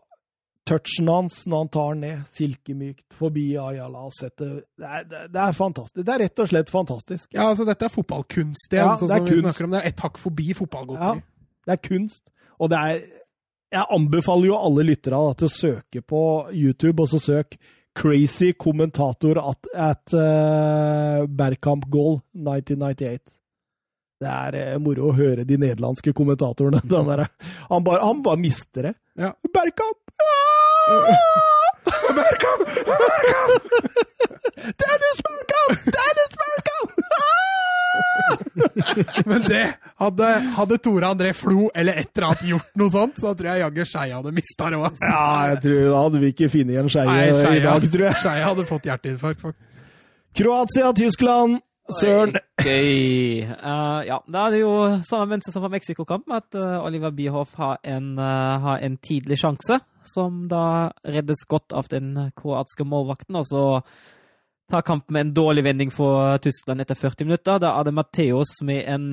touchen 0.69 1.09
hans 1.09 1.41
når 1.49 1.63
han 1.63 1.71
tar 1.73 1.95
ned, 1.99 2.25
silkemykt, 2.33 3.05
forbi 3.19 3.45
Ayala 3.59 4.05
og 4.07 4.13
setter 4.15 4.59
det 4.79 4.89
er, 4.89 5.07
det, 5.09 5.39
er, 5.41 5.55
fantastisk. 5.57 6.03
Det 6.05 6.13
er 6.13 6.23
rett 6.25 6.43
og 6.43 6.51
slett 6.51 6.73
fantastisk. 6.73 7.25
Ja, 7.35 7.47
altså 7.49 7.65
dette 7.67 7.87
er 7.87 7.93
fotballkunst 7.93 8.75
igjen, 8.75 8.85
ja, 8.85 8.97
sånn 8.99 9.11
som 9.11 9.25
kunst. 9.25 9.33
vi 9.33 9.45
snakker 9.45 9.67
om. 9.67 9.73
Det 9.73 9.81
er 9.81 9.89
et 9.93 10.05
hakk 10.05 10.21
forbi 10.21 10.53
fotballgodteri. 10.57 11.23
Ja, 11.23 11.65
det 11.69 11.75
er 11.75 11.81
kunst. 11.89 12.23
Og 12.59 12.71
det 12.73 12.83
er 12.91 13.01
Jeg 13.69 13.85
anbefaler 13.93 14.47
jo 14.49 14.55
alle 14.57 14.81
lyttere 14.81 15.17
til 15.37 15.45
å 15.45 15.53
søke 15.53 16.01
på 16.01 16.21
YouTube, 16.57 17.03
og 17.03 17.11
så 17.11 17.19
søk 17.21 17.59
'Crazy 17.93 18.53
kommentator 18.57 19.37
at, 19.37 19.67
at 19.75 20.13
uh, 20.13 21.27
Bergkamp 21.27 21.85
Goal 21.91 22.21
1998'. 22.33 23.35
Det 24.19 24.27
er 24.27 24.57
eh, 24.59 24.77
moro 24.83 25.09
å 25.09 25.15
høre 25.15 25.45
de 25.47 25.57
nederlandske 25.59 26.11
kommentatorene. 26.15 26.81
Der, 26.91 27.25
han, 27.69 27.83
bare, 27.85 28.01
han, 28.03 28.23
bare, 28.23 28.41
mister 28.41 28.89
det. 28.89 28.93
Ja. 29.19 29.33
Bergkamp! 29.47 30.08
Bergkamp! 32.19 32.61
Bergkamp! 32.89 33.63
Dennis 34.83 35.19
Bergkamp! 35.25 35.71
Dennis 35.97 36.31
Bergkamp! 36.41 36.91
Men 39.25 39.41
det 39.47 39.65
hadde, 39.99 40.27
hadde, 40.57 40.77
Tore 40.83 41.05
André 41.07 41.33
Flo 41.33 41.69
eller 41.75 41.93
et 42.01 42.09
eller 42.15 42.27
annet 42.29 42.43
gjort 42.51 42.75
noe 42.81 42.91
sånt, 42.93 43.21
så 43.21 43.33
tror 43.37 43.49
jeg 43.51 43.63
jaggu 43.63 43.85
Skeie 43.87 44.17
hadde 44.17 44.33
mista 44.35 44.69
råd. 44.73 44.85
Altså. 44.89 45.09
Ja, 45.13 45.23
jeg 45.53 45.61
tror 45.65 45.79
da 45.85 46.03
hadde 46.03 46.21
vi 46.23 46.27
ikke 46.33 46.51
funnet 46.55 46.75
igjen 46.75 46.91
Skeie 46.91 47.31
i 47.31 47.63
dag, 47.63 47.89
tror 47.95 48.05
jeg. 48.09 48.19
Skeie 48.23 48.45
hadde 48.49 48.67
fått 48.69 48.85
hjerteinfarkt, 48.89 49.41
faktisk. 49.47 49.65
Kroatia, 50.39 50.91
Tyskland. 50.97 51.61
Søren! 51.89 52.35
Gøy. 52.61 53.47
Uh, 53.49 54.01
ja, 54.05 54.19
da 54.29 54.43
er 54.45 54.53
det 54.53 54.59
jo 54.61 54.73
samme 55.07 55.31
mønster 55.31 55.53
som 55.53 55.63
fra 55.63 55.71
Mexico-kampen, 55.73 56.35
at 56.37 56.57
uh, 56.59 56.83
Oliver 56.85 57.13
Bierhoff 57.15 57.55
har 57.57 57.79
en, 57.87 58.11
uh, 58.19 58.59
har 58.61 58.83
en, 58.85 58.99
tidlig 59.01 59.39
sjanse, 59.41 59.79
som 60.05 60.43
da 60.51 60.91
reddes 61.01 61.41
godt 61.49 61.73
av 61.73 61.89
den 61.89 62.13
kroatiske 62.37 62.85
målvakten. 62.85 63.39
Og 63.39 63.47
så 63.49 63.63
tar 64.69 64.85
kampen 64.85 65.15
med 65.15 65.25
en 65.25 65.33
dårlig 65.33 65.63
vending 65.65 65.89
for 65.93 66.37
Tyskland 66.45 66.83
etter 66.83 66.99
40 66.99 67.25
minutter. 67.25 67.57
Da 67.63 67.73
er 67.79 67.87
det 67.87 67.95
Matheos 67.97 68.51
med 68.61 68.85
en 68.85 69.07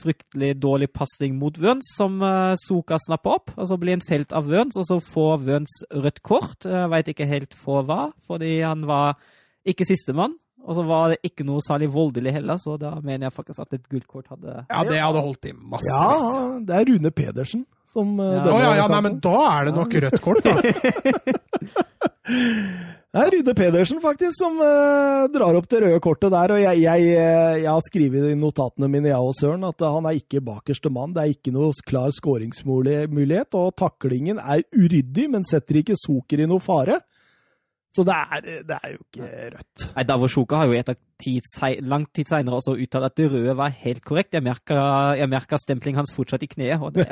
fryktelig 0.00 0.54
dårlig 0.56 0.88
pasning 0.96 1.36
mot 1.36 1.58
Wøns, 1.60 1.90
som 1.98 2.16
Soka 2.56 2.96
snapper 2.96 3.36
opp. 3.36 3.52
Og 3.60 3.68
så 3.68 3.76
blir 3.76 3.98
han 3.98 4.06
felt 4.06 4.32
av 4.32 4.48
Wøns, 4.48 4.80
og 4.80 4.88
så 4.88 4.96
får 5.04 5.44
Wøns 5.44 5.82
rødt 5.92 6.22
kort. 6.24 6.64
Jeg 6.64 6.88
veit 6.94 7.12
ikke 7.12 7.28
helt 7.28 7.58
for 7.60 7.84
hva, 7.84 8.06
fordi 8.24 8.62
han 8.64 8.88
var 8.88 9.20
ikke 9.68 9.84
sistemann. 9.84 10.38
Og 10.66 10.76
så 10.76 10.84
var 10.86 11.12
det 11.12 11.20
ikke 11.26 11.44
noe 11.48 11.62
særlig 11.64 11.88
voldelig 11.94 12.34
heller, 12.36 12.58
så 12.60 12.76
da 12.80 12.94
mener 13.00 13.28
jeg 13.28 13.36
faktisk 13.36 13.62
at 13.64 13.78
et 13.78 13.86
gult 13.90 14.06
kort 14.10 14.28
hadde 14.30 14.64
Ja, 14.68 14.84
det 14.86 15.00
hadde 15.00 15.22
holdt 15.24 15.48
i 15.48 15.54
massevis. 15.56 15.92
Ja, 15.94 16.58
det 16.68 16.76
er 16.76 16.90
Rune 16.92 17.12
Pedersen 17.16 17.64
som 17.90 18.14
eh, 18.22 18.36
ja. 18.38 18.46
Å 18.46 18.60
ja, 18.62 18.70
ja, 18.82 18.86
nei, 18.90 19.02
men 19.08 19.18
da 19.22 19.36
er 19.48 19.68
det 19.68 19.74
nok 19.76 19.96
rødt 20.04 20.22
kort, 20.22 20.46
da. 20.46 20.52
det 23.10 23.22
er 23.24 23.32
Rune 23.34 23.54
Pedersen, 23.58 24.00
faktisk, 24.02 24.36
som 24.38 24.60
uh, 24.62 25.26
drar 25.32 25.58
opp 25.58 25.66
det 25.70 25.82
røde 25.82 26.00
kortet 26.04 26.30
der. 26.34 26.54
Og 26.54 26.62
jeg, 26.62 26.84
jeg, 26.84 27.08
eh, 27.18 27.56
jeg 27.64 27.70
har 27.70 27.82
skrevet 27.88 28.30
i 28.30 28.38
notatene 28.38 28.90
mine, 28.92 29.10
jeg 29.10 29.18
og 29.18 29.34
Søren, 29.38 29.66
at 29.66 29.82
han 29.82 30.06
er 30.06 30.20
ikke 30.20 30.44
bakerste 30.46 30.92
mann. 30.94 31.14
Det 31.16 31.24
er 31.24 31.34
ikke 31.34 31.54
noe 31.56 31.72
klar 31.86 32.14
skåringsmulighet, 32.14 33.58
og 33.58 33.74
taklingen 33.80 34.38
er 34.38 34.62
uryddig, 34.70 35.26
men 35.34 35.46
setter 35.48 35.82
ikke 35.82 35.98
Soker 35.98 36.44
i 36.44 36.50
noe 36.50 36.62
fare. 36.62 37.00
Så 37.90 38.04
det 38.06 38.14
er, 38.14 38.42
det 38.68 38.76
er, 38.76 38.92
jo 38.92 39.00
ikke 39.02 39.28
rødt. 39.56 39.84
Nei, 39.96 40.04
Davosjoka 40.06 40.60
har 40.60 40.68
jo 40.70 40.76
etter 40.78 40.96
tid, 41.18 41.46
lang 41.82 42.04
tid 42.14 42.28
seinere 42.30 42.60
også 42.60 42.76
uttalt 42.78 43.08
at 43.08 43.16
det 43.18 43.26
røde 43.32 43.56
var 43.58 43.74
helt 43.82 44.04
korrekt. 44.06 44.36
Jeg 44.36 44.44
merka 44.46 45.58
stemplingen 45.58 45.98
hans 45.98 46.14
fortsatt 46.14 46.44
i 46.46 46.50
kneet. 46.52 46.78
og 46.78 46.94
det, 46.94 47.08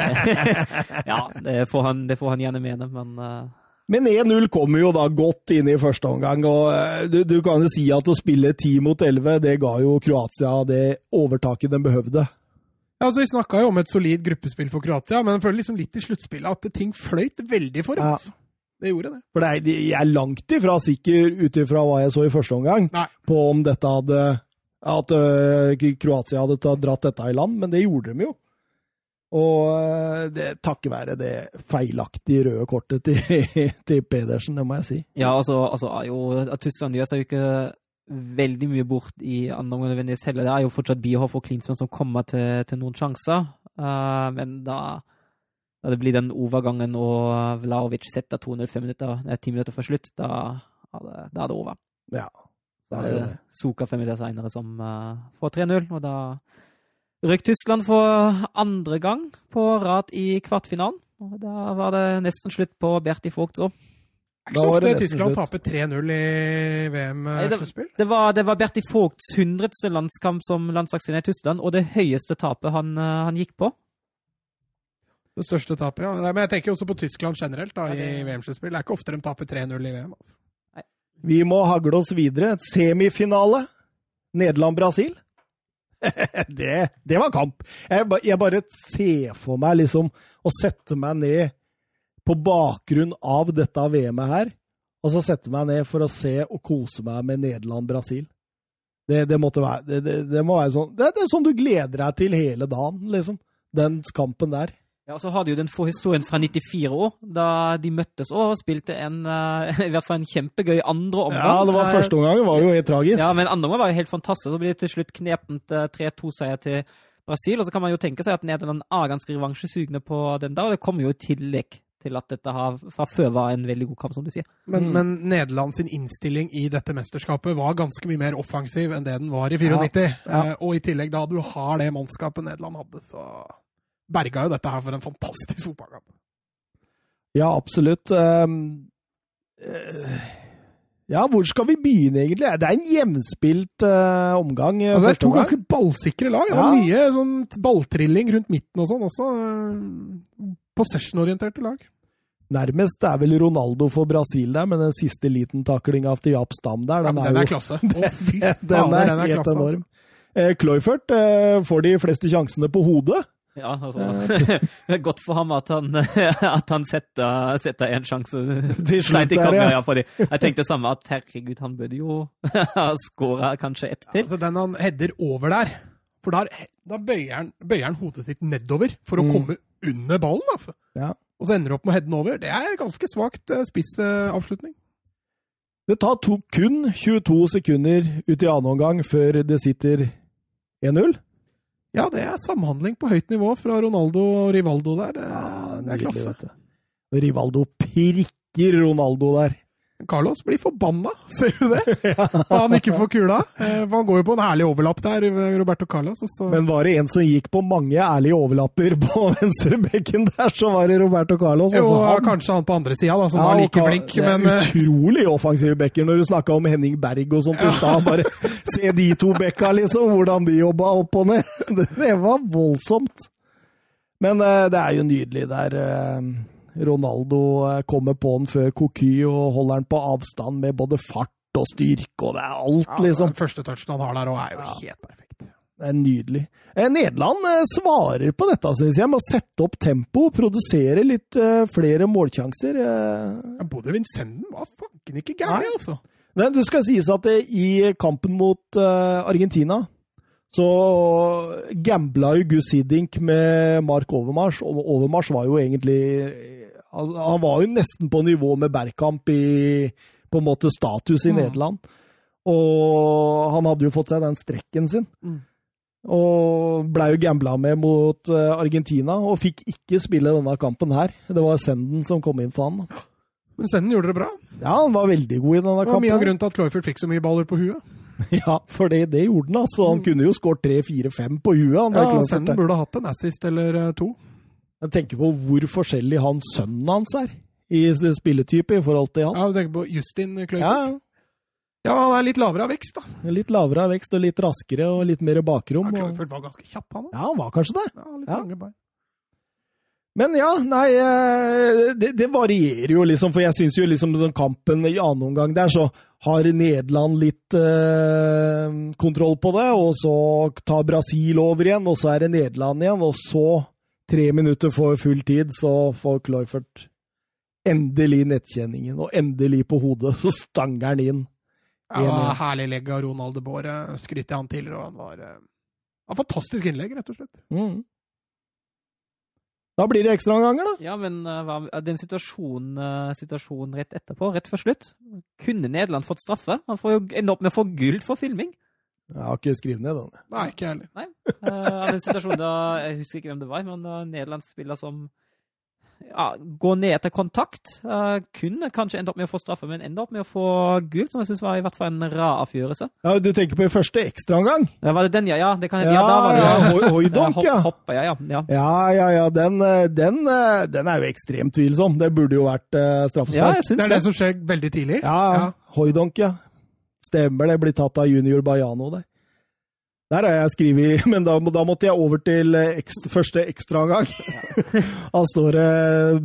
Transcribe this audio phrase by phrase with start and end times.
[1.10, 3.48] Ja, det får, han, det får, han, gjerne mene, men uh...
[3.88, 7.62] Men 1-0 kommer jo da godt inn i første omgang, og uh, du, du, kan
[7.64, 10.82] jo si at å spille 10 mot 11, det ga jo Kroatia det
[11.16, 12.26] overtaket de behøvde.
[12.98, 15.78] Ja, altså Vi snakka jo om et solid gruppespill for Kroatia, men jeg føler liksom
[15.80, 18.28] litt i sluttspillet at ting fløyt veldig for oss.
[18.28, 18.36] Ja.
[18.78, 19.22] Det gjorde det.
[19.34, 22.58] For det er, jeg er langt ifra sikker, ut ifra hva jeg så i første
[22.58, 23.06] omgang, Nei.
[23.26, 24.26] på om dette hadde
[24.88, 28.36] At uh, Kroatia hadde dratt dette i land, men det gjorde de jo.
[29.38, 31.32] Og uh, det takket være det
[31.68, 33.18] feilaktige røde kortet til,
[33.88, 35.00] til Pedersen, det må jeg si.
[35.18, 37.50] Ja, altså, altså jo, Tyskland gjør seg jo ikke
[38.38, 40.46] veldig mye bort i andre omgang nødvendigvis heller.
[40.46, 43.50] Det er jo fortsatt Bierhoff og Klinsmann som kommer til, til noen sjanser,
[43.82, 44.78] uh, men da
[45.88, 50.10] da det blir den overgangen og Vlaovic setter 205 minutter, nei, 10 minutter før slutt,
[50.20, 50.28] da,
[50.92, 51.78] da, er det over.
[52.12, 52.26] Ja.
[52.92, 56.12] Da er det Soka fem minutter senere som uh, får 3-0, og da
[57.24, 61.00] røk Tyskland for andre gang på rad i kvartfinalen.
[61.24, 63.72] Og da var det nesten slutt på Berti Vogts òg.
[64.48, 66.22] Er ikke så ofte Tyskland taper 3-0 i
[66.92, 67.90] VM-sluttspill?
[67.96, 72.36] Det, var, det var Berti Vogts hundredste landskamp som landslagstrener i Tyskland, og det høyeste
[72.36, 73.72] tapet han, han gikk på.
[75.38, 76.12] Det største tapet, ja.
[76.18, 78.10] Men jeg tenker også på Tyskland generelt da, ja, det...
[78.18, 78.72] i VM-sluttspill.
[78.74, 80.12] Det er ikke ofte de taper 3-0 i VM.
[80.16, 80.34] Altså.
[81.28, 82.56] Vi må hagle oss videre.
[82.62, 83.64] Semifinale.
[84.38, 85.14] Nederland-Brasil.
[86.48, 87.62] det, det, var kamp.
[87.90, 91.54] Jeg, jeg, bare ser for meg liksom å sette meg ned
[92.28, 94.50] på bakgrunn av dette VM-et her,
[95.02, 98.26] og så sette meg ned for å se og kose meg med Nederland-Brasil.
[99.08, 102.18] Det, det, måtte være, det, det, må være sånn det, er sånn du gleder deg
[102.18, 103.38] til hele dagen, liksom.
[103.74, 104.74] Den kampen der.
[105.08, 107.48] Ja, og så har du jo den historien fra 94 år, da
[107.80, 111.48] de møttes og spilte en, uh, i hvert fall en kjempegøy andre omgang.
[111.48, 113.22] Ja, det var første omgang, var jo helt tragisk.
[113.24, 114.52] Ja, men andre omgang var jo helt fantastisk.
[114.52, 116.82] Så blir det til slutt knepent 3-2-seier til
[117.28, 117.60] Brasil.
[117.60, 120.68] Og så kan man jo tenke seg at Nederland er ganske revansjesugne på den der,
[120.68, 123.88] og det kommer jo i tillegg til at dette har, fra før var en veldig
[123.90, 124.46] god kamp, som du sier.
[124.70, 124.92] Men, mm.
[124.94, 129.32] men Nederland sin innstilling i dette mesterskapet var ganske mye mer offensiv enn det den
[129.32, 130.04] var i 94.
[130.28, 130.58] Ja, ja.
[130.62, 133.24] Og i tillegg, da du har det mannskapet Nederland hadde, så
[134.08, 136.06] berga jo dette her for en fantastisk fotballkamp.
[137.36, 138.10] Ja, absolutt.
[138.10, 138.88] Um,
[141.08, 142.48] ja, hvor skal vi begynne, egentlig?
[142.60, 144.82] Det er en jevnspilt uh, omgang.
[144.84, 146.48] Altså, det er to ganske ballsikre lag.
[146.50, 146.72] Det er ja.
[146.80, 149.28] mye sånn balltrilling rundt midten og sånn også.
[149.28, 151.78] Uh, Possession-orienterte lag.
[152.54, 156.86] Nærmest er vel Ronaldo for Brasil der, med den siste liten taklinga til Jaap Stam
[156.88, 157.08] der.
[157.08, 157.80] Den, ja, den er, er, klasse.
[157.82, 159.82] den, den, er, den er helt klasse, enorm.
[159.82, 160.54] Altså.
[160.60, 161.12] Kloifert
[161.66, 163.24] får de fleste sjansene på hodet.
[163.58, 164.58] Ja, altså.
[165.06, 165.92] godt for ham at han,
[166.58, 168.42] at han setter, setter en sjanse
[169.06, 169.60] seint i kampen.
[169.74, 169.82] Ja.
[169.84, 172.18] fordi jeg tenkte det samme, at herregud, han burde jo
[172.78, 174.22] ha skåra kanskje ett til.
[174.22, 175.72] Ja, altså den han header over der,
[176.24, 176.50] for der,
[176.88, 179.32] da bøyer han, bøyer han, hodet sitt nedover for å mm.
[179.36, 180.52] komme under ballen.
[180.54, 180.74] altså.
[180.98, 181.14] Ja.
[181.38, 182.38] Og så ender du opp med å heade den over.
[182.42, 184.74] Det er ganske svakt uh, spissavslutning.
[184.74, 184.84] Uh,
[185.88, 190.08] det tar to, kun 22 sekunder ut i annen omgang før det sitter
[190.84, 191.14] 1-0.
[191.96, 195.20] Ja, det er samhandling på høyt nivå fra Ronaldo og Rivaldo der.
[195.24, 196.50] Ja, det er klasse.
[197.14, 199.56] Rivaldo prikker Ronaldo der.
[200.06, 202.14] Carlos blir forbanna, ser du det?
[202.48, 203.38] Og Han ikke får kula.
[203.58, 205.26] For han går jo på en ærlig overlapp der,
[205.58, 206.20] Roberto Carlos.
[206.22, 206.48] Så...
[206.52, 210.88] Men var det en som gikk på mange ærlige overlapper på venstrebekken der, så var
[210.88, 211.74] det Roberto Carlos.
[211.74, 212.24] Altså, jo, han...
[212.24, 216.06] kanskje han på andre sida, som ja, var like flink, men eh, Utrolig offensive bekker
[216.06, 218.04] når du snakka om Henning Berg og sånt i stad.
[218.06, 218.26] Bare
[218.70, 221.56] se de to bekka, liksom, hvordan de jobba opp og ned.
[221.98, 223.26] Det var voldsomt.
[224.22, 225.76] Men eh, det er jo nydelig der.
[226.86, 231.34] Ronaldo eh, kommer på den før Coquy og holder den på avstand med både fart
[231.58, 233.32] og styrke, og det er alt, ja, liksom.
[233.32, 234.76] Den første touchen han har der òg, er jo ja.
[234.82, 235.24] helt perfekt.
[235.78, 236.44] Det er nydelig.
[236.74, 241.38] Eh, Nederland eh, svarer på dette, syns jeg, med å sette opp tempo, produsere litt
[241.38, 242.78] uh, flere målsjanser.
[242.82, 243.66] Uh.
[243.70, 245.98] Både Vincenten var fanken ikke gæren, altså.
[246.38, 249.84] Men det skal sies at det, i kampen mot uh, Argentina
[250.54, 250.68] så
[251.84, 255.98] gambla jo Gus Hiddink med Mark Overmars, og Overmars var jo egentlig
[256.92, 259.42] Han var jo nesten på nivå med Bergkamp i
[260.28, 261.38] på en måte status i mm.
[261.40, 261.78] Nederland.
[262.48, 265.06] Og han hadde jo fått seg den strekken sin.
[265.24, 265.38] Mm.
[266.08, 271.12] Og blei jo gambla med mot eh, Argentina, og fikk ikke spille denne kampen her.
[271.26, 273.06] Det var Senden som kom inn for han.
[273.58, 274.28] Men Senden gjorde det bra?
[274.60, 275.90] Ja, han var veldig god i denne kampen.
[275.90, 277.94] Det var mye av grunnen til at Cloyfield fikk så mye baller på huet.
[278.34, 279.84] Ja, for det, det gjorde han, altså.
[279.92, 280.04] Han mm.
[280.08, 281.76] kunne jo skåret tre, fire, fem på huet.
[281.78, 284.08] Han, ja, Senden burde hatt en assist eller eh, to.
[284.84, 287.30] Jeg tenker på hvor forskjellig han sønnen hans er
[287.68, 289.36] i spilletype i forhold til han.
[289.36, 290.62] Ja, du tenker på Justin Kløyfert?
[290.62, 291.88] Ja.
[291.88, 293.30] ja, han er litt lavere av vekst, da.
[293.34, 295.90] Litt lavere av vekst og litt raskere og litt mer bakrom.
[295.90, 297.14] Ja, Kløyfert var ganske kjapp, han da.
[297.14, 297.88] Ja, han var kanskje det.
[297.94, 298.38] Ja, litt ja.
[298.38, 298.76] lange bein.
[300.18, 303.30] Men ja, nei eh, det, det, varierer jo, liksom.
[303.34, 305.86] For jeg syns jo liksom sånn kampen i annen omgang der, så
[306.26, 309.68] har Nederland litt eh, kontroll på det.
[309.78, 310.14] Og så
[310.66, 313.04] tar Brasil over igjen, og så er det Nederland igjen.
[313.06, 313.44] Og så,
[314.08, 316.88] tre minutter for full tid, så får Cloyford
[317.68, 318.96] endelig nettkjenningen.
[318.98, 321.20] Og endelig på hodet, så stanger han inn.
[321.88, 323.76] Ja, herlig legg av Ronald de Boore.
[324.02, 324.68] Skryter han til.
[324.72, 325.38] Og han var eh,
[326.16, 327.40] Fantastisk innlegg, rett og slett.
[327.52, 327.80] Mm.
[329.78, 330.72] Da blir det ekstraomganger, da.
[330.82, 334.88] Ja, men uh, den situasjonen, uh, situasjonen, rett etterpå, rett før slutt
[335.44, 336.56] Kunne Nederland fått straffe?
[336.66, 338.50] Han får jo ende opp med å få gull for filming.
[339.14, 340.10] Jeg har ikke skrevet ned den.
[340.34, 340.88] Nei, ikke heller.
[340.98, 341.06] Nei.
[341.40, 342.50] Uh, den situasjonen da,
[342.82, 345.06] Jeg husker ikke hvem det var, men uh, nederlandsspiller som
[346.08, 346.26] ja,
[346.60, 347.72] går ned til kontakt.
[347.82, 350.46] Uh, kunne kanskje endt opp med å få straffe, men enda opp med å få
[350.92, 352.88] gult, som jeg syns var i hvert fall en rar avgjørelse.
[353.06, 354.68] Ja, Du tenker på i første ekstraomgang?
[354.82, 355.38] Ja, var det den, ja?
[355.40, 357.58] Ja, det kan, ja, ja, da var det ja, Hoidonk, ja.
[357.64, 358.42] Hopp, ja, ja, ja.
[358.52, 359.28] Ja, ja, ja.
[359.32, 359.58] Den,
[359.94, 360.20] den,
[360.74, 361.96] den, er jo ekstremt tvilsom.
[362.00, 363.40] Det burde jo vært uh, straffespark.
[363.40, 365.00] Ja, jeg synes det er det som skjer veldig tidlig?
[365.02, 365.48] Ja, ja.
[365.78, 366.36] Hoidonk, ja.
[367.08, 367.60] Stemmer det.
[367.62, 369.06] Blir tatt av junior Bajano der.
[370.08, 374.08] Der har jeg skrevet, men da, da måtte jeg over til ekstra, første ekstraomgang.
[375.16, 375.66] da står det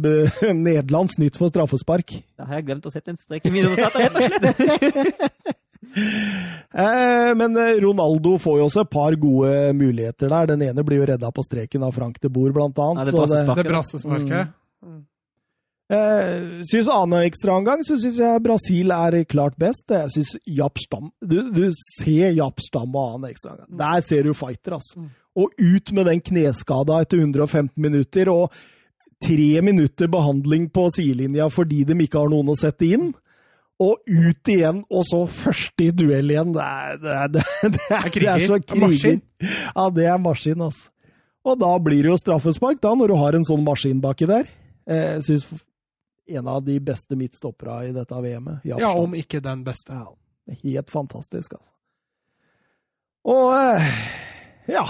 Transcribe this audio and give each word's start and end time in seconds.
uh, 0.08 0.54
Nederlands 0.68 1.18
nytt 1.20 1.40
for 1.40 1.52
straffespark. 1.52 2.16
Da 2.40 2.48
har 2.48 2.62
jeg 2.62 2.70
glemt 2.70 2.88
å 2.88 2.94
sette 2.94 3.12
en 3.12 3.20
strek 3.20 3.50
i 3.50 3.52
mine 3.52 3.74
notater, 3.74 4.08
rett 4.08 4.16
og 4.16 4.56
slett. 4.56 5.60
eh, 5.94 7.32
men 7.38 7.60
Ronaldo 7.84 8.38
får 8.42 8.62
jo 8.62 8.70
også 8.70 8.86
et 8.88 8.94
par 8.96 9.18
gode 9.20 9.52
muligheter 9.78 10.32
der. 10.32 10.54
Den 10.56 10.64
ene 10.70 10.88
blir 10.88 11.04
jo 11.04 11.10
redda 11.12 11.34
på 11.36 11.44
streken 11.46 11.84
av 11.84 11.92
Frank 12.00 12.24
de 12.24 12.32
Boer, 12.32 12.56
blant 12.56 12.80
annet. 12.80 13.04
Ja, 13.04 13.12
det 13.12 13.18
brassesparket. 13.20 13.60
Det 13.60 13.74
brassesparket. 13.76 14.56
Mm. 14.88 15.02
Eh, 15.94 16.62
synes 16.66 16.90
annen 16.90 17.28
ekstraomgang 17.28 17.84
så 17.86 17.98
syns 18.02 18.18
jeg 18.18 18.44
Brasil 18.46 18.94
er 18.96 19.20
klart 19.30 19.58
best. 19.62 19.86
Jeg 19.92 20.14
syns 20.16 20.36
Japp 20.50 20.80
Stam 20.82 21.12
du, 21.22 21.38
du, 21.54 21.66
ser 22.00 22.32
Japp 22.34 22.64
Stam 22.64 22.96
og 22.96 23.18
annen 23.18 23.34
ekstraomgang. 23.34 23.70
Mm. 23.70 23.82
Der 23.82 24.06
ser 24.08 24.24
du 24.26 24.34
fighter, 24.38 24.78
altså. 24.80 25.04
Og 25.38 25.52
ut 25.58 25.92
med 25.94 26.08
den 26.10 26.22
kneskada 26.22 27.02
etter 27.04 27.22
115 27.22 27.74
minutter, 27.82 28.30
og 28.30 28.54
tre 29.24 29.62
minutter 29.66 30.10
behandling 30.12 30.68
på 30.74 30.88
sidelinja 30.94 31.48
fordi 31.54 31.84
de 31.88 31.96
ikke 32.06 32.22
har 32.22 32.32
noen 32.32 32.54
å 32.54 32.58
sette 32.60 32.90
inn. 32.96 33.12
Og 33.84 34.00
ut 34.08 34.50
igjen, 34.54 34.84
og 34.94 35.06
så 35.10 35.24
første 35.28 35.88
i 35.88 35.92
duell 35.92 36.30
igjen. 36.32 36.54
Det 36.56 36.64
er, 36.64 36.98
det 37.02 37.14
er, 37.18 37.30
det 37.34 37.44
er, 37.44 37.70
det 37.76 37.84
er, 37.98 38.10
det 38.16 38.32
er 38.32 38.48
så 38.48 38.60
kriger. 38.64 39.22
Ja, 39.44 39.86
det 39.94 40.08
er 40.08 40.20
maskin, 40.22 40.62
altså. 40.62 40.90
Og 41.44 41.58
da 41.60 41.74
blir 41.84 42.06
det 42.06 42.08
jo 42.14 42.16
straffespark, 42.22 42.80
da, 42.80 42.94
når 42.96 43.12
du 43.12 43.18
har 43.20 43.36
en 43.36 43.44
sånn 43.44 43.66
maskin 43.66 44.00
baki 44.00 44.30
der. 44.30 44.46
Jeg 44.88 45.24
synes 45.26 45.50
en 46.28 46.48
av 46.48 46.64
de 46.64 46.80
beste 46.80 47.16
midtstopperne 47.20 47.90
i 47.90 47.96
dette 47.96 48.20
VM-et. 48.26 48.66
Ja, 48.68 48.94
om 48.96 49.16
ikke 49.18 49.42
den 49.44 49.64
beste. 49.66 49.96
Ja, 49.96 50.14
helt 50.64 50.92
fantastisk, 50.92 51.58
altså. 51.58 51.74
Og 53.24 53.56
ja. 54.68 54.86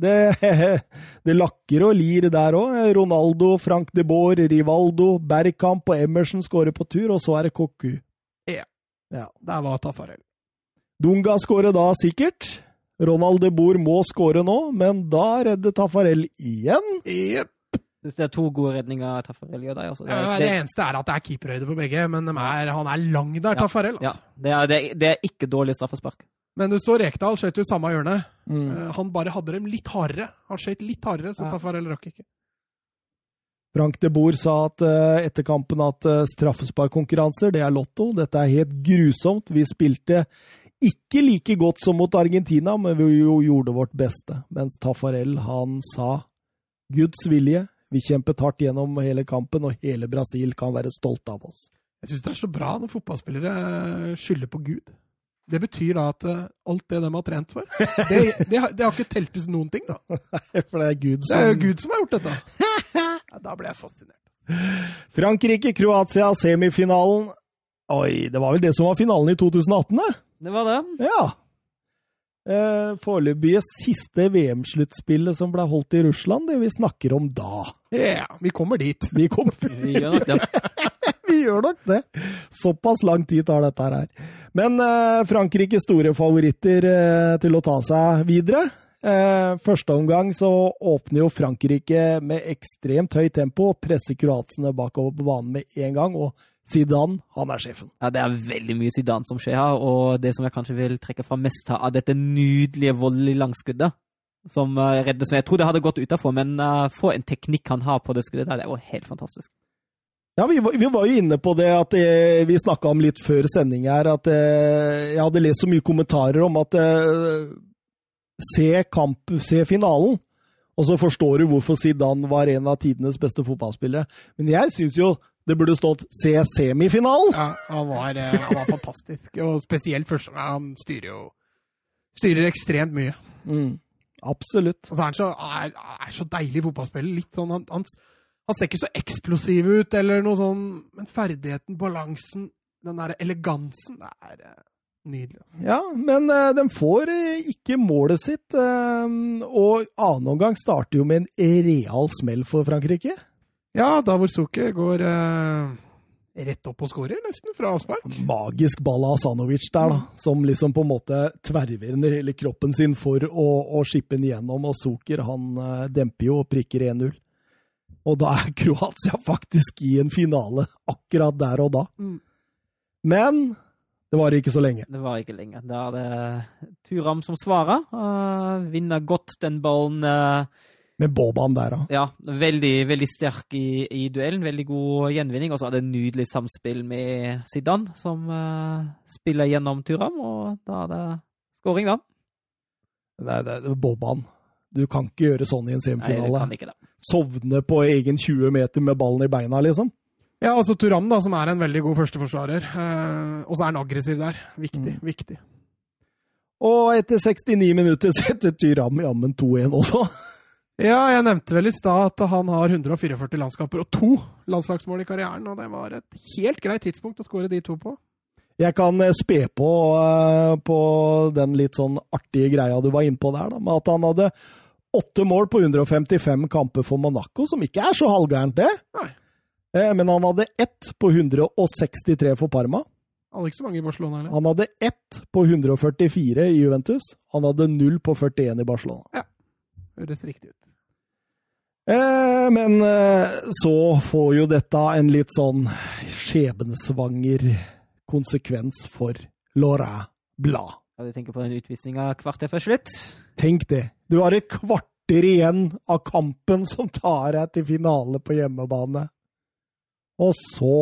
Det, 0.00 0.36
det 1.24 1.36
lakker 1.36 1.84
og 1.88 1.94
lir 1.96 2.30
der 2.32 2.56
òg. 2.56 2.78
Ronaldo, 2.96 3.54
Frank 3.60 3.92
de 3.96 4.04
Boer, 4.06 4.40
Rivaldo, 4.48 5.14
Bergkamp 5.18 5.92
og 5.92 6.00
Emerson 6.00 6.44
skårer 6.44 6.72
på 6.76 6.88
tur, 6.88 7.10
og 7.12 7.20
så 7.20 7.36
er 7.38 7.48
det 7.48 7.54
Cocu. 7.56 7.92
Ja. 8.48 8.64
ja. 9.12 9.28
Der 9.44 9.62
var 9.64 9.80
Tafarel. 9.82 10.20
Dunga 11.00 11.36
skårer 11.40 11.72
da 11.76 11.90
sikkert. 11.96 12.48
Ronald 13.00 13.40
de 13.40 13.48
Boer 13.52 13.78
må 13.80 14.02
skåre 14.04 14.42
nå, 14.44 14.58
men 14.76 15.06
da 15.12 15.40
redder 15.48 15.72
Tafarel 15.76 16.26
igjen. 16.36 17.00
Yep. 17.08 17.48
Det 18.00 18.24
er 18.24 18.30
to 18.32 18.46
gode 18.48 18.78
redninger 18.78 19.24
Taffarel 19.26 19.60
gjør 19.60 19.76
der. 19.76 19.88
Altså. 19.92 20.06
Det, 20.06 20.14
ja, 20.14 20.20
det, 20.24 20.40
det, 20.40 20.50
eneste 20.62 20.84
er 20.84 20.96
at 20.96 21.06
det 21.08 21.14
er 21.14 21.24
keeperhøyde 21.26 21.66
på 21.68 21.76
begge, 21.76 22.04
men 22.08 22.30
er, 22.32 22.70
han 22.72 22.88
er 22.88 23.06
lang 23.12 23.34
der, 23.36 23.52
ja, 23.52 23.60
Taffarel. 23.60 23.98
Altså. 24.00 24.22
Ja, 24.40 24.62
det 24.64 24.76
er, 24.78 24.94
det, 24.96 25.08
er, 25.10 25.26
ikke 25.28 25.48
dårlig 25.52 25.76
straffespark. 25.76 26.22
Men 26.56 26.72
du 26.72 26.78
så 26.80 26.96
Rekdal 27.00 27.36
skjøt 27.40 27.60
jo 27.60 27.64
samme 27.68 27.92
hjørne. 27.92 28.16
Mm. 28.48 28.68
Uh, 28.72 28.86
han 28.96 29.10
bare 29.12 29.34
hadde 29.34 29.54
dem 29.58 29.68
litt 29.68 29.90
hardere. 29.92 30.30
Han 30.48 30.60
skjøt 30.60 30.84
litt 30.86 31.04
hardere, 31.04 31.34
så 31.36 31.44
ja. 31.44 31.50
Taffarel 31.52 31.90
rakk 31.92 32.08
ikke. 32.08 32.24
Frank 33.76 34.00
de 34.02 34.10
Boer 34.10 34.34
sa 34.38 34.56
at, 34.66 34.82
uh, 34.82 35.20
etter 35.20 35.46
kampen 35.46 35.82
at 35.84 36.08
uh, 36.08 36.22
straffesparkkonkurranser, 36.32 37.52
det 37.54 37.62
er 37.62 37.74
lotto. 37.74 38.08
Dette 38.16 38.40
er 38.40 38.54
helt 38.56 38.72
grusomt. 38.86 39.52
Vi 39.54 39.66
spilte 39.68 40.24
ikke 40.80 41.20
like 41.20 41.54
godt 41.60 41.84
som 41.84 42.00
mot 42.00 42.16
Argentina, 42.16 42.78
men 42.80 42.96
vi 42.96 43.10
jo 43.20 43.36
gjorde 43.44 43.76
vårt 43.76 43.92
beste. 43.92 44.40
Mens 44.56 44.80
Taffarel, 44.80 45.36
han 45.44 45.78
sa 45.92 46.22
Guds 46.90 47.28
vilje, 47.30 47.66
vi 47.90 48.02
kjempet 48.04 48.40
hardt 48.40 48.62
gjennom 48.62 48.98
hele 49.02 49.24
kampen, 49.26 49.66
og 49.66 49.76
hele 49.82 50.08
Brasil 50.10 50.54
kan 50.58 50.74
være 50.74 50.92
stolt 50.94 51.28
av 51.32 51.42
oss. 51.48 51.68
Jeg 52.00 52.12
syns 52.12 52.24
det 52.24 52.32
er 52.32 52.40
så 52.40 52.48
bra 52.50 52.76
når 52.80 52.92
fotballspillere 52.92 53.54
eh, 53.60 54.12
skylder 54.18 54.50
på 54.50 54.62
Gud. 54.64 54.92
Det 55.50 55.58
betyr 55.60 55.96
da 55.98 56.06
at 56.12 56.24
eh, 56.30 56.44
alt 56.70 56.86
det 56.88 57.00
de 57.02 57.10
har 57.16 57.26
trent 57.26 57.52
for, 57.52 57.66
det, 58.08 58.20
det, 58.46 58.60
har, 58.62 58.72
det 58.72 58.86
har, 58.86 58.94
ikke 58.94 59.10
teltes 59.10 59.48
noen 59.50 59.68
ting, 59.72 59.84
da. 59.88 59.98
Nei, 60.14 60.62
for 60.70 60.80
det 60.80 60.86
er 60.86 60.96
Gud 61.02 61.26
som 61.26 61.34
Det 61.34 61.42
er 61.42 61.52
jo 61.52 61.58
Gud 61.66 61.82
som 61.82 61.94
har 61.94 62.04
gjort 62.04 62.16
dette. 62.18 62.38
Ja, 63.30 63.38
da 63.38 63.52
ble 63.54 63.68
jeg 63.68 63.78
fascinert. 63.78 64.16
Frankrike-Kroatia, 65.14 66.32
semifinalen. 66.34 67.28
Oi, 67.94 68.26
det 68.26 68.40
var 68.42 68.56
vel 68.56 68.64
det 68.64 68.72
som 68.74 68.88
var 68.88 68.96
finalen 68.98 69.30
i 69.30 69.36
2018, 69.38 70.00
det? 70.00 70.08
Det 70.46 70.54
var 70.54 70.66
det. 70.66 71.06
Ja. 71.06 71.20
Eh, 72.48 72.92
foreløpige 73.04 73.60
siste 73.66 74.30
VM-sluttspillet 74.32 75.36
som 75.36 75.50
ble 75.52 75.66
holdt 75.68 75.98
i 75.98 76.04
Russland, 76.06 76.48
det 76.48 76.56
vi 76.62 76.70
snakker 76.72 77.12
om 77.12 77.28
da. 77.36 77.66
Ja, 77.92 78.24
vi 78.40 78.52
kommer 78.54 78.80
dit. 78.80 79.10
Vi, 79.12 79.28
kommer. 79.28 79.54
vi 79.84 79.98
gjør 79.98 80.16
nok 80.16 80.28
det. 80.30 80.38
vi 81.28 81.40
gjør 81.42 81.66
nok 81.68 81.82
det. 81.90 82.02
Såpass 82.62 83.04
lang 83.04 83.26
tid 83.28 83.44
tar 83.50 83.60
dette 83.66 83.88
her. 83.90 84.08
Men 84.56 84.80
eh, 84.80 85.24
Frankrikes 85.28 85.84
store 85.84 86.14
favoritter 86.16 86.86
eh, 86.88 87.34
til 87.42 87.58
å 87.58 87.64
ta 87.64 87.76
seg 87.84 88.24
videre. 88.30 88.64
Eh, 89.00 89.52
første 89.64 89.96
omgang 89.96 90.32
så 90.36 90.50
åpner 90.80 91.22
jo 91.22 91.30
Frankrike 91.32 92.18
med 92.24 92.48
ekstremt 92.52 93.14
høyt 93.16 93.36
tempo 93.36 93.70
og 93.74 93.78
presser 93.84 94.16
kroatsene 94.16 94.74
bakover 94.76 95.14
på 95.16 95.28
banen 95.28 95.60
med 95.60 95.84
en 95.84 95.94
gang. 95.96 96.16
og 96.16 96.32
Zidane, 96.70 97.18
han 97.36 97.50
er 97.50 97.62
sjefen. 97.62 97.90
Ja, 98.00 98.10
Det 98.10 98.20
er 98.22 98.36
veldig 98.50 98.76
mye 98.78 98.92
Zidane 98.94 99.26
som 99.28 99.40
skjer 99.42 99.58
her, 99.58 99.78
og 99.78 100.20
det 100.22 100.34
som 100.36 100.46
jeg 100.46 100.54
kanskje 100.54 100.76
vil 100.78 100.98
trekke 101.02 101.26
fram 101.26 101.42
mest 101.42 101.68
her, 101.72 101.80
er 101.82 101.96
dette 101.96 102.14
nydelige 102.14 102.94
voldelige 102.96 103.40
langskuddet 103.42 103.96
som 104.48 104.78
uh, 104.78 105.02
reddes 105.04 105.30
med. 105.30 105.42
Jeg 105.42 105.48
tror 105.48 105.60
det 105.60 105.66
hadde 105.68 105.82
gått 105.84 105.98
utafor, 106.00 106.32
men 106.32 106.54
uh, 106.60 106.88
få 106.94 107.12
en 107.12 107.26
teknikk 107.26 107.68
han 107.68 107.82
har 107.84 108.00
på 108.00 108.16
det 108.16 108.24
skuddet 108.24 108.48
der, 108.48 108.62
det 108.62 108.70
var 108.70 108.86
helt 108.92 109.08
fantastisk. 109.08 109.50
Ja, 110.40 110.46
vi, 110.46 110.60
vi, 110.78 110.86
var 110.86 111.06
jo 111.06 111.18
inne 111.20 111.36
på 111.42 111.52
det 111.58 111.68
at 111.74 111.94
eh, 111.98 112.46
vi 112.48 112.58
snakka 112.58 112.88
om 112.88 113.02
litt 113.02 113.18
før 113.20 113.44
sending 113.50 113.88
her, 113.90 114.08
at 114.08 114.28
eh, 114.30 115.10
jeg 115.16 115.20
hadde 115.20 115.42
lest 115.42 115.64
så 115.64 115.68
mye 115.68 115.84
kommentarer 115.84 116.40
om 116.46 116.54
at 116.60 116.76
eh, 116.80 117.50
se 118.54 118.68
kamp, 118.88 119.34
se 119.42 119.64
finalen, 119.68 120.16
og 120.80 120.86
så 120.88 120.96
forstår 120.96 121.42
du 121.42 121.50
hvorfor 121.50 121.76
Zidane 121.76 122.30
var 122.30 122.48
en 122.48 122.70
av 122.72 122.78
tidenes 122.80 123.18
beste 123.20 123.44
fotballspillere. 123.44 124.06
Men 124.40 124.48
jeg 124.54 124.72
syns 124.72 124.96
jo 124.96 125.10
det 125.50 125.58
burde 125.58 125.74
stått 125.76 126.06
'se 126.14 126.32
semifinalen! 126.54 127.34
Ja, 127.34 127.50
han 127.68 127.88
var, 127.88 128.16
eh, 128.16 128.38
han 128.46 128.58
var 128.62 128.70
fantastisk. 128.70 129.30
Og 129.42 129.60
spesielt 129.62 130.08
første 130.08 130.30
Han 130.34 130.74
styrer 130.78 131.10
jo 131.10 131.20
styrer 132.20 132.48
ekstremt 132.48 132.94
mye. 132.96 133.14
Mm, 133.48 133.74
absolutt. 134.22 134.90
Og 134.90 134.94
så 134.94 135.00
er 135.02 135.10
han 135.10 135.18
så, 135.18 135.28
er, 135.32 135.74
er 136.06 136.14
så 136.14 136.26
deilig 136.30 136.64
fotballspiller. 136.68 137.20
Litt 137.20 137.36
sånn, 137.36 137.52
han, 137.54 137.66
han, 137.70 137.86
han, 138.48 138.56
ser 138.56 138.70
ikke 138.70 138.82
så 138.84 138.92
eksplosiv 139.02 139.70
ut, 139.70 139.94
eller 140.00 140.24
noe 140.26 140.38
sånn, 140.40 140.64
men 140.96 141.10
ferdigheten, 141.10 141.78
balansen, 141.80 142.50
den 142.84 143.00
der 143.00 143.14
elegansen, 143.20 143.98
det 144.00 144.12
er 144.24 144.44
eh, 144.50 144.60
nydelig. 145.10 145.42
Ja, 145.64 145.80
men 145.96 146.30
uh, 146.32 146.50
de 146.56 146.64
får 146.72 147.12
uh, 147.12 147.50
ikke 147.52 147.76
målet 147.80 148.22
sitt. 148.22 148.46
Uh, 148.56 149.44
og 149.46 149.88
annen 150.00 150.30
omgang 150.34 150.56
starter 150.58 151.00
jo 151.00 151.08
med 151.08 151.24
en 151.24 151.58
real 151.66 152.08
smell 152.20 152.46
for 152.48 152.68
Frankrike. 152.68 153.16
Ja, 153.76 154.00
Davor 154.02 154.26
Suke 154.26 154.72
går 154.74 155.02
eh, 155.06 155.70
rett 156.46 156.66
opp 156.66 156.82
og 156.82 156.90
skårer, 156.90 157.20
nesten, 157.22 157.54
fra 157.54 157.74
avspark. 157.76 158.06
Magisk 158.26 158.82
ball 158.82 159.04
av 159.06 159.14
Asanovic 159.14 159.68
der, 159.72 159.92
da. 159.92 160.00
Som 160.18 160.42
liksom 160.44 160.74
på 160.74 160.82
en 160.82 160.90
måte 160.90 161.20
tverrvender 161.46 162.16
hele 162.18 162.34
kroppen 162.34 162.74
sin 162.74 162.96
for 162.98 163.22
å, 163.30 163.48
å 163.78 163.84
skippe 163.86 164.16
den 164.16 164.26
gjennom. 164.32 164.66
Og 164.66 164.74
Zucker 164.78 165.22
han 165.26 165.52
eh, 165.54 165.84
demper 166.00 166.30
jo 166.30 166.40
og 166.42 166.50
prikker 166.50 166.88
1-0. 166.90 167.12
Og 168.10 168.18
da 168.18 168.34
er 168.40 168.52
Kroatia 168.62 169.20
faktisk 169.22 169.84
i 169.86 169.98
en 170.02 170.10
finale 170.10 170.66
akkurat 170.90 171.38
der 171.38 171.62
og 171.62 171.74
da. 171.78 171.84
Mm. 172.02 172.18
Men 173.10 173.44
det 174.10 174.18
varer 174.18 174.40
ikke 174.40 174.52
så 174.52 174.62
lenge. 174.64 174.88
Det 174.90 174.98
varer 174.98 175.22
ikke 175.22 175.36
lenge. 175.38 175.62
Da 175.62 175.84
er 175.86 175.94
det 175.94 176.72
Turam 176.90 177.22
som 177.22 177.38
svarer. 177.38 177.84
Uh, 177.94 178.66
vinner 178.72 179.04
godt 179.06 179.36
den 179.44 179.60
ballen. 179.62 180.02
Uh, 180.02 180.66
med 181.00 181.14
Boban 181.16 181.54
der, 181.56 181.74
da. 181.74 181.78
Ja, 181.92 182.02
veldig, 182.20 182.74
veldig 182.90 183.08
sterk 183.08 183.54
i, 183.56 183.86
i 183.88 184.08
duellen. 184.12 184.44
Veldig 184.44 184.66
god 184.68 185.14
gjenvinning. 185.14 185.54
Og 185.54 185.60
så 185.60 185.70
er 185.70 185.78
det 185.78 185.86
nydelig 185.86 186.26
samspill 186.28 186.82
med 186.86 187.46
Zidane, 187.48 187.94
som 187.96 188.28
uh, 188.28 188.84
spiller 189.08 189.48
gjennom 189.48 189.80
Turam, 189.86 190.20
og 190.20 190.58
da 190.68 190.84
er 190.84 190.92
det 190.92 191.00
skåring, 191.62 191.88
da. 191.88 191.96
Nei, 193.24 193.40
det 193.46 193.56
er 193.60 193.80
Boban. 193.80 194.26
Du 194.76 194.84
kan 194.90 195.08
ikke 195.08 195.32
gjøre 195.32 195.48
sånn 195.48 195.70
i 195.70 195.76
en 195.78 195.84
semifinale. 195.84 196.28
Nei, 196.28 196.34
du 196.36 196.44
kan 196.44 196.54
ikke 196.58 196.70
det. 196.70 196.76
Sovne 197.10 197.62
på 197.64 197.80
egen 197.88 198.20
20 198.20 198.52
meter 198.54 198.84
med 198.84 199.00
ballen 199.00 199.24
i 199.24 199.32
beina, 199.32 199.62
liksom. 199.64 199.88
Ja, 200.40 200.54
altså 200.54 200.76
Turam, 200.76 201.08
da, 201.10 201.18
som 201.20 201.34
er 201.36 201.52
en 201.52 201.60
veldig 201.60 201.82
god 201.84 201.98
førsteforsvarer. 201.98 202.68
Uh, 202.72 203.48
og 203.48 203.56
så 203.56 203.64
er 203.64 203.72
han 203.72 203.80
aggressiv 203.80 204.20
der. 204.20 204.38
Viktig. 204.60 204.98
Mm. 205.00 205.04
Viktig. 205.08 205.40
Og 206.60 206.92
etter 206.92 207.20
69 207.20 207.72
minutter 207.76 208.12
setter 208.20 208.52
Tyram 208.52 209.00
jammen 209.00 209.32
2-1 209.32 209.80
også. 209.80 210.04
Ja, 210.80 211.00
jeg 211.12 211.24
nevnte 211.26 211.52
vel 211.52 211.68
i 211.68 211.72
stad 211.74 212.06
at 212.08 212.22
han 212.30 212.48
har 212.48 212.72
144 212.72 213.36
landskamper 213.36 213.82
og 213.82 213.88
to 213.92 214.14
landslagsmål 214.48 215.02
i 215.02 215.08
karrieren, 215.08 215.44
og 215.50 215.58
det 215.58 215.66
var 215.68 215.92
et 215.98 216.22
helt 216.38 216.62
greit 216.64 216.86
tidspunkt 216.86 217.20
å 217.20 217.26
skåre 217.26 217.50
de 217.52 217.60
to 217.64 217.76
på. 217.80 217.92
Jeg 218.60 218.76
kan 218.76 218.96
eh, 219.04 219.12
spe 219.16 219.42
på, 219.56 219.70
uh, 219.96 220.56
på 220.64 220.78
den 221.36 221.56
litt 221.56 221.76
sånn 221.76 221.98
artige 222.12 222.50
greia 222.54 222.80
du 222.80 222.90
var 222.92 223.04
inne 223.04 223.20
på 223.20 223.32
der, 223.34 223.52
da, 223.52 223.60
med 223.60 223.80
at 223.80 223.90
han 223.92 224.06
hadde 224.08 224.30
åtte 224.96 225.26
mål 225.28 225.50
på 225.52 225.60
155 225.62 226.48
kamper 226.50 226.86
for 226.86 227.00
Monaco, 227.00 227.44
som 227.48 227.60
ikke 227.64 227.84
er 227.90 227.96
så 227.96 228.08
halvgærent, 228.10 228.56
det. 228.56 228.70
Nei. 228.96 229.10
Uh, 229.76 229.92
men 229.96 230.08
han 230.08 230.26
hadde 230.30 230.48
ett 230.60 230.94
på 230.96 231.12
163 231.12 232.34
for 232.40 232.52
Parma. 232.52 232.82
Hadde 233.30 233.52
ikke 233.52 233.60
så 233.60 233.68
mange 233.68 233.78
i 233.78 233.84
Barcelona 233.84 234.22
heller. 234.22 234.32
Han 234.32 234.48
hadde 234.48 234.66
ett 234.80 235.20
på 235.30 235.44
144 235.44 236.48
i 236.48 236.56
Juventus. 236.56 237.12
Han 237.36 237.46
hadde 237.46 237.68
null 237.70 238.00
på 238.02 238.16
41 238.18 238.64
i 238.64 238.66
Barcelona. 238.66 239.06
Ja, 239.14 239.28
høres 240.00 240.24
riktig 240.26 240.50
ut. 240.50 240.69
Eh, 241.88 242.50
men 242.50 242.82
eh, 242.82 243.28
så 243.62 244.00
får 244.10 244.34
jo 244.36 244.46
dette 244.50 244.82
en 244.98 245.10
litt 245.12 245.32
sånn 245.34 245.64
skjebnesvanger 246.10 247.46
konsekvens 248.10 248.84
for 248.90 249.16
Laura 249.54 250.04
Blad. 250.36 250.76
Ja, 250.98 251.06
du 251.06 251.12
tenker 251.16 251.32
på 251.32 251.40
den 251.40 251.56
utvisninga 251.56 252.10
kvarter 252.20 252.50
før 252.52 252.60
slutt? 252.60 252.90
Tenk 253.40 253.64
det. 253.70 253.86
Du 254.10 254.18
har 254.20 254.34
et 254.36 254.50
kvarter 254.52 255.24
igjen 255.24 255.70
av 255.88 256.02
kampen 256.04 256.66
som 256.68 256.90
tar 256.92 257.38
deg 257.38 257.54
til 257.54 257.64
finale 257.70 258.20
på 258.20 258.36
hjemmebane. 258.36 259.06
Og 260.20 260.34
så 260.36 260.74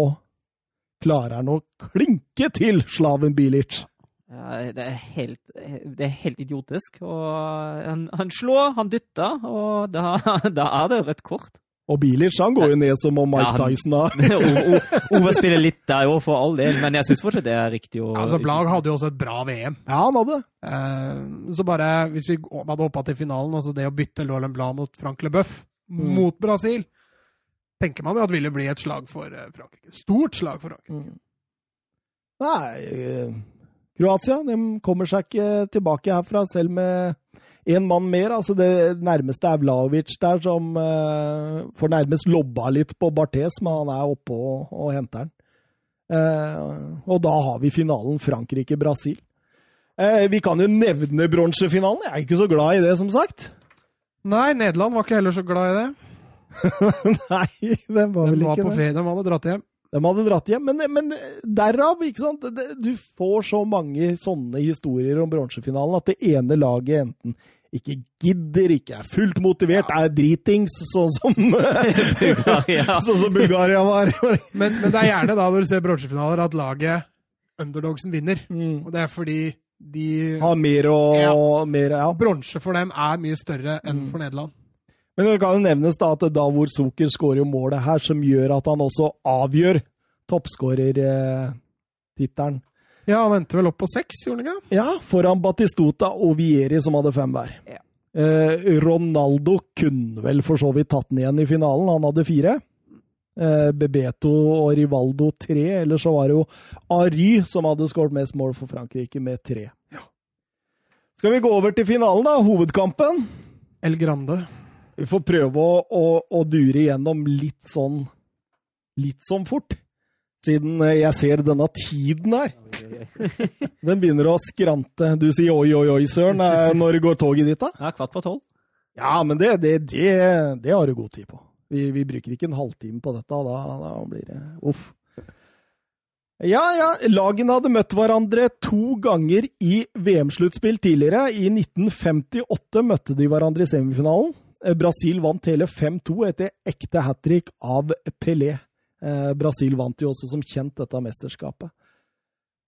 klarer 1.04 1.38
han 1.38 1.52
å 1.52 1.60
klinke 1.92 2.50
til 2.56 2.82
Slaven 2.90 3.36
Bilic. 3.38 3.84
Ja, 4.28 4.59
det 4.76 4.84
er 4.84 4.96
helt, 5.16 5.40
det 5.55 6.05
er 6.05 6.16
helt 6.24 6.40
idiotisk. 6.44 6.98
Og 7.00 7.22
han, 7.86 8.02
han 8.12 8.28
slår, 8.34 8.74
han 8.76 8.90
dytter, 8.92 9.38
og 9.48 9.88
da, 9.94 10.18
da 10.59 10.66
er 10.82 10.90
det 10.92 10.98
rødt 11.06 11.22
kort. 11.24 11.56
Og 11.88 11.96
Bilic 12.02 12.36
han 12.36 12.52
går 12.52 12.74
jo 12.74 12.76
ned 12.76 12.98
som 13.00 13.16
om 13.16 13.30
Mike 13.32 13.46
Ja, 13.46 13.52
han- 13.56 13.70
Tyson 13.72 13.94
har 13.96 14.12
Ove 15.16 15.30
spiller 15.32 15.56
litt 15.62 15.78
der 15.88 16.05
jo, 16.05 16.18
for 16.20 16.36
all 16.36 16.52
del, 16.59 16.76
men 16.82 16.98
jeg 16.98 17.06
syns 17.09 17.22
fortsatt 17.24 17.46
det 17.46 17.55
er 17.56 17.70
riktig 17.72 18.02
å 18.05 18.10
Altså, 18.12 18.36
Blag 18.44 18.68
hadde 18.68 18.90
jo 18.90 18.98
også 18.98 19.09
et 19.09 19.16
bra 19.16 19.38
VM. 19.48 19.78
Ja, 19.88 20.02
han 20.05 20.18
hadde. 20.20 20.36
Uh, 20.60 21.55
så 21.56 21.64
bare, 21.64 21.88
hvis 22.12 22.28
vi 22.28 22.36
hadde 22.42 22.84
hoppa 22.84 23.06
til 23.09 23.16
finalen, 23.22 23.56
altså 23.56 23.72
det 23.72 23.88
å 23.88 23.94
bytte 23.96 24.26
Laurent 24.28 24.52
Blad 24.52 24.76
mot 24.82 25.00
Frank 25.00 25.24
Leboeuf 25.24 25.62
Mm. 25.88 26.10
mot 26.18 26.36
Brasil, 26.36 26.82
tenker 27.80 28.05
man 28.05 28.18
jo 28.18 28.20
at 28.26 28.28
det 28.28 28.34
ville 28.36 28.50
bli 28.52 28.66
et 28.68 28.76
slag 28.84 29.06
for 29.09 29.32
eh, 29.32 29.46
Frankrike. 29.56 29.88
Stort 29.96 30.36
slag 30.36 30.59
for 30.60 30.74
Frankrike. 30.74 31.14
Nei, 32.44 32.82
eh, 32.84 33.32
Kroatia 33.98 34.42
de 34.46 34.56
kommer 34.84 35.08
seg 35.10 35.26
ikke 35.26 35.66
tilbake 35.74 36.14
herfra, 36.14 36.44
selv 36.46 36.70
med 36.70 37.16
én 37.68 37.86
mann 37.86 38.06
mer. 38.10 38.32
Altså 38.36 38.54
det 38.56 39.00
nærmeste 39.04 39.50
er 39.50 39.60
Vlaovic 39.62 40.14
der, 40.22 40.40
som 40.44 40.76
eh, 40.78 41.64
får 41.78 41.92
nærmest 41.92 42.30
lobba 42.30 42.70
litt 42.74 42.94
på 42.98 43.10
Barthes, 43.14 43.60
men 43.60 43.82
han 43.82 43.94
er 43.96 44.14
oppe 44.14 44.36
og, 44.36 44.72
og 44.72 44.92
henter 44.94 45.26
den. 45.26 45.32
Eh, 46.08 46.68
og 47.10 47.20
da 47.24 47.34
har 47.50 47.58
vi 47.62 47.74
finalen 47.74 48.20
Frankrike-Brasil. 48.22 49.18
Eh, 49.98 50.26
vi 50.30 50.40
kan 50.40 50.60
jo 50.62 50.68
nevne 50.70 51.28
bronsefinalen. 51.30 52.06
Jeg 52.06 52.14
er 52.14 52.24
ikke 52.24 52.38
så 52.40 52.48
glad 52.50 52.78
i 52.78 52.84
det, 52.86 52.94
som 53.00 53.10
sagt. 53.12 53.50
Nei, 54.28 54.52
Nederland 54.54 54.94
var 54.94 55.06
ikke 55.06 55.18
heller 55.18 55.34
så 55.34 55.44
glad 55.46 55.72
i 55.72 55.80
det. 55.80 55.88
Nei, 57.32 57.74
den 57.90 58.14
var 58.14 58.30
den 58.30 58.38
vel 58.38 58.46
var 58.46 58.54
ikke 58.56 58.68
på 58.68 58.72
det. 58.72 58.78
ferie, 58.78 58.94
de 58.94 59.04
hadde 59.10 59.26
dratt 59.26 59.50
hjem. 59.50 59.64
De 59.93 60.01
hadde 60.05 60.24
dratt 60.27 60.51
hjem, 60.52 60.65
men, 60.69 60.82
men 60.93 61.12
derav, 61.43 62.02
ikke 62.05 62.20
sant 62.20 62.43
Du 62.82 62.90
får 63.16 63.47
så 63.48 63.62
mange 63.65 64.10
sånne 64.20 64.60
historier 64.60 65.16
om 65.23 65.31
bronsefinalen 65.32 65.97
at 65.97 66.10
det 66.10 66.19
ene 66.35 66.59
laget 66.60 67.06
enten 67.06 67.35
ikke 67.73 67.98
gidder, 68.24 68.70
ikke 68.73 68.94
er 68.97 69.05
fullt 69.12 69.40
motivert, 69.44 69.90
er 69.93 70.09
dritings, 70.09 70.73
sånn 70.89 71.10
som 71.12 71.35
Bulgaria. 72.20 72.98
Sånn 73.05 73.19
som 73.20 73.32
Bulgaria 73.35 73.82
var. 73.85 74.09
Men, 74.56 74.78
men 74.81 74.89
det 74.93 75.02
er 75.02 75.10
gjerne 75.10 75.36
da, 75.36 75.48
når 75.52 75.66
du 75.66 75.69
ser 75.73 75.82
bronsefinaler, 75.85 76.40
at 76.47 76.56
laget 76.56 77.05
underdogsen 77.60 78.12
vinner. 78.15 78.40
Mm. 78.48 78.86
Og 78.86 78.93
det 78.94 79.02
er 79.05 79.10
fordi 79.12 79.39
de 79.78 80.06
Har 80.40 80.56
mer 80.59 80.89
og 80.90 81.16
Ja. 81.20 81.35
mer, 81.70 81.93
ja. 82.01 82.06
Bronse 82.19 82.59
for 82.65 82.74
dem 82.74 82.89
er 82.90 83.20
mye 83.23 83.36
større 83.39 83.77
enn 83.85 84.01
Mm. 84.01 84.10
for 84.10 84.19
Nederland. 84.24 84.52
Men 85.18 85.26
det 85.26 85.40
kan 85.42 85.56
jo 85.56 85.64
nevnes 85.64 85.96
da 85.98 86.12
at 86.14 86.22
Davor 86.30 86.70
Zucker 86.70 87.08
skårer 87.10 87.40
jo 87.42 87.48
målet 87.50 87.82
her, 87.82 87.98
som 87.98 88.22
gjør 88.22 88.54
at 88.54 88.68
han 88.70 88.78
også 88.84 89.08
avgjør 89.26 89.80
toppskårertittelen. 90.30 92.60
Ja, 93.08 93.24
han 93.24 93.34
endte 93.40 93.56
vel 93.58 93.70
opp 93.70 93.80
på 93.82 93.88
seks, 93.90 94.14
gjorde 94.28 94.44
han 94.44 94.60
ikke? 94.60 94.76
Ja, 94.76 94.88
foran 95.10 95.42
Batistota 95.42 96.08
og 96.12 96.36
Vieri, 96.38 96.78
som 96.84 96.94
hadde 97.00 97.12
fem 97.16 97.32
hver. 97.34 97.50
Ja. 97.66 97.80
Eh, 98.18 98.54
Ronaldo 98.84 99.54
kunne 99.76 100.22
vel 100.24 100.42
for 100.46 100.56
så 100.60 100.70
vidt 100.76 100.90
tatt 100.92 101.08
den 101.10 101.18
igjen 101.24 101.42
i 101.42 101.50
finalen, 101.50 101.88
han 101.90 102.06
hadde 102.08 102.28
fire. 102.28 102.54
Eh, 103.38 103.70
Bebeto 103.74 104.34
og 104.52 104.76
Rivaldo 104.78 105.26
tre, 105.40 105.66
eller 105.80 105.98
så 105.98 106.10
var 106.14 106.24
det 106.28 106.34
jo 106.36 106.44
Ary 106.94 107.32
som 107.46 107.64
hadde 107.70 107.90
skåret 107.90 108.14
mest 108.14 108.34
mål 108.38 108.52
for 108.58 108.66
Frankrike, 108.70 109.18
med 109.22 109.38
tre. 109.42 109.64
Skal 111.18 111.32
vi 111.34 111.42
gå 111.42 111.50
over 111.50 111.70
til 111.74 111.86
finalen, 111.86 112.24
da? 112.28 112.34
Hovedkampen. 112.38 113.14
El 113.82 113.96
Grande. 113.98 114.57
Vi 114.98 115.06
får 115.06 115.20
prøve 115.26 115.62
å, 115.62 115.74
å, 115.94 116.04
å 116.34 116.40
dure 116.48 116.80
igjennom 116.86 117.20
litt 117.30 117.68
sånn 117.70 118.00
litt 118.98 119.22
sånn 119.22 119.44
fort. 119.46 119.76
Siden 120.42 120.80
eh, 120.82 120.96
jeg 121.04 121.14
ser 121.18 121.42
denne 121.46 121.68
tiden 121.74 122.34
her. 122.34 122.52
Den 123.86 124.00
begynner 124.02 124.32
å 124.32 124.38
skrante. 124.42 125.12
Du 125.22 125.28
sier 125.34 125.52
oi, 125.54 125.70
oi, 125.76 125.86
oi, 125.94 126.06
søren. 126.10 126.42
eh, 126.42 126.72
Når 126.78 126.98
går 127.04 127.18
toget 127.20 127.46
ditt, 127.46 127.60
da? 127.62 127.70
Ja, 127.78 127.92
kvart 127.94 128.14
på 128.14 128.22
tolv. 128.24 128.42
Ja, 128.98 129.20
men 129.22 129.38
det, 129.38 129.52
det, 129.62 129.76
det, 129.92 130.10
det 130.64 130.74
har 130.74 130.90
du 130.90 130.96
god 130.98 131.12
tid 131.14 131.28
på. 131.30 131.38
Vi, 131.70 131.90
vi 131.94 132.02
bruker 132.08 132.34
ikke 132.34 132.48
en 132.48 132.56
halvtime 132.58 132.98
på 133.04 133.14
dette. 133.14 133.38
Da, 133.46 133.58
da 133.84 133.92
blir 134.10 134.24
det 134.26 134.40
uff. 134.66 134.88
Ja, 136.42 136.62
ja, 136.78 136.88
lagene 137.10 137.54
hadde 137.56 137.70
møtt 137.74 137.94
hverandre 137.98 138.48
to 138.62 138.94
ganger 139.02 139.46
i 139.62 139.80
VM-sluttspill 139.94 140.78
tidligere. 140.82 141.28
I 141.34 141.48
1958 141.50 142.82
møtte 142.86 143.16
de 143.18 143.26
hverandre 143.30 143.66
i 143.66 143.70
semifinalen. 143.70 144.34
Eh, 144.64 144.74
Brasil 144.74 145.20
vant 145.20 145.51
hele 145.51 145.66
5-2 145.66 146.24
etter 146.28 146.51
ekte 146.66 147.02
hat 147.05 147.22
trick 147.22 147.52
av 147.60 147.93
Pelé. 148.20 148.56
Eh, 149.02 149.32
Brasil 149.39 149.76
vant 149.78 150.02
jo 150.02 150.10
også 150.10 150.32
som 150.32 150.43
kjent 150.43 150.74
dette 150.78 151.02
mesterskapet. 151.02 151.70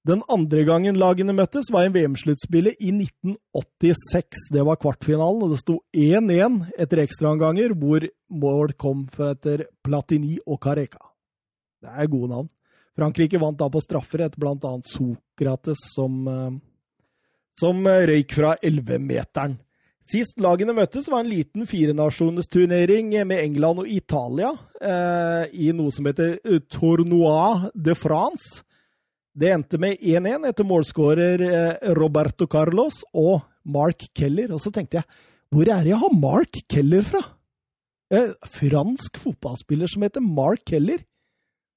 Den 0.06 0.22
andre 0.32 0.62
gangen 0.64 0.96
lagene 0.96 1.34
møttes, 1.36 1.68
var 1.68 1.84
i 1.84 1.90
VM-sluttspillet 1.92 2.78
i 2.80 2.88
1986. 2.94 4.46
Det 4.54 4.62
var 4.64 4.78
kvartfinalen, 4.80 5.42
og 5.44 5.52
det 5.52 5.58
sto 5.60 5.76
1-1 5.92 6.62
etter 6.80 7.02
ekstraomganger, 7.02 7.74
hvor 7.76 8.06
mål 8.32 8.72
kom 8.80 9.04
fra 9.12 9.34
etter 9.34 9.66
Platini 9.84 10.38
og 10.46 10.56
Careca. 10.64 11.02
Det 11.84 11.92
er 11.92 12.08
gode 12.12 12.30
navn. 12.32 12.48
Frankrike 12.96 13.40
vant 13.40 13.58
da 13.60 13.68
på 13.72 13.82
straffer 13.84 14.24
etter 14.24 14.40
bl.a. 14.40 14.72
Sokrates, 14.88 15.84
som, 15.92 16.16
eh, 16.28 16.56
som 17.60 17.84
røyk 17.84 18.38
fra 18.40 18.54
11-meteren. 18.56 19.58
Sist 20.10 20.40
lagene 20.42 20.74
møttes, 20.74 21.06
var 21.10 21.22
en 21.22 21.30
liten 21.30 21.66
firenasjonsturnering 21.70 23.12
med 23.28 23.44
England 23.44 23.84
og 23.84 23.90
Italia 23.90 24.50
eh, 24.82 25.44
i 25.54 25.68
noe 25.76 25.92
som 25.94 26.08
heter 26.08 26.38
Tournois 26.66 26.66
Tournoi 26.72 27.70
de 27.74 27.94
France. 27.94 28.64
Det 29.30 29.52
endte 29.54 29.78
med 29.78 30.00
1-1 30.02 30.48
etter 30.48 30.66
målskårer 30.66 31.44
eh, 31.46 31.92
Roberto 31.94 32.48
Carlos 32.50 33.04
og 33.14 33.44
Mark 33.70 34.08
Keller. 34.16 34.50
Og 34.56 34.62
så 34.64 34.72
tenkte 34.74 34.98
jeg, 34.98 35.20
hvor 35.54 35.68
er 35.68 35.84
det 35.84 35.92
jeg 35.92 36.02
har 36.02 36.18
Mark 36.18 36.58
Keller 36.70 37.06
fra? 37.06 37.22
Eh, 38.10 38.32
fransk 38.58 39.20
fotballspiller 39.22 39.90
som 39.90 40.02
heter 40.06 40.24
Mark 40.24 40.64
Keller. 40.66 41.04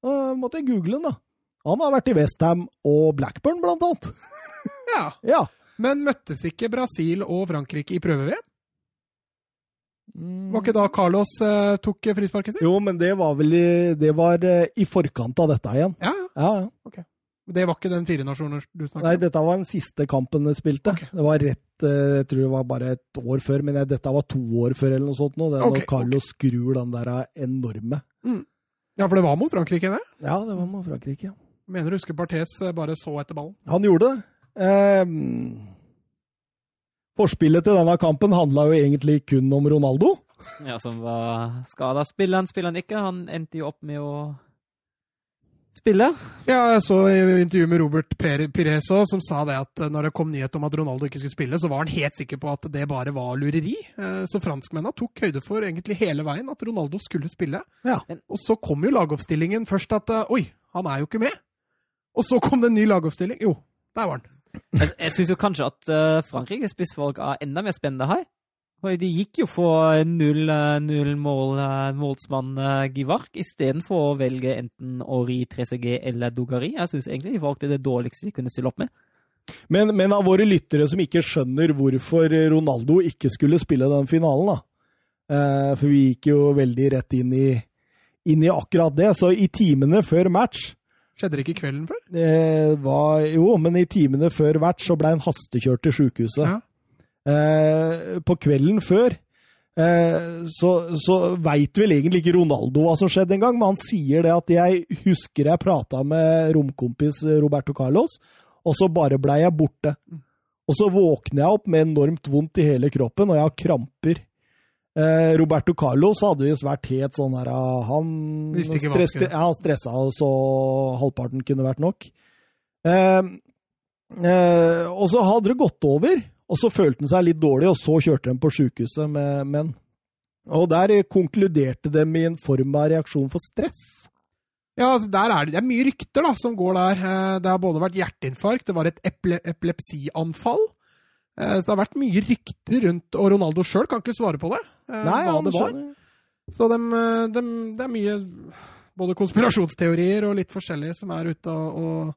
Da 0.03 0.33
måtte 0.35 0.59
jeg 0.59 0.71
google 0.71 0.97
den, 0.97 1.11
da. 1.11 1.17
Han 1.69 1.79
har 1.79 1.93
vært 1.93 2.09
i 2.11 2.15
Westham 2.17 2.65
og 2.87 3.13
Blackburn, 3.19 3.61
blant 3.61 3.85
annet. 3.85 4.09
Ja. 4.93 5.05
Ja. 5.25 5.39
Men 5.81 6.03
møttes 6.05 6.43
ikke 6.47 6.69
Brasil 6.73 7.23
og 7.25 7.47
Frankrike 7.49 7.95
i 7.95 8.01
prøve-VM? 8.03 8.43
Var 10.53 10.61
ikke 10.61 10.75
da 10.75 10.83
Carlos 10.93 11.31
eh, 11.41 11.75
tok 11.81 12.11
frisparket 12.13 12.57
sitt? 12.57 12.65
Jo, 12.65 12.75
men 12.83 12.99
det 12.99 13.13
var 13.17 13.33
vel 13.39 13.55
i, 13.57 13.67
det 13.97 14.11
var 14.13 14.43
eh, 14.45 14.67
i 14.77 14.85
forkant 14.85 15.39
av 15.41 15.49
dette 15.55 15.73
igjen. 15.73 15.95
Ja, 16.03 16.13
ja. 16.13 16.29
Ja, 16.33 16.51
ja. 16.93 17.05
Det 17.53 17.65
var 17.67 17.75
ikke 17.75 17.89
den 17.91 18.05
fire 18.07 18.23
nasjoner 18.23 18.61
du 18.71 18.85
snakket 18.85 19.01
om? 19.01 19.03
Nei, 19.03 19.17
dette 19.19 19.41
var 19.43 19.57
den 19.57 19.67
siste 19.67 20.05
kampen 20.07 20.45
de 20.47 20.53
spilte. 20.55 20.93
Okay. 20.93 21.09
Det 21.11 21.25
var 21.25 21.41
rett 21.43 21.87
eh, 21.87 22.13
Jeg 22.21 22.27
tror 22.29 22.43
det 22.43 22.51
var 22.53 22.67
bare 22.69 22.91
et 22.95 23.19
år 23.23 23.43
før, 23.43 23.65
men 23.67 23.79
jeg, 23.81 23.89
dette 23.91 24.13
var 24.15 24.27
to 24.31 24.43
år 24.63 24.75
før 24.79 24.93
eller 24.93 25.07
noe 25.09 25.17
sånt. 25.17 25.39
Nå. 25.41 25.49
Det 25.51 25.59
er 25.59 25.65
okay, 25.67 25.81
når 25.81 25.89
Carlos 25.91 26.29
skrur 26.35 26.77
den 26.77 26.93
der 26.93 27.13
enorme. 27.47 28.03
Ja, 28.99 29.07
for 29.07 29.17
det 29.17 29.25
var 29.25 29.39
mot 29.41 29.51
Frankrike, 29.51 29.89
det? 29.89 30.03
Ja, 30.21 30.37
det 30.45 30.55
var 30.59 30.69
mot 30.69 30.85
Frankrike. 30.85 31.31
ja. 31.31 31.35
Mener 31.73 31.93
du 31.93 31.95
husker 31.95 32.15
Barthes 32.15 32.51
eh, 32.61 32.73
bare 32.75 32.95
så 32.99 33.15
etter 33.21 33.37
ballen? 33.37 33.55
Han 33.71 33.85
gjorde 33.87 34.09
det. 34.11 34.23
Eh, 34.53 35.05
forspillet 37.17 37.65
til 37.65 37.79
denne 37.79 37.97
kampen 38.01 38.35
handla 38.35 38.67
jo 38.69 38.77
egentlig 38.77 39.21
kun 39.33 39.51
om 39.53 39.69
Ronaldo. 39.75 40.15
Ja, 40.67 40.79
som 40.79 40.99
var 41.01 41.63
skada. 41.71 42.03
Spiller 42.05 42.41
han, 42.41 42.47
spiller 42.47 42.73
han 42.73 42.81
ikke? 42.81 42.99
Han 42.99 43.27
endte 43.31 43.61
jo 43.61 43.69
opp 43.69 43.79
med 43.85 44.01
å 44.03 44.33
spille? 45.83 46.09
Ja, 46.47 46.73
jeg 46.73 46.83
så 46.85 46.97
i 47.09 47.19
intervju 47.41 47.67
med 47.67 47.81
Robert 47.81 48.15
Pires 48.19 48.89
òg, 48.93 49.05
som 49.09 49.21
sa 49.23 49.43
det 49.47 49.57
at 49.59 49.83
når 49.91 50.07
det 50.07 50.13
kom 50.15 50.31
nyhet 50.31 50.55
om 50.55 50.67
at 50.67 50.75
Ronaldo 50.79 51.07
ikke 51.07 51.21
skulle 51.21 51.35
spille, 51.35 51.59
så 51.59 51.69
var 51.71 51.83
han 51.83 51.93
helt 51.93 52.17
sikker 52.19 52.39
på 52.41 52.51
at 52.53 52.67
det 52.71 52.85
bare 52.89 53.13
var 53.15 53.39
lureri. 53.39 53.75
Eh, 53.97 54.23
så 54.29 54.41
franskmennene 54.43 54.95
tok 54.95 55.25
høyde 55.25 55.43
for 55.45 55.65
egentlig 55.65 55.99
hele 56.01 56.25
veien 56.27 56.51
at 56.51 56.67
Ronaldo 56.67 57.01
skulle 57.03 57.31
spille. 57.31 57.63
Ja. 57.87 57.99
Og 58.29 58.39
så 58.41 58.57
kom 58.61 58.85
jo 58.85 58.93
lagoppstillingen 58.93 59.67
først 59.69 59.95
at 59.97 60.13
eh, 60.13 60.29
oi, 60.33 60.45
han 60.77 60.89
er 60.89 61.01
jo 61.01 61.09
ikke 61.09 61.23
med. 61.25 61.41
Og 62.13 62.27
så 62.27 62.39
kom 62.43 62.61
det 62.61 62.69
en 62.71 62.77
ny 62.77 62.85
lagoppstilling. 62.89 63.41
Jo, 63.41 63.57
der 63.97 64.07
var 64.07 64.21
han. 64.21 64.32
Jeg, 64.53 64.89
jeg 64.99 65.13
syns 65.15 65.31
jo 65.33 65.39
kanskje 65.39 65.67
at 65.69 65.91
uh, 65.91 66.21
Frankrikes 66.25 66.73
spissfolk 66.73 67.19
er 67.21 67.41
enda 67.45 67.63
mer 67.65 67.75
spennende 67.75 68.09
her. 68.09 68.23
De 68.99 69.07
gikk 69.07 69.39
jo 69.39 69.45
for 69.47 70.01
null, 70.03 70.49
null 70.83 71.13
mål, 71.15 71.61
målsmann 71.95 72.49
uh, 72.59 72.89
Givark 72.91 73.39
istedenfor 73.39 74.09
å 74.09 74.17
velge 74.19 74.57
enten 74.59 74.99
Ori, 75.05 75.45
3CG 75.47 76.01
eller 76.01 76.33
Dogari. 76.35 76.73
Jeg 76.75 76.91
syns 76.91 77.07
egentlig 77.07 77.37
de 77.37 77.43
valgte 77.45 77.71
det 77.71 77.79
dårligste 77.85 78.27
de 78.27 78.35
kunne 78.35 78.51
stille 78.51 78.67
opp 78.73 78.83
med. 78.83 78.91
Men, 79.71 79.93
men, 79.95 80.11
av 80.15 80.27
våre 80.27 80.43
lyttere 80.47 80.87
som 80.91 80.99
ikke 81.03 81.23
skjønner 81.23 81.71
hvorfor 81.77 82.31
Ronaldo 82.51 82.99
ikke 83.03 83.31
skulle 83.31 83.59
spille 83.59 83.87
den 83.91 84.07
finalen, 84.07 84.53
da. 84.53 84.59
For 85.79 85.87
vi 85.87 86.03
gikk 86.13 86.29
jo 86.29 86.37
veldig 86.55 86.87
rett 86.93 87.15
inn 87.17 87.33
i, 87.35 87.49
inn 88.31 88.45
i 88.45 88.51
akkurat 88.51 88.95
det. 88.95 89.09
Så 89.19 89.33
i 89.35 89.49
timene 89.51 89.99
før 90.05 90.31
match 90.31 90.69
Skjedde 91.19 91.37
det 91.37 91.43
ikke 91.45 91.61
kvelden 91.61 91.83
før? 91.89 91.99
Det 92.13 92.29
var, 92.83 93.25
jo, 93.29 93.51
men 93.61 93.77
i 93.77 93.85
timene 93.89 94.31
før 94.33 94.57
hvert 94.63 94.81
så 94.81 94.97
ble 94.99 95.13
han 95.13 95.21
hastekjørt 95.23 95.83
til 95.85 95.95
sjukehuset. 95.99 96.47
Ja. 96.47 96.61
Eh, 97.29 98.17
på 98.25 98.35
kvelden 98.35 98.81
før 98.83 99.13
eh, 99.79 100.25
så, 100.51 100.71
så 100.99 101.17
veit 101.39 101.79
vel 101.79 101.95
egentlig 101.95 102.19
ikke 102.19 102.33
Ronaldo 102.35 102.83
hva 102.83 102.97
som 102.99 103.11
skjedde 103.11 103.37
engang, 103.37 103.55
men 103.55 103.71
han 103.71 103.79
sier 103.79 104.25
det 104.25 104.33
at 104.33 104.51
jeg 104.51 104.99
husker 105.05 105.47
jeg 105.53 105.61
prata 105.61 106.01
med 106.03 106.51
romkompis 106.57 107.21
Roberto 107.45 107.77
Carlos, 107.77 108.17
og 108.67 108.75
så 108.75 108.89
bare 108.91 109.21
blei 109.21 109.39
jeg 109.43 109.55
borte. 109.55 109.95
Mm. 110.11 110.19
Og 110.63 110.77
så 110.79 110.87
våkner 110.91 111.43
jeg 111.43 111.57
opp 111.57 111.65
med 111.67 111.89
enormt 111.89 112.29
vondt 112.31 112.59
i 112.63 112.67
hele 112.73 112.89
kroppen, 112.91 113.31
og 113.31 113.39
jeg 113.39 113.45
har 113.47 113.57
kramper. 113.63 114.21
Eh, 114.93 115.31
Roberto 115.39 115.73
Carlos 115.73 116.19
hadde 116.21 116.45
visst 116.45 116.65
vært 116.65 116.85
helt 116.91 117.17
sånn 117.17 117.33
her 117.33 117.47
ah, 117.49 117.79
Han, 117.87 118.09
stress, 118.61 119.15
ja, 119.17 119.31
han 119.41 119.55
stressa, 119.57 119.93
så 120.13 120.27
halvparten 121.01 121.41
kunne 121.47 121.65
vært 121.65 121.81
nok. 121.81 122.05
Eh, 122.85 123.31
eh, 124.21 124.83
og 124.91 125.07
så 125.09 125.23
hadde 125.25 125.49
det 125.49 125.57
gått 125.63 125.89
over, 125.89 126.21
og 126.45 126.61
så 126.61 126.69
følte 126.69 127.07
han 127.07 127.13
seg 127.15 127.25
litt 127.31 127.41
dårlig, 127.41 127.71
og 127.71 127.79
så 127.79 127.97
kjørte 128.05 128.29
de 128.29 128.43
på 128.43 128.53
sjukehuset 128.53 129.09
med 129.09 129.49
menn. 129.49 129.73
Og 130.53 130.67
der 130.69 130.99
konkluderte 131.09 131.89
de 131.89 132.03
i 132.19 132.25
en 132.27 132.37
form 132.37 132.75
av 132.77 132.91
reaksjon 132.93 133.31
for 133.33 133.41
stress. 133.41 134.03
Ja, 134.77 134.91
altså 134.95 135.09
der 135.13 135.31
er 135.31 135.45
det, 135.45 135.53
det 135.53 135.59
er 135.61 135.67
mye 135.67 135.85
rykter 135.85 136.25
da, 136.25 136.33
som 136.37 136.55
går 136.57 136.77
der. 136.77 137.01
Eh, 137.01 137.35
det 137.41 137.51
har 137.51 137.61
både 137.61 137.81
vært 137.81 137.97
hjerteinfarkt, 137.97 138.69
det 138.69 138.77
var 138.77 138.89
et 138.89 139.01
eple, 139.05 139.41
epilepsianfall. 139.41 140.63
Eh, 141.39 141.55
så 141.59 141.65
det 141.65 141.71
har 141.71 141.81
vært 141.81 141.99
mye 141.99 142.23
rykter 142.27 142.87
rundt, 142.87 143.17
og 143.17 143.31
Ronaldo 143.33 143.65
sjøl 143.65 143.87
kan 143.89 144.03
ikke 144.03 144.15
svare 144.17 144.41
på 144.41 144.51
det. 144.53 144.61
Eh, 144.91 145.05
Nei, 145.07 145.21
hva 145.29 145.39
det 145.45 145.53
var. 145.55 145.77
Så 146.53 146.67
de, 146.69 146.79
eh, 146.99 147.23
de, 147.33 147.45
det 147.77 147.85
er 147.85 147.93
mye 147.93 148.17
både 148.99 149.15
konspirasjonsteorier 149.17 150.27
og 150.27 150.35
litt 150.37 150.53
forskjellige 150.53 150.99
som 150.99 151.13
er 151.15 151.31
ute 151.33 151.49
og, 151.49 151.79
og, 151.79 152.11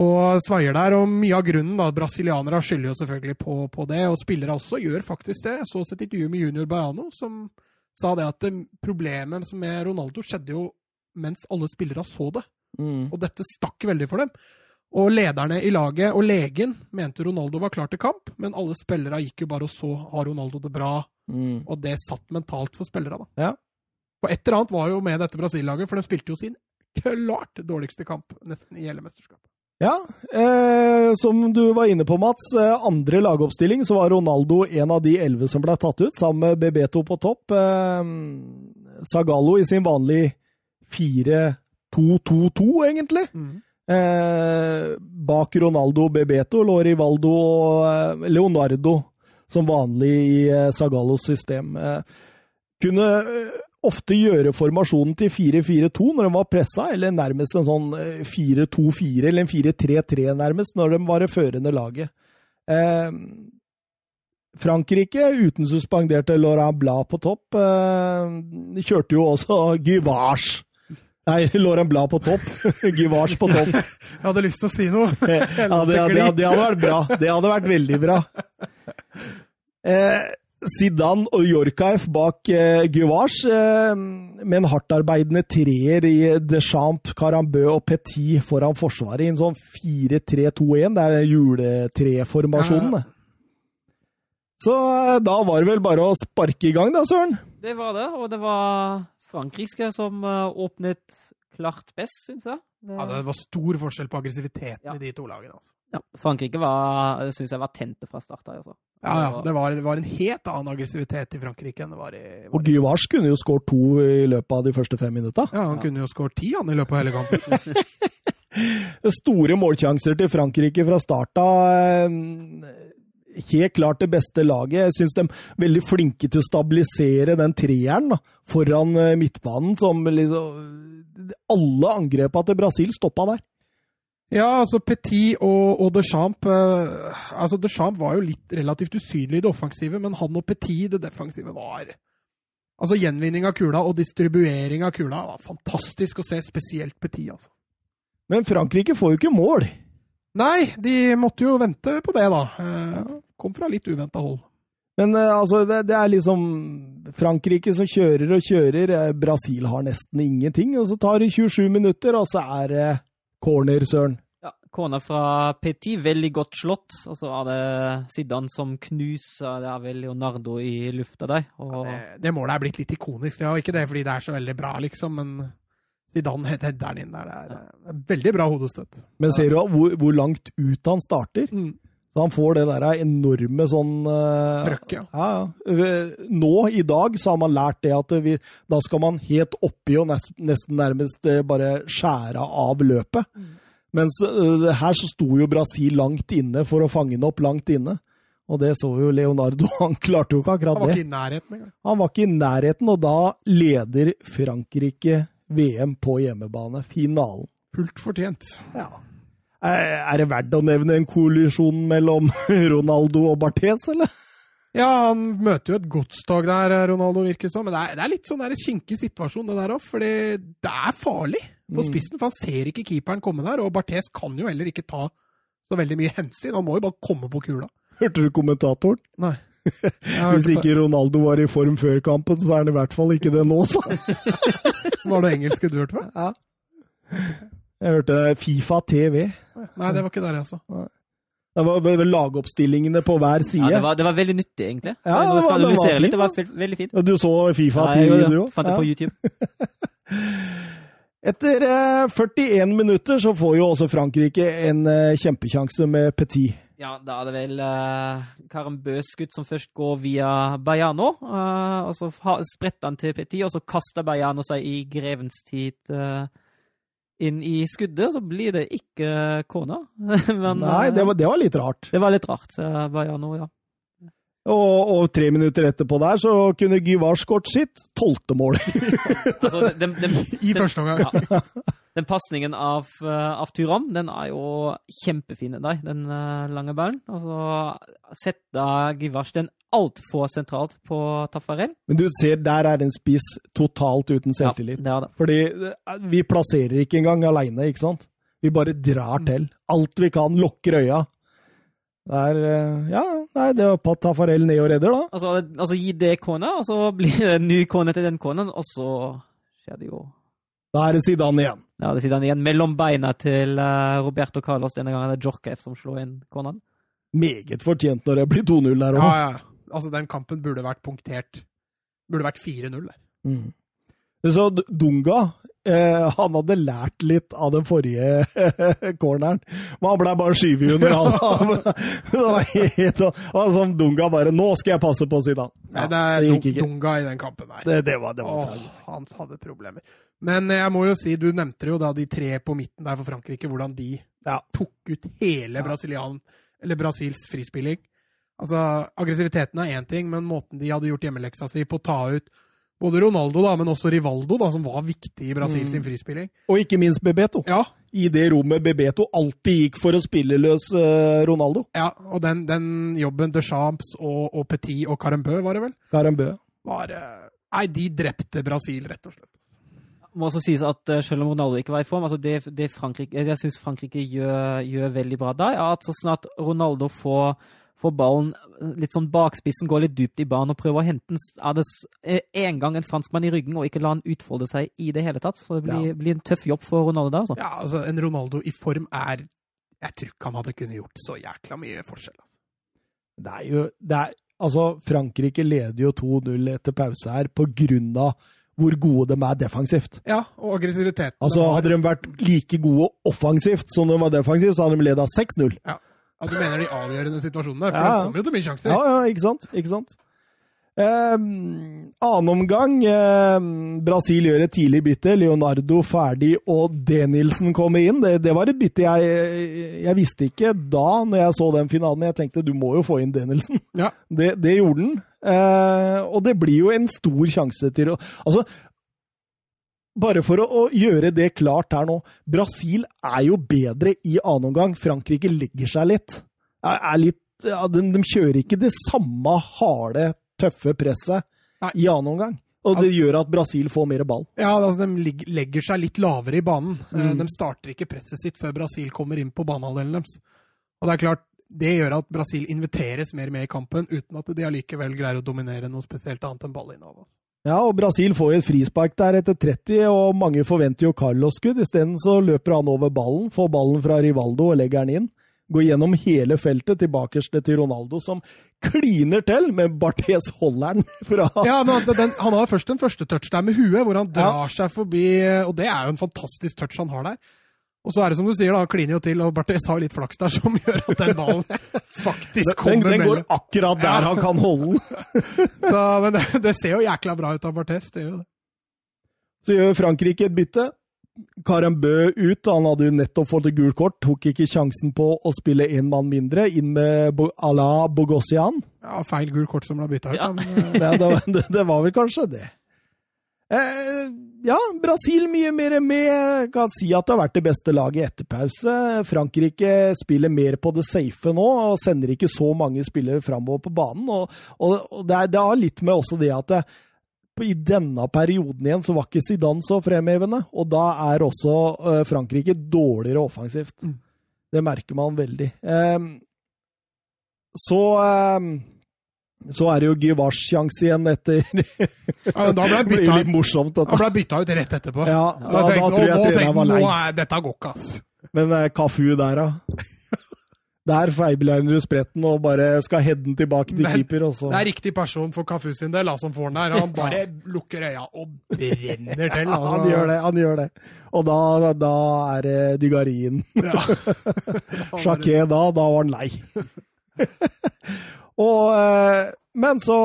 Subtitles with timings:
[0.00, 0.96] og svaier der.
[0.96, 4.80] Og mye av grunnen, da, brasilianere skylder jo selvfølgelig på, på, det, og spillere også
[4.80, 5.58] gjør faktisk det.
[5.60, 7.44] Jeg så et intervju med junior Baiano som
[7.94, 8.48] sa det at
[8.82, 10.64] problemet med Ronaldo skjedde jo
[11.14, 12.42] mens alle spillere så det.
[12.80, 13.12] Mm.
[13.12, 14.32] Og dette stakk veldig for dem.
[14.94, 19.18] Og lederne i laget og legen mente Ronaldo var klar til kamp, men alle spillere
[19.24, 21.00] gikk jo bare og så har Ronaldo det bra.
[21.30, 21.64] Mm.
[21.66, 23.26] Og det satt mentalt for spillere, da.
[23.48, 23.50] Ja.
[24.22, 26.54] Og et eller annet var jo med dette Brasil-laget, for de spilte jo sin
[27.00, 29.48] klart dårligste kamp nesten i hele mesterskapet.
[29.82, 32.54] Ja, eh, som du var inne på, Mats.
[32.54, 36.40] Eh, andre lagoppstilling så var Ronaldo en av de elleve som ble tatt ut, sammen
[36.40, 37.50] med Bebeto på topp.
[37.50, 38.04] Eh,
[39.10, 40.32] Zagallo i sin vanlige
[40.94, 43.26] 4-2-2-2, egentlig.
[43.34, 43.58] Mm.
[43.84, 48.94] Eh, bak Ronaldo Bebeto lå Rivaldo og eh, Leonardo
[49.52, 51.76] som vanlig i eh, Zagallos system.
[51.76, 52.00] Eh,
[52.80, 57.90] kunne eh, ofte gjøre formasjonen til 4-4-2 når de var pressa, eller nærmest en sånn
[58.24, 62.14] 4-2-4 eh, eller en 4-3-3 nærmest, når de var det førende laget.
[62.64, 63.10] Eh,
[64.64, 67.56] Frankrike, uten suspenderte Laurent Blad på topp,
[68.78, 70.62] kjørte jo også Givage
[71.24, 72.44] Nei, Lauren Blad på topp.
[72.84, 73.72] Givars på topp.
[74.18, 75.10] Jeg hadde lyst til å si noe.
[75.24, 76.98] ja, det, det, det, hadde vært bra.
[77.16, 78.18] Det hadde vært veldig bra.
[79.84, 80.24] Eh,
[80.64, 87.82] Zidane og Yorkaif bak eh, Guvars, eh, med en hardtarbeidende treer i Deschamps, Carambø og
[87.88, 90.96] Petit foran forsvaret i en sånn 4-3-2-1.
[90.96, 93.00] Det er juletreformasjonen.
[93.00, 93.04] Ja.
[94.64, 97.36] Så eh, da var det vel bare å sparke i gang, da, Søren?
[97.64, 99.04] Det var det, og det var
[99.34, 101.02] frankrikske som uh, åpnet
[101.54, 102.60] klart best, syns jeg.
[102.84, 102.96] Det...
[102.96, 104.96] Ja, det var stor forskjell på aggressiviteten ja.
[104.96, 105.54] i de to lagene.
[105.56, 105.72] Altså.
[105.94, 108.56] Ja, Frankrike var, synes jeg var tente fra start av.
[108.58, 108.74] Altså.
[109.04, 109.42] Ja, ja.
[109.44, 112.70] Det var, var, en helt annen aggressivitet i Frankrike enn det var i var Og
[112.70, 115.46] Gyvars kunne jo skåret to i løpet av de første fem minutta.
[115.52, 118.24] Ja, han kunne jo skåret ti han i løpet av hele kampen.
[119.20, 122.18] Store målsjanser til Frankrike fra start av.
[123.34, 124.86] Helt klart det beste laget.
[124.86, 129.74] Jeg syns de er veldig flinke til å stabilisere den treeren da, foran eh, midtbanen.
[129.78, 130.62] som liksom,
[131.50, 133.42] Alle angrepene til Brasil stoppa der.
[134.34, 139.44] Ja, altså Petit og, og Deschamps eh, altså Deschamps var jo litt relativt usynlig i
[139.44, 141.92] det offensive, men han og Petit i det defensive var
[142.74, 147.30] Altså Gjenvinning av kula og distribuering av kula var fantastisk å se, spesielt Petit.
[147.30, 147.50] altså.
[148.32, 149.68] Men Frankrike får jo ikke mål.
[150.34, 152.42] Nei, de måtte jo vente på det, da.
[152.58, 154.40] Eh, kom fra litt uventa hold.
[154.98, 156.42] Men eh, altså, det, det, er liksom
[157.18, 158.94] Frankrike som kjører og kjører.
[158.98, 160.74] Eh, Brasil har nesten ingenting.
[160.80, 162.90] Og så tar det 27 minutter, og så er det
[163.44, 164.18] corner, søren.
[164.42, 167.00] Ja, corner fra Petit, veldig godt slått.
[167.06, 167.62] Og så er det
[168.14, 169.62] Zidane som knuser.
[169.62, 171.50] Det er vel Leonardo i lufta der.
[171.62, 171.76] Og...
[171.78, 173.38] Ja, det, det, målet er blitt litt ikonisk.
[173.38, 175.36] Det er ikke det fordi det er så veldig bra, liksom, men
[176.14, 177.30] Zidane heter den inn der.
[177.30, 177.96] Det er ja.
[178.12, 179.02] veldig bra hodestøtt.
[179.22, 181.50] Men ser du hvor, hvor langt ut han starter?
[181.52, 181.74] Mm.
[182.14, 185.02] Så han får det der enorme sånn uh, Trøkk, ja.
[185.10, 185.30] ja,
[185.66, 185.94] ja.
[186.30, 188.36] Nå, i dag, så har man lært det at vi,
[188.70, 193.26] da skal man helt oppi og nest, nesten nærmest bare skjære av løpet.
[193.34, 193.52] Mm.
[193.98, 197.74] Mens uh, her så sto jo Brasil langt inne for å fange den opp langt
[197.74, 197.98] inne.
[198.50, 199.68] Og det så jo Leonardo.
[199.80, 200.80] Han klarte jo ikke akkurat det.
[200.80, 201.70] Han var ikke i nærheten engang.
[201.88, 203.18] Han var ikke i nærheten, og da
[203.50, 205.22] leder Frankrike
[205.52, 206.82] VM på hjemmebane.
[206.88, 207.48] Finalen.
[207.74, 208.46] Fullt fortjent.
[208.74, 208.88] Ja.
[209.64, 212.28] Er det verdt å nevne en kollisjon mellom
[212.74, 214.12] Ronaldo og Barthes, eller?
[214.74, 217.64] Ja, han møter jo et godstog der, Ronaldo, virker som.
[217.66, 219.82] Men det er, det er litt sånn der kinkig situasjon, det der òg.
[219.82, 221.86] For det er farlig på mm.
[221.88, 222.18] spissen.
[222.18, 223.62] For han ser ikke keeperen komme der.
[223.62, 225.06] Og Barthes kan jo heller ikke ta
[225.70, 226.56] så veldig mye hensyn.
[226.58, 227.70] Han må jo bare komme på kula.
[228.02, 228.98] Hørte du kommentatoren?
[229.22, 229.36] Nei.
[229.64, 233.32] Hvis ikke Ronaldo var i form før kampen, så er han i hvert fall ikke
[233.32, 233.80] det nå, så.
[235.10, 236.04] var det engelske du hørte på?
[236.14, 236.32] Ja.
[237.80, 239.24] Jeg hørte Fifa TV.
[239.24, 240.58] Nei, det var ikke der, jeg, altså.
[241.54, 243.68] Det var lagoppstillingene på hver side.
[243.68, 244.94] Ja, det var, det var veldig nyttig, egentlig.
[245.06, 246.30] Ja, det, var, det, var litt, det var
[246.64, 246.96] veldig fint.
[247.06, 248.50] Du så Fifa TV, ja, du òg?
[248.52, 249.14] Fant det på YouTube.
[251.24, 251.62] Etter
[252.12, 256.52] 41 eh, minutter så får jo også Frankrike en eh, kjempekjanse med Petit.
[256.80, 261.12] Ja, da er det vel uh, Karen Bøs skudd som først går via Bajano.
[261.22, 262.10] Uh, og så
[262.48, 266.26] spretter han til Petit, og så kaster Bajano seg i grevens tid uh,
[267.22, 268.08] inn i skuddet.
[268.08, 269.84] Og Så blir det ikke kona.
[270.42, 271.92] Men, Nei, det var, det var, litt rart.
[271.94, 272.58] Det var litt rart,
[272.94, 273.50] Bajano, ja.
[274.44, 278.58] Og, og, tre minutter etterpå der så kunne Gyvar skåret sitt tolvte mål.
[279.40, 279.70] altså,
[280.50, 281.06] I første omgang.
[281.30, 281.40] Ja.
[281.94, 284.72] Den pasningen av, uh, av Turam, den er jo
[285.04, 286.98] kjempefin, der, den uh, lange ballen.
[287.06, 287.36] Altså,
[288.18, 290.98] setter Gyvars den altfor sentralt på
[291.30, 291.72] Tafarel.
[291.86, 294.82] Men du ser, der er en spiss totalt uten selvtillit.
[294.82, 295.12] Ja, det er det.
[295.22, 295.38] Fordi
[295.70, 298.08] uh, vi plasserer ikke engang aleine, ikke sant?
[298.44, 299.26] Vi bare drar mm.
[299.30, 299.46] til.
[299.72, 301.04] Alt vi kan, lukker øya.
[302.04, 303.04] Det er eh, Ja,
[303.38, 305.06] nei, det var Pat Tafarel ned og redder, da.
[305.16, 308.50] Altså, altså gi det kona, og så blir det en ny kone til den konen,
[308.52, 308.88] og så
[309.64, 310.02] skjer det jo
[310.74, 311.64] Da er det Zidane igjen.
[311.78, 312.44] Ja, det er Zidane igjen.
[312.44, 316.60] Mellom beina til uh, Roberto Carlos denne gangen er det som slår inn corneren.
[317.14, 319.04] Meget fortjent når det blir 2-0 der òg.
[319.04, 319.68] Ja, ja.
[319.74, 321.44] Altså, den kampen burde vært punktert.
[322.10, 322.98] Burde vært 4-0 der.
[323.26, 323.52] Mm.
[324.34, 325.20] Så Dunga
[325.64, 328.24] Eh, han hadde lært litt av den forrige
[329.00, 329.38] corneren.
[329.80, 331.54] Men han ble bare skyvet under han.
[332.10, 335.54] det var helt sånn som Dunga bare 'Nå skal jeg passe på', Zidane.
[335.72, 337.64] Ja, det er det Dunga i den kampen der.
[337.64, 339.80] Det, det var, det var Åh, han hadde problemer.
[340.24, 343.08] Men jeg må jo si, du nevnte jo da de tre på midten der for
[343.08, 344.38] Frankrike, hvordan de ja.
[344.54, 346.20] tok ut hele Brasilian,
[346.62, 347.80] eller Brasils frispilling.
[348.40, 348.58] Altså,
[348.98, 352.32] Aggressiviteten er én ting, men måten de hadde gjort hjemmeleksa si på å ta ut
[352.84, 355.70] både Ronaldo, da, men også Rivaldo, da, som var viktig i Brasil mm.
[355.70, 356.28] sin frispilling.
[356.50, 357.44] Og ikke minst Bebeto.
[357.48, 357.62] Ja.
[357.94, 361.68] I det rommet Bebeto alltid gikk for å spille løs uh, Ronaldo.
[361.76, 362.66] Ja, og den, den
[362.98, 365.76] jobben de Champs og, og, Petit og Carambø, var det vel?
[365.94, 366.32] Carambø.
[366.66, 369.30] Var, uh, nei, de drepte Brasil, rett og slett.
[370.14, 372.70] Må også sies at uh, selv om Ronaldo ikke var i form, altså det, det
[372.70, 377.34] Frankrike, jeg syns Frankrike gjør, gjør, veldig bra da, er at så snart Ronaldo får
[377.84, 378.30] får ballen
[378.80, 381.20] litt sånn bakspissen, går litt dypt i banen og prøver å hente den.
[381.44, 381.64] Er det
[382.44, 385.20] en gang en franskmann i ryggen og ikke la han utfolde seg i det hele
[385.20, 385.40] tatt?
[385.40, 385.96] Så det blir, ja.
[385.98, 387.36] blir en tøff jobb for Ronaldo da, altså.
[387.40, 389.26] Ja, altså en Ronaldo i form er
[389.84, 392.20] Jeg tror ikke han hadde kunnet gjort så jækla mye forskjell.
[393.20, 397.92] Det er jo det er, Altså, Frankrike leder jo 2-0 etter pause her på grunn
[398.02, 398.16] av
[398.56, 400.00] hvor gode de er defensivt.
[400.08, 401.16] Ja, og aggressivitet.
[401.20, 405.08] Altså, Hadde de vært like gode offensivt som de var defensivt, så hadde de ledet
[405.18, 405.56] 6-0.
[405.66, 405.76] Ja.
[406.22, 407.68] Ja, Du mener de avgjørende situasjonene?
[407.72, 407.94] For ja.
[407.94, 408.70] det kommer jo til mye sjanser.
[408.70, 409.48] Ja, ja, ikke sant.
[409.52, 409.96] Ikke sant?
[410.74, 412.80] Eh, annen omgang.
[412.84, 413.38] Eh,
[413.86, 415.14] Brasil gjør et tidlig bytte.
[415.20, 418.02] Leonardo ferdig, og Denilsen kommer inn.
[418.02, 419.54] Det, det var et bytte jeg,
[419.86, 422.84] jeg visste ikke da når jeg så den finalen, men jeg tenkte du må jo
[422.86, 423.62] få inn Denilsen.
[423.78, 423.92] Ja.
[424.14, 425.00] Det, det gjorde han.
[425.24, 427.96] Eh, og det blir jo en stor sjanse til å
[428.28, 428.44] Altså,
[429.98, 432.00] bare for å, å, gjøre det klart her nå.
[432.26, 434.74] Brasil er jo bedre i annen omgang.
[434.78, 436.18] Frankrike legger seg litt.
[436.66, 440.12] Er, er litt ja, de, de, kjører ikke det samme harde,
[440.44, 441.26] tøffe presset
[441.64, 441.72] Nei.
[441.84, 442.38] i annen omgang.
[442.64, 444.22] Og det gjør at Brasil får mer ball.
[444.40, 446.78] Ja, altså De legger seg litt lavere i banen.
[446.94, 447.18] Eh, mm.
[447.20, 450.16] De starter ikke presset sitt før Brasil kommer inn på banehalvdelen deres.
[450.80, 454.32] Og det er klart, det gjør at Brasil inviteres mer med i kampen, uten at
[454.32, 457.04] de allikevel greier å dominere noe spesielt annet enn ballinnehav.
[457.44, 461.60] Ja, og Brasil får jo et frispark der etter 30, og mange forventer jo Carlos-skudd.
[461.60, 465.10] Isteden så løper han over ballen, får ballen fra Rivaldo og legger den inn.
[465.52, 468.22] Går gjennom hele feltet, tilbake til Ronaldo, som
[468.64, 473.28] kliner til, med Barthes holderen fra Ja, men den, Han har først en første touch
[473.30, 474.48] der med huet, hvor han drar ja.
[474.48, 475.04] seg forbi,
[475.44, 477.18] og det er jo en fantastisk touch han har der.
[477.84, 479.76] Og så er det som du sier, da, han kliner jo til, og Barthes har
[479.76, 481.42] jo litt flaks der som gjør at den ballen
[482.00, 483.26] faktisk kommer Den, den går mellom.
[483.36, 484.06] akkurat der Ja.
[484.08, 485.50] han kan holde den.
[485.74, 488.26] da, men det, det ser jo jækla bra ut av Barthes, det gjør jo det.
[489.44, 490.70] Så gjør Frankrike et bytte.
[491.46, 495.32] Karambø ut, han hadde jo nettopp fått et gult kort, tok ikke sjansen på å
[495.36, 498.58] spille én mann mindre, inn med Ala Bogossian.
[498.82, 500.32] Ja, feil gult kort som ble bytta ut, Ja.
[500.34, 502.44] Men, eh, Det, det, var- det, var vel kanskje det.
[503.54, 504.08] Eh,
[504.48, 506.50] ja, Brasil mye mer med.
[506.52, 508.74] Kan si at det har vært det beste laget etter pause.
[509.08, 513.72] Frankrike spiller mer på det safe nå og sender ikke så mange spillere framover på
[513.76, 514.08] banen.
[514.10, 514.26] Og,
[514.58, 516.62] og, og det, er, det har litt med også det at det,
[517.42, 520.44] i denne perioden igjen så var ikke Zidane så fremhevende.
[520.54, 523.74] Og da er også eh, Frankrike dårligere offensivt.
[523.82, 523.96] Mm.
[524.54, 525.48] Det merker man veldig.
[525.62, 526.06] Eh,
[527.58, 528.46] så eh,
[529.52, 531.42] så er det jo Givars-sjanse igjen etter
[532.30, 533.98] ja, da ble bytta litt morsomt, Han dette.
[534.00, 535.04] ble bytta ut rett etterpå.
[535.10, 536.80] Ja, Da da, da tenkte- tror jeg og nå tenkte.
[536.80, 537.90] Nå er dette går ikke, ass.
[538.34, 539.48] Men Kafu Cafu der, da?
[540.84, 544.26] Der feilberegner du spretten og bare skal heade den tilbake til Men keeper.
[544.26, 544.50] Også.
[544.52, 546.76] Det er riktig person for Kafu sin del, som får den der.
[546.80, 549.48] Han bare lukker øya og brenner til.
[549.48, 550.68] Ja, han gjør det, han gjør det.
[551.14, 551.94] Og da, da
[552.34, 553.40] er det dygarien.
[553.56, 553.80] Ja.
[555.04, 556.28] Jacquet da, da var han lei.
[558.48, 559.98] og, eh, men så,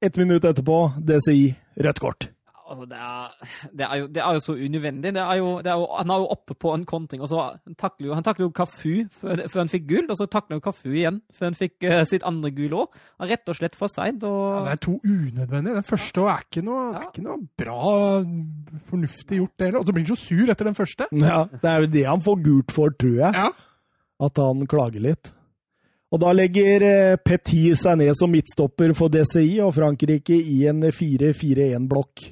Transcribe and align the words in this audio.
ett 0.00 0.16
minutt 0.16 0.44
etterpå, 0.48 0.86
DCI, 1.04 1.50
rødt 1.84 2.00
kort. 2.00 2.30
Altså, 2.64 2.84
det 2.88 2.96
er, 2.96 3.48
det, 3.78 3.84
er 3.84 3.96
jo, 4.00 4.06
det 4.06 4.22
er 4.22 4.36
jo 4.36 4.40
så 4.40 4.54
unødvendig. 4.56 5.12
Det 5.14 5.22
er 5.22 5.34
jo, 5.40 5.48
det 5.64 5.70
er 5.72 5.80
jo, 5.80 5.88
han 5.98 6.10
er 6.10 6.22
jo 6.22 6.28
oppe 6.32 6.54
på 6.54 6.72
en 6.74 6.86
kontring, 6.88 7.22
og 7.22 7.28
så 7.28 7.42
takler 7.80 8.08
jo, 8.08 8.14
han 8.16 8.24
takler 8.24 8.46
jo 8.46 8.54
Kafu 8.56 9.04
før, 9.12 9.42
før 9.52 9.60
han 9.60 9.72
fikk 9.72 9.84
gull, 9.90 10.06
og 10.08 10.16
så 10.20 10.28
takler 10.32 10.56
han 10.56 10.64
Kafu 10.64 10.88
igjen 10.94 11.20
før 11.34 11.50
han 11.50 11.58
fikk 11.58 11.86
uh, 11.90 12.00
sitt 12.08 12.24
andre 12.24 12.52
gull 12.56 12.78
òg. 12.84 12.96
Rett 13.24 13.52
og 13.52 13.58
slett 13.58 13.76
for 13.78 13.92
seint. 13.92 14.24
Og 14.24 14.40
Altså, 14.56 14.70
det 14.70 14.76
er 14.78 14.82
to 14.86 14.96
unødvendige. 15.04 15.76
Den 15.76 15.88
første 15.90 16.26
er 16.34 16.48
ikke 16.48 16.64
noe, 16.64 16.86
ja. 16.86 17.02
er 17.02 17.06
ikke 17.10 17.26
noe 17.28 17.38
bra, 17.60 17.78
fornuftig 18.90 19.40
gjort, 19.42 19.54
det 19.58 19.68
heller. 19.68 19.80
Og 19.82 19.86
så 19.86 19.96
blir 19.96 20.06
han 20.06 20.12
så 20.14 20.20
sur 20.24 20.56
etter 20.56 20.70
den 20.70 20.80
første. 20.80 21.08
Ja, 21.20 21.44
det 21.52 21.70
er 21.70 21.84
jo 21.84 21.94
det 21.98 22.08
han 22.08 22.24
får 22.24 22.42
gult 22.48 22.74
for, 22.74 22.96
tror 23.00 23.16
jeg. 23.20 23.44
Ja. 23.44 23.48
At 24.24 24.40
han 24.40 24.68
klager 24.70 25.04
litt. 25.04 25.34
Og 26.14 26.20
da 26.22 26.30
legger 26.30 26.84
eh, 26.86 27.16
Petit 27.18 27.74
seg 27.80 27.98
ned 27.98 28.14
som 28.18 28.30
midtstopper 28.30 28.94
for 28.94 29.10
DCI 29.10 29.58
og 29.64 29.74
Frankrike 29.74 30.36
i 30.38 30.60
en 30.70 30.84
4-4-1-blokk. 30.94 32.28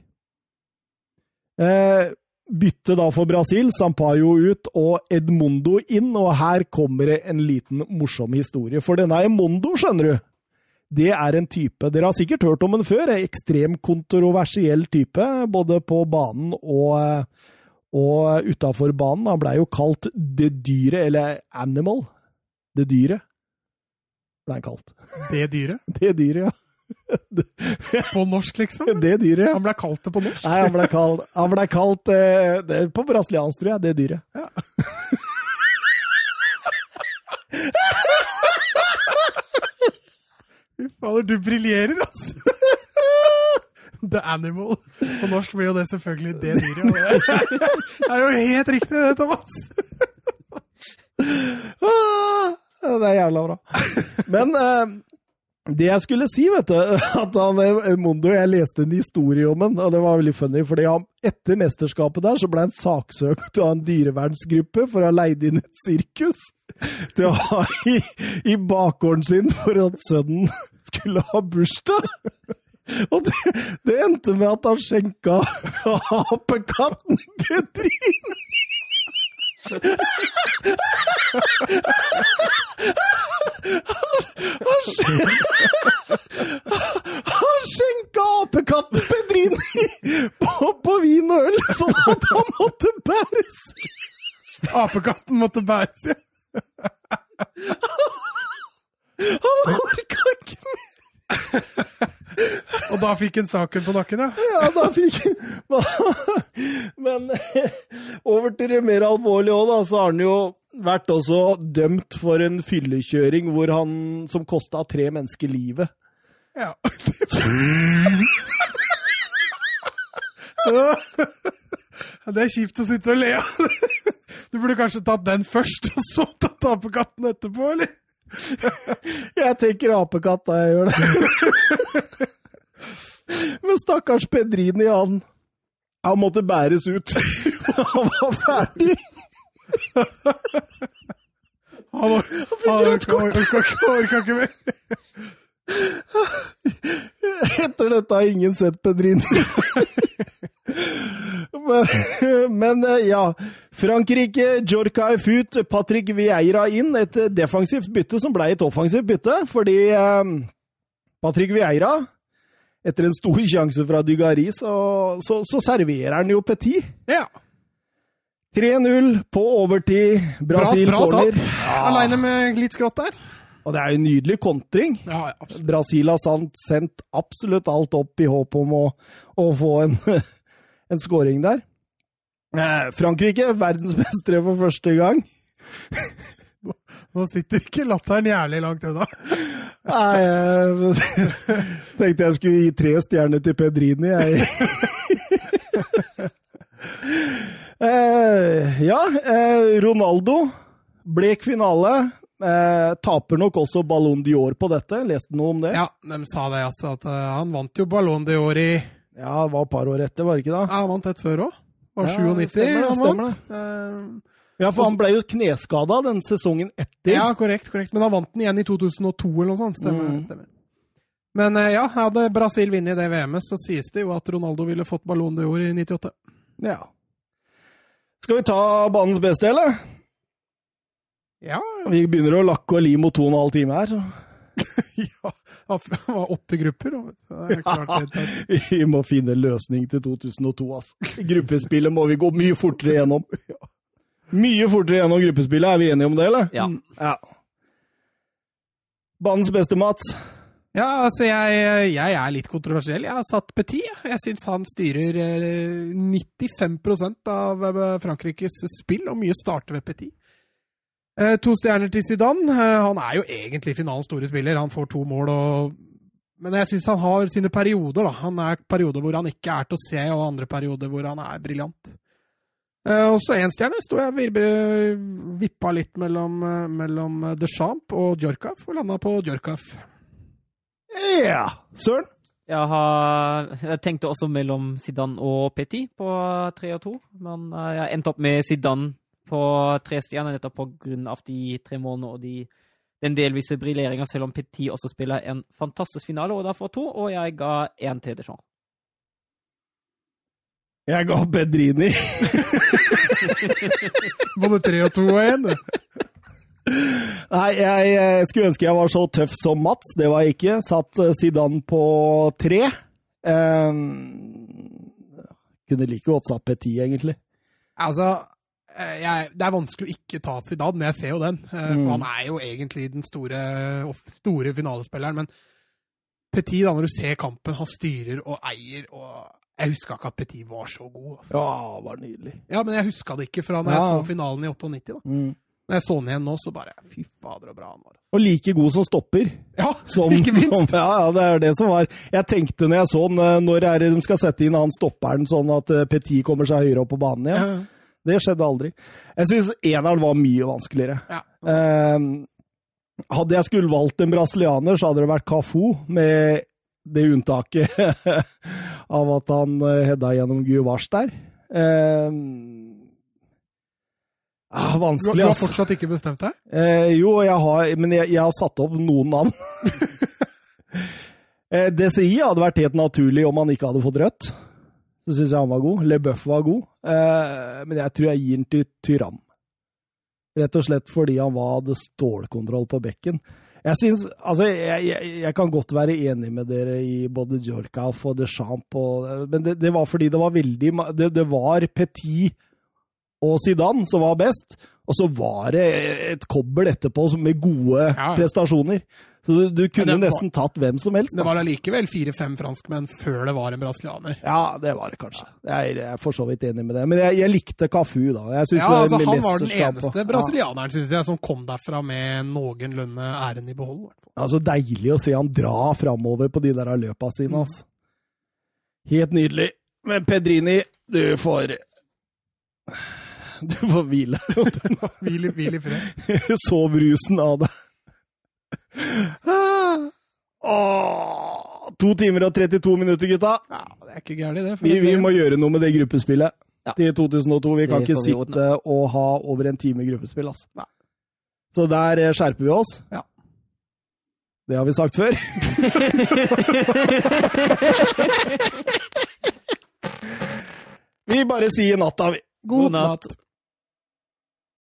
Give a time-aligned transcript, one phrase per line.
[1.61, 2.13] Eh,
[2.53, 7.85] bytte da for Brasil, Sampaio ut og Edmondo inn, og her kommer det en liten
[7.89, 8.83] morsom historie.
[8.85, 10.15] For denne Edmondo, skjønner du,
[10.93, 13.09] det er en type Dere har sikkert hørt om den før.
[13.09, 17.53] En ekstremt kontroversiell type, både på banen og, eh,
[17.97, 19.31] og utafor banen.
[19.31, 22.05] Han blei jo kalt det dyret, eller animal.
[22.77, 23.25] Det dyret,
[24.47, 24.95] ble han kalt.
[25.31, 25.81] Det dyret.
[26.01, 26.53] Det dyret, ja.
[28.12, 28.87] På norsk, liksom.
[29.05, 29.53] Det dyret.
[29.53, 30.45] Han ble kalt det på norsk.
[30.47, 33.81] Nei, han ble kalt, han ble kalt eh, det, På brasiliansk, tror jeg.
[33.87, 34.21] Det dyret.
[40.77, 42.41] Fy fader, du briljerer, altså!
[44.03, 44.77] The Animal.
[45.21, 46.85] På norsk blir jo det selvfølgelig det dyret.
[46.91, 47.61] Det
[48.03, 49.53] det er jo helt riktig, det, Thomas.
[51.87, 53.57] Ah, det er jævla bra.
[54.27, 54.87] Men eh,
[55.70, 56.78] det jeg skulle si, vet du
[57.23, 60.65] at han, eh, Mondo, Jeg leste en historie om han, og det var veldig funny.
[60.66, 65.15] fordi han, Etter mesterskapet der så ble han saksøkt av en dyrevernsgruppe for å ha
[65.15, 66.41] leid inn et sirkus
[67.15, 68.00] til å ha i,
[68.55, 70.50] i bakgården sin for at sønnen
[70.89, 72.10] skulle ha bursdag.
[73.15, 73.55] Og det,
[73.86, 75.39] det endte med at han skjenka
[76.34, 78.34] apekatten Pedrin.
[84.65, 85.20] Han, skjen-
[87.24, 89.86] han skjenka apekatten Pedrini
[90.39, 93.60] på, på vin og øl, sånn at han måtte bæres.
[94.82, 96.02] Apekatten måtte bæres.
[99.18, 100.89] Han orka ikke mer.
[102.93, 104.31] Og da fikk han saken på nakken, ja.
[104.52, 105.17] Ja, da fikk
[107.05, 107.31] Men
[108.35, 109.78] over til det mer alvorlige òg, da.
[109.89, 110.36] Så har han jo
[110.83, 113.91] vært også dømt for en fyllekjøring hvor han,
[114.33, 115.89] som kosta tre mennesker livet.
[116.62, 116.73] ja.
[122.33, 123.49] Det er kjipt å sitte og le av.
[124.52, 127.91] Du burde kanskje tatt den først, og så tatt apekatten etterpå, eller?
[129.43, 132.28] Jeg tenker apekatt da jeg gjør det.
[133.65, 135.19] Men stakkars Pedrini, han,
[136.05, 137.12] han måtte bæres ut.
[137.93, 138.97] Han var ferdig.
[141.93, 142.27] Han var-
[142.67, 142.77] han
[143.93, 144.52] orka ikke mer.
[147.65, 149.25] Etter dette har ingen sett Pedrini.
[151.52, 151.86] Men,
[152.62, 153.34] men eh, ja.
[153.73, 156.94] Frankrike, Djorkaeff ut, Patrick Vieira inn.
[157.00, 160.34] Et defensivt bytte som ble et offensivt bytte, fordi eh,
[161.23, 161.97] Patrick Vieira
[162.82, 164.73] etter en stor sjanse fra Dugari, så,
[165.23, 166.82] så, så serverer han jo Petit.
[167.07, 167.28] Ja.
[168.57, 170.18] 3-0 på overtid.
[170.41, 171.39] Bra, Brasil bra corner.
[171.39, 171.76] Ja.
[171.89, 173.15] Aleine med litt skrått der.
[173.62, 174.99] Og det er jo en nydelig kontring.
[175.07, 175.49] Ja, ja.
[175.65, 176.20] Brasil har
[176.58, 178.84] sendt absolutt alt opp i håp om å,
[179.39, 179.94] å få en,
[180.93, 181.62] en scoring der.
[182.57, 185.23] Eh, Frankrike, verdensmestere for første gang.
[187.12, 189.05] Nå sitter ikke latteren jævlig langt unna.
[189.91, 190.95] Nei, jeg
[191.99, 194.47] tenkte jeg skulle gi tre stjerner til Pedrini, jeg.
[197.83, 200.39] eh, ja, eh, Ronaldo.
[201.03, 201.95] Blek finale.
[202.43, 205.03] Eh, taper nok også Ballon d'Or på dette.
[205.09, 205.75] Leste noe om det?
[205.77, 206.95] Ja, de sa det, altså.
[206.97, 208.71] At han vant jo Ballon d'Or i
[209.18, 210.62] Ja, det var et par år etter, var det ikke da?
[210.70, 211.57] Ja, han vant et før òg.
[211.99, 213.50] Var Ja, 97 stemmer det, han vant.
[213.50, 214.28] Eh,
[214.62, 217.10] Ja, for han ble jo kneskada den sesongen etter.
[217.16, 217.92] ja, korrekt, korrekt.
[217.92, 219.76] Men han vant den igjen i 2002 eller noe sånt.
[219.81, 220.08] Stemmer.
[220.08, 220.24] Mm.
[220.28, 220.47] stemmer.
[221.34, 224.84] Men eh, ja, hadde Brasil vunnet det VM-et, så sies det jo at Ronaldo ville
[224.84, 226.12] fått Ballon d'Or i 98.
[226.62, 226.78] Ja.
[228.23, 229.74] Skal vi ta banens beste, eller?
[231.42, 231.58] Ja,
[231.91, 233.86] Vi begynner å lakke og li mot to og en halv time her.
[233.91, 234.02] så
[235.02, 235.32] ja.
[235.89, 236.97] Det var åtte grupper.
[236.99, 237.12] og
[237.49, 241.12] Det er klart det Vi må finne en løsning til 2002, altså.
[241.33, 243.25] Gruppespillet må vi gå mye fortere gjennom.
[244.33, 246.47] Mye fortere gjennom gruppespillet, er vi enige om det, eller?
[246.57, 246.65] Ja.
[246.97, 247.17] ja.
[249.20, 250.15] Banens beste, Mats.
[250.73, 253.05] Ja, altså jeg, jeg er litt kontroversiell.
[253.05, 253.84] Jeg har satt Petit.
[253.84, 254.20] jeg.
[254.25, 260.15] Syns han styrer eh, 95% av eh, Frankrikes spill, og mye starter ved Petit.
[261.20, 262.49] Eh, To stjerner til Zidane.
[262.50, 264.57] Eh, Han er jo egentlig finalens store spiller.
[264.58, 265.73] Han får to mål og
[266.42, 268.02] Men jeg syns han har sine perioder.
[268.02, 268.10] da.
[268.10, 271.18] Han er perioder hvor han ikke er til å se, og andre perioder hvor han
[271.18, 271.92] er briljant.
[272.89, 274.42] Eh, Og så én stjerne sto jeg virbe,
[275.39, 276.41] vippa litt mellom,
[276.76, 279.76] mellom mellom Champ og Djorkaf, og landa på Djorkaf.
[281.23, 282.07] Ja, søren.
[282.49, 286.08] Jeg, har, jeg tenkte også mellom Zidane og Petit på
[286.58, 288.94] tre og to, men jeg endte opp med Zidane
[289.33, 289.43] på
[289.86, 292.44] tre stjerner nettopp på grunn av de tre målene og de,
[293.02, 296.86] den delvise briljeringa, selv om Petit også spiller en fantastisk finale, og da får to,
[296.91, 298.44] og jeg ga én til Deschamps.
[300.91, 301.93] Jeg ga Bedrini.
[304.43, 305.52] Både tre og to og én, du.
[307.33, 309.94] Nei, jeg, skulle ønske jeg var så tøff som Mats.
[309.99, 310.59] Det var jeg ikke.
[310.67, 311.83] Satt eh, Zidane på
[312.39, 312.65] tre.
[313.23, 313.78] Um,
[315.70, 317.15] kunne like godt satt Petit, egentlig.
[317.78, 318.11] Altså,
[319.02, 321.39] jeg, det er vanskelig å ikke ta Zidane, men jeg ser jo den.
[321.52, 321.83] Eh, Mm.
[321.84, 323.41] For han er jo egentlig den store,
[324.20, 325.15] store finalespilleren.
[325.23, 325.28] Men
[326.33, 330.17] Petit, da, når du ser kampen, han styrer og eier og Jeg huska ikke at
[330.17, 331.18] Petit var så god.
[331.20, 331.33] Altså.
[331.36, 332.33] Ja, det var nydelig.
[332.51, 333.91] Ja, men jeg huska det ikke fra når jeg Ja.
[333.99, 334.86] så finalen i 98.
[334.94, 335.01] da.
[335.05, 335.34] Mm.
[335.68, 337.97] Når jeg så den igjen nå, så bare Fy fader, så bra han var.
[338.12, 339.28] Og like god som stopper.
[339.59, 340.51] Ja, Som, ikke minst!
[340.51, 343.39] Som, ja, ja, det er det som var Jeg tenkte når jeg så den, eh,
[343.41, 346.65] når er det de skal sette inn han stopperen sånn at eh, Petit kommer seg
[346.67, 347.47] høyere opp på banen igjen?
[347.52, 347.72] Ja.
[348.09, 348.73] Det skjedde aldri.
[349.17, 350.99] Jeg syns eneren var mye vanskeligere.
[351.11, 351.21] Ja.
[351.53, 351.99] Eh,
[353.13, 356.49] hadde jeg skulle valgt en brasilianer, så hadde det vært Cafu, med
[356.83, 357.77] det unntaket
[358.99, 361.13] av at han eh, hedda gjennom Guvars der.
[361.53, 362.11] Eh,
[364.51, 366.35] ah, Du, du har fortsatt ikke bestemt deg?
[366.51, 369.35] Eh, jo, jeg har, men jeg, jeg har satt opp noen navn.
[371.55, 374.33] eh, DCI hadde vært helt naturlig om han ikke hadde fått rødt.
[375.03, 375.85] Så syns jeg han var god.
[375.91, 376.65] LeBuff var god.
[376.87, 379.23] Eh, men jeg tror jeg gir den til Tyrann.
[380.39, 383.19] Rett og slett fordi han var, hadde stålkontroll på bekken.
[383.63, 388.01] Jeg synes, altså, jeg, jeg, jeg kan godt være enig med dere i både Djorkauf
[388.11, 392.35] og Deschamps, og, men det, det var fordi det var veldig Det, det var Petit
[393.23, 395.65] og Zidane som var best, og så var det
[396.17, 398.15] et kobbel etterpå med gode Ja.
[398.18, 398.83] prestasjoner.
[399.23, 401.15] Så du, du kunne var- nesten tatt hvem som helst.
[401.15, 404.17] Det var allikevel fire-fem franskmenn før det var en brasilianer.
[404.18, 405.28] Ja, det var det kanskje.
[405.47, 406.83] Jeg, jeg er for så vidt enig med det.
[406.91, 408.25] Men jeg, jeg likte Cafu, da.
[408.34, 412.99] Jeg Ja, altså Han var den eneste brasilianeren synes jeg, som kom derfra med noenlunde
[413.23, 413.92] æren i behold.
[414.18, 417.31] Altså deilig å se han dra framover på de der løpa sine.
[417.36, 417.41] Mm.
[417.44, 417.62] Altså.
[418.91, 419.51] Helt nydelig.
[419.86, 421.55] Men Pedrini, du får
[423.43, 424.19] Du får hvile.
[425.03, 425.81] Hvil hvile hvil i fred.
[426.47, 427.51] Sov rusen av det.
[429.27, 429.79] Ah.
[430.45, 433.37] Åh, to timer og 32 minutter, gutta.
[433.51, 434.57] Ja, det er ikke gærent, det.
[434.62, 436.31] Vi, vi må gjøre noe med det gruppespillet
[436.67, 436.73] Ja.
[436.79, 437.55] til 2002.
[437.59, 440.29] Vi kan ikke vi sitte og ha over en time gruppespill.
[440.31, 440.47] Altså.
[440.59, 440.67] Nei.
[441.55, 442.71] Så der eh, skjerper vi oss.
[442.93, 443.03] Ja.
[444.51, 445.12] Det har vi sagt før.
[451.12, 452.21] vi bare sier natta, vi.
[452.49, 453.07] God natt.